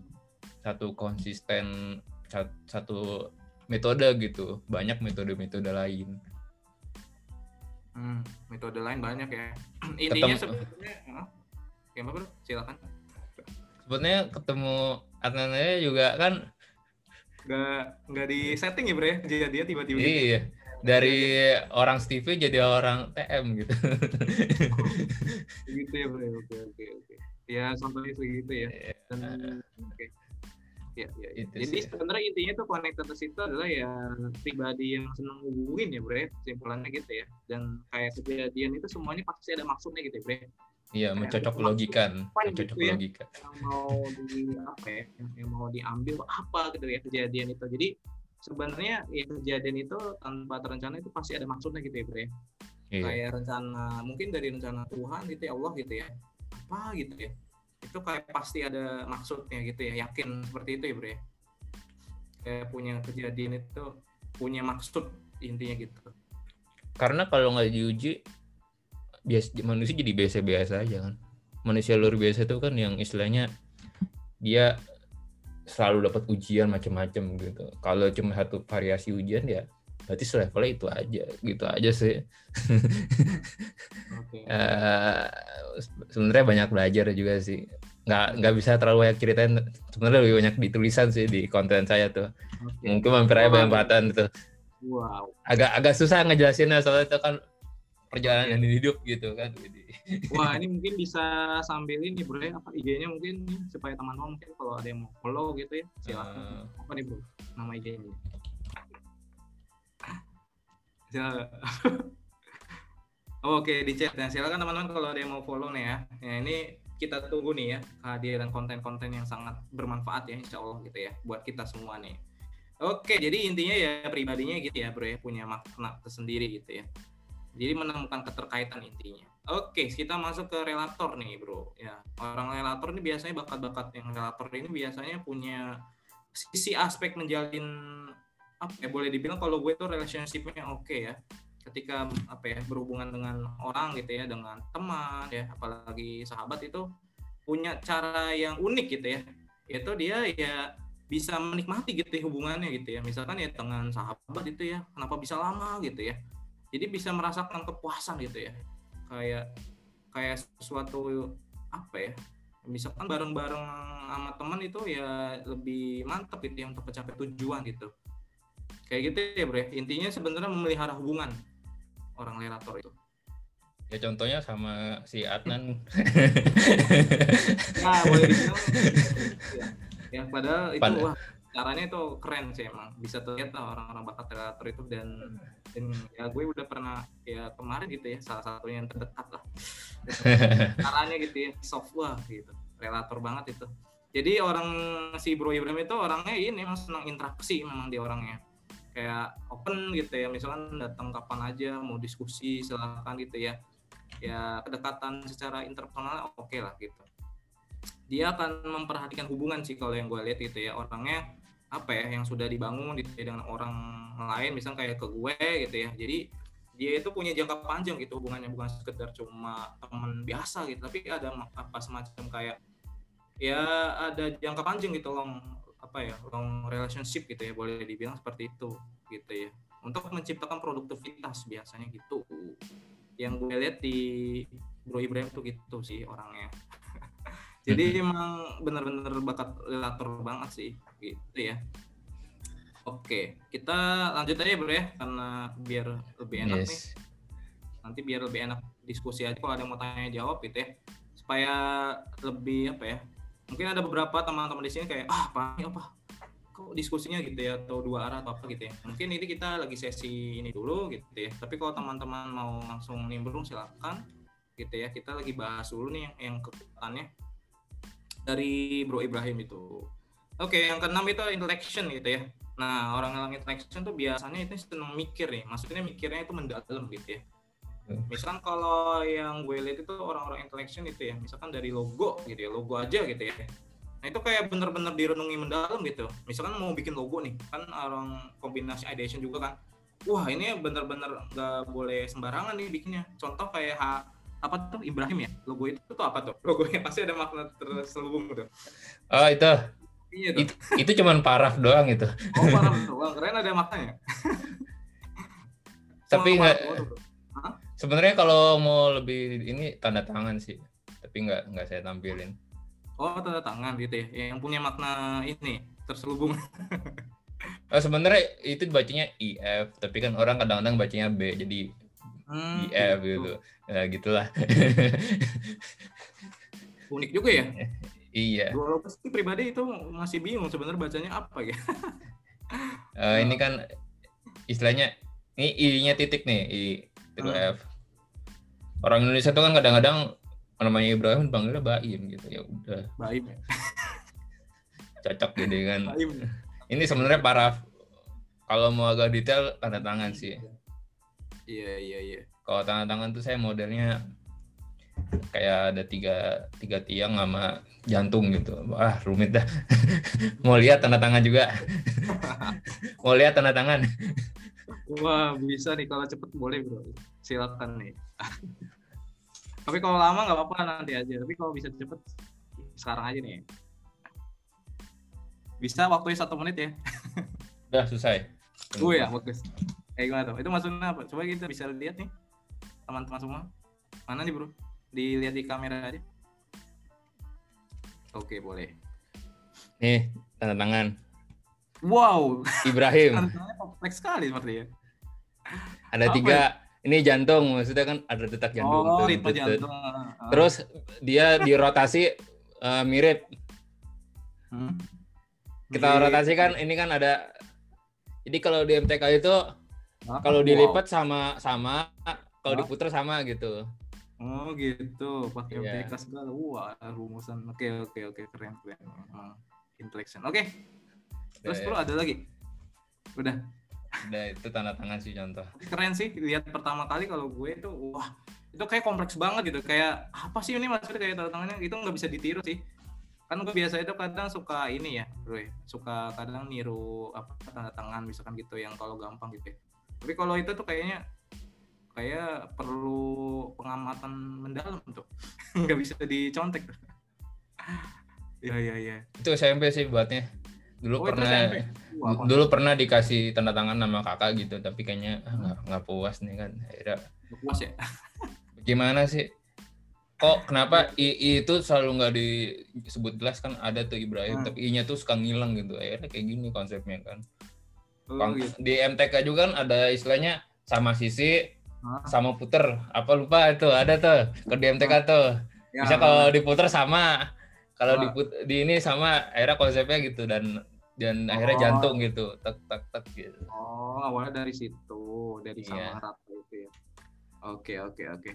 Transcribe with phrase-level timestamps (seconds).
[0.62, 1.98] satu konsisten
[2.30, 3.34] sat- satu
[3.66, 4.62] metode gitu.
[4.70, 6.22] Banyak metode-metode lain
[7.98, 9.46] Hmm, metode lain banyak ya.
[10.00, 11.24] Intinya Ketemu- sebenarnya
[11.98, 12.76] ya Mbak, bro silakan.
[13.84, 14.76] Sebenarnya ketemu
[15.20, 16.34] Adnannya juga kan
[17.50, 17.82] nggak
[18.14, 19.18] nggak di setting ya bro ya?
[19.26, 20.10] Kejadian tiba-tiba gitu.
[20.30, 20.40] Iya,
[20.86, 21.18] dari
[21.74, 23.74] orang Stevie jadi orang TM gitu.
[25.68, 27.14] gitu ya bro oke oke oke.
[27.50, 28.70] Ya contohnya segitu ya.
[29.10, 30.06] Dan oke
[30.96, 31.44] ya, ya, ya.
[31.46, 31.90] Itu jadi sih.
[31.90, 33.90] sebenarnya intinya tuh connectedness itu adalah ya
[34.42, 37.62] pribadi yang seneng hubungin ya bro ya kesimpulannya gitu ya dan
[37.94, 40.48] kayak kejadian itu semuanya pasti ada maksudnya gitu ya ya.
[40.90, 42.94] Iya, mencocok logikan, mencocok gitu ya.
[42.98, 43.26] logika.
[43.30, 45.04] yang mau di apa ya
[45.38, 47.88] yang, mau diambil apa gitu ya kejadian itu jadi
[48.42, 52.30] sebenarnya ya kejadian itu tanpa terencana itu pasti ada maksudnya gitu ya ya
[52.90, 53.04] Iya.
[53.06, 56.08] kayak rencana mungkin dari rencana Tuhan gitu ya Allah gitu ya
[56.50, 57.32] apa gitu ya
[57.80, 61.20] itu kayak pasti ada maksudnya gitu ya yakin seperti itu ya bro ya
[62.44, 63.86] kayak punya kejadian itu
[64.36, 65.12] punya maksud
[65.44, 66.12] intinya gitu
[67.00, 68.20] Karena kalau nggak diuji,
[69.24, 71.16] bias manusia jadi biasa-biasa aja kan.
[71.64, 73.48] Manusia luar biasa itu kan yang istilahnya
[74.44, 74.76] dia
[75.64, 77.72] selalu dapat ujian macam-macam gitu.
[77.80, 79.64] Kalau cuma satu variasi ujian ya
[80.10, 82.16] berarti levelnya itu aja gitu aja sih.
[84.18, 84.38] oke.
[84.50, 85.26] Eh,
[86.10, 87.70] sebenarnya banyak belajar juga sih.
[88.10, 89.54] Nggak nggak bisa terlalu banyak ceritain.
[89.94, 92.34] Sebenarnya lebih banyak di tulisan sih di konten saya tuh.
[92.66, 92.90] Oke.
[92.90, 94.30] Mungkin mampir aja banyak batan tuh.
[94.82, 95.30] Wow.
[95.46, 97.36] Agak agak susah ngejelasinnya soalnya itu kan
[98.10, 99.54] perjalanan hidup gitu kan.
[99.54, 99.82] Jadi
[100.34, 101.22] wah ini mungkin bisa
[101.62, 102.58] sambil ini bro ya.
[102.58, 106.66] Apa IG-nya mungkin supaya teman-teman mungkin kalau ada yang mau follow gitu ya silakan.
[106.82, 107.22] Apa nih bro?
[107.54, 108.14] Nama IG-nya
[111.10, 111.48] Silakan.
[113.40, 115.98] Oke di chat dan silakan teman-teman kalau ada yang mau follow nih ya.
[116.20, 121.00] Ya ini kita tunggu nih ya kehadiran konten-konten yang sangat bermanfaat ya insya Allah gitu
[121.00, 122.20] ya buat kita semua nih.
[122.84, 126.86] Oke jadi intinya ya pribadinya gitu ya bro ya punya makna tersendiri gitu ya.
[127.56, 129.24] Jadi menemukan keterkaitan intinya.
[129.48, 134.48] Oke kita masuk ke relator nih bro ya orang relator ini biasanya bakat-bakat yang relator
[134.52, 135.80] ini biasanya punya
[136.36, 137.66] sisi aspek menjalin
[138.80, 141.16] ya boleh dibilang kalau gue tuh relationship-nya oke ya.
[141.64, 146.90] Ketika apa ya berhubungan dengan orang gitu ya dengan teman ya apalagi sahabat itu
[147.46, 149.22] punya cara yang unik gitu ya.
[149.70, 150.74] Itu dia ya
[151.10, 153.02] bisa menikmati gitu ya hubungannya gitu ya.
[153.06, 156.16] Misalkan ya dengan sahabat itu ya kenapa bisa lama gitu ya.
[156.70, 158.54] Jadi bisa merasakan kepuasan gitu ya.
[159.10, 159.54] Kayak
[160.10, 161.34] kayak sesuatu
[161.70, 162.14] apa ya
[162.70, 163.66] misalkan bareng-bareng
[164.10, 167.88] sama teman itu ya lebih mantap gitu ya untuk mencapai tujuan gitu
[168.90, 169.68] kayak gitu ya bro ya.
[169.72, 171.30] intinya sebenarnya memelihara hubungan
[172.18, 172.92] orang relator itu.
[173.90, 175.72] Ya contohnya sama si Adnan.
[177.86, 178.60] Nah boleh dibilang
[179.56, 179.66] ya,
[180.14, 181.16] ya padahal itu Pad- wah
[181.50, 182.94] caranya itu keren sih emang.
[183.02, 185.08] Bisa terlihat lah orang-orang bakat relator itu dan
[185.74, 185.84] dan
[186.14, 189.44] ya gue udah pernah ya kemarin gitu ya salah satunya yang terdekat lah.
[190.86, 192.54] Caranya gitu ya soft wah gitu.
[192.78, 193.66] Relator banget itu.
[194.10, 194.70] Jadi orang
[195.22, 198.42] si Bro Ibrahim itu orangnya ini memang senang interaksi memang dia orangnya
[198.94, 203.58] kayak open gitu ya misalkan datang kapan aja mau diskusi silakan gitu ya.
[204.20, 206.98] Ya kedekatan secara interpersonal oke lah gitu.
[208.10, 210.76] Dia akan memperhatikan hubungan sih kalau yang gue lihat gitu ya.
[210.76, 211.38] Orangnya
[211.70, 213.72] apa ya yang sudah dibangun gitu ya, dengan orang
[214.18, 215.38] lain misalnya kayak ke gue
[215.70, 215.90] gitu ya.
[215.94, 216.18] Jadi
[216.80, 218.50] dia itu punya jangka panjang gitu hubungannya.
[218.52, 222.58] Bukan sekedar cuma teman biasa gitu tapi ada apa semacam kayak
[223.40, 223.62] ya
[224.12, 225.40] ada jangka panjang gitu long
[225.90, 228.78] apa ya long relationship gitu ya boleh dibilang seperti itu
[229.10, 229.50] gitu ya.
[229.82, 232.22] Untuk menciptakan produktivitas biasanya gitu.
[233.18, 233.98] Yang gue lihat di
[234.86, 236.54] Bro Ibrahim tuh gitu sih orangnya.
[237.68, 240.72] Jadi emang bener-bener bakat relator banget sih
[241.02, 241.58] gitu ya.
[242.86, 243.78] Oke kita
[244.18, 245.88] lanjut aja bro ya karena biar
[246.18, 246.70] lebih enak nih.
[246.70, 247.10] Yes
[247.90, 250.68] nanti biar lebih enak diskusi aja kalau ada yang mau tanya jawab gitu ya.
[251.18, 251.54] Supaya
[252.22, 252.98] lebih apa ya
[253.50, 255.84] mungkin ada beberapa teman-teman di sini kayak ah apa apa?
[256.54, 258.74] Kok diskusinya gitu ya atau dua arah atau apa gitu ya?
[258.86, 261.32] Mungkin ini kita lagi sesi ini dulu gitu ya.
[261.34, 264.06] Tapi kalau teman-teman mau langsung nimbrung silakan
[264.54, 264.92] gitu ya.
[264.92, 267.06] Kita lagi bahas dulu nih yang, yang kekuatannya
[268.28, 269.84] dari Bro Ibrahim itu.
[270.40, 272.22] Oke yang keenam itu intellection gitu ya.
[272.60, 275.48] Nah, orang yang interaction tuh biasanya itu seneng mikir nih.
[275.48, 277.22] Maksudnya mikirnya itu mendalam gitu ya.
[277.90, 278.06] Hmm.
[278.06, 282.50] Misalkan kalau yang gue lihat itu orang-orang interaction itu ya, misalkan dari logo gitu ya,
[282.54, 283.34] logo aja gitu ya.
[284.00, 286.06] Nah itu kayak bener-bener direnungi mendalam gitu.
[286.30, 289.54] Misalkan mau bikin logo nih, kan orang kombinasi ideation juga kan.
[290.06, 293.04] Wah ini bener-bener nggak boleh sembarangan nih bikinnya.
[293.18, 294.06] Contoh kayak ha-
[294.40, 295.30] apa tuh Ibrahim ya?
[295.44, 296.38] Logo itu tuh apa tuh?
[296.46, 298.48] Logonya pasti ada makna terselubung tuh.
[299.12, 299.52] Oh itu
[300.10, 302.08] Iya itu, itu cuman paraf doang itu.
[302.34, 303.94] Oh parah doang, keren ada maknanya.
[306.12, 306.58] Tapi nggak-.
[307.80, 310.60] Sebenarnya kalau mau lebih ini tanda tangan sih,
[311.00, 312.36] tapi nggak nggak saya tampilin.
[313.00, 316.36] Oh tanda tangan gitu ya, yang punya makna ini terselubung.
[317.72, 321.72] Oh, sebenarnya itu bacanya IF, tapi kan orang kadang-kadang bacanya B, jadi
[322.28, 323.32] Hmm, IF gitu.
[323.64, 324.28] Ya gitulah.
[326.94, 327.46] Unik juga ya.
[328.12, 328.48] iya.
[328.52, 329.64] Gue pasti pribadi itu
[329.94, 331.56] masih bingung sebenarnya bacanya apa ya.
[333.00, 333.64] Eh, ini kan
[334.52, 335.00] istilahnya
[335.40, 336.62] ini I-nya titik nih, I
[337.16, 337.56] titik Hmm.
[337.56, 337.58] F.
[338.80, 340.16] Orang Indonesia tuh kan kadang-kadang
[340.60, 343.38] namanya Ibrahim panggilnya Baim gitu ya udah Baim ya.
[345.04, 345.82] cocok gitu kan.
[345.96, 346.10] Baim.
[346.70, 347.64] Ini sebenarnya paraf.
[348.50, 350.36] Kalau mau agak detail tanda tangan sih.
[351.48, 352.22] Iya iya iya.
[352.44, 354.04] Kalau tanda tangan tuh saya modelnya
[355.32, 356.18] kayak ada tiga
[356.60, 358.58] tiga tiang sama jantung gitu.
[358.68, 359.46] Wah rumit dah.
[360.46, 361.52] mau lihat tanda tangan juga.
[363.04, 363.88] mau lihat tanda tangan.
[365.00, 366.84] Wah bisa nih kalau cepet boleh bro.
[367.24, 367.94] Silakan nih.
[369.66, 371.16] Tapi kalau lama nggak apa-apa nanti aja.
[371.22, 372.00] Tapi kalau bisa cepet
[372.74, 373.44] sekarang aja nih.
[375.60, 376.70] Bisa waktunya satu menit ya.
[377.70, 378.18] Udah selesai.
[378.84, 379.40] Oh ya bagus.
[379.96, 380.36] Kayak gimana tuh?
[380.38, 381.02] Itu maksudnya apa?
[381.08, 382.12] Coba kita bisa lihat nih
[382.86, 383.42] teman-teman semua.
[384.06, 384.52] Mana nih bro?
[384.94, 385.98] Dilihat di kamera aja.
[388.14, 388.76] Oke boleh.
[389.82, 390.94] Nih tanda tangan
[391.80, 393.16] Wow, Ibrahim.
[393.24, 394.66] tantangannya kompleks sekali seperti ya.
[395.96, 396.40] Ada Apa tiga.
[396.80, 398.84] Ini jantung, maksudnya kan ada detak jantung.
[398.88, 399.36] oh, tuh, ritme tut.
[399.36, 399.68] jantung.
[399.68, 400.32] Ah.
[400.32, 400.64] Terus
[401.00, 402.04] dia dirotasi
[402.60, 403.28] eh, mirip.
[404.48, 404.80] Hmm.
[405.68, 407.30] Kita Di- rotasikan ini kan ada.
[408.24, 409.36] Jadi kalau di MTK itu
[410.08, 410.48] Ah, kalau wow.
[410.48, 411.92] dilipat sama sama,
[412.40, 412.60] kalau Ah.
[412.64, 413.68] diputer sama gitu.
[414.16, 415.84] Oh gitu, pakai Iya.
[415.84, 416.32] MTK segala.
[416.32, 417.44] Wah, rumusan.
[417.48, 418.80] Oke oke oke keren keren.
[419.12, 419.36] Hmm.
[419.78, 420.24] Interaction.
[420.24, 420.48] Oke.
[421.40, 422.28] Terus Udah, bro ada lagi?
[423.16, 423.36] Udah.
[423.90, 425.46] Udah itu tanda tangan sih contoh.
[425.66, 428.14] Keren sih lihat pertama kali kalau gue itu wah
[428.50, 431.96] itu kayak kompleks banget gitu kayak apa sih ini maksudnya kayak tanda tangannya itu nggak
[431.96, 432.58] bisa ditiru sih
[433.30, 437.70] kan gue biasa itu kadang suka ini ya bro ya, suka kadang niru apa tanda
[437.78, 439.58] tangan misalkan gitu yang kalau gampang gitu ya.
[440.02, 441.06] tapi kalau itu tuh kayaknya
[441.94, 444.12] kayak perlu pengamatan
[444.50, 445.06] mendalam tuh
[445.62, 446.78] nggak bisa dicontek tuh
[448.48, 450.24] ya ya ya Itu SMP sih buatnya.
[450.80, 451.52] Dulu Oh, pernah
[452.24, 456.36] dulu pernah dikasih tanda tangan sama kakak gitu, tapi kayaknya ah, nggak nggak puas nih
[456.36, 456.52] kan.
[456.66, 456.98] Akhirnya
[457.38, 457.72] puas ya
[458.62, 459.28] gimana sih?
[460.16, 462.14] Kok kenapa I, I itu selalu nggak
[462.84, 464.48] disebut jelas kan ada tuh Ibrahim, Hmm.
[464.48, 465.76] tapi I-nya tuh suka ngilang gitu.
[465.76, 467.20] Akhirnya kayak gini konsepnya kan.
[468.08, 468.52] oh, Kon- gitu.
[468.60, 471.48] Di MTK juga kan ada istilahnya sama sisi
[471.80, 472.04] Hah?
[472.04, 472.84] sama puter.
[472.92, 474.28] Apa lupa itu ada tuh.
[474.44, 475.40] Kalau di MTK tuh.
[475.72, 477.32] Ya, Bisa kalau diputer sama.
[477.80, 478.02] Kalau Wah.
[478.04, 480.68] diput di ini sama akhirnya konsepnya gitu dan
[481.00, 481.64] dan akhirnya Oh.
[481.64, 482.36] jantung gitu.
[482.44, 483.40] Tek tek tek gitu.
[483.48, 485.04] Oh, awalnya dari situ,
[485.40, 485.96] dari Iya.
[485.96, 486.70] sama rata itu ya.
[487.40, 488.32] Oke, oke, oke.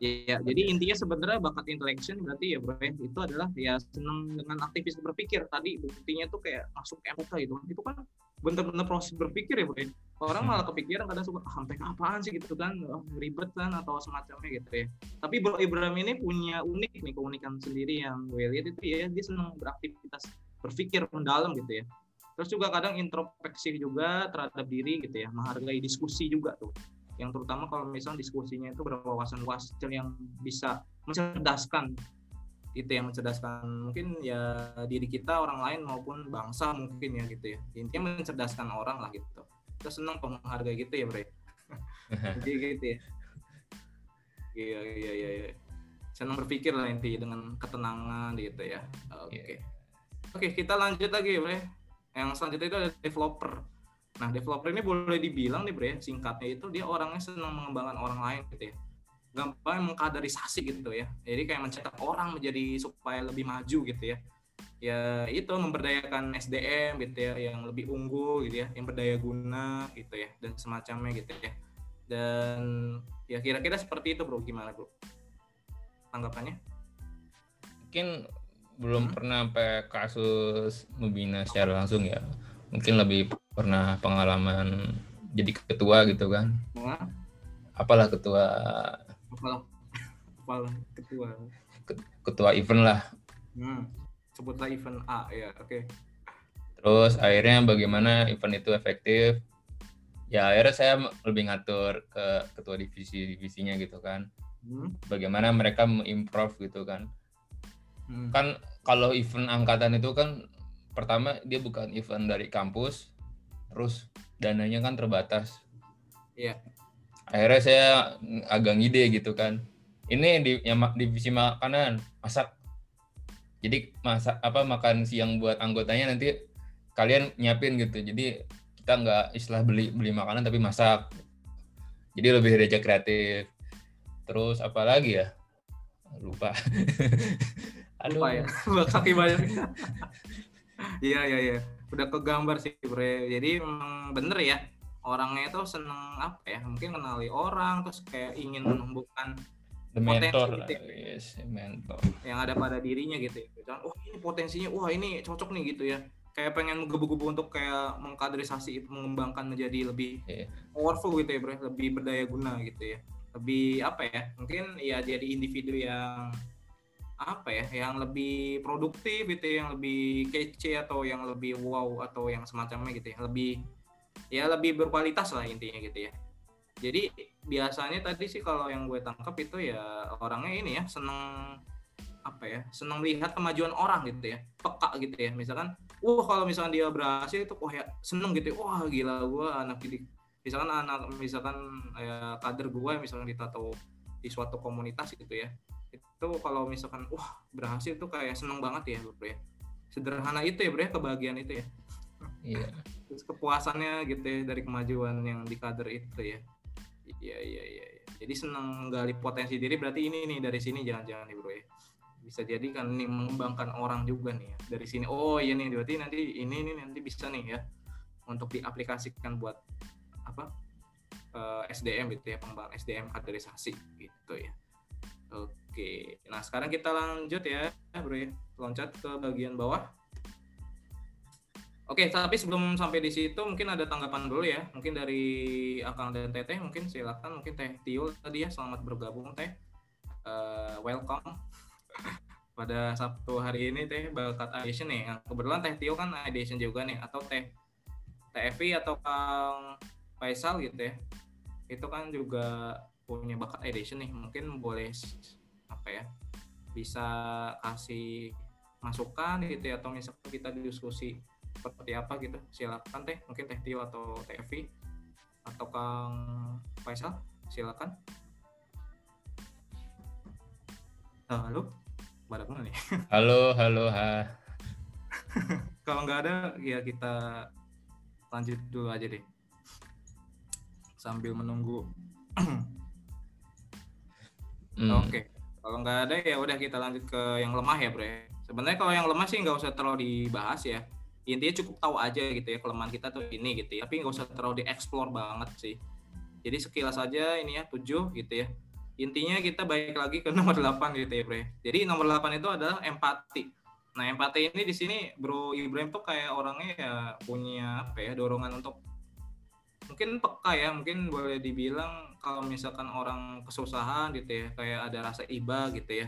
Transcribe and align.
Ya, 0.00 0.40
jadi 0.40 0.72
intinya 0.72 0.96
sebenarnya 0.96 1.36
bakat 1.42 1.68
interaction 1.68 2.22
berarti 2.24 2.56
ya 2.56 2.58
bro 2.62 2.80
ya, 2.80 2.94
itu 2.96 3.18
adalah 3.20 3.48
ya 3.58 3.76
senang 3.92 4.40
dengan 4.40 4.56
aktivis 4.64 4.96
berpikir. 5.04 5.44
Tadi 5.52 5.76
buktinya 5.76 6.24
tuh 6.32 6.40
kayak 6.40 6.70
masuk 6.72 6.96
MK 7.04 7.44
gitu. 7.44 7.54
Itu 7.68 7.82
kan 7.84 8.00
bener-bener 8.38 8.86
proses 8.86 9.14
berpikir 9.14 9.58
ya 9.58 9.66
bro 9.66 9.76
ya. 9.78 9.90
Orang 10.18 10.50
malah 10.50 10.66
kepikiran 10.66 11.06
kadang 11.06 11.22
suka 11.22 11.46
ah, 11.46 11.52
sampai 11.54 11.78
apaan 11.78 12.18
sih 12.18 12.34
gitu 12.34 12.58
kan, 12.58 12.74
oh, 12.90 13.06
ribet 13.22 13.54
kan 13.54 13.70
atau 13.70 14.02
semacamnya 14.02 14.58
gitu 14.58 14.70
ya. 14.82 14.86
Tapi 15.22 15.38
Bro 15.38 15.62
Ibrahim 15.62 15.94
ini 15.94 16.18
punya 16.18 16.58
unik 16.66 17.06
nih 17.06 17.14
keunikan 17.14 17.54
sendiri 17.62 18.02
yang 18.02 18.26
gue 18.26 18.50
lihat 18.50 18.66
itu 18.66 18.82
ya 18.82 19.06
dia 19.06 19.22
senang 19.22 19.54
beraktivitas 19.62 20.26
berpikir 20.58 21.06
mendalam 21.14 21.54
gitu 21.54 21.82
ya. 21.82 21.84
Terus 22.34 22.48
juga 22.50 22.66
kadang 22.74 22.98
introspeksi 22.98 23.78
juga 23.78 24.26
terhadap 24.34 24.66
diri 24.66 25.06
gitu 25.06 25.22
ya, 25.22 25.30
menghargai 25.30 25.78
diskusi 25.78 26.26
juga 26.26 26.58
tuh. 26.58 26.74
Yang 27.18 27.38
terutama 27.38 27.66
kalau 27.70 27.86
misalnya 27.86 28.22
diskusinya 28.22 28.70
itu 28.74 28.82
berwawasan 28.82 29.42
luas 29.42 29.70
yang 29.86 30.14
bisa 30.42 30.82
mencerdaskan 31.06 31.94
itu 32.84 32.90
yang 32.94 33.10
mencerdaskan 33.10 33.90
mungkin 33.90 34.20
ya 34.22 34.70
diri 34.86 35.10
kita 35.10 35.42
orang 35.42 35.58
lain 35.62 35.80
maupun 35.82 36.30
bangsa 36.30 36.70
mungkin 36.70 37.18
ya 37.18 37.24
gitu 37.26 37.56
ya. 37.56 37.58
Intinya 37.74 38.14
mencerdaskan 38.18 38.70
orang 38.70 39.02
lah 39.02 39.10
gitu. 39.10 39.42
Kita 39.78 39.90
senang 39.90 40.22
kok 40.22 40.38
menghargai 40.38 40.78
gitu 40.78 40.94
ya 40.94 41.06
bre. 41.06 41.26
Jadi 42.42 42.50
gitu 42.54 42.86
ya. 42.86 42.98
Iya 44.58 44.80
iya 44.82 45.12
iya 45.14 45.30
iya. 45.30 45.50
Senang 46.14 46.38
berpikir 46.38 46.74
lah 46.74 46.90
inti 46.90 47.14
dengan 47.18 47.54
ketenangan 47.58 48.34
gitu 48.38 48.62
ya. 48.62 48.80
Oke. 49.22 49.38
Iya. 49.38 49.60
oke 50.28 50.52
kita 50.52 50.74
lanjut 50.76 51.10
lagi 51.10 51.30
ya 51.36 51.40
bre. 51.42 51.58
Yang 52.14 52.28
selanjutnya 52.38 52.66
itu 52.66 52.78
ada 52.78 52.90
developer. 53.02 53.52
Nah 54.18 54.28
developer 54.34 54.68
ini 54.70 54.82
boleh 54.82 55.18
dibilang 55.18 55.62
nih 55.66 55.74
bre 55.74 55.90
singkatnya 55.98 56.58
itu 56.58 56.66
dia 56.70 56.82
orangnya 56.86 57.22
senang 57.22 57.54
mengembangkan 57.54 57.98
orang 57.98 58.20
lain 58.22 58.42
gitu 58.54 58.70
ya 58.72 58.76
gampang 59.38 59.86
mengkaderisasi 59.86 60.66
gitu 60.66 60.90
ya. 60.90 61.06
Jadi 61.22 61.46
kayak 61.46 61.62
mencetak 61.62 61.94
orang 62.02 62.34
menjadi 62.34 62.82
supaya 62.82 63.22
lebih 63.22 63.46
maju 63.46 63.78
gitu 63.86 64.04
ya. 64.04 64.18
Ya 64.82 65.26
itu 65.30 65.50
memberdayakan 65.54 66.34
SDM 66.34 66.98
gitu 67.02 67.18
ya 67.30 67.34
yang 67.38 67.62
lebih 67.66 67.86
unggul 67.90 68.42
gitu 68.46 68.62
ya 68.62 68.70
yang 68.74 68.86
berdaya 68.86 69.14
guna 69.18 69.86
gitu 69.94 70.18
ya 70.18 70.30
dan 70.42 70.58
semacamnya 70.58 71.14
gitu 71.22 71.30
ya. 71.38 71.54
Dan 72.10 72.62
ya 73.30 73.38
kira-kira 73.38 73.78
seperti 73.78 74.18
itu 74.18 74.26
bro. 74.26 74.42
Gimana 74.42 74.74
bro? 74.74 74.90
Tanggapannya? 76.10 76.58
Mungkin 77.86 78.26
belum 78.78 79.10
Hmm. 79.10 79.14
pernah 79.14 79.38
sampai 79.46 79.70
kasus 79.90 80.86
membina 80.98 81.42
secara 81.46 81.78
langsung 81.78 82.06
ya. 82.06 82.22
Mungkin 82.70 82.94
lebih 83.00 83.34
pernah 83.54 83.98
pengalaman 83.98 84.94
jadi 85.34 85.50
ketua 85.54 86.06
gitu 86.06 86.30
kan. 86.30 86.54
Nah, 86.78 87.10
apalah 87.74 88.06
ketua 88.06 88.44
apalah 89.32 89.62
apalah 90.44 90.72
ketua 90.96 91.28
ketua 92.24 92.50
event 92.56 92.82
lah 92.84 93.00
hmm. 93.56 93.84
sebutlah 94.36 94.68
event 94.68 95.00
A 95.08 95.28
ya 95.32 95.52
oke 95.56 95.88
terus 96.78 97.18
akhirnya 97.18 97.64
bagaimana 97.66 98.30
event 98.30 98.54
itu 98.60 98.70
efektif 98.72 99.42
ya 100.28 100.52
akhirnya 100.52 100.74
saya 100.76 100.94
lebih 101.24 101.48
ngatur 101.48 102.04
ke 102.12 102.26
ketua 102.54 102.76
divisi 102.76 103.34
divisinya 103.34 103.74
gitu 103.80 103.98
kan 104.04 104.28
hmm. 104.64 105.08
bagaimana 105.08 105.52
mereka 105.52 105.88
mengimprove 105.88 106.56
gitu 106.60 106.84
kan 106.84 107.08
Hmm. 108.08 108.32
kan 108.32 108.56
kalau 108.88 109.12
event 109.12 109.52
angkatan 109.52 110.00
itu 110.00 110.16
kan 110.16 110.48
pertama 110.96 111.36
dia 111.44 111.60
bukan 111.60 111.92
event 111.92 112.24
dari 112.24 112.48
kampus 112.48 113.12
terus 113.68 114.08
dananya 114.40 114.80
kan 114.80 114.96
terbatas 114.96 115.60
Iya. 116.32 116.56
Akhirnya 117.32 117.60
saya 117.60 117.86
agak 118.48 118.74
ngide 118.80 119.02
gitu 119.12 119.32
kan. 119.36 119.60
Ini 120.08 120.40
di 120.40 120.52
yang 120.64 120.80
divisi 120.96 121.28
makanan 121.28 122.00
masak. 122.24 122.56
Jadi 123.60 123.92
masak 124.00 124.40
apa 124.40 124.64
makan 124.64 125.04
siang 125.04 125.42
buat 125.42 125.60
anggotanya 125.60 126.14
nanti 126.14 126.32
kalian 126.96 127.34
nyiapin 127.36 127.76
gitu. 127.76 128.00
Jadi 128.00 128.42
kita 128.80 128.92
nggak 129.04 129.24
istilah 129.36 129.62
beli 129.66 129.92
beli 129.92 130.10
makanan 130.14 130.46
tapi 130.46 130.56
masak. 130.56 131.12
Jadi 132.16 132.28
lebih 132.32 132.56
reja 132.56 132.80
kreatif. 132.80 133.50
Terus 134.24 134.64
apa 134.64 134.84
lagi 134.88 135.20
ya? 135.20 135.32
Lupa. 136.24 136.56
Aduh. 138.04 138.22
Lupa 138.22 138.28
ya. 138.32 138.44
Saking 138.94 139.16
banyak 139.16 139.40
iya 141.02 141.20
iya 141.26 141.38
iya. 141.38 141.58
Udah 141.90 142.06
kegambar 142.08 142.62
sih 142.62 142.74
bre. 142.80 143.28
Jadi 143.28 143.60
emang 143.60 144.14
bener 144.16 144.38
ya 144.40 144.58
orangnya 145.08 145.48
itu 145.48 145.60
seneng 145.64 146.20
apa 146.20 146.44
ya? 146.44 146.60
Mungkin 146.60 146.92
kenali 147.00 147.32
orang 147.32 147.80
terus 147.88 148.04
kayak 148.04 148.36
ingin 148.36 148.68
menumbuhkan 148.68 149.40
the 149.96 150.00
mentor 150.04 150.52
potensi 150.52 150.76
gitu 150.76 150.92
yes 150.92 151.24
mentor. 151.48 152.00
Yang 152.22 152.38
ada 152.44 152.52
pada 152.54 152.76
dirinya 152.78 153.16
gitu 153.16 153.40
ya. 153.40 153.48
Misalkan, 153.56 153.80
oh 153.88 153.94
ini 154.04 154.18
potensinya 154.20 154.68
wah 154.68 154.92
ini 154.92 155.24
cocok 155.24 155.48
nih 155.56 155.62
gitu 155.72 155.84
ya. 155.88 155.98
Kayak 156.36 156.54
pengen 156.54 156.86
menggebu-gebu 156.86 157.24
untuk 157.34 157.50
kayak 157.50 157.98
mengkaderisasi 157.98 158.84
itu 158.84 158.88
mengembangkan 158.92 159.50
menjadi 159.50 159.90
lebih 159.90 160.22
Iya. 160.30 160.46
powerful 160.70 161.18
gitu 161.18 161.34
ya 161.34 161.40
bre. 161.42 161.56
Lebih 161.58 161.88
berdaya 161.98 162.24
guna 162.28 162.60
gitu 162.62 162.94
ya. 162.94 162.98
Lebih 163.34 163.66
apa 163.82 164.02
ya? 164.06 164.22
Mungkin 164.38 164.64
ya 164.78 165.02
jadi 165.02 165.24
individu 165.24 165.74
yang 165.74 166.30
apa 167.18 167.50
ya? 167.50 167.66
Yang 167.74 168.06
lebih 168.06 168.62
produktif 168.62 169.26
gitu 169.26 169.44
ya, 169.50 169.54
yang 169.66 169.68
lebih 169.74 170.30
kece 170.30 170.78
atau 170.78 171.02
yang 171.02 171.26
lebih 171.26 171.58
wow 171.58 172.06
atau 172.06 172.30
yang 172.30 172.46
semacamnya 172.46 172.94
gitu 172.94 173.10
ya. 173.10 173.18
Lebih 173.18 173.58
ya 174.28 174.44
lebih 174.48 174.76
berkualitas 174.76 175.32
lah 175.32 175.44
intinya 175.48 175.80
gitu 175.80 176.08
ya. 176.08 176.12
Jadi 176.78 177.10
biasanya 177.42 178.04
tadi 178.04 178.30
sih 178.30 178.44
kalau 178.44 178.70
yang 178.70 178.86
gue 178.86 179.02
tangkap 179.02 179.34
itu 179.40 179.72
ya 179.72 180.06
orangnya 180.22 180.52
ini 180.54 180.70
ya 180.78 180.84
seneng 180.86 181.18
apa 182.22 182.44
ya 182.44 182.60
seneng 182.70 183.00
melihat 183.00 183.32
kemajuan 183.32 183.72
orang 183.72 184.04
gitu 184.06 184.36
ya 184.36 184.38
peka 184.60 184.94
gitu 185.00 185.16
ya. 185.16 185.30
Misalkan 185.34 185.74
wah 186.04 186.22
kalau 186.22 186.44
misalkan 186.46 186.76
dia 186.76 186.86
berhasil 186.92 187.42
itu 187.42 187.54
wah 187.58 187.72
ya 187.72 187.84
seneng 188.04 188.36
gitu 188.36 188.54
ya. 188.54 188.56
wah 188.60 188.84
gila 188.86 189.26
gue 189.26 189.48
anak 189.48 189.76
didik. 189.82 190.06
Misalkan 190.46 190.70
anak 190.70 191.12
misalkan 191.18 191.56
ya, 191.98 192.38
kader 192.40 192.70
gue 192.70 192.92
misalkan 193.02 193.26
ditato 193.26 193.74
di 194.22 194.30
suatu 194.30 194.58
komunitas 194.58 195.14
gitu 195.14 195.30
ya 195.30 195.50
itu 195.94 196.28
kalau 196.42 196.66
misalkan 196.66 197.06
wah 197.14 197.38
berhasil 197.54 197.94
tuh 197.94 198.10
kayak 198.10 198.34
seneng 198.34 198.58
banget 198.60 198.94
ya 198.94 198.98
bro 199.02 199.14
ya. 199.22 199.38
Sederhana 199.88 200.44
itu 200.44 200.62
ya 200.62 200.70
bro 200.70 200.82
ya 200.84 200.90
kebahagiaan 200.94 201.38
itu 201.42 201.52
ya. 201.58 201.64
Iya 202.42 202.68
terus 203.08 203.24
kepuasannya 203.24 204.04
gitu 204.04 204.22
ya 204.22 204.40
dari 204.44 204.60
kemajuan 204.62 205.24
yang 205.24 205.40
di 205.48 205.56
kader 205.56 205.88
itu 205.88 206.36
ya. 206.36 206.38
Iya 207.08 207.38
iya 207.40 207.62
iya 207.64 207.86
iya. 207.88 208.04
jadi 208.20 208.34
seneng 208.36 208.92
gali 208.92 209.16
potensi 209.16 209.56
diri 209.56 209.80
berarti 209.80 210.12
ini 210.12 210.28
nih 210.28 210.38
dari 210.44 210.60
sini 210.60 210.84
jangan-jangan 210.84 211.26
nih 211.26 211.36
bro 211.40 211.50
ya. 211.50 211.64
Bisa 212.20 212.44
jadi 212.44 212.66
kan 212.68 212.92
ini 212.92 213.08
mengembangkan 213.08 213.72
orang 213.80 214.04
juga 214.04 214.36
nih 214.36 214.52
ya 214.52 214.56
dari 214.76 214.86
sini. 214.86 215.08
Oh 215.08 215.40
iya 215.40 215.56
nih 215.56 215.72
berarti 215.72 215.96
nanti 215.96 216.18
ini 216.44 216.56
nih 216.68 216.74
nanti 216.84 217.00
bisa 217.00 217.32
nih 217.32 217.56
ya 217.56 217.58
untuk 218.28 218.52
diaplikasikan 218.52 219.40
buat 219.40 219.56
apa 220.28 220.52
eh, 221.32 221.72
SDM 221.72 222.12
gitu 222.12 222.36
ya 222.36 222.38
pengembangan 222.38 222.76
SDM 222.76 223.08
kaderisasi 223.08 223.72
gitu 223.96 224.34
ya. 224.36 224.52
Oke. 225.32 226.20
Nah 226.28 226.44
sekarang 226.44 226.68
kita 226.68 226.92
lanjut 226.92 227.40
ya 227.40 227.72
bro 228.04 228.14
ya. 228.14 228.28
Loncat 228.60 228.92
ke 229.00 229.10
bagian 229.16 229.56
bawah 229.56 229.97
Oke, 231.88 232.04
tapi 232.12 232.36
sebelum 232.36 232.76
sampai 232.76 233.00
di 233.00 233.08
situ 233.08 233.40
mungkin 233.40 233.72
ada 233.72 233.88
tanggapan 233.88 234.28
dulu 234.28 234.44
ya. 234.44 234.60
Mungkin 234.76 234.92
dari 234.92 235.24
Akang 235.80 236.12
dan 236.12 236.28
Teteh 236.28 236.60
mungkin 236.60 236.84
silakan 236.84 237.40
mungkin 237.40 237.56
Teh 237.56 237.80
Tio 237.80 238.12
tadi 238.20 238.44
ya 238.44 238.52
selamat 238.52 238.84
bergabung 238.84 239.32
Teh. 239.32 239.56
Eh, 240.28 240.76
welcome 240.84 241.32
pada 242.58 242.92
Sabtu 242.92 243.40
hari 243.40 243.72
ini 243.72 243.88
Teh 243.88 244.12
Bakat 244.12 244.52
Ideation 244.60 244.92
nih. 244.92 245.16
Kebetulan 245.24 245.64
Teh 245.64 245.80
Tio 245.80 245.96
kan 245.96 246.12
Ideation 246.28 246.60
juga 246.60 246.84
nih 246.84 247.00
atau 247.00 247.24
Teh 247.24 247.56
Evi 248.36 248.76
atau 248.76 249.00
Kang 249.00 249.80
Faisal 250.20 250.60
gitu 250.60 250.92
ya. 250.92 250.92
Itu 251.72 251.88
kan 251.88 252.12
juga 252.12 252.76
punya 253.08 253.40
bakat 253.40 253.64
Ideation 253.64 254.04
nih. 254.04 254.12
Mungkin 254.12 254.60
boleh 254.60 254.92
apa 255.72 255.88
ya? 255.88 256.04
Bisa 256.76 257.08
kasih 257.64 258.36
masukan 258.84 259.42
gitu 259.42 259.72
ya 259.72 259.80
atau 259.80 259.90
misalkan 259.90 260.28
kita 260.30 260.52
diskusi 260.54 261.18
seperti 261.58 261.92
apa 261.98 262.12
gitu. 262.22 262.38
Silakan 262.54 263.02
teh 263.02 263.18
mungkin 263.26 263.44
teh 263.50 263.58
Tio 263.60 263.82
atau 263.82 264.14
teh 264.24 264.38
Evi 264.38 264.70
atau 265.42 265.66
Kang 265.68 266.14
Faisal 266.86 267.18
silakan. 267.50 267.92
Halo 271.28 271.74
badak 272.28 272.48
mana 272.48 272.64
nih? 272.64 272.76
Halo 273.12 273.52
halo 273.56 273.90
ha. 273.90 274.24
Kalau 275.86 276.04
nggak 276.04 276.20
ada 276.24 276.34
ya 276.60 276.84
kita 276.84 277.46
lanjut 278.28 278.60
dulu 278.68 278.88
aja 278.92 279.08
deh. 279.08 279.24
Sambil 280.96 281.34
menunggu. 281.34 281.88
Hmm, 284.78 284.94
oke 284.94 285.20
kalau 285.68 285.82
nggak 285.82 285.98
ada 286.08 286.16
ya 286.22 286.36
udah 286.38 286.56
kita 286.56 286.80
lanjut 286.80 287.04
ke 287.04 287.22
yang 287.42 287.52
lemah 287.52 287.76
ya 287.76 287.90
bro 287.90 288.00
ya. 288.00 288.24
sebenarnya 288.46 288.78
kalau 288.80 288.92
yang 288.94 289.04
lemah 289.04 289.26
sih 289.28 289.42
nggak 289.42 289.58
usah 289.60 289.74
terlalu 289.76 290.06
dibahas 290.06 290.62
ya 290.64 290.80
intinya 291.28 291.54
cukup 291.60 291.76
tahu 291.76 291.94
aja 292.00 292.22
gitu 292.24 292.48
ya 292.48 292.58
kelemahan 292.58 292.88
kita 292.88 293.12
tuh 293.12 293.28
ini 293.28 293.60
gitu 293.60 293.76
ya. 293.76 293.84
Tapi 293.84 294.00
nggak 294.00 294.12
usah 294.16 294.26
terlalu 294.32 294.64
dieksplor 294.64 295.12
banget 295.12 295.50
sih. 295.60 295.74
Jadi 296.40 296.56
sekilas 296.56 296.96
aja 296.96 297.36
ini 297.36 297.60
ya 297.60 297.68
tujuh 297.68 298.16
gitu 298.16 298.32
ya. 298.32 298.46
Intinya 298.98 299.38
kita 299.38 299.62
balik 299.68 299.94
lagi 299.94 300.24
ke 300.24 300.32
nomor 300.36 300.56
8 300.56 300.96
gitu 300.98 301.12
ya 301.12 301.22
bro 301.22 301.38
jadi 301.62 301.78
nomor 301.86 302.08
8 302.08 302.40
itu 302.40 302.48
adalah 302.50 302.82
empati. 302.82 303.44
Nah 303.94 304.04
empati 304.10 304.50
ini 304.50 304.62
di 304.66 304.74
sini 304.74 305.12
bro 305.14 305.54
Ibrahim 305.54 305.94
tuh 305.94 306.02
kayak 306.02 306.34
orangnya 306.34 306.68
ya 306.74 306.92
punya 307.22 307.86
apa 307.86 308.02
ya 308.02 308.18
dorongan 308.18 308.58
untuk 308.58 308.82
mungkin 309.88 310.20
peka 310.20 310.52
ya 310.52 310.68
mungkin 310.74 311.08
boleh 311.08 311.40
dibilang 311.40 312.12
kalau 312.20 312.44
misalkan 312.44 312.86
orang 312.92 313.40
kesusahan 313.48 314.12
gitu 314.12 314.44
ya 314.44 314.46
kayak 314.52 314.92
ada 314.92 314.98
rasa 315.10 315.24
iba 315.32 315.72
gitu 315.72 316.04
ya 316.04 316.06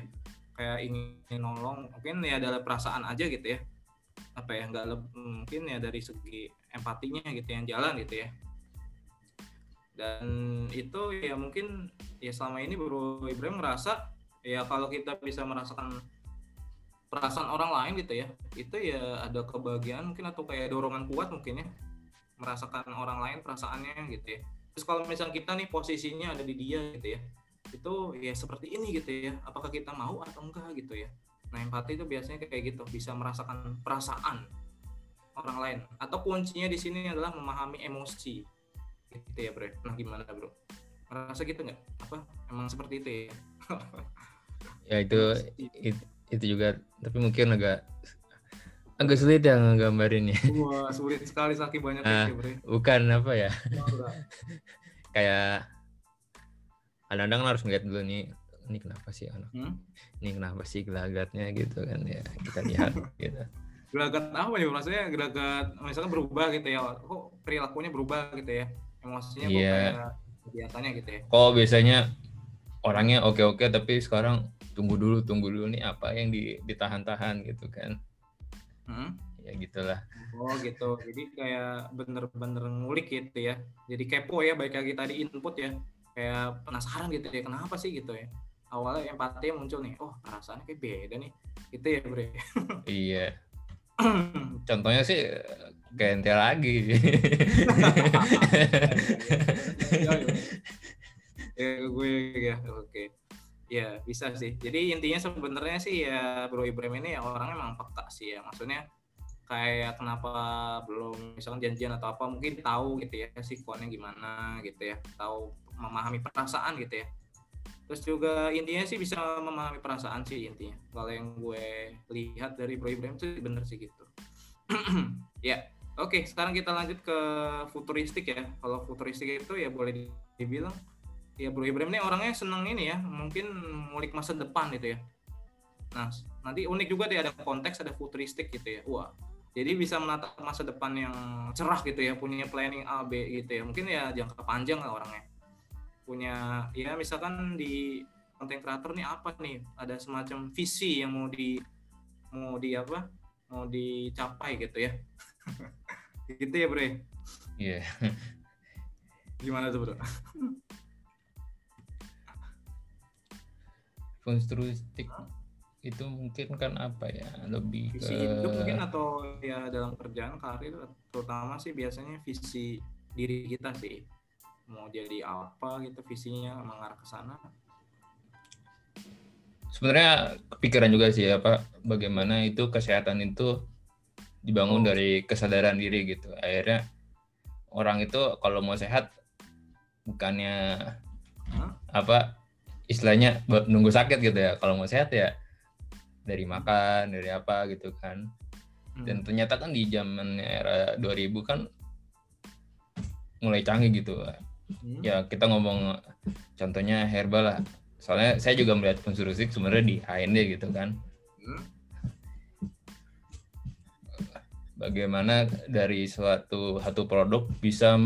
kayak 0.53 0.85
ingin 0.85 1.41
nolong 1.41 1.89
mungkin 1.89 2.21
ya 2.21 2.37
ada 2.37 2.61
perasaan 2.61 3.09
aja 3.09 3.25
gitu 3.25 3.57
ya 3.57 3.59
apa 4.37 4.53
ya 4.55 4.65
nggak 4.71 4.87
mungkin 5.15 5.63
ya 5.69 5.79
dari 5.83 6.01
segi 6.01 6.49
empatinya 6.71 7.25
gitu 7.35 7.49
yang 7.51 7.65
jalan 7.67 7.99
gitu 8.01 8.25
ya. 8.25 8.29
Dan 9.97 10.27
itu 10.73 11.13
ya 11.13 11.37
mungkin 11.37 11.93
ya 12.23 12.33
selama 12.33 12.65
ini 12.65 12.79
Bro 12.79 13.29
Ibrahim 13.29 13.61
merasa 13.61 14.09
ya 14.41 14.65
kalau 14.65 14.89
kita 14.89 15.21
bisa 15.21 15.45
merasakan 15.45 16.01
perasaan 17.11 17.51
orang 17.51 17.75
lain 17.75 17.93
gitu 18.07 18.23
ya 18.23 18.31
itu 18.55 18.77
ya 18.81 19.27
ada 19.27 19.43
kebahagiaan 19.45 20.15
mungkin 20.15 20.31
atau 20.31 20.47
kayak 20.47 20.71
dorongan 20.71 21.11
kuat 21.11 21.29
mungkin 21.35 21.61
ya 21.61 21.67
merasakan 22.41 22.89
orang 22.97 23.21
lain 23.21 23.39
perasaannya 23.45 24.09
gitu 24.15 24.39
ya. 24.39 24.41
Terus 24.73 24.85
kalau 24.87 25.03
misalnya 25.05 25.35
kita 25.37 25.53
nih 25.59 25.69
posisinya 25.69 26.33
ada 26.33 26.47
di 26.47 26.55
dia 26.57 26.81
gitu 26.97 27.19
ya 27.19 27.21
itu 27.71 27.95
ya 28.19 28.33
seperti 28.35 28.73
ini 28.73 28.97
gitu 28.97 29.11
ya 29.31 29.33
apakah 29.45 29.71
kita 29.71 29.93
mau 29.95 30.25
atau 30.25 30.43
enggak 30.49 30.75
gitu 30.75 30.97
ya 30.97 31.09
Nah, 31.51 31.59
empati 31.61 31.99
itu 31.99 32.07
biasanya 32.07 32.43
kayak 32.43 32.75
gitu, 32.75 32.83
bisa 32.87 33.11
merasakan 33.11 33.79
perasaan 33.83 34.47
orang 35.35 35.59
lain. 35.59 35.79
Atau 35.99 36.23
kuncinya 36.23 36.67
di 36.67 36.79
sini 36.79 37.07
adalah 37.07 37.31
memahami 37.31 37.83
emosi. 37.83 38.43
Gitu 39.11 39.39
ya, 39.39 39.51
Bro. 39.51 39.67
Nah, 39.83 39.95
gimana, 39.95 40.23
Bro? 40.27 40.55
Merasa 41.11 41.43
gitu 41.43 41.67
nggak? 41.67 41.79
Apa 42.07 42.23
emang 42.49 42.71
seperti 42.71 43.03
itu 43.03 43.09
ya? 43.11 43.23
ya 44.91 44.97
itu 45.01 45.19
it- 45.81 46.07
itu 46.31 46.45
juga 46.47 46.77
tapi 47.01 47.17
mungkin 47.19 47.55
agak 47.55 47.87
agak 48.99 49.17
sulit 49.17 49.41
ya 49.41 49.57
nggambarin 49.57 50.31
ya 50.31 50.39
Wah, 50.61 50.91
sulit 50.93 51.23
sekali 51.25 51.55
saking 51.57 51.81
banyak 51.81 52.03
Ah. 52.05 52.27
ya, 52.29 52.35
Bro. 52.35 52.51
bukan 52.69 53.01
apa 53.09 53.33
ya 53.33 53.51
kayak 55.15 55.65
kadang-kadang 57.09 57.43
harus 57.47 57.63
ngeliat 57.65 57.83
dulu 57.83 58.01
nih 58.05 58.31
ini 58.69 58.79
kenapa 58.79 59.09
sih 59.11 59.27
anak? 59.27 59.51
Hmm? 59.51 59.75
ini 60.21 60.37
kenapa 60.37 60.63
sih 60.63 60.85
gelagatnya 60.85 61.49
gitu 61.51 61.81
kan 61.83 62.01
ya? 62.05 62.21
Kita 62.45 62.61
lihat 62.63 62.93
gitu. 63.23 63.43
Gelagat 63.91 64.31
apa 64.31 64.55
nih 64.55 64.69
maksudnya 64.71 65.11
gelagat 65.11 65.67
misalkan 65.81 66.11
berubah 66.13 66.53
gitu 66.53 66.69
ya. 66.69 66.81
Kok 67.01 67.43
perilakunya 67.43 67.91
berubah 67.91 68.31
gitu 68.37 68.53
ya? 68.63 68.67
Emosinya 69.01 69.47
kok 69.49 69.57
Iya. 69.57 69.73
kayak 69.73 69.95
biasanya 70.51 70.91
gitu 70.95 71.09
ya? 71.11 71.21
Kok 71.27 71.51
biasanya 71.57 71.99
orangnya 72.81 73.19
oke-oke 73.25 73.65
tapi 73.67 73.99
sekarang 73.99 74.49
tunggu 74.77 74.95
dulu 74.97 75.21
tunggu 75.21 75.51
dulu 75.51 75.67
nih 75.69 75.83
apa 75.83 76.15
yang 76.15 76.31
di- 76.31 76.61
ditahan-tahan 76.63 77.43
gitu 77.45 77.67
kan. 77.69 77.99
Hmm? 78.87 79.17
Ya 79.43 79.57
gitulah. 79.57 80.01
oh 80.37 80.55
gitu. 80.63 80.95
Jadi 81.03 81.23
kayak 81.35 81.91
bener-bener 81.91 82.63
ngulik 82.63 83.11
gitu 83.11 83.51
ya. 83.51 83.59
Jadi 83.91 84.05
kepo 84.07 84.45
ya 84.47 84.55
baik 84.55 84.73
lagi 84.73 84.93
tadi 84.95 85.15
input 85.19 85.59
ya. 85.59 85.75
Kayak 86.15 86.63
penasaran 86.63 87.11
gitu 87.11 87.27
ya 87.27 87.43
kenapa 87.43 87.75
sih 87.75 87.91
gitu 87.91 88.13
ya 88.15 88.29
awalnya 88.71 89.11
empati 89.11 89.51
muncul 89.51 89.83
nih 89.83 89.99
oh 89.99 90.15
perasaannya 90.23 90.65
kayak 90.65 90.81
beda 90.81 91.17
nih. 91.19 91.33
Gitu 91.75 91.87
ya 91.87 92.01
bre. 92.07 92.27
Iya. 92.87 93.27
Contohnya 94.69 95.03
sih 95.05 95.21
kayak 95.99 96.13
ente 96.23 96.33
lagi. 96.33 96.77
ya 101.61 101.71
gue 101.85 102.11
ya 102.39 102.57
oke. 102.65 103.05
Ya 103.71 104.03
bisa 104.07 104.35
sih. 104.35 104.55
Jadi 104.59 104.95
intinya 104.95 105.19
sebenarnya 105.19 105.79
sih 105.79 106.07
ya 106.07 106.47
Bro 106.51 106.67
Ibrahim 106.67 107.03
ini 107.05 107.15
ya 107.19 107.23
orangnya 107.23 107.55
emang 107.59 107.75
peka 107.79 108.07
sih 108.11 108.35
ya. 108.35 108.43
Maksudnya 108.47 108.87
kayak 109.51 109.99
kenapa 109.99 110.31
belum 110.87 111.35
misalkan 111.35 111.59
janjian 111.59 111.91
atau 111.99 112.15
apa 112.15 112.23
mungkin 112.31 112.63
tahu 112.63 113.03
gitu 113.03 113.27
ya 113.27 113.31
sikonnya 113.43 113.91
gimana 113.91 114.63
gitu 114.63 114.95
ya. 114.95 114.97
Tahu 115.19 115.51
memahami 115.75 116.23
perasaan 116.23 116.79
gitu 116.79 117.03
ya 117.03 117.07
terus 117.91 118.07
juga 118.07 118.55
intinya 118.55 118.87
sih 118.87 118.95
bisa 119.03 119.19
memahami 119.43 119.83
perasaan 119.83 120.23
sih 120.23 120.47
intinya. 120.47 120.79
Kalau 120.95 121.11
yang 121.11 121.35
gue 121.35 121.91
lihat 122.15 122.55
dari 122.55 122.79
Bro 122.79 122.95
Ibrahim 122.95 123.19
itu 123.19 123.27
bener 123.43 123.67
sih 123.67 123.83
gitu. 123.83 124.07
Ya 125.43 125.73
oke 125.99 126.23
sekarang 126.23 126.55
kita 126.55 126.71
lanjut 126.71 127.03
ke 127.03 127.19
futuristik 127.75 128.31
ya. 128.31 128.47
Kalau 128.63 128.87
futuristik 128.87 129.43
itu 129.43 129.59
ya 129.59 129.75
boleh 129.75 129.91
di- 129.91 130.15
dibilang 130.39 130.71
ya 131.35 131.51
Bro 131.51 131.67
Ibrahim 131.67 131.91
ini 131.91 131.99
orangnya 131.99 132.31
seneng 132.31 132.63
ini 132.63 132.95
ya 132.95 133.03
mungkin 133.03 133.51
ngulik 133.91 134.15
masa 134.15 134.39
depan 134.39 134.71
gitu 134.71 134.95
ya. 134.95 134.99
Nah 135.99 136.15
nanti 136.47 136.71
unik 136.71 136.87
juga 136.95 137.11
deh 137.11 137.19
ada 137.19 137.35
konteks 137.35 137.83
ada 137.83 137.91
futuristik 137.91 138.55
gitu 138.55 138.71
ya. 138.71 138.87
Wah 138.87 139.11
jadi 139.51 139.75
bisa 139.75 139.99
menatap 139.99 140.39
masa 140.39 140.63
depan 140.63 140.95
yang 140.95 141.15
cerah 141.59 141.83
gitu 141.83 142.07
ya 142.07 142.15
punya 142.15 142.47
planning 142.47 142.87
A 142.87 143.03
B 143.03 143.19
gitu 143.43 143.51
ya. 143.51 143.63
Mungkin 143.67 143.91
ya 143.91 144.15
jangka 144.15 144.47
panjang 144.47 144.79
lah 144.79 144.95
orangnya 144.95 145.27
punya 146.11 146.67
ya 146.75 146.99
misalkan 146.99 147.55
di 147.55 148.03
konten 148.35 148.59
kreator 148.59 148.99
nih 148.99 149.07
apa 149.07 149.31
nih? 149.39 149.63
Ada 149.79 150.03
semacam 150.03 150.51
visi 150.51 150.99
yang 151.07 151.15
mau 151.15 151.31
di 151.31 151.55
mau 152.35 152.59
di 152.59 152.75
apa? 152.75 153.07
Mau 153.47 153.71
dicapai 153.71 154.59
gitu 154.59 154.83
ya. 154.83 154.91
Gitu 156.31 156.55
ya 156.55 156.71
bro 156.71 156.79
Iya. 157.59 157.83
gimana 159.43 159.71
tuh 159.75 159.83
bro? 159.83 159.95
Futuristik 164.23 165.11
itu 165.83 166.05
mungkin 166.07 166.55
kan 166.55 166.79
apa 166.79 167.11
ya? 167.11 167.27
Lebih 167.51 167.99
visi 167.99 168.15
ke 168.15 168.31
hidup 168.31 168.51
mungkin 168.63 168.79
atau 168.79 169.27
ya 169.43 169.67
dalam 169.71 169.99
kerjaan 169.99 170.39
karir 170.39 170.75
terutama 171.11 171.59
sih 171.59 171.75
biasanya 171.75 172.23
visi 172.23 172.79
diri 173.11 173.51
kita 173.51 173.75
sih 173.75 174.20
mau 174.71 174.87
jadi 174.87 175.27
apa 175.27 175.83
gitu 175.83 176.01
visinya 176.07 176.55
mengarah 176.63 176.95
ke 176.95 177.07
sana 177.07 177.35
sebenarnya 179.71 180.39
kepikiran 180.57 180.91
juga 180.91 181.11
sih 181.11 181.27
apa 181.27 181.63
bagaimana 181.83 182.47
itu 182.47 182.71
kesehatan 182.71 183.23
itu 183.23 183.67
dibangun 184.41 184.83
Oh. 184.83 184.87
dari 184.95 185.27
kesadaran 185.27 185.77
diri 185.77 186.07
gitu 186.09 186.33
akhirnya 186.39 186.87
orang 187.71 188.01
itu 188.01 188.19
kalau 188.41 188.65
mau 188.65 188.75
sehat 188.75 189.13
bukannya 190.09 190.81
Hah? 191.51 191.71
apa 191.93 192.39
istilahnya 192.87 193.43
nunggu 193.47 193.91
sakit 193.91 194.19
gitu 194.19 194.39
ya 194.39 194.57
kalau 194.59 194.75
mau 194.75 194.89
sehat 194.89 195.13
ya 195.13 195.35
dari 196.25 196.47
makan 196.47 197.15
dari 197.15 197.31
apa 197.31 197.67
gitu 197.71 197.91
kan 197.99 198.31
Hmm. 198.91 199.07
dan 199.07 199.23
ternyata 199.23 199.55
kan 199.55 199.71
di 199.71 199.87
zaman 199.87 200.43
era 200.43 200.99
2000 200.99 201.47
kan 201.47 201.63
mulai 203.39 203.63
canggih 203.63 204.03
gitu 204.03 204.19
Hmm. 204.71 205.03
ya 205.03 205.27
kita 205.27 205.51
ngomong 205.51 205.99
contohnya 206.55 207.05
herbal 207.11 207.43
lah. 207.43 207.59
Soalnya 208.01 208.41
saya 208.41 208.57
juga 208.57 208.73
melihat 208.79 209.03
futuristik 209.03 209.53
sebenarnya 209.53 209.85
di 209.85 209.97
HND 210.01 210.39
gitu 210.57 210.69
kan. 210.71 210.97
Hmm. 211.41 211.63
bagaimana 214.81 215.45
dari 215.69 216.09
suatu 216.09 216.81
satu 216.81 217.05
produk 217.05 217.45
bisa 217.61 218.01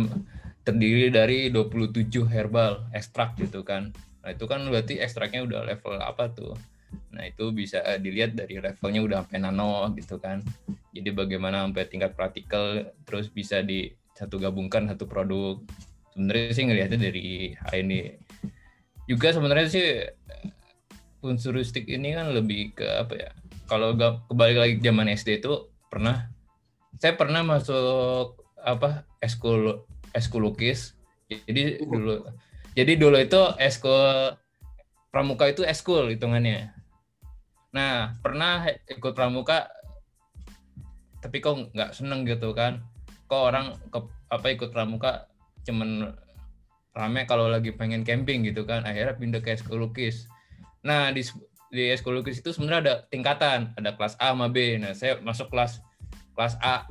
terdiri 0.67 1.07
dari 1.13 1.47
27 1.55 2.27
herbal 2.27 2.91
ekstrak 2.91 3.39
gitu 3.39 3.63
kan. 3.63 3.95
Nah 4.27 4.35
itu 4.35 4.49
kan 4.51 4.67
berarti 4.67 4.99
ekstraknya 4.99 5.47
udah 5.47 5.63
level 5.63 6.03
apa 6.03 6.35
tuh? 6.35 6.59
Nah 7.15 7.29
itu 7.29 7.55
bisa 7.55 7.79
eh, 7.85 8.03
dilihat 8.03 8.35
dari 8.35 8.59
levelnya 8.59 9.01
udah 9.07 9.17
sampai 9.23 9.39
nano 9.39 9.93
gitu 9.95 10.19
kan. 10.19 10.43
Jadi 10.91 11.15
bagaimana 11.15 11.69
sampai 11.69 11.85
tingkat 11.87 12.17
praktikal 12.19 12.91
terus 13.07 13.31
bisa 13.31 13.63
di 13.63 13.93
satu 14.17 14.41
gabungkan 14.41 14.91
satu 14.91 15.05
produk 15.07 15.61
sebenarnya 16.15 16.51
sih 16.55 16.65
ngelihatnya 16.65 16.99
dari 16.99 17.29
HND 17.59 17.93
juga 19.11 19.29
sebenarnya 19.35 19.69
sih 19.69 19.87
futuristik 21.21 21.91
ini 21.91 22.15
kan 22.15 22.33
lebih 22.33 22.73
ke 22.79 22.87
apa 22.87 23.15
ya 23.19 23.31
kalau 23.67 23.93
kembali 24.31 24.55
lagi 24.57 24.77
zaman 24.81 25.11
SD 25.13 25.45
itu 25.45 25.69
pernah 25.91 26.31
saya 27.03 27.19
pernah 27.19 27.43
masuk 27.43 28.41
apa 28.63 29.05
eskul 29.21 29.85
eskul 30.17 30.49
lukis 30.49 30.97
jadi 31.29 31.81
Uh. 31.81 31.89
dulu 31.89 32.15
jadi 32.75 32.93
dulu 32.99 33.17
itu 33.23 33.43
eskul 33.63 34.35
pramuka 35.15 35.47
itu 35.47 35.63
eskul 35.63 36.11
hitungannya. 36.11 36.75
Nah 37.71 38.19
pernah 38.19 38.67
ikut 38.91 39.15
pramuka 39.15 39.71
tapi 41.23 41.39
kok 41.39 41.71
nggak 41.71 41.95
seneng 41.95 42.27
gitu 42.27 42.51
kan. 42.51 42.83
Kok 43.31 43.43
orang 43.47 43.79
ke, 43.95 43.99
apa 44.27 44.47
ikut 44.51 44.75
pramuka 44.75 45.31
cuman 45.65 46.15
rame 46.95 47.27
kalau 47.27 47.51
lagi 47.51 47.75
pengen 47.75 48.07
camping 48.07 48.47
gitu 48.47 48.63
kan 48.63 48.87
akhirnya 48.87 49.19
pindah 49.19 49.41
ke 49.43 49.57
eskul 49.57 49.83
lukis. 49.83 50.31
Nah 50.87 51.11
di 51.11 51.27
di 51.75 51.91
eskul 51.91 52.15
lukis 52.15 52.39
itu 52.39 52.55
sebenarnya 52.55 52.81
ada 52.81 52.95
tingkatan 53.11 53.75
ada 53.75 53.99
kelas 53.99 54.15
A 54.23 54.31
sama 54.31 54.47
B. 54.53 54.79
Nah 54.79 54.95
saya 54.95 55.19
masuk 55.19 55.51
kelas 55.51 55.83
kelas 56.39 56.55
A 56.63 56.87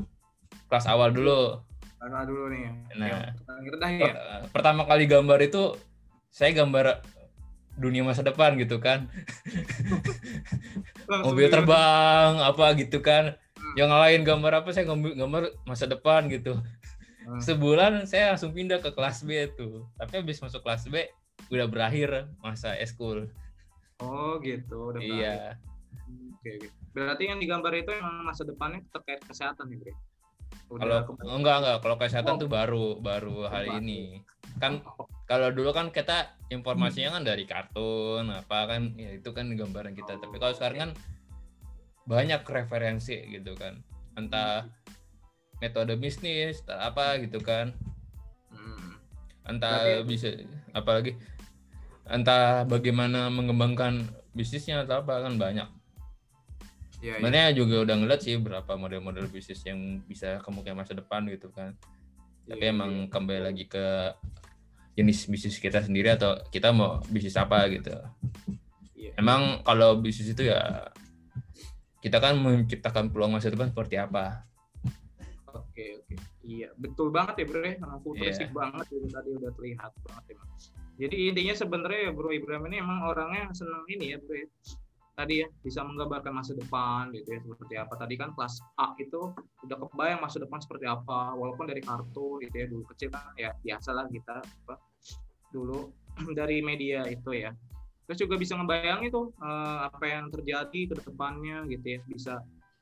kelas 0.68 0.86
awal 0.91 1.16
dulu. 1.16 1.64
Karena 2.02 2.28
dulu 2.28 2.52
nih. 2.52 2.68
Nah. 3.00 3.32
rendah 3.48 3.91
ya. 3.95 4.04
Per- 4.04 4.20
pertama 4.52 4.84
kali 4.84 5.08
gambar 5.08 5.40
itu 5.40 5.80
saya 6.28 6.52
gambar 6.52 7.00
dunia 7.80 8.04
masa 8.04 8.28
depan 8.28 8.60
gitu 8.60 8.84
kan. 8.84 9.08
Mobil 11.26 11.48
terbang 11.48 12.44
apa 12.44 12.76
gitu 12.76 13.00
kan. 13.00 13.40
Hmm. 13.74 13.80
yang 13.80 13.91
lain 13.95 14.22
gambar 14.22 14.62
apa 14.62 14.70
saya 14.70 14.86
gambar 14.86 15.56
masa 15.66 15.90
depan 15.90 16.30
gitu 16.30 16.62
Hmm. 17.24 17.40
sebulan 17.40 18.04
saya 18.04 18.36
langsung 18.36 18.52
pindah 18.52 18.78
ke 18.78 18.91
kelas 18.91 19.24
B 19.24 19.48
tuh. 19.54 19.88
Tapi 19.95 20.14
habis 20.20 20.40
masuk 20.40 20.60
kelas 20.60 20.88
B 20.88 21.08
udah 21.48 21.68
berakhir 21.68 22.10
masa 22.40 22.76
eskul. 22.76 23.32
Oh 23.98 24.36
gitu. 24.40 24.91
Udah 24.91 25.00
berakhir. 25.00 25.18
iya. 25.18 25.38
Oke 26.34 26.50
oke. 26.60 26.68
Berarti 26.91 27.24
yang 27.26 27.40
digambar 27.40 27.74
itu 27.74 27.90
emang 27.90 28.22
masa 28.22 28.44
depannya 28.44 28.84
terkait 28.91 29.24
kesehatan 29.24 29.66
nih 29.68 29.80
bre? 29.80 29.94
Kalau 30.70 31.00
enggak 31.34 31.56
enggak. 31.64 31.78
Kalau 31.82 31.95
kesehatan 31.98 32.34
Oh. 32.36 32.41
tuh 32.44 32.50
baru 32.52 32.86
baru 33.00 33.48
hari 33.48 33.72
baru. 33.72 33.80
ini. 33.80 34.02
Kan 34.60 34.84
kalau 35.26 35.50
dulu 35.50 35.72
kan 35.72 35.90
kita 35.90 36.36
informasinya 36.52 37.18
kan 37.18 37.24
dari 37.24 37.48
kartun 37.48 38.30
apa 38.30 38.68
kan 38.68 38.94
ya 38.94 39.16
itu 39.16 39.30
kan 39.32 39.48
gambaran 39.50 39.95
kita. 39.95 40.20
Tapi 40.20 40.36
kalau 40.38 40.54
sekarang 40.54 40.78
kan 40.78 40.91
banyak 42.04 42.44
referensi 42.44 43.16
gitu 43.32 43.56
kan. 43.56 43.80
Entah 44.14 44.68
metode 45.64 45.95
bisnis 45.95 46.60
apa 46.68 47.15
gitu 47.18 47.40
kan 47.40 47.72
Hmm. 48.52 48.99
entah 49.48 49.80
Berarti- 49.80 50.06
bisa 50.06 50.30
apalagi 50.72 51.11
entah 52.06 52.61
bagaimana 52.64 53.31
mengembangkan 53.31 54.03
bisnisnya 54.30 54.84
atau 54.84 54.99
apa 54.99 55.23
kan 55.23 55.40
banyak 55.40 55.65
Iya, 56.99 56.99
iya. 56.99 57.14
sebenarnya 57.19 57.48
juga 57.53 57.76
udah 57.81 57.95
ngeliat 57.98 58.22
sih 58.22 58.35
berapa 58.38 58.72
model-model 58.73 59.27
bisnis 59.27 59.60
yang 59.64 59.80
bisa 60.03 60.40
kemungkinan 60.40 60.77
masa 60.77 60.94
depan 60.94 61.23
gitu 61.27 61.48
kan 61.49 61.76
tapi 62.44 62.60
Iya, 62.61 62.72
emang 62.72 63.07
kembali 63.07 63.41
lagi 63.41 63.65
ke 63.65 64.11
jenis 64.94 65.26
bisnis 65.26 65.57
kita 65.57 65.80
sendiri 65.80 66.11
atau 66.11 66.35
kita 66.48 66.69
mau 66.69 66.99
bisnis 67.06 67.34
apa 67.34 67.65
gitu 67.68 67.91
Iya. 68.94 69.15
emang 69.18 69.60
kalau 69.61 69.98
bisnis 69.98 70.30
itu 70.30 70.45
ya 70.45 70.88
kita 71.99 72.19
kan 72.19 72.35
menciptakan 72.35 73.10
peluang 73.10 73.31
masa 73.31 73.48
depan 73.48 73.68
seperti 73.68 73.95
apa 73.95 74.44
Oke 75.54 76.02
oke 76.02 76.16
iya 76.44 76.70
betul 76.76 77.14
banget 77.14 77.42
ya 77.42 77.46
bro 77.46 77.62
ya 77.62 77.78
futuristik 78.02 78.50
Iya. 78.50 78.58
banget 78.58 78.86
itu 78.90 79.08
tadi 79.14 79.30
udah 79.38 79.52
terlihat 79.54 79.92
banget 80.02 80.24
emang. 80.34 80.50
Jadi 80.94 81.16
intinya 81.30 81.56
sebenarnya 81.58 82.00
ya 82.10 82.12
bro 82.14 82.30
Ibrahim 82.34 82.64
ini 82.74 82.78
emang 82.82 83.00
orangnya 83.06 83.54
seneng 83.54 83.86
ini 83.88 84.14
ya 84.14 84.20
bro 84.22 84.34
ya. 84.36 84.48
tadi 85.14 85.46
ya 85.46 85.48
bisa 85.62 85.86
menggambarkan 85.86 86.34
masa 86.34 86.58
depan 86.58 87.14
gitu 87.14 87.38
ya 87.38 87.40
seperti 87.46 87.76
apa 87.78 87.94
tadi 88.02 88.18
kan 88.18 88.34
kelas 88.34 88.58
A 88.82 88.98
itu 88.98 89.30
udah 89.62 89.78
kebayang 89.86 90.26
masa 90.26 90.42
depan 90.42 90.58
seperti 90.58 90.90
apa 90.90 91.38
walaupun 91.38 91.70
dari 91.70 91.86
kartu 91.86 92.42
gitu 92.42 92.56
ya 92.58 92.66
dulu 92.66 92.82
kecil 92.90 93.14
kan 93.14 93.30
ya 93.38 93.54
biasa 93.62 93.94
lah 93.94 94.10
kita 94.10 94.42
apa 94.42 94.82
dulu 95.54 95.94
dari 96.40 96.66
media 96.66 97.06
itu 97.06 97.30
ya 97.30 97.54
terus 98.10 98.26
juga 98.26 98.42
bisa 98.42 98.58
ngebayang 98.58 99.06
itu 99.06 99.30
eh, 99.38 99.80
apa 99.86 100.02
yang 100.02 100.34
terjadi 100.34 100.82
ke 100.90 100.96
depannya 101.06 101.62
gitu 101.70 101.86
ya 101.94 102.00
bisa 102.10 102.34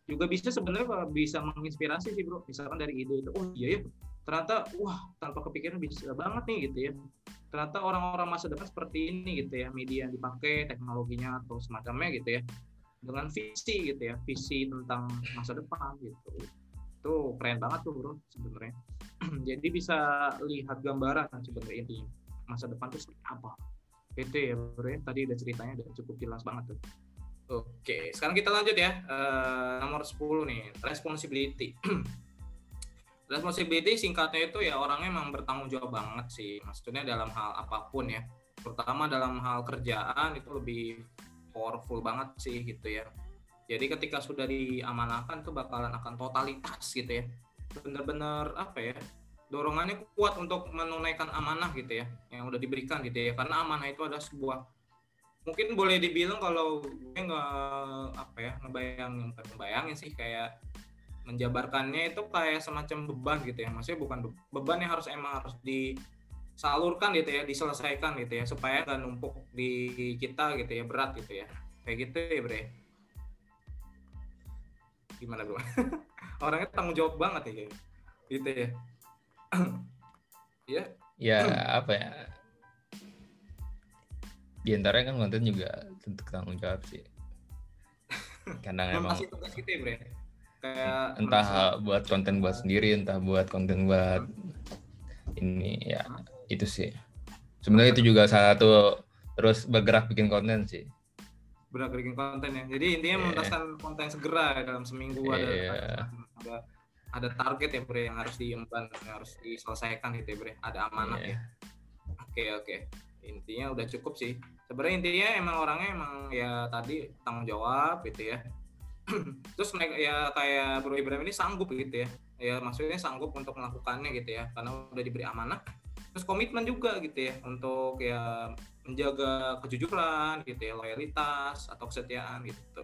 juga 0.10 0.26
bisa 0.26 0.50
sebenarnya 0.50 1.08
bisa 1.12 1.44
menginspirasi 1.44 2.14
sih 2.16 2.24
bro. 2.26 2.42
Misalkan 2.48 2.82
dari 2.82 2.94
ide 3.06 3.22
itu 3.22 3.32
oh 3.38 3.52
iya 3.54 3.78
ya 3.78 3.82
ternyata 4.22 4.70
wah 4.78 5.02
tanpa 5.18 5.42
kepikiran 5.50 5.82
bisa 5.82 6.14
banget 6.14 6.44
nih 6.50 6.58
gitu 6.70 6.78
ya. 6.90 6.92
Ternyata 7.52 7.78
orang-orang 7.84 8.30
masa 8.32 8.48
depan 8.48 8.64
seperti 8.64 9.12
ini 9.12 9.44
gitu 9.44 9.60
ya 9.60 9.68
media 9.76 10.08
yang 10.08 10.14
dipakai 10.16 10.72
teknologinya 10.72 11.44
atau 11.44 11.60
semacamnya 11.60 12.16
gitu 12.16 12.40
ya 12.40 12.42
dengan 13.02 13.28
visi 13.34 13.76
gitu 13.92 14.02
ya 14.02 14.16
visi 14.24 14.70
tentang 14.70 15.10
masa 15.36 15.58
depan 15.58 15.98
gitu. 16.00 16.30
Itu 17.02 17.36
keren 17.42 17.60
banget 17.60 17.82
tuh 17.84 17.94
bro 17.98 18.14
sebenarnya. 18.32 18.74
Jadi 19.50 19.68
bisa 19.74 19.98
lihat 20.46 20.80
gambaran 20.86 21.28
sebenarnya 21.42 21.78
intinya 21.86 22.08
masa 22.48 22.70
depan 22.70 22.88
itu 22.94 23.10
seperti 23.10 23.24
apa. 23.26 23.52
Itu 24.16 24.38
ya 24.38 24.54
bro 24.56 24.88
ya. 24.88 25.00
Tadi 25.02 25.20
udah 25.28 25.38
ceritanya 25.38 25.74
udah 25.82 25.88
cukup 25.98 26.16
jelas 26.22 26.42
banget 26.46 26.76
tuh 26.76 26.80
oke 27.52 27.98
sekarang 28.16 28.36
kita 28.36 28.50
lanjut 28.50 28.76
ya. 28.76 29.04
Uh, 29.06 29.84
nomor 29.84 30.08
10 30.08 30.48
nih 30.48 30.64
responsibility. 30.80 31.76
Responsibility 33.32 33.96
singkatnya 33.96 34.52
itu 34.52 34.60
ya 34.60 34.76
orangnya 34.76 35.08
memang 35.08 35.32
bertanggung 35.32 35.72
jawab 35.72 35.96
banget 35.96 36.28
sih. 36.28 36.60
Maksudnya 36.68 37.08
dalam 37.08 37.32
hal 37.32 37.64
apa 37.64 37.88
pun 37.88 38.12
ya. 38.12 38.20
Terutama 38.60 39.08
dalam 39.08 39.40
hal 39.40 39.64
kerjaan 39.64 40.36
itu 40.36 40.52
lebih 40.52 41.00
powerful 41.56 42.04
banget 42.04 42.36
sih 42.44 42.60
gitu 42.68 42.92
ya. 42.92 43.08
Jadi 43.72 43.88
ketika 43.88 44.20
sudah 44.20 44.44
diamanahkan 44.44 45.48
tuh 45.48 45.56
bakalan 45.56 45.96
akan 45.96 46.20
totalitas 46.20 46.92
gitu 46.92 47.24
ya. 47.24 47.24
Bener-bener 47.72 48.52
apa 48.60 48.80
ya 48.84 48.96
dorongannya 49.48 50.12
kuat 50.16 50.36
untuk 50.36 50.68
menunaikan 50.76 51.32
amanah 51.32 51.72
gitu 51.72 52.04
ya. 52.04 52.06
Yang 52.36 52.44
udah 52.52 52.60
diberikan 52.60 53.00
gitu 53.00 53.32
ya. 53.32 53.32
Karena 53.32 53.64
amanah 53.64 53.88
itu 53.88 54.04
ada 54.04 54.20
sebuah 54.20 54.81
mungkin 55.42 55.74
boleh 55.74 55.98
dibilang 55.98 56.38
kalau 56.38 56.86
gue 56.86 57.18
nggak 57.18 57.50
apa 58.14 58.38
ya 58.38 58.54
ngebayang 58.62 59.34
ngebayangin 59.34 59.98
sih 59.98 60.14
kayak 60.14 60.62
menjabarkannya 61.26 62.14
itu 62.14 62.22
kayak 62.30 62.62
semacam 62.62 63.10
beban 63.10 63.38
gitu 63.46 63.60
ya. 63.66 63.70
Maksudnya 63.74 64.00
bukan 64.02 64.20
beban 64.54 64.82
yang 64.82 64.92
harus 64.94 65.08
emang 65.10 65.42
harus 65.42 65.54
disalurkan 65.62 67.14
gitu 67.14 67.30
ya 67.30 67.42
diselesaikan 67.46 68.18
gitu 68.22 68.42
ya 68.42 68.46
supaya 68.46 68.86
nggak 68.86 69.00
numpuk 69.02 69.34
di 69.54 70.18
kita 70.18 70.58
gitu 70.58 70.72
ya 70.82 70.84
berat 70.86 71.18
gitu 71.18 71.46
ya. 71.46 71.48
Kayak 71.86 71.98
gitu 72.10 72.18
ya 72.22 72.42
bre. 72.42 72.62
Gimana 75.22 75.42
bro? 75.46 75.58
Orangnya 76.46 76.70
tanggung 76.74 76.98
jawab 76.98 77.18
banget 77.18 77.44
ya 77.50 77.66
gitu 78.30 78.50
ya. 78.50 78.70
Ya. 80.70 80.88
Ya 81.20 81.44
apa 81.84 81.92
ya 81.92 82.32
di 84.62 84.72
antaranya 84.78 85.14
kan 85.14 85.18
konten 85.28 85.42
juga 85.46 85.70
tentu 86.02 86.22
tanggung 86.30 86.58
jawab 86.62 86.82
sih 86.86 87.02
karena 88.66 88.94
emang 88.94 89.14
masih 89.14 89.30
tugas 89.30 89.54
gitu 89.54 89.70
ya 89.70 89.80
bre 89.82 89.96
kayak 90.62 91.18
entah 91.18 91.46
masih... 91.46 91.82
buat 91.86 92.04
konten 92.06 92.36
buat 92.42 92.56
sendiri 92.58 92.94
entah 92.94 93.18
buat 93.18 93.50
konten 93.50 93.90
buat 93.90 94.26
ini 95.38 95.82
ya 95.82 96.06
itu 96.50 96.66
sih 96.70 96.94
sebenarnya 97.66 97.98
itu 97.98 98.14
juga 98.14 98.30
salah 98.30 98.54
satu 98.54 99.02
terus 99.38 99.66
bergerak 99.66 100.10
bikin 100.10 100.30
konten 100.30 100.70
sih 100.70 100.86
bergerak 101.74 101.98
bikin 101.98 102.14
konten 102.14 102.52
ya 102.54 102.64
jadi 102.70 102.88
intinya 103.00 103.10
yeah. 103.10 103.22
menuntaskan 103.26 103.62
konten 103.80 104.08
segera 104.12 104.48
ya, 104.60 104.62
dalam 104.68 104.84
seminggu 104.86 105.24
yeah. 105.34 105.74
ada, 105.74 105.92
ada 106.44 106.56
ada 107.12 107.28
target 107.34 107.70
ya 107.74 107.82
bre 107.84 108.02
yang 108.08 108.18
harus 108.20 108.36
diemban 108.38 108.86
yang 109.08 109.16
harus 109.18 109.36
diselesaikan 109.42 110.14
gitu 110.22 110.36
ya 110.36 110.38
bre 110.38 110.54
ada 110.62 110.80
amanah 110.92 111.20
yeah. 111.22 111.40
ya 111.40 112.18
oke 112.22 112.30
okay, 112.30 112.48
oke 112.54 112.66
okay. 112.68 112.80
Intinya 113.26 113.74
udah 113.74 113.86
cukup 113.88 114.14
sih. 114.18 114.38
Sebenarnya 114.68 114.96
intinya 115.02 115.28
emang 115.38 115.56
orangnya 115.62 115.90
emang 115.94 116.14
ya 116.34 116.68
tadi 116.70 117.10
tanggung 117.22 117.46
jawab 117.46 118.06
gitu 118.08 118.34
ya. 118.34 118.40
Terus 119.58 119.72
mereka 119.76 119.96
ya 119.98 120.30
kayak 120.34 120.86
Bro 120.86 120.96
Ibrahim 120.98 121.26
ini 121.26 121.34
sanggup 121.34 121.70
gitu 121.74 122.06
ya. 122.06 122.10
Ya 122.42 122.56
maksudnya 122.58 122.98
sanggup 122.98 123.34
untuk 123.34 123.58
melakukannya 123.58 124.14
gitu 124.18 124.38
ya. 124.38 124.50
Karena 124.54 124.90
udah 124.90 125.04
diberi 125.04 125.26
amanah. 125.26 125.62
Terus 126.12 126.26
komitmen 126.26 126.66
juga 126.66 126.98
gitu 127.04 127.30
ya. 127.30 127.34
Untuk 127.46 128.02
ya 128.02 128.54
menjaga 128.88 129.62
kejujuran 129.62 130.46
gitu 130.48 130.62
ya. 130.62 130.74
Loyalitas 130.78 131.70
atau 131.70 131.86
kesetiaan 131.90 132.46
gitu. 132.46 132.84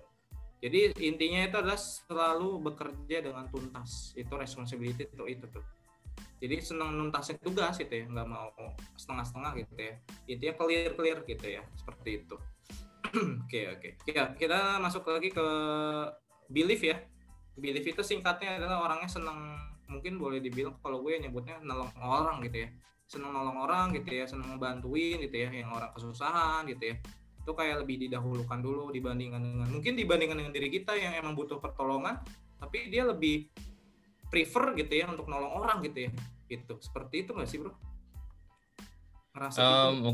Jadi 0.57 0.97
intinya 1.05 1.45
itu 1.45 1.55
adalah 1.61 1.77
selalu 1.77 2.65
bekerja 2.65 3.22
dengan 3.22 3.45
tuntas. 3.49 4.14
Itu 4.18 4.34
responsibility 4.35 5.05
itu 5.05 5.23
itu 5.30 5.45
tuh. 5.53 5.76
Jadi 6.38 6.55
senang 6.61 6.93
nuntasin 6.93 7.41
tugas 7.41 7.77
gitu 7.81 7.89
ya, 7.89 8.05
nggak 8.05 8.27
mau 8.30 8.53
setengah-setengah 8.93 9.51
gitu 9.65 9.73
ya. 9.77 9.93
Intinya 10.30 10.53
clear-clear 10.57 11.18
gitu 11.26 11.47
ya, 11.49 11.61
seperti 11.73 12.23
itu. 12.23 12.35
Oke 13.47 13.72
oke. 13.72 13.89
Ya 14.03 14.35
kita 14.35 14.84
masuk 14.84 15.07
lagi 15.07 15.31
ke 15.31 15.47
belief 16.51 16.84
ya. 16.84 16.99
Belief 17.55 17.88
itu 17.88 18.03
singkatnya 18.03 18.59
adalah 18.59 18.84
orangnya 18.84 19.07
senang 19.07 19.57
mungkin 19.88 20.19
boleh 20.19 20.43
dibilang 20.43 20.76
kalau 20.84 20.99
gue 20.99 21.15
nyebutnya 21.15 21.64
nolong 21.64 21.91
orang 22.03 22.43
gitu 22.43 22.68
ya 22.68 22.69
senang 23.07 23.31
nolong 23.31 23.55
orang 23.55 23.95
gitu 23.95 24.19
ya 24.19 24.27
senang 24.27 24.55
ngebantuin 24.55 25.23
gitu 25.23 25.35
ya 25.35 25.47
yang 25.47 25.72
orang 25.72 25.95
kesusahan 25.95 26.68
gitu 26.68 26.91
ya 26.91 26.95
itu 27.39 27.51
kayak 27.55 27.88
lebih 27.88 27.95
didahulukan 28.03 28.59
dulu 28.59 28.91
dibandingkan 28.91 29.39
dengan 29.39 29.68
mungkin 29.72 29.95
dibandingkan 29.95 30.38
dengan 30.43 30.51
diri 30.51 30.68
kita 30.68 30.91
yang 30.99 31.15
emang 31.15 31.31
butuh 31.31 31.64
pertolongan 31.64 32.19
tapi 32.59 32.91
dia 32.91 33.07
lebih 33.07 33.47
prefer 34.27 34.75
gitu 34.75 34.93
ya 34.93 35.05
untuk 35.07 35.27
nolong 35.31 35.53
orang 35.63 35.83
gitu 35.83 36.07
ya 36.07 36.11
itu 36.47 36.73
seperti 36.79 37.27
itu 37.27 37.31
nggak 37.35 37.49
sih 37.49 37.59
bro 37.59 37.73
ngerasa 39.35 39.59
um, 39.59 39.93
gitu? 39.93 40.11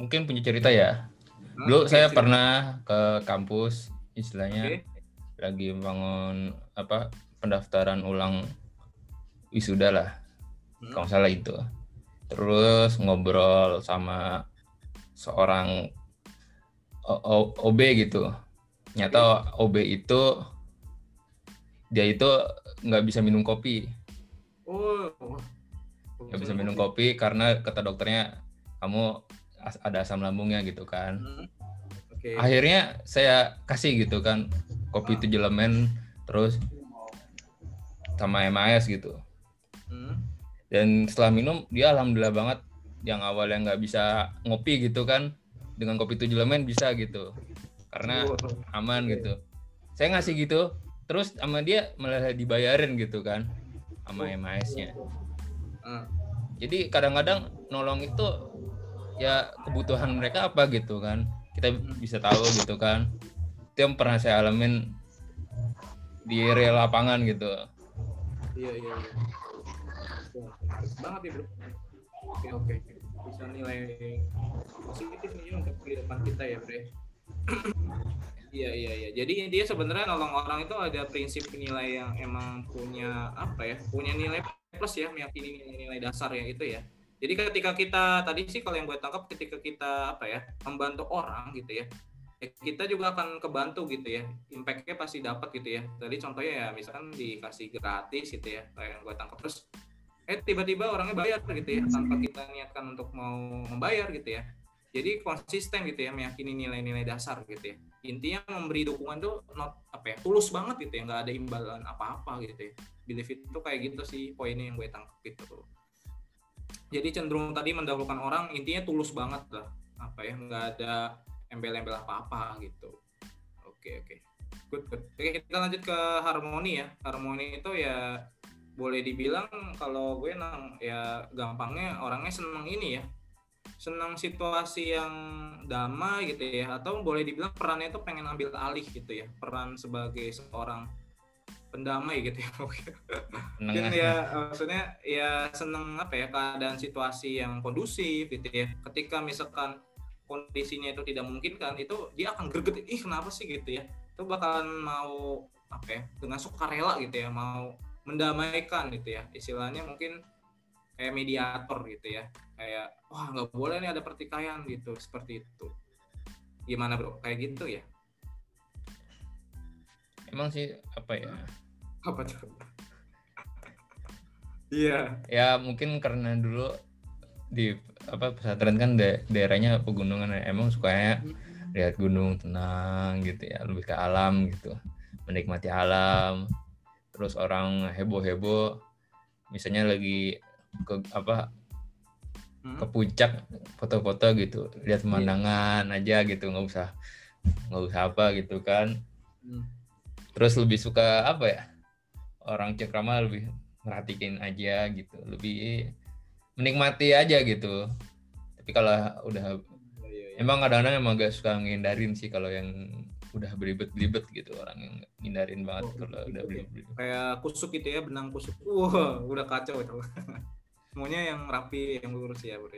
mungkin 0.00 0.20
punya 0.24 0.42
cerita 0.42 0.68
ya 0.72 1.08
nah, 1.56 1.66
dulu 1.68 1.80
saya 1.86 2.08
cerita. 2.08 2.16
pernah 2.16 2.48
ke 2.84 3.00
kampus 3.28 3.92
istilahnya 4.16 4.62
okay. 4.66 4.78
lagi 5.38 5.72
bangun 5.76 6.56
apa 6.74 7.12
pendaftaran 7.38 8.02
ulang 8.02 8.42
wisuda 9.54 9.88
lah 9.94 10.08
hmm. 10.82 10.92
kalau 10.92 11.06
salah 11.06 11.30
itu 11.30 11.54
terus 12.28 13.00
ngobrol 13.00 13.80
sama 13.80 14.44
seorang 15.16 15.88
OB 17.64 17.80
gitu 17.96 18.28
nyata 18.92 19.56
OB 19.56 19.80
itu 19.80 20.22
dia 21.88 22.04
itu 22.04 22.28
nggak 22.84 23.04
bisa 23.04 23.24
minum 23.24 23.40
kopi 23.40 23.88
oh 24.68 25.12
nggak 26.28 26.40
bisa 26.42 26.52
minum 26.52 26.74
kopi 26.74 27.14
karena 27.14 27.62
kata 27.62 27.80
dokternya 27.80 28.42
kamu 28.82 29.22
ada 29.82 30.02
asam 30.02 30.20
lambungnya 30.20 30.60
gitu 30.66 30.84
kan 30.84 31.22
hmm. 31.22 31.46
okay. 32.12 32.34
akhirnya 32.36 33.00
saya 33.06 33.58
kasih 33.64 34.06
gitu 34.06 34.20
kan 34.20 34.50
kopi 34.90 35.16
ah. 35.16 35.18
tujuh 35.22 35.40
lemen 35.40 35.88
terus 36.26 36.58
sama 38.18 38.50
MAS 38.50 38.90
gitu 38.90 39.14
hmm. 39.88 40.14
dan 40.68 41.06
setelah 41.06 41.30
minum 41.30 41.64
dia 41.70 41.94
alhamdulillah 41.94 42.34
banget 42.34 42.58
yang 43.06 43.22
awalnya 43.22 43.72
nggak 43.72 43.80
bisa 43.80 44.34
ngopi 44.42 44.90
gitu 44.90 45.06
kan 45.06 45.32
dengan 45.78 45.94
kopi 45.94 46.18
tujuh 46.18 46.34
lemen 46.34 46.66
bisa 46.66 46.90
gitu 46.98 47.30
karena 47.94 48.26
aman 48.74 49.06
gitu 49.06 49.38
saya 49.94 50.18
ngasih 50.18 50.34
gitu 50.34 50.74
terus 51.08 51.34
sama 51.34 51.64
dia 51.64 51.96
malah 51.96 52.30
dibayarin 52.30 52.94
gitu 53.00 53.24
kan 53.24 53.48
sama 54.04 54.28
MAS-nya 54.36 54.92
hmm. 55.82 56.04
jadi 56.60 56.92
kadang-kadang 56.92 57.48
nolong 57.72 58.04
itu 58.04 58.26
ya 59.18 59.50
kebutuhan 59.66 60.14
mereka 60.14 60.48
apa 60.48 60.70
gitu 60.70 61.02
kan. 61.02 61.26
Kita 61.52 61.74
bisa 61.98 62.22
tahu 62.22 62.46
gitu 62.54 62.78
kan. 62.78 63.10
Itu 63.74 63.78
yang 63.84 63.94
pernah 63.98 64.16
saya 64.16 64.40
alamin 64.40 64.94
di 66.24 66.46
real 66.54 66.78
lapangan 66.78 67.26
gitu. 67.26 67.50
Iya 68.54 68.72
iya, 68.78 68.94
iya. 68.94 70.46
banget 71.02 71.20
ya 71.26 71.30
bro. 71.34 71.44
Oke 72.30 72.48
oke. 72.54 72.74
Bisa 73.26 73.42
nilai 73.50 73.78
positif 74.86 75.30
nih 75.34 75.52
untuk 75.58 75.74
kehidupan 75.82 76.18
kita 76.22 76.42
ya 76.46 76.58
bre 76.62 76.80
Iya 78.48 78.70
iya 78.72 78.92
iya. 78.96 79.10
Jadi 79.12 79.52
dia 79.52 79.64
sebenarnya 79.68 80.08
nolong 80.08 80.32
orang 80.32 80.64
itu 80.64 80.74
ada 80.76 81.04
prinsip 81.04 81.44
nilai 81.52 82.00
yang 82.00 82.16
emang 82.16 82.64
punya 82.64 83.32
apa 83.36 83.64
ya? 83.64 83.76
Punya 83.92 84.16
nilai 84.16 84.40
plus 84.72 84.94
ya, 84.96 85.12
meyakini 85.12 85.60
nilai-nilai 85.60 86.00
dasar 86.00 86.32
ya 86.32 86.44
itu 86.44 86.64
ya. 86.64 86.80
Jadi 87.18 87.32
ketika 87.34 87.74
kita 87.74 88.04
tadi 88.22 88.46
sih 88.46 88.62
kalau 88.62 88.78
yang 88.78 88.86
gue 88.86 88.96
tangkap 88.96 89.26
ketika 89.26 89.58
kita 89.58 90.16
apa 90.16 90.24
ya 90.30 90.40
membantu 90.64 91.04
orang 91.10 91.50
gitu 91.50 91.82
ya, 91.82 91.84
ya 92.38 92.48
kita 92.62 92.86
juga 92.86 93.12
akan 93.12 93.42
kebantu 93.42 93.84
gitu 93.90 94.22
ya. 94.22 94.22
Impactnya 94.54 94.94
pasti 94.94 95.18
dapat 95.20 95.50
gitu 95.52 95.68
ya. 95.76 95.82
Tadi 95.98 96.16
contohnya 96.16 96.52
ya 96.54 96.66
misalkan 96.72 97.10
dikasih 97.12 97.74
gratis 97.74 98.32
gitu 98.32 98.48
ya, 98.48 98.62
kayak 98.72 98.96
yang 98.96 99.00
gue 99.04 99.14
tangkap 99.18 99.38
terus 99.44 99.66
eh 100.28 100.44
tiba-tiba 100.44 100.92
orangnya 100.92 101.16
bayar 101.16 101.40
gitu 101.40 101.80
ya 101.80 101.82
tanpa 101.88 102.20
kita 102.20 102.52
niatkan 102.52 102.84
untuk 102.92 103.08
mau 103.16 103.64
membayar 103.64 104.12
gitu 104.12 104.36
ya 104.36 104.44
jadi 104.92 105.24
konsisten 105.24 105.88
gitu 105.88 106.04
ya 106.04 106.12
meyakini 106.12 106.52
nilai-nilai 106.52 107.00
dasar 107.08 107.40
gitu 107.48 107.72
ya 107.72 107.76
intinya 108.06 108.40
memberi 108.46 108.86
dukungan 108.86 109.18
tuh 109.18 109.42
not 109.58 109.82
apa 109.90 110.14
ya 110.14 110.16
tulus 110.22 110.48
banget 110.54 110.86
gitu 110.86 110.94
ya 110.98 111.02
nggak 111.08 111.20
ada 111.26 111.32
imbalan 111.32 111.82
apa-apa 111.82 112.38
gitu 112.46 112.70
ya. 112.70 112.72
Belief 113.08 113.28
itu 113.32 113.58
kayak 113.58 113.78
gitu 113.92 114.02
sih 114.04 114.22
poinnya 114.36 114.68
yang 114.70 114.76
gue 114.76 114.88
tangkap 114.92 115.16
gitu. 115.24 115.64
Jadi 116.88 117.08
cenderung 117.12 117.52
tadi 117.52 117.76
mendahulukan 117.76 118.18
orang 118.20 118.44
intinya 118.52 118.84
tulus 118.84 119.10
banget 119.12 119.44
lah. 119.52 119.68
Apa 119.98 120.20
ya 120.24 120.34
nggak 120.36 120.64
ada 120.76 121.18
embel-embel 121.50 121.96
apa-apa 121.96 122.60
gitu. 122.62 123.00
Oke 123.64 124.04
oke. 124.04 124.16
Good 124.68 124.84
good. 124.92 125.02
Oke 125.16 125.30
kita 125.40 125.58
lanjut 125.58 125.82
ke 125.84 125.98
harmoni 126.22 126.80
ya. 126.84 126.86
Harmoni 127.04 127.60
itu 127.60 127.70
ya 127.76 128.22
boleh 128.78 129.02
dibilang 129.02 129.50
kalau 129.74 130.22
gue 130.22 130.38
nang 130.38 130.78
ya 130.78 131.26
gampangnya 131.34 131.98
orangnya 131.98 132.30
seneng 132.30 132.62
ini 132.62 133.00
ya 133.00 133.02
senang 133.76 134.16
situasi 134.16 134.96
yang 134.96 135.12
damai 135.68 136.32
gitu 136.32 136.48
ya. 136.48 136.80
Atau 136.80 137.04
boleh 137.04 137.26
dibilang 137.26 137.52
perannya 137.52 137.92
itu 137.92 138.00
pengen 138.00 138.24
ambil 138.24 138.54
alih 138.56 138.86
gitu 138.88 139.12
ya. 139.12 139.26
Peran 139.36 139.76
sebagai 139.76 140.32
seorang 140.32 140.88
pendamai 141.68 142.24
gitu 142.24 142.40
ya 142.40 142.50
mungkin 143.60 143.92
ya 143.92 144.24
maksudnya 144.32 144.96
ya 145.04 145.52
seneng 145.52 146.00
apa 146.00 146.16
ya 146.16 146.26
keadaan 146.32 146.80
situasi 146.80 147.44
yang 147.44 147.60
kondusif 147.60 148.32
gitu 148.32 148.48
ya. 148.48 148.72
Ketika 148.88 149.20
misalkan 149.20 149.76
kondisinya 150.28 150.92
itu 150.92 151.04
tidak 151.08 151.24
memungkinkan 151.24 151.76
itu 151.80 152.12
dia 152.16 152.32
akan 152.36 152.52
greget 152.52 152.84
ih 152.84 153.00
kenapa 153.00 153.28
sih? 153.28 153.48
gitu 153.48 153.80
ya. 153.80 153.84
Itu 154.16 154.24
bakalan 154.24 154.68
mau 154.80 155.44
apa 155.68 155.88
ya 155.88 156.02
dengan 156.16 156.40
sukarela 156.40 156.96
gitu 156.96 157.16
ya 157.20 157.28
mau 157.28 157.76
mendamaikan 158.08 158.88
gitu 158.88 159.20
ya. 159.20 159.28
Istilahnya 159.36 159.84
mungkin 159.84 160.24
kayak 160.98 161.14
mediator 161.14 161.78
gitu 161.86 162.06
ya. 162.18 162.26
Kayak 162.58 162.90
wah 163.06 163.30
nggak 163.30 163.54
boleh 163.54 163.78
nih 163.78 163.94
ada 163.94 164.02
pertikaian 164.02 164.66
gitu 164.66 164.98
seperti 164.98 165.46
itu. 165.46 165.66
Gimana 166.66 166.98
bro? 166.98 167.22
Kayak 167.22 167.38
gitu 167.54 167.64
ya? 167.70 167.82
Emang 170.28 170.50
sih 170.50 170.74
apa 170.98 171.12
ya? 171.14 171.30
Apa 172.02 172.26
tuh? 172.26 172.50
Iya. 174.68 175.16
Ya 175.32 175.56
mungkin 175.56 175.96
karena 175.96 176.36
dulu 176.36 176.76
di 177.48 177.72
apa 178.04 178.36
pesantren 178.36 178.76
kan 178.76 179.00
da 179.00 179.16
daerahnya 179.32 179.80
pegunungan 179.80 180.28
ya. 180.28 180.52
emang 180.52 180.68
sukanya 180.68 181.24
lihat 181.72 181.96
gunung 181.96 182.36
tenang 182.36 183.24
gitu 183.24 183.48
ya 183.48 183.64
lebih 183.64 183.88
ke 183.88 183.96
alam 183.96 184.44
gitu. 184.52 184.76
Menikmati 185.24 185.72
alam. 185.72 186.44
Terus 187.16 187.32
orang 187.40 187.88
heboh 187.96 188.20
heboh 188.20 188.76
misalnya 189.48 189.88
lagi 189.88 190.36
ke 190.84 190.94
apa 191.10 191.48
ke 192.58 192.84
Hmm? 192.84 192.90
puncak 192.90 193.32
foto-foto 193.76 194.34
gitu. 194.34 194.66
Lihat 194.82 195.00
pemandangan 195.00 195.88
aja 195.88 196.20
gitu 196.22 196.50
nggak 196.50 196.66
usah 196.66 196.88
nggak 197.70 197.82
usah 197.84 198.00
apa 198.04 198.24
gitu 198.34 198.60
kan. 198.60 198.98
Hmm. 199.40 199.64
terus 200.30 200.54
lebih 200.54 200.76
suka 200.76 201.24
apa 201.24 201.44
ya? 201.46 201.62
Orang 202.40 202.74
cekrama 202.74 203.18
lebih 203.20 203.48
merhatiin 203.80 204.38
aja 204.38 204.86
gitu. 204.88 205.16
Lebih 205.24 205.90
menikmati 206.54 207.10
aja 207.10 207.40
gitu. 207.40 207.88
Tapi 208.54 208.70
kalau 208.70 208.92
udah 209.24 209.58
Iya, 209.98 210.04
iya, 210.04 210.26
iya. 210.30 210.36
emang 210.38 210.58
kadang-kadang 210.58 210.94
emang 210.96 211.14
agak 211.14 211.30
suka 211.30 211.56
ngindarin 211.56 212.12
sih 212.12 212.28
kalau 212.28 212.48
yang 212.48 212.68
udah 213.30 213.54
belibet-belibet 213.54 214.26
gitu. 214.30 214.52
Orang 214.56 214.76
yang 214.76 214.94
ngindarin 215.18 215.62
banget 215.62 215.84
Oh, 215.84 215.94
kalau 215.96 216.20
gitu 216.20 216.30
udah 216.30 216.42
ya. 216.42 216.48
belibet 216.48 216.84
kayak 216.94 217.28
kusuk 217.40 217.70
gitu 217.72 217.88
ya 217.88 218.00
benang 218.00 218.28
kusuk. 218.28 218.54
Wah 218.62 219.18
udah 219.20 219.44
kacau 219.44 219.78
itu 219.78 219.94
semuanya 220.92 221.20
yang 221.34 221.40
rapi 221.46 222.00
yang 222.00 222.12
lurus 222.16 222.42
ya 222.44 222.56
bro. 222.56 222.72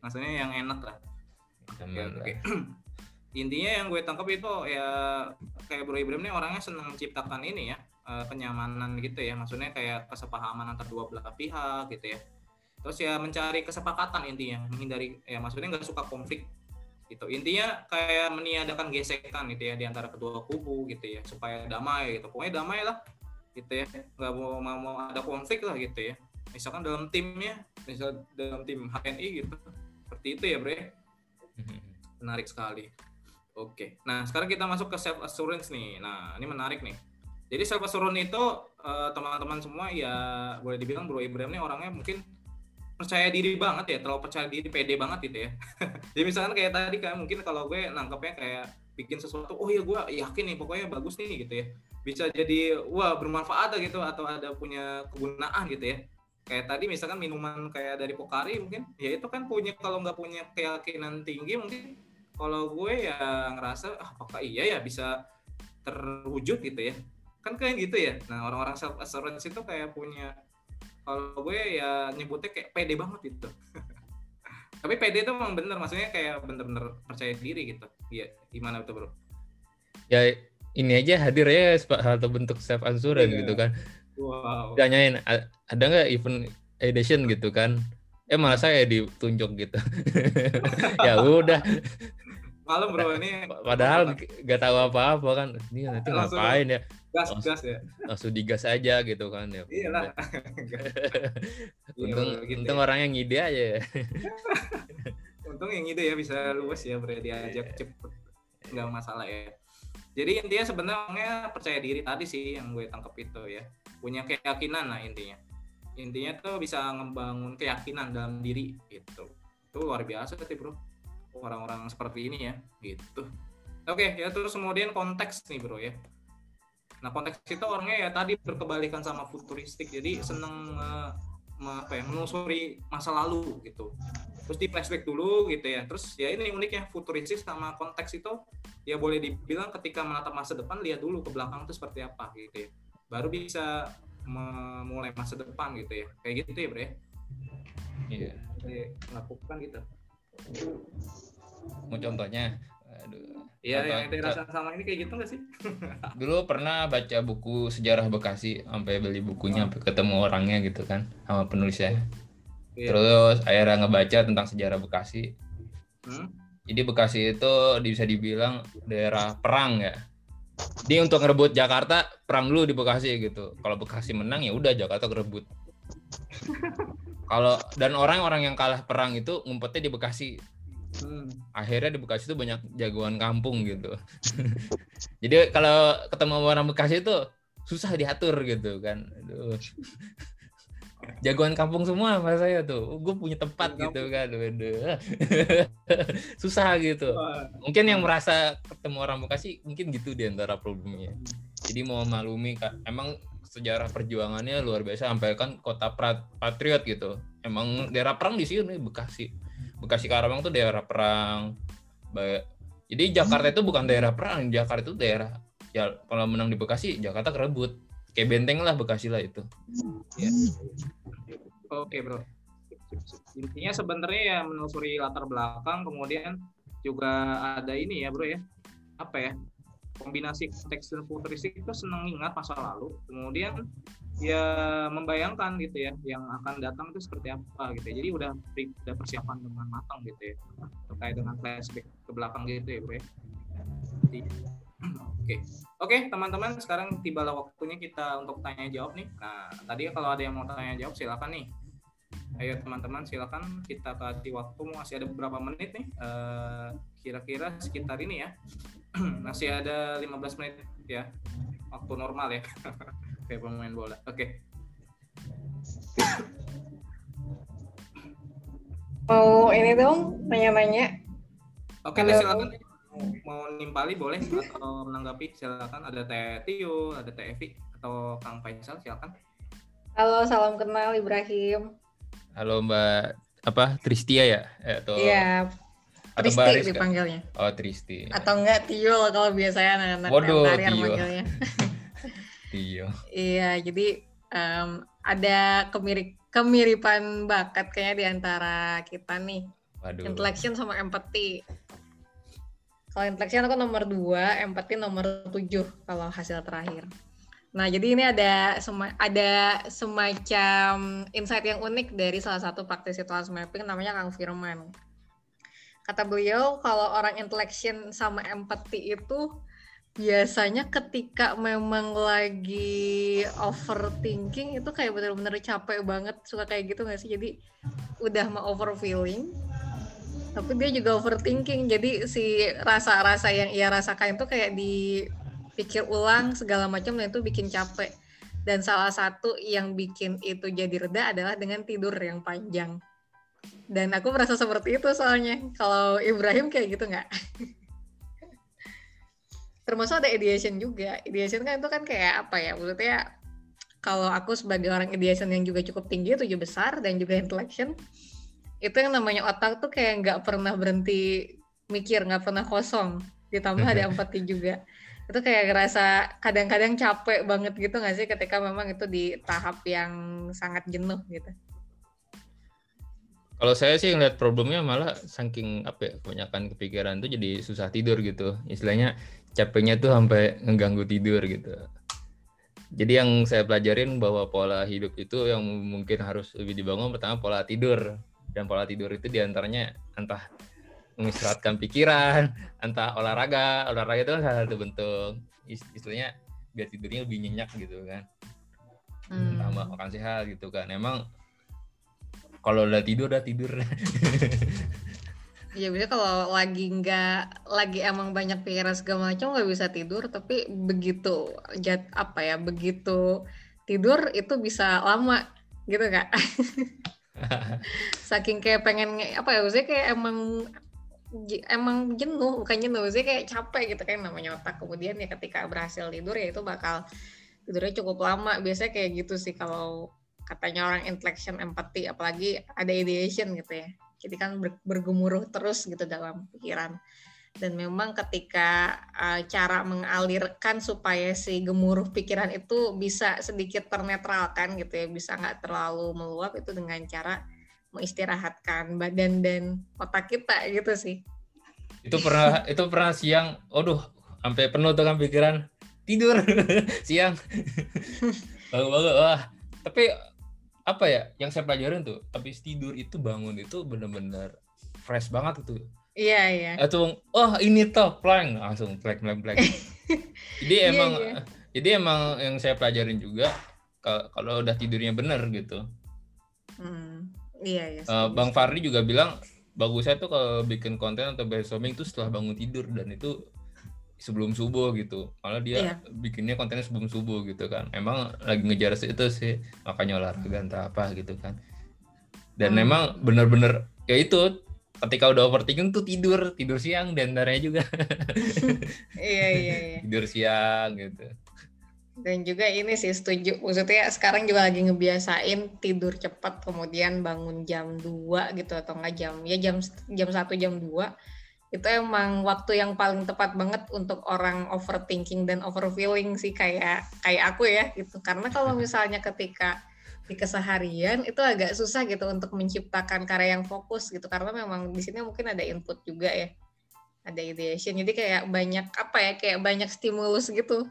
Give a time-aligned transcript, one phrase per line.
[0.00, 0.96] Maksudnya yang enak lah.
[1.80, 2.32] Aman oke.
[2.32, 2.36] lah.
[3.42, 4.86] intinya yang gue tangkap itu ya
[5.70, 7.78] kayak Bro Ibrahim nih orangnya senang menciptakan ini ya
[8.10, 9.38] eh, kenyamanan gitu ya.
[9.38, 12.18] Maksudnya kayak kesepahaman antar dua belah pihak gitu ya.
[12.80, 16.48] Terus ya mencari kesepakatan intinya menghindari ya maksudnya nggak suka konflik
[17.06, 17.28] gitu.
[17.28, 22.32] Intinya kayak meniadakan gesekan gitu ya di antara kedua kubu gitu ya supaya damai gitu.
[22.32, 22.98] Pokoknya damai lah
[23.54, 23.86] gitu ya.
[24.18, 26.16] Nggak mau mau, mau ada konflik lah gitu ya
[26.50, 29.54] misalkan dalam timnya misal dalam tim HNI gitu
[30.06, 30.84] seperti itu ya bro ya
[32.20, 32.92] menarik sekali.
[33.56, 33.98] Oke.
[34.06, 35.98] Nah sekarang kita masuk ke self assurance nih.
[35.98, 36.94] Nah ini menarik nih.
[37.50, 38.42] Jadi self assurance itu
[38.84, 40.14] eh, teman-teman semua ya
[40.62, 42.22] boleh dibilang Bro Ibrahim ini orangnya mungkin
[42.94, 45.50] percaya diri banget ya terlalu percaya diri pede banget gitu ya.
[46.14, 48.64] Jadi misalkan kayak tadi kayak mungkin kalau gue nangkepnya kayak
[48.94, 51.66] bikin sesuatu oh ya gue yakin nih pokoknya bagus nih gitu ya.
[52.00, 55.98] Bisa jadi wah bermanfaat gitu atau ada punya kegunaan gitu ya
[56.50, 60.42] kayak tadi misalkan minuman kayak dari Pokari mungkin ya itu kan punya kalau nggak punya
[60.50, 61.94] keyakinan tinggi mungkin
[62.34, 65.22] kalau gue ya ngerasa ah, apakah iya ya bisa
[65.86, 66.94] terwujud gitu ya?
[67.46, 68.18] Kan kayak gitu ya.
[68.26, 70.34] Nah orang-orang self assurance itu kayak punya
[71.06, 73.46] kalau gue ya nyebutnya kayak pede banget gitu.
[74.82, 77.86] Tapi pede itu memang bener maksudnya kayak bener-bener percaya diri gitu.
[78.10, 79.08] Iya gimana tuh bro?
[80.10, 80.34] Ya
[80.74, 83.38] ini aja hadir ya satu bentuk self assurance Iya.
[83.46, 83.70] gitu kan
[84.20, 84.76] wow.
[84.76, 86.38] Tanyain "A- ada nggak event
[86.78, 87.80] edition gitu kan?
[88.28, 89.78] Eh malah saya ditunjuk gitu.
[91.06, 91.58] Ya udah.
[92.62, 95.48] Malam bro ini padahal nggak tahu apa-apa kan.
[95.72, 96.80] Ini nanti Langsung- ngapain ya?
[97.10, 97.82] gas gas ya?
[98.06, 99.66] langsung digas aja gitu kan ya.
[99.66, 100.14] Iyalah.
[101.98, 102.82] Iya, untung gitu untung ya.
[102.86, 103.80] orangnya ngide aja ya.
[105.50, 108.10] Untung yang ide ya bisa luas ya bro diajak cepet.
[108.70, 109.50] Nggak masalah ya.
[110.14, 113.62] Jadi intinya sebenarnya percaya diri tadi sih yang gue tangkap itu ya
[114.00, 115.36] punya keyakinan lah intinya.
[116.00, 119.28] Intinya tuh bisa ngebangun keyakinan dalam diri gitu.
[119.68, 120.72] Itu luar biasa sih bro.
[121.36, 123.28] Orang-orang seperti ini ya gitu.
[123.86, 125.92] Oke ya terus kemudian konteks nih bro ya.
[127.04, 129.92] Nah konteks itu orangnya ya tadi berkebalikan sama futuristik.
[129.92, 130.74] Jadi seneng
[131.60, 133.92] me- apa ya, menelusuri masa lalu gitu.
[134.48, 135.84] Terus di flashback dulu gitu ya.
[135.84, 138.32] Terus ya ini uniknya futuristik sama konteks itu
[138.88, 142.64] ya boleh dibilang ketika menatap masa depan lihat dulu ke belakang itu seperti apa gitu
[142.64, 142.70] ya
[143.10, 143.90] baru bisa
[144.22, 146.08] memulai masa depan gitu ya.
[146.22, 146.86] Kayak gitu ya bre?
[148.06, 148.32] Iya.
[148.62, 149.80] Kayak melakukan gitu.
[151.90, 152.44] Mau contohnya?
[153.04, 153.42] Aduh.
[153.60, 155.40] Iya, yang ente rasa sama ini kayak gitu nggak sih?
[156.20, 161.44] dulu pernah baca buku sejarah Bekasi sampai beli bukunya sampai ketemu orangnya gitu kan sama
[161.50, 162.00] penulisnya.
[162.78, 162.94] Iya.
[162.94, 165.36] terus akhirnya ngebaca tentang sejarah Bekasi.
[166.00, 166.32] Hmm?
[166.64, 167.52] jadi Bekasi itu
[167.84, 169.92] bisa dibilang daerah perang ya
[170.86, 175.06] jadi untuk ngerebut Jakarta perang dulu di Bekasi gitu kalau Bekasi menang ya udah Jakarta
[175.06, 175.44] ngerebut
[177.30, 180.30] kalau dan orang-orang yang kalah perang itu ngumpetnya di Bekasi
[180.98, 181.30] Hmm.
[181.54, 183.94] akhirnya di Bekasi tuh banyak jagoan kampung gitu.
[185.22, 187.14] Jadi kalau ketemu orang Bekasi itu
[187.62, 189.06] susah diatur gitu kan.
[189.22, 189.54] Aduh.
[191.18, 193.02] Jagoan kampung semua sama saya tuh.
[193.02, 194.30] Gue punya tempat gitu kan.
[196.42, 197.10] Susah gitu.
[197.66, 201.12] Mungkin yang merasa ketemu orang Bekasi mungkin gitu di antara problemnya.
[201.66, 203.18] Jadi mau maklumi Kak, emang
[203.50, 205.90] sejarah perjuangannya luar biasa sampai kan kota
[206.38, 207.18] patriot gitu.
[207.42, 209.26] Emang daerah perang di sini Bekasi.
[209.82, 211.58] Bekasi Karawang tuh daerah perang.
[212.90, 215.30] Jadi Jakarta itu bukan daerah perang, Jakarta itu daerah
[215.70, 217.89] ya kalau menang di Bekasi Jakarta kerebut.
[218.16, 219.42] Kayak benteng lah Bekasi lah itu.
[220.18, 220.30] Ya.
[221.70, 222.18] Oke bro.
[223.38, 226.42] Intinya sebenarnya ya menelusuri latar belakang, kemudian
[226.82, 228.42] juga ada ini ya bro ya,
[228.98, 229.32] apa ya
[230.00, 233.68] kombinasi teks dan futuristik itu senang ingat masa lalu, kemudian
[234.18, 237.94] ya membayangkan gitu ya yang akan datang itu seperti apa gitu ya.
[238.00, 240.36] Jadi udah udah persiapan dengan matang gitu ya
[240.88, 243.04] terkait dengan flashback ke belakang gitu ya bro ya.
[244.08, 244.20] Jadi,
[244.80, 245.34] Oke,
[245.78, 249.06] oke teman-teman sekarang tibalah waktunya kita untuk tanya jawab nih.
[249.20, 251.46] Nah tadi kalau ada yang mau tanya jawab silakan nih.
[252.40, 255.86] Ayo teman-teman silakan kita kasih waktu masih ada beberapa menit nih.
[255.86, 256.68] Eh,
[257.04, 258.32] kira-kira sekitar ini ya.
[259.26, 261.06] masih ada 15 menit ya.
[261.68, 262.42] Waktu normal ya.
[263.28, 263.96] Kayak pemain bola.
[264.08, 264.40] Oke.
[269.10, 271.02] Mau ini dong, nanya-nanya.
[271.82, 272.22] Oke, deh, Halo.
[272.22, 272.48] silakan.
[272.90, 275.86] Mau- nimpali boleh atau menanggapi silakan.
[275.86, 279.14] Ada Teh Tio, ada Teh Evi atau Kang Faisal silakan.
[279.94, 281.78] Halo, salam kenal Ibrahim.
[282.34, 283.14] Halo Mbak
[283.46, 284.42] apa Tristia ya?
[284.60, 285.46] Eh, atau Iya,
[286.12, 286.70] atau Mbak Tristi Rizka?
[286.74, 287.20] dipanggilnya.
[287.36, 287.98] Oh Tristi.
[288.10, 290.82] Atau enggak Tio kalau biasanya anak-anak Waduh, Karier Tio.
[290.82, 291.24] manggilnya.
[292.52, 292.86] Tio.
[293.08, 293.86] Iya, jadi
[294.30, 294.68] em,
[295.00, 295.38] ada
[295.70, 299.46] kemiri- kemiripan bakat kayaknya di antara kita nih.
[299.80, 300.04] Waduh.
[300.06, 301.46] Intellection sama empathy.
[302.90, 306.90] Kalau intellection aku nomor 2, empathy nomor 7 kalau hasil terakhir.
[307.50, 313.30] Nah, jadi ini ada sema- ada semacam insight yang unik dari salah satu praktisi class
[313.30, 314.70] mapping namanya Kang Firman.
[315.82, 319.34] Kata beliau kalau orang intellection sama empathy itu
[319.98, 327.10] biasanya ketika memang lagi overthinking itu kayak bener-bener capek banget suka kayak gitu nggak sih
[327.10, 327.42] jadi
[327.98, 329.34] udah mau overfeeling
[330.30, 336.70] tapi dia juga overthinking jadi si rasa-rasa yang ia rasakan itu kayak dipikir ulang segala
[336.70, 337.90] macam itu bikin capek.
[338.40, 342.80] Dan salah satu yang bikin itu jadi reda adalah dengan tidur yang panjang.
[343.68, 345.52] Dan aku merasa seperti itu soalnya.
[345.60, 347.06] Kalau Ibrahim kayak gitu nggak?
[349.68, 351.04] Termasuk ada ideation juga.
[351.04, 352.56] Ideation kan itu kan kayak apa ya?
[352.56, 353.12] Maksudnya
[353.84, 357.76] kalau aku sebagai orang ideation yang juga cukup tinggi tujuh besar dan juga intellection
[358.60, 361.32] itu yang namanya otak tuh kayak nggak pernah berhenti
[361.72, 363.00] mikir nggak pernah kosong.
[363.32, 364.60] Ditambah ada empati juga.
[365.08, 365.84] Itu kayak ngerasa
[366.20, 369.92] kadang-kadang capek banget gitu nggak sih ketika memang itu di tahap yang
[370.36, 371.32] sangat jenuh gitu?
[373.40, 377.96] Kalau saya sih ngeliat problemnya malah saking apa ya kebanyakan kepikiran tuh jadi susah tidur
[378.04, 378.36] gitu.
[378.44, 379.00] Istilahnya
[379.32, 381.56] capeknya tuh sampai ngeganggu tidur gitu.
[382.70, 387.42] Jadi yang saya pelajarin bahwa pola hidup itu yang mungkin harus lebih dibangun pertama pola
[387.42, 387.98] tidur
[388.30, 390.30] dan pola tidur itu di antaranya entah
[391.00, 392.30] mengistirahatkan pikiran,
[392.64, 395.10] entah olahraga, olahraga itu kan salah satu bentuk
[395.48, 396.14] is- istilahnya
[396.52, 398.04] biar tidurnya lebih nyenyak gitu kan,
[399.10, 399.38] Hmm.
[399.38, 400.70] entah makan sehat gitu kan.
[400.70, 401.06] Emang
[402.40, 403.50] kalau udah tidur udah tidur.
[405.50, 410.46] Iya biasanya kalau lagi nggak lagi emang banyak pikiran segala macam nggak bisa tidur tapi
[410.46, 413.26] begitu jat apa ya begitu
[413.66, 415.26] tidur itu bisa lama
[415.66, 416.06] gitu kak
[418.10, 420.18] saking kayak pengen nge- apa ya maksudnya kayak emang
[421.50, 424.62] emang jenuh bukan jenuh maksudnya kayak capek gitu kan namanya otak.
[424.62, 426.86] Kemudian ya ketika berhasil tidur ya itu bakal
[427.46, 428.38] tidurnya cukup lama.
[428.38, 429.90] Biasanya kayak gitu sih kalau
[430.22, 433.68] katanya orang intellection empathy apalagi ada ideation gitu ya.
[434.00, 436.78] Jadi kan ber- bergemuruh terus gitu dalam pikiran
[437.38, 444.74] dan memang ketika uh, cara mengalirkan supaya si gemuruh pikiran itu bisa sedikit ternetralkan gitu
[444.74, 447.22] ya bisa nggak terlalu meluap itu dengan cara
[447.70, 449.42] mengistirahatkan badan dan
[449.78, 451.06] otak kita gitu sih
[451.80, 453.80] itu pernah itu pernah siang, aduh
[454.20, 455.36] sampai penuh kan pikiran
[455.88, 456.20] tidur
[456.88, 457.16] siang.
[458.52, 459.20] Bangun-bangun wah.
[459.64, 459.88] Tapi
[460.66, 464.36] apa ya yang saya pelajarin tuh habis tidur itu bangun itu bener-bener
[464.84, 465.64] fresh banget gitu.
[465.92, 469.38] Iya iya Langsung oh ini toh plank langsung plank plank plank.
[470.40, 471.14] jadi Iya, emang iya.
[471.50, 473.28] jadi emang yang saya pelajarin juga
[473.78, 475.66] ka- kalau udah tidurnya bener gitu.
[476.56, 477.10] Hmm,
[477.40, 478.12] iya iya setuju.
[478.12, 479.18] Bang Fardi juga bilang
[479.52, 483.26] bagusnya tuh kalau bikin konten atau brainstorming tuh setelah bangun tidur dan itu
[484.00, 485.74] sebelum subuh gitu malah dia Iya.
[485.92, 490.96] bikinnya kontennya sebelum subuh gitu kan emang lagi ngejar itu sih makanya olahraga entah apa
[490.96, 491.36] gitu kan
[492.32, 492.64] dan Hmm.
[492.64, 494.40] memang bener-bener ya itu
[494.86, 497.62] ketika udah overthinking tuh tidur tidur siang dan antaranya juga
[498.96, 499.78] Iya iya iya.
[499.84, 501.06] tidur siang gitu
[502.00, 503.44] Dan juga ini sih setuju.
[503.44, 509.20] Maksudnya sekarang juga lagi ngebiasain tidur cepat kemudian bangun jam 2 gitu atau enggak jam
[509.28, 509.60] ya jam
[509.92, 510.64] jam 1 jam 2
[511.50, 517.36] itu emang waktu yang paling tepat banget untuk orang overthinking dan overfeeling sih kayak kayak
[517.36, 517.98] aku ya gitu.
[518.00, 519.60] Karena kalau misalnya ketika
[520.10, 524.82] di keseharian itu agak susah gitu untuk menciptakan karya yang fokus gitu karena memang di
[524.82, 526.34] sini mungkin ada input juga ya.
[527.06, 527.78] Ada ideation.
[527.78, 530.66] Jadi kayak banyak apa ya kayak banyak stimulus gitu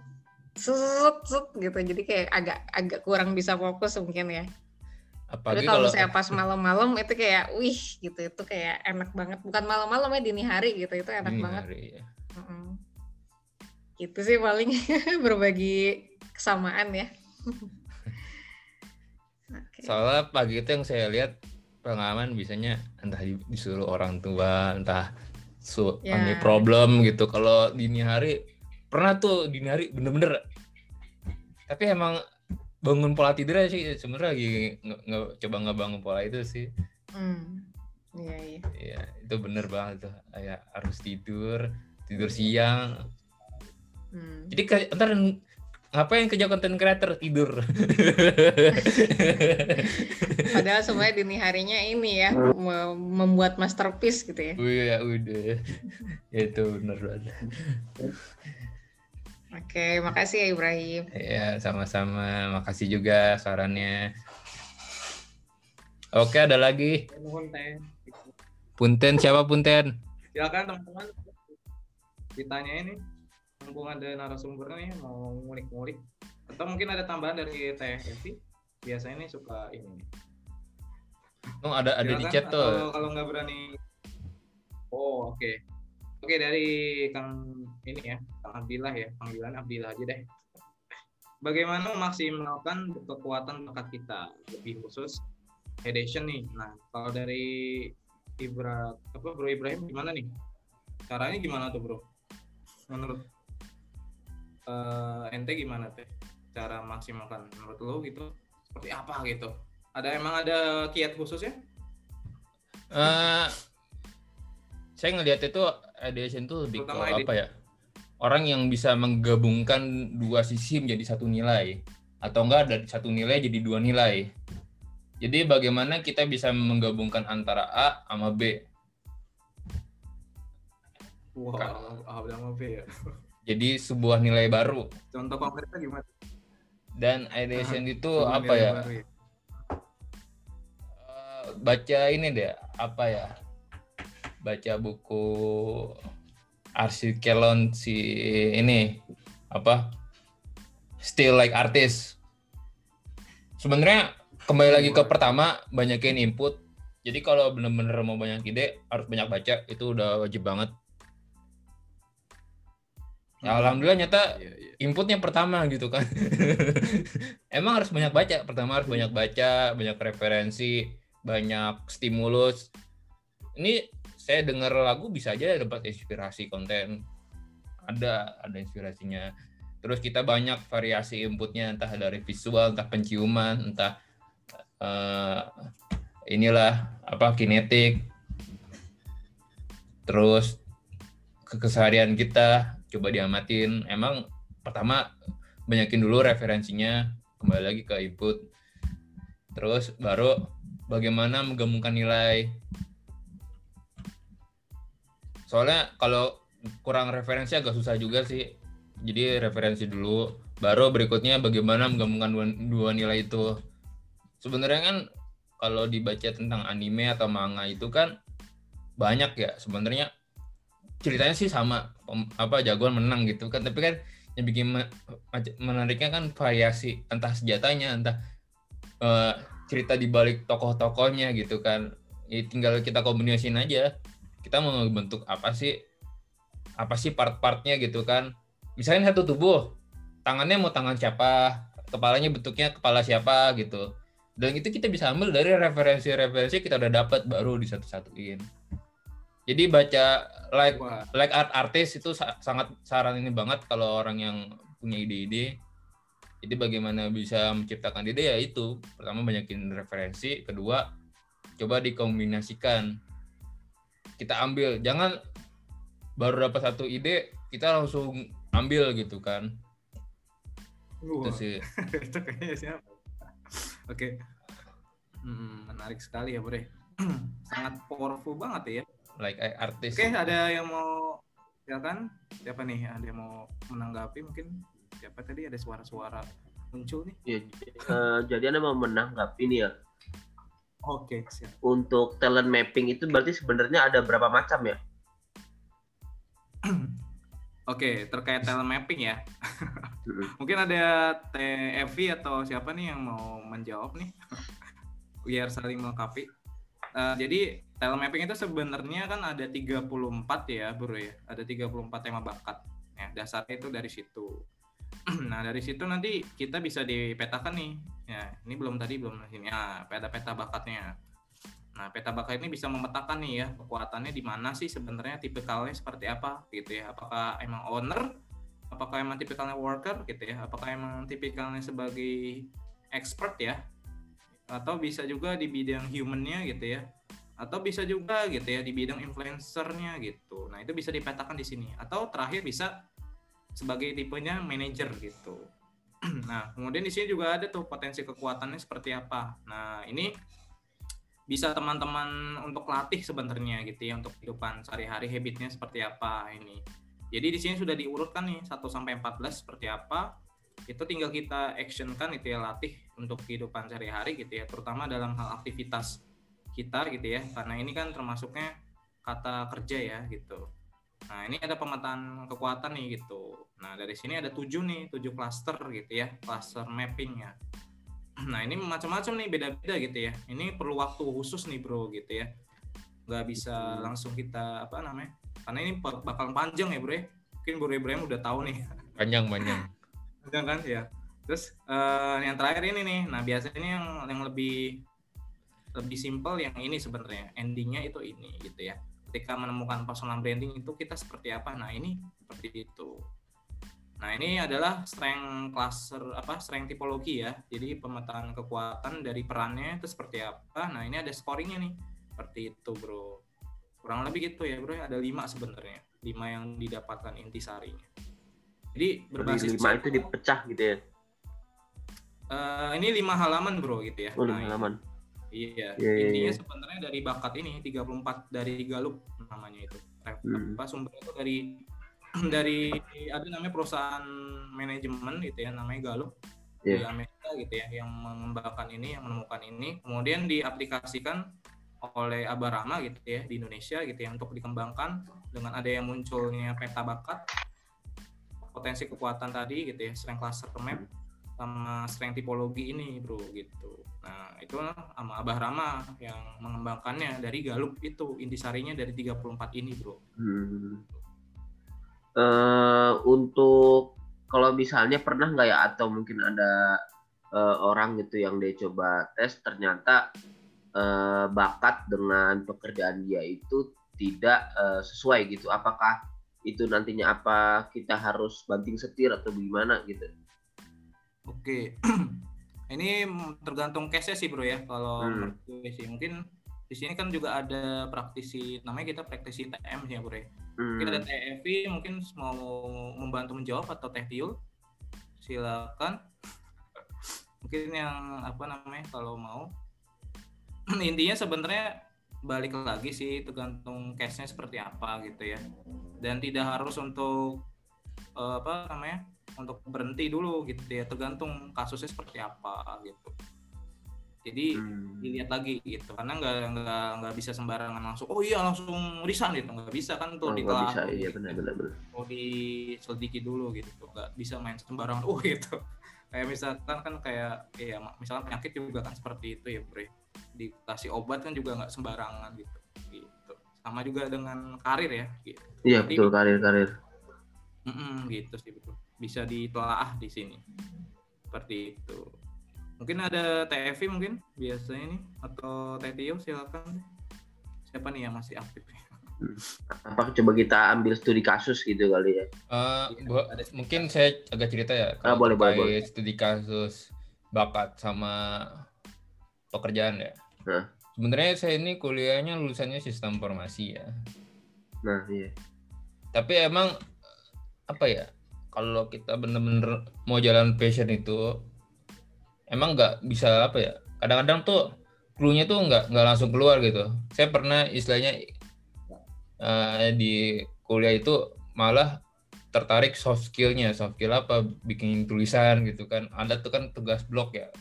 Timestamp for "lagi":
34.34-34.48, 66.58-67.10, 154.80-154.90, 197.64-197.82, 502.52-502.92, 515.32-515.64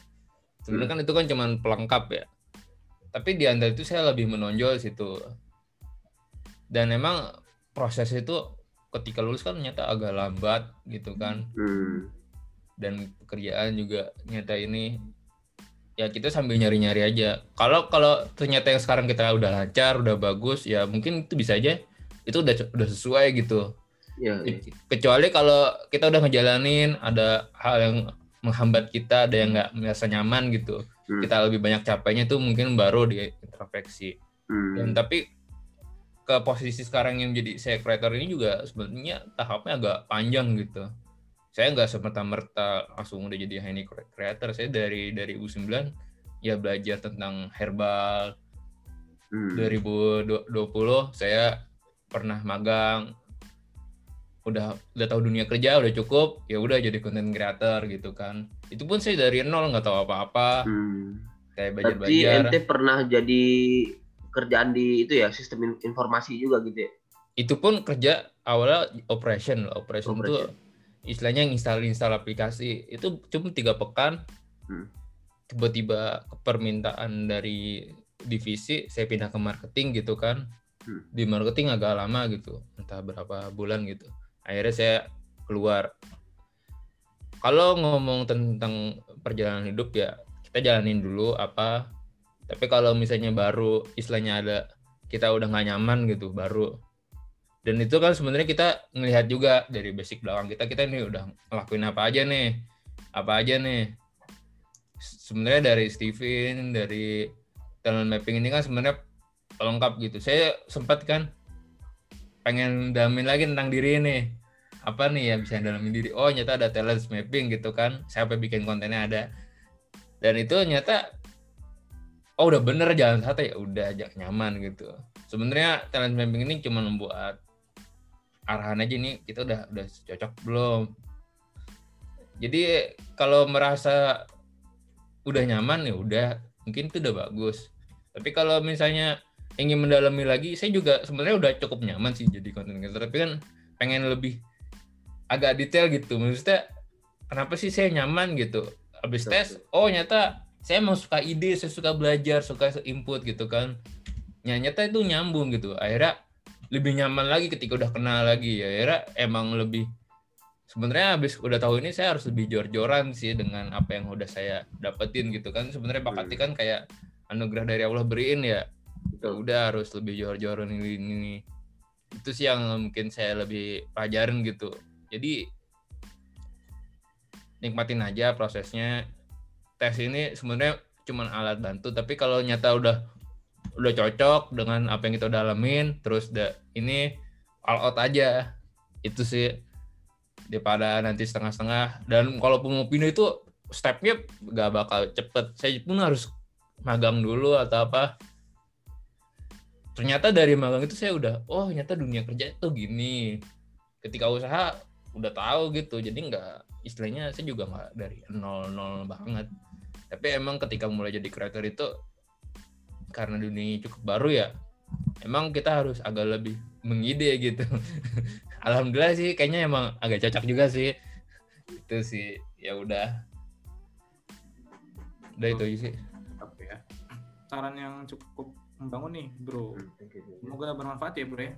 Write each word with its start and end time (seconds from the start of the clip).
sebenarnya 0.65 0.89
kan 0.89 0.99
itu 1.05 1.13
kan 1.13 1.25
cuman 1.29 1.51
pelengkap 1.61 2.05
ya 2.09 2.25
tapi 3.13 3.37
di 3.37 3.45
anda 3.45 3.69
itu 3.69 3.85
saya 3.85 4.09
lebih 4.13 4.29
menonjol 4.33 4.81
situ 4.81 5.21
dan 6.73 6.93
emang 6.93 7.33
proses 7.77 8.13
itu 8.13 8.58
ketika 8.89 9.21
lulus 9.21 9.45
kan 9.45 9.61
ternyata 9.61 9.85
agak 9.85 10.17
lambat 10.17 10.63
gitu 10.89 11.13
kan 11.19 11.45
Hmm. 11.53 12.09
dan 12.81 13.13
pekerjaan 13.21 13.77
juga 13.77 14.15
nyata 14.25 14.55
ini 14.57 14.97
ya 15.99 16.07
kita 16.15 16.31
sambil 16.31 16.55
nyari-nyari 16.63 17.03
aja. 17.03 17.43
Kalau 17.59 17.91
kalau 17.91 18.23
ternyata 18.39 18.71
yang 18.71 18.79
sekarang 18.79 19.11
kita 19.11 19.35
udah 19.35 19.51
lancar, 19.51 19.99
udah 19.99 20.15
bagus, 20.15 20.63
ya 20.63 20.87
mungkin 20.87 21.27
itu 21.27 21.35
bisa 21.35 21.59
aja 21.59 21.75
itu 22.23 22.39
udah 22.39 22.55
udah 22.71 22.87
sesuai 22.87 23.35
gitu. 23.35 23.75
Iya, 24.23 24.47
iya. 24.47 24.59
Kecuali 24.87 25.27
kalau 25.35 25.75
kita 25.91 26.07
udah 26.07 26.23
ngejalanin 26.23 26.95
ada 27.03 27.51
hal 27.51 27.77
yang 27.83 27.97
menghambat 28.47 28.95
kita, 28.95 29.27
ada 29.27 29.35
yang 29.35 29.51
nggak 29.59 29.71
merasa 29.75 30.07
nyaman 30.07 30.55
gitu. 30.55 30.87
Hmm. 31.11 31.19
Kita 31.19 31.43
lebih 31.51 31.59
banyak 31.59 31.83
capeknya 31.83 32.31
tuh 32.31 32.39
mungkin 32.39 32.79
baru 32.79 33.11
di 33.11 33.35
introspeksi. 33.43 34.15
Hmm. 34.47 34.79
Dan 34.79 34.89
tapi 34.95 35.27
ke 36.29 36.45
posisi 36.45 36.85
sekarang 36.85 37.25
yang 37.25 37.33
jadi 37.33 37.57
saya 37.57 37.77
creator 37.81 38.13
ini 38.13 38.29
juga 38.29 38.61
sebenarnya 38.69 39.25
tahapnya 39.33 39.73
agak 39.81 39.99
panjang 40.13 40.61
gitu. 40.61 40.85
Saya 41.57 41.73
nggak 41.73 41.89
semerta-merta 41.89 42.93
langsung 42.93 43.25
udah 43.25 43.39
jadi 43.41 43.65
high 43.65 43.89
creator. 44.13 44.53
Saya 44.53 44.69
dari 44.69 45.17
dari 45.17 45.41
U9 45.41 45.65
ya 46.45 46.61
belajar 46.61 47.01
tentang 47.01 47.49
herbal. 47.57 48.37
Hmm. 49.33 49.57
2020 49.57 50.53
saya 51.17 51.65
pernah 52.13 52.45
magang. 52.45 53.17
Udah 54.45 54.77
udah 54.77 55.07
tahu 55.09 55.33
dunia 55.33 55.49
kerja 55.49 55.81
udah 55.81 55.93
cukup, 55.97 56.45
ya 56.45 56.61
udah 56.61 56.77
jadi 56.77 57.01
content 57.01 57.33
creator 57.33 57.89
gitu 57.89 58.13
kan. 58.13 58.53
Itu 58.69 58.85
pun 58.85 59.01
saya 59.01 59.17
dari 59.17 59.41
nol 59.49 59.73
nggak 59.73 59.85
tahu 59.89 60.05
apa-apa. 60.05 60.69
Hmm. 60.69 61.25
Kayak 61.57 61.73
Berarti 61.73 61.97
belajar-belajar. 62.05 62.37
ente 62.53 62.59
pernah 62.69 62.99
jadi 63.09 63.45
kerjaan 64.31 64.73
di 64.73 65.05
itu 65.07 65.19
ya 65.19 65.33
sistem 65.33 65.65
in- 65.73 65.81
informasi 65.83 66.37
juga 66.37 66.61
gitu 66.63 66.85
ya? 66.87 66.91
itu 67.39 67.55
pun 67.55 67.87
kerja 67.87 68.27
awalnya 68.43 68.91
operation 69.07 69.71
loh. 69.71 69.87
operation, 69.87 70.19
itu 70.19 70.51
istilahnya 71.07 71.47
install 71.47 71.87
install 71.87 72.19
aplikasi 72.19 72.85
itu 72.91 73.23
cuma 73.31 73.55
tiga 73.55 73.79
pekan 73.79 74.27
Hmm. 74.69 74.85
tiba-tiba 75.49 76.29
permintaan 76.45 77.25
dari 77.25 77.89
divisi 78.21 78.85
saya 78.93 79.09
pindah 79.09 79.33
ke 79.33 79.39
marketing 79.41 79.97
gitu 79.97 80.13
kan 80.19 80.45
Hmm. 80.85 81.09
di 81.09 81.25
marketing 81.25 81.73
agak 81.73 81.97
lama 81.97 82.29
gitu 82.29 82.61
entah 82.77 83.01
berapa 83.01 83.49
bulan 83.55 83.87
gitu 83.89 84.05
akhirnya 84.45 84.75
saya 84.75 84.97
keluar 85.49 85.95
kalau 87.39 87.79
ngomong 87.79 88.27
tentang 88.27 88.99
perjalanan 89.23 89.71
hidup 89.71 89.95
ya 89.95 90.19
kita 90.51 90.59
jalanin 90.61 91.01
dulu 91.01 91.33
apa 91.39 91.89
tapi 92.49 92.65
kalau 92.67 92.97
misalnya 92.97 93.29
baru 93.29 93.85
istilahnya 93.93 94.33
ada 94.41 94.59
kita 95.13 95.29
udah 95.29 95.53
nggak 95.53 95.67
nyaman 95.69 96.09
gitu 96.09 96.33
baru. 96.33 96.81
Dan 97.61 97.85
itu 97.85 98.01
kan 98.01 98.17
sebenarnya 98.17 98.49
kita 98.49 98.69
ngelihat 98.97 99.29
juga 99.29 99.69
dari 99.69 99.93
basic 99.93 100.25
belakang 100.25 100.49
kita 100.49 100.65
kita 100.65 100.89
ini 100.89 101.05
udah 101.05 101.29
ngelakuin 101.53 101.85
apa 101.85 102.01
aja 102.09 102.25
nih 102.25 102.57
apa 103.13 103.33
aja 103.45 103.61
nih. 103.61 103.93
Sebenarnya 104.99 105.77
dari 105.77 105.87
Steven 105.93 106.73
dari 106.73 107.29
talent 107.85 108.09
mapping 108.09 108.41
ini 108.41 108.49
kan 108.49 108.65
sebenarnya 108.65 108.97
pelengkap 109.61 110.01
gitu. 110.01 110.17
Saya 110.19 110.57
sempat 110.73 111.05
kan 111.05 111.29
pengen 112.49 112.97
dalamin 112.97 113.29
lagi 113.29 113.45
tentang 113.45 113.69
diri 113.69 114.01
ini. 114.01 114.17
Apa 114.89 115.13
nih 115.13 115.35
ya 115.35 115.37
bisa 115.37 115.61
dalamin 115.61 115.93
diri? 115.93 116.09
Oh 116.17 116.33
nyata 116.33 116.57
ada 116.57 116.73
talent 116.73 117.05
mapping 117.13 117.53
gitu 117.53 117.77
kan. 117.77 118.09
Sampai 118.09 118.41
bikin 118.41 118.65
kontennya 118.65 119.05
ada. 119.05 119.23
Dan 120.25 120.41
itu 120.41 120.57
nyata 120.65 121.18
oh 122.39 122.47
udah 122.47 122.63
bener 122.63 122.95
jalan 122.95 123.21
satu 123.21 123.43
ya 123.43 123.55
udah 123.59 123.85
ajak 123.93 124.15
nyaman 124.15 124.63
gitu. 124.63 124.95
Sebenarnya 125.27 125.91
talent 125.91 126.15
mapping 126.15 126.47
ini 126.47 126.63
cuma 126.63 126.81
membuat 126.81 127.43
arahan 128.49 128.81
aja 128.81 128.95
nih 128.97 129.21
kita 129.27 129.45
udah 129.45 129.61
udah 129.75 129.87
cocok 130.07 130.33
belum? 130.47 130.83
Jadi 132.39 132.95
kalau 133.19 133.51
merasa 133.51 134.25
udah 135.27 135.43
nyaman 135.45 135.91
ya 135.91 135.95
udah 135.99 136.29
mungkin 136.65 136.89
itu 136.89 137.03
udah 137.03 137.27
bagus. 137.27 137.75
Tapi 138.15 138.31
kalau 138.31 138.63
misalnya 138.63 139.19
ingin 139.59 139.83
mendalami 139.83 140.23
lagi 140.23 140.55
saya 140.55 140.71
juga 140.71 141.03
sebenarnya 141.03 141.37
udah 141.37 141.51
cukup 141.59 141.83
nyaman 141.83 142.15
sih 142.15 142.31
jadi 142.31 142.55
content 142.55 142.79
creator 142.79 143.11
tapi 143.11 143.17
kan 143.19 143.31
pengen 143.83 144.07
lebih 144.07 144.39
agak 145.27 145.59
detail 145.59 145.91
gitu. 145.91 146.23
Maksudnya 146.23 146.71
kenapa 147.27 147.59
sih 147.59 147.75
saya 147.75 147.91
nyaman 147.91 148.39
gitu? 148.39 148.63
Habis 149.03 149.27
tes 149.27 149.59
oh 149.75 149.91
nyata 149.91 150.48
saya 150.63 150.83
emang 150.83 150.99
suka 150.99 151.23
ide 151.23 151.55
saya 151.57 151.73
suka 151.73 151.95
belajar 151.95 152.45
suka 152.45 152.81
input 152.85 153.25
gitu 153.25 153.49
kan. 153.49 153.79
Ya, 154.47 154.57
nyata 154.57 154.89
itu 154.89 155.03
nyambung 155.03 155.53
gitu. 155.53 155.77
Akhirnya 155.77 156.21
lebih 156.69 156.97
nyaman 156.97 157.27
lagi 157.29 157.49
ketika 157.49 157.77
udah 157.77 157.91
kenal 157.93 158.25
lagi. 158.25 158.61
Ya 158.61 158.69
akhirnya 158.69 159.01
emang 159.17 159.57
lebih 159.57 159.89
sebenarnya 160.69 161.17
habis 161.17 161.41
udah 161.41 161.57
tahu 161.57 161.81
ini 161.81 161.97
saya 161.97 162.17
harus 162.17 162.29
lebih 162.29 162.53
jor-joran 162.53 163.17
sih 163.17 163.33
dengan 163.33 163.73
apa 163.73 163.97
yang 163.97 164.13
udah 164.13 164.29
saya 164.29 164.69
dapetin 164.77 165.33
gitu 165.33 165.53
kan. 165.53 165.73
Sebenarnya 165.73 166.05
bakatnya 166.05 166.37
kan 166.37 166.53
kayak 166.53 166.89
anugerah 167.33 167.65
dari 167.65 167.83
Allah 167.85 168.05
beriin 168.05 168.45
ya. 168.45 168.69
Ya 169.19 169.31
udah 169.33 169.73
harus 169.73 169.91
lebih 169.97 170.15
jor-joran 170.21 170.69
ini, 170.69 171.01
ini. 171.01 171.37
Itu 172.13 172.33
sih 172.33 172.49
yang 172.49 172.89
mungkin 172.89 173.09
saya 173.09 173.45
lebih 173.45 173.89
pelajarin 173.93 174.45
gitu. 174.45 174.73
Jadi 175.09 175.49
nikmatin 177.59 178.05
aja 178.05 178.37
prosesnya 178.39 179.09
tes 179.79 179.95
ini 180.03 180.35
sebenarnya 180.35 180.83
cuma 181.07 181.31
alat 181.31 181.63
bantu 181.63 181.95
tapi 181.95 182.19
kalau 182.19 182.43
nyata 182.45 182.75
udah 182.77 182.97
udah 183.79 183.93
cocok 183.95 184.53
dengan 184.53 184.91
apa 184.91 185.07
yang 185.07 185.15
kita 185.17 185.31
udah 185.31 185.41
alamin 185.47 186.03
terus 186.03 186.35
da, 186.35 186.59
ini 186.75 187.15
all 187.69 187.93
out 187.93 187.97
aja. 188.01 188.57
Itu 189.05 189.23
sih 189.23 189.53
daripada 190.49 191.05
nanti 191.05 191.29
setengah-setengah. 191.29 192.09
Dan 192.09 192.41
kalaupun 192.41 192.73
mau 192.73 192.89
pindah 192.89 193.13
itu 193.13 193.29
stepnya 193.69 194.19
gak 194.41 194.71
bakal 194.73 195.01
cepet. 195.13 195.47
Saya 195.55 195.79
pun 195.85 196.01
harus 196.01 196.33
magang 196.81 197.21
dulu 197.21 197.55
atau 197.55 197.85
apa. 197.85 198.17
Ternyata 199.93 200.33
dari 200.33 200.55
magang 200.57 200.87
itu 200.87 200.95
saya 200.95 201.13
udah 201.13 201.35
oh 201.51 201.69
ternyata 201.69 201.93
dunia 201.95 202.25
kerja 202.25 202.55
itu 202.57 202.67
gini. 202.73 203.39
Ketika 204.01 204.27
usaha 204.33 204.75
udah 205.13 205.33
tahu 205.35 205.75
gitu. 205.77 206.03
Jadi 206.03 206.19
nggak 206.33 206.83
istilahnya 206.87 207.35
saya 207.35 207.45
juga 207.45 207.67
nggak 207.67 207.89
dari 207.99 208.19
nol 208.31 208.71
nol 208.71 209.05
banget 209.05 209.51
tapi 210.09 210.27
emang 210.33 210.57
ketika 210.57 210.89
mulai 210.89 211.13
jadi 211.13 211.29
creator 211.29 211.65
itu 211.65 211.87
karena 213.13 213.41
dunia 213.41 213.81
cukup 213.85 214.01
baru 214.05 214.29
ya 214.29 214.47
emang 215.25 215.53
kita 215.53 215.85
harus 215.85 216.01
agak 216.05 216.29
lebih 216.29 216.57
mengide 216.85 217.29
gitu 217.41 217.65
alhamdulillah 218.67 219.15
sih 219.17 219.37
kayaknya 219.37 219.69
emang 219.69 219.97
agak 220.01 220.29
cocok 220.29 220.45
juga 220.49 220.69
sih 220.69 220.97
itu 221.69 221.97
sih 222.05 222.41
ya 222.57 222.77
udah 222.77 223.25
udah 225.39 225.49
itu 225.55 225.65
aja 225.65 225.79
sih 225.89 225.95
Oke 226.39 226.71
ya. 226.71 226.79
Saran 227.51 227.75
yang 227.75 228.07
cukup 228.07 228.55
membangun 228.79 229.11
nih, 229.15 229.29
Bro. 229.43 229.75
Hmm. 229.75 229.91
Semoga 230.39 230.75
bermanfaat 230.75 231.19
ya, 231.19 231.27
Bro 231.27 231.43
ya. 231.43 231.53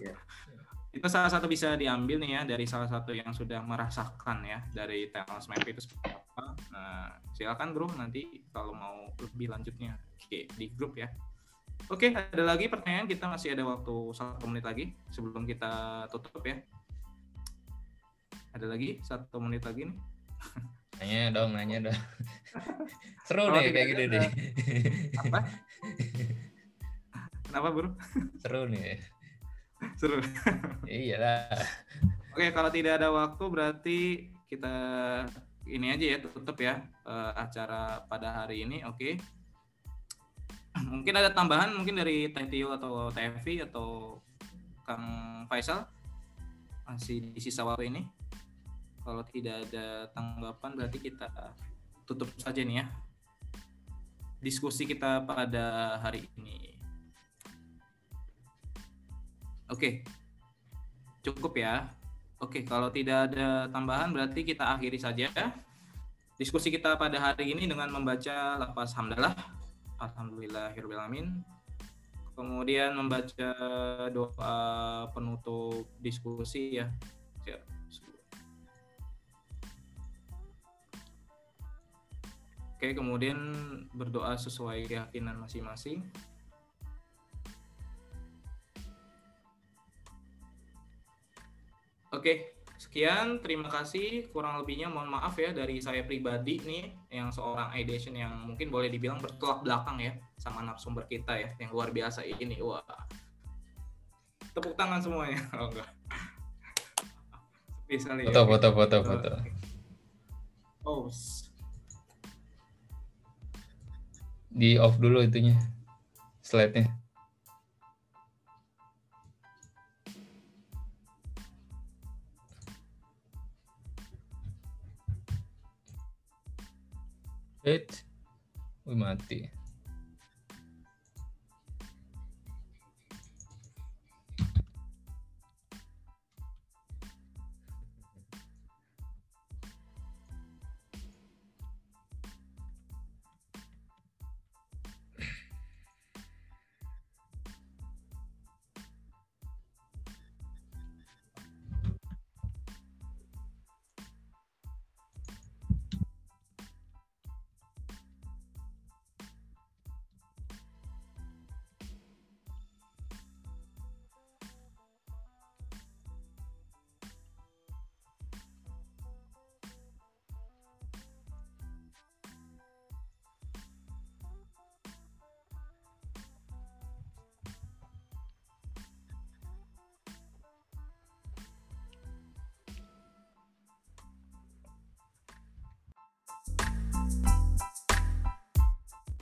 Iya. 0.00 0.14
Itu 0.92 1.08
salah 1.08 1.32
satu 1.32 1.48
bisa 1.48 1.72
diambil 1.72 2.20
nih 2.20 2.30
ya 2.36 2.42
dari 2.44 2.68
salah 2.68 2.84
satu 2.84 3.16
yang 3.16 3.32
sudah 3.32 3.64
merasakan 3.64 4.44
ya 4.44 4.60
dari 4.70 5.08
talent 5.08 5.40
map 5.48 5.64
itu 5.64 5.80
seperti 5.80 6.12
apa. 6.12 6.52
Nah, 6.68 7.08
silakan 7.32 7.72
Bro 7.72 7.88
nanti 7.96 8.44
kalau 8.52 8.76
mau 8.76 9.08
lebih 9.16 9.48
lanjutnya 9.48 9.96
Oke, 10.20 10.44
di 10.52 10.68
grup 10.70 10.94
ya. 10.94 11.08
Oke, 11.88 12.12
ada 12.12 12.44
lagi 12.44 12.68
pertanyaan 12.68 13.08
kita 13.08 13.26
masih 13.26 13.56
ada 13.56 13.64
waktu 13.64 13.94
satu 14.12 14.44
menit 14.46 14.62
lagi 14.62 14.84
sebelum 15.08 15.42
kita 15.42 16.04
tutup 16.12 16.44
ya. 16.44 16.60
Ada 18.52 18.68
lagi 18.68 19.00
satu 19.00 19.40
menit 19.40 19.64
lagi 19.64 19.88
nih. 19.88 19.96
nanya 21.00 21.32
dong 21.32 21.50
nanya 21.56 21.88
dong 21.88 21.98
seru 23.26 23.48
Kalau 23.48 23.56
nih 23.58 23.64
tidak 23.64 23.74
kayak 23.74 23.88
gini 23.88 24.04
ada- 24.04 24.12
nih 24.12 24.30
Apa? 25.18 25.40
Kenapa 27.48 27.68
Bro? 27.70 27.88
seru 28.38 28.62
nih 28.68 29.00
Seru. 30.00 30.18
Iyalah. 30.86 31.58
Oke, 32.32 32.48
kalau 32.54 32.70
tidak 32.72 33.02
ada 33.02 33.08
waktu 33.12 33.44
berarti 33.50 33.98
kita 34.48 34.74
ini 35.68 35.94
aja 35.94 36.04
ya 36.16 36.18
tutup 36.20 36.58
ya 36.60 36.82
eh, 37.06 37.32
acara 37.36 38.04
pada 38.06 38.44
hari 38.44 38.64
ini. 38.64 38.82
Oke. 38.88 39.20
Mungkin 40.92 41.14
ada 41.14 41.28
tambahan 41.32 41.76
mungkin 41.76 42.00
dari 42.00 42.32
Tio 42.48 42.72
atau 42.72 43.12
TFV 43.12 43.68
atau 43.68 44.18
Kang 44.82 45.04
Faisal 45.46 45.84
masih 46.88 47.32
di 47.32 47.40
sisa 47.40 47.62
waktu 47.62 47.92
ini. 47.92 48.02
Kalau 49.02 49.22
tidak 49.28 49.66
ada 49.68 50.08
tanggapan 50.14 50.70
berarti 50.78 50.98
kita 51.02 51.28
tutup 52.06 52.30
saja 52.38 52.62
nih 52.62 52.82
ya 52.82 52.86
diskusi 54.42 54.84
kita 54.84 55.22
pada 55.22 55.96
hari 56.02 56.26
ini. 56.34 56.71
Oke, 59.72 60.04
cukup 61.24 61.56
ya. 61.56 61.88
Oke, 62.36 62.60
kalau 62.68 62.92
tidak 62.92 63.32
ada 63.32 63.72
tambahan 63.72 64.12
berarti 64.12 64.44
kita 64.44 64.68
akhiri 64.76 65.00
saja 65.00 65.32
diskusi 66.36 66.68
kita 66.68 67.00
pada 67.00 67.16
hari 67.16 67.56
ini 67.56 67.64
dengan 67.64 67.88
membaca 67.88 68.60
lafaz 68.60 68.92
hamdalah. 68.92 69.32
Alhamdulillahirobbilalamin. 69.96 71.40
Kemudian 72.36 72.92
membaca 72.92 73.52
doa 74.12 74.56
penutup 75.16 75.88
diskusi 76.04 76.76
ya. 76.76 76.92
Oke, 82.82 82.98
kemudian 82.98 83.38
berdoa 83.94 84.34
sesuai 84.34 84.90
keyakinan 84.90 85.38
masing-masing. 85.38 86.02
Oke, 92.12 92.60
sekian. 92.76 93.40
Terima 93.40 93.72
kasih. 93.72 94.28
Kurang 94.28 94.60
lebihnya 94.60 94.92
mohon 94.92 95.08
maaf 95.08 95.32
ya 95.40 95.56
dari 95.56 95.80
saya 95.80 96.04
pribadi 96.04 96.60
nih, 96.60 96.92
yang 97.08 97.32
seorang 97.32 97.72
ideation 97.72 98.12
yang 98.12 98.36
mungkin 98.44 98.68
boleh 98.68 98.92
dibilang 98.92 99.16
bertolak 99.16 99.64
belakang 99.64 99.96
ya 99.96 100.12
sama 100.36 100.60
narasumber 100.60 101.08
kita 101.08 101.32
ya, 101.40 101.48
yang 101.56 101.72
luar 101.72 101.88
biasa 101.88 102.20
ini. 102.28 102.60
Wah, 102.60 102.84
tepuk 104.52 104.76
tangan 104.76 105.00
semuanya. 105.00 105.40
Oh 105.56 105.72
enggak. 105.72 105.88
Sepi 107.92 107.96
sekali 107.96 108.20
Foto, 108.28 108.40
ya. 108.44 108.48
foto, 108.48 108.68
foto, 108.72 108.96
foto. 109.04 109.30
Oh, 110.82 111.08
Di 114.52 114.76
off 114.76 115.00
dulu 115.00 115.24
itunya. 115.24 115.56
Slide-nya. 116.44 117.01
Wait. 127.64 128.02
Wih, 128.84 128.96
mati. 128.96 129.61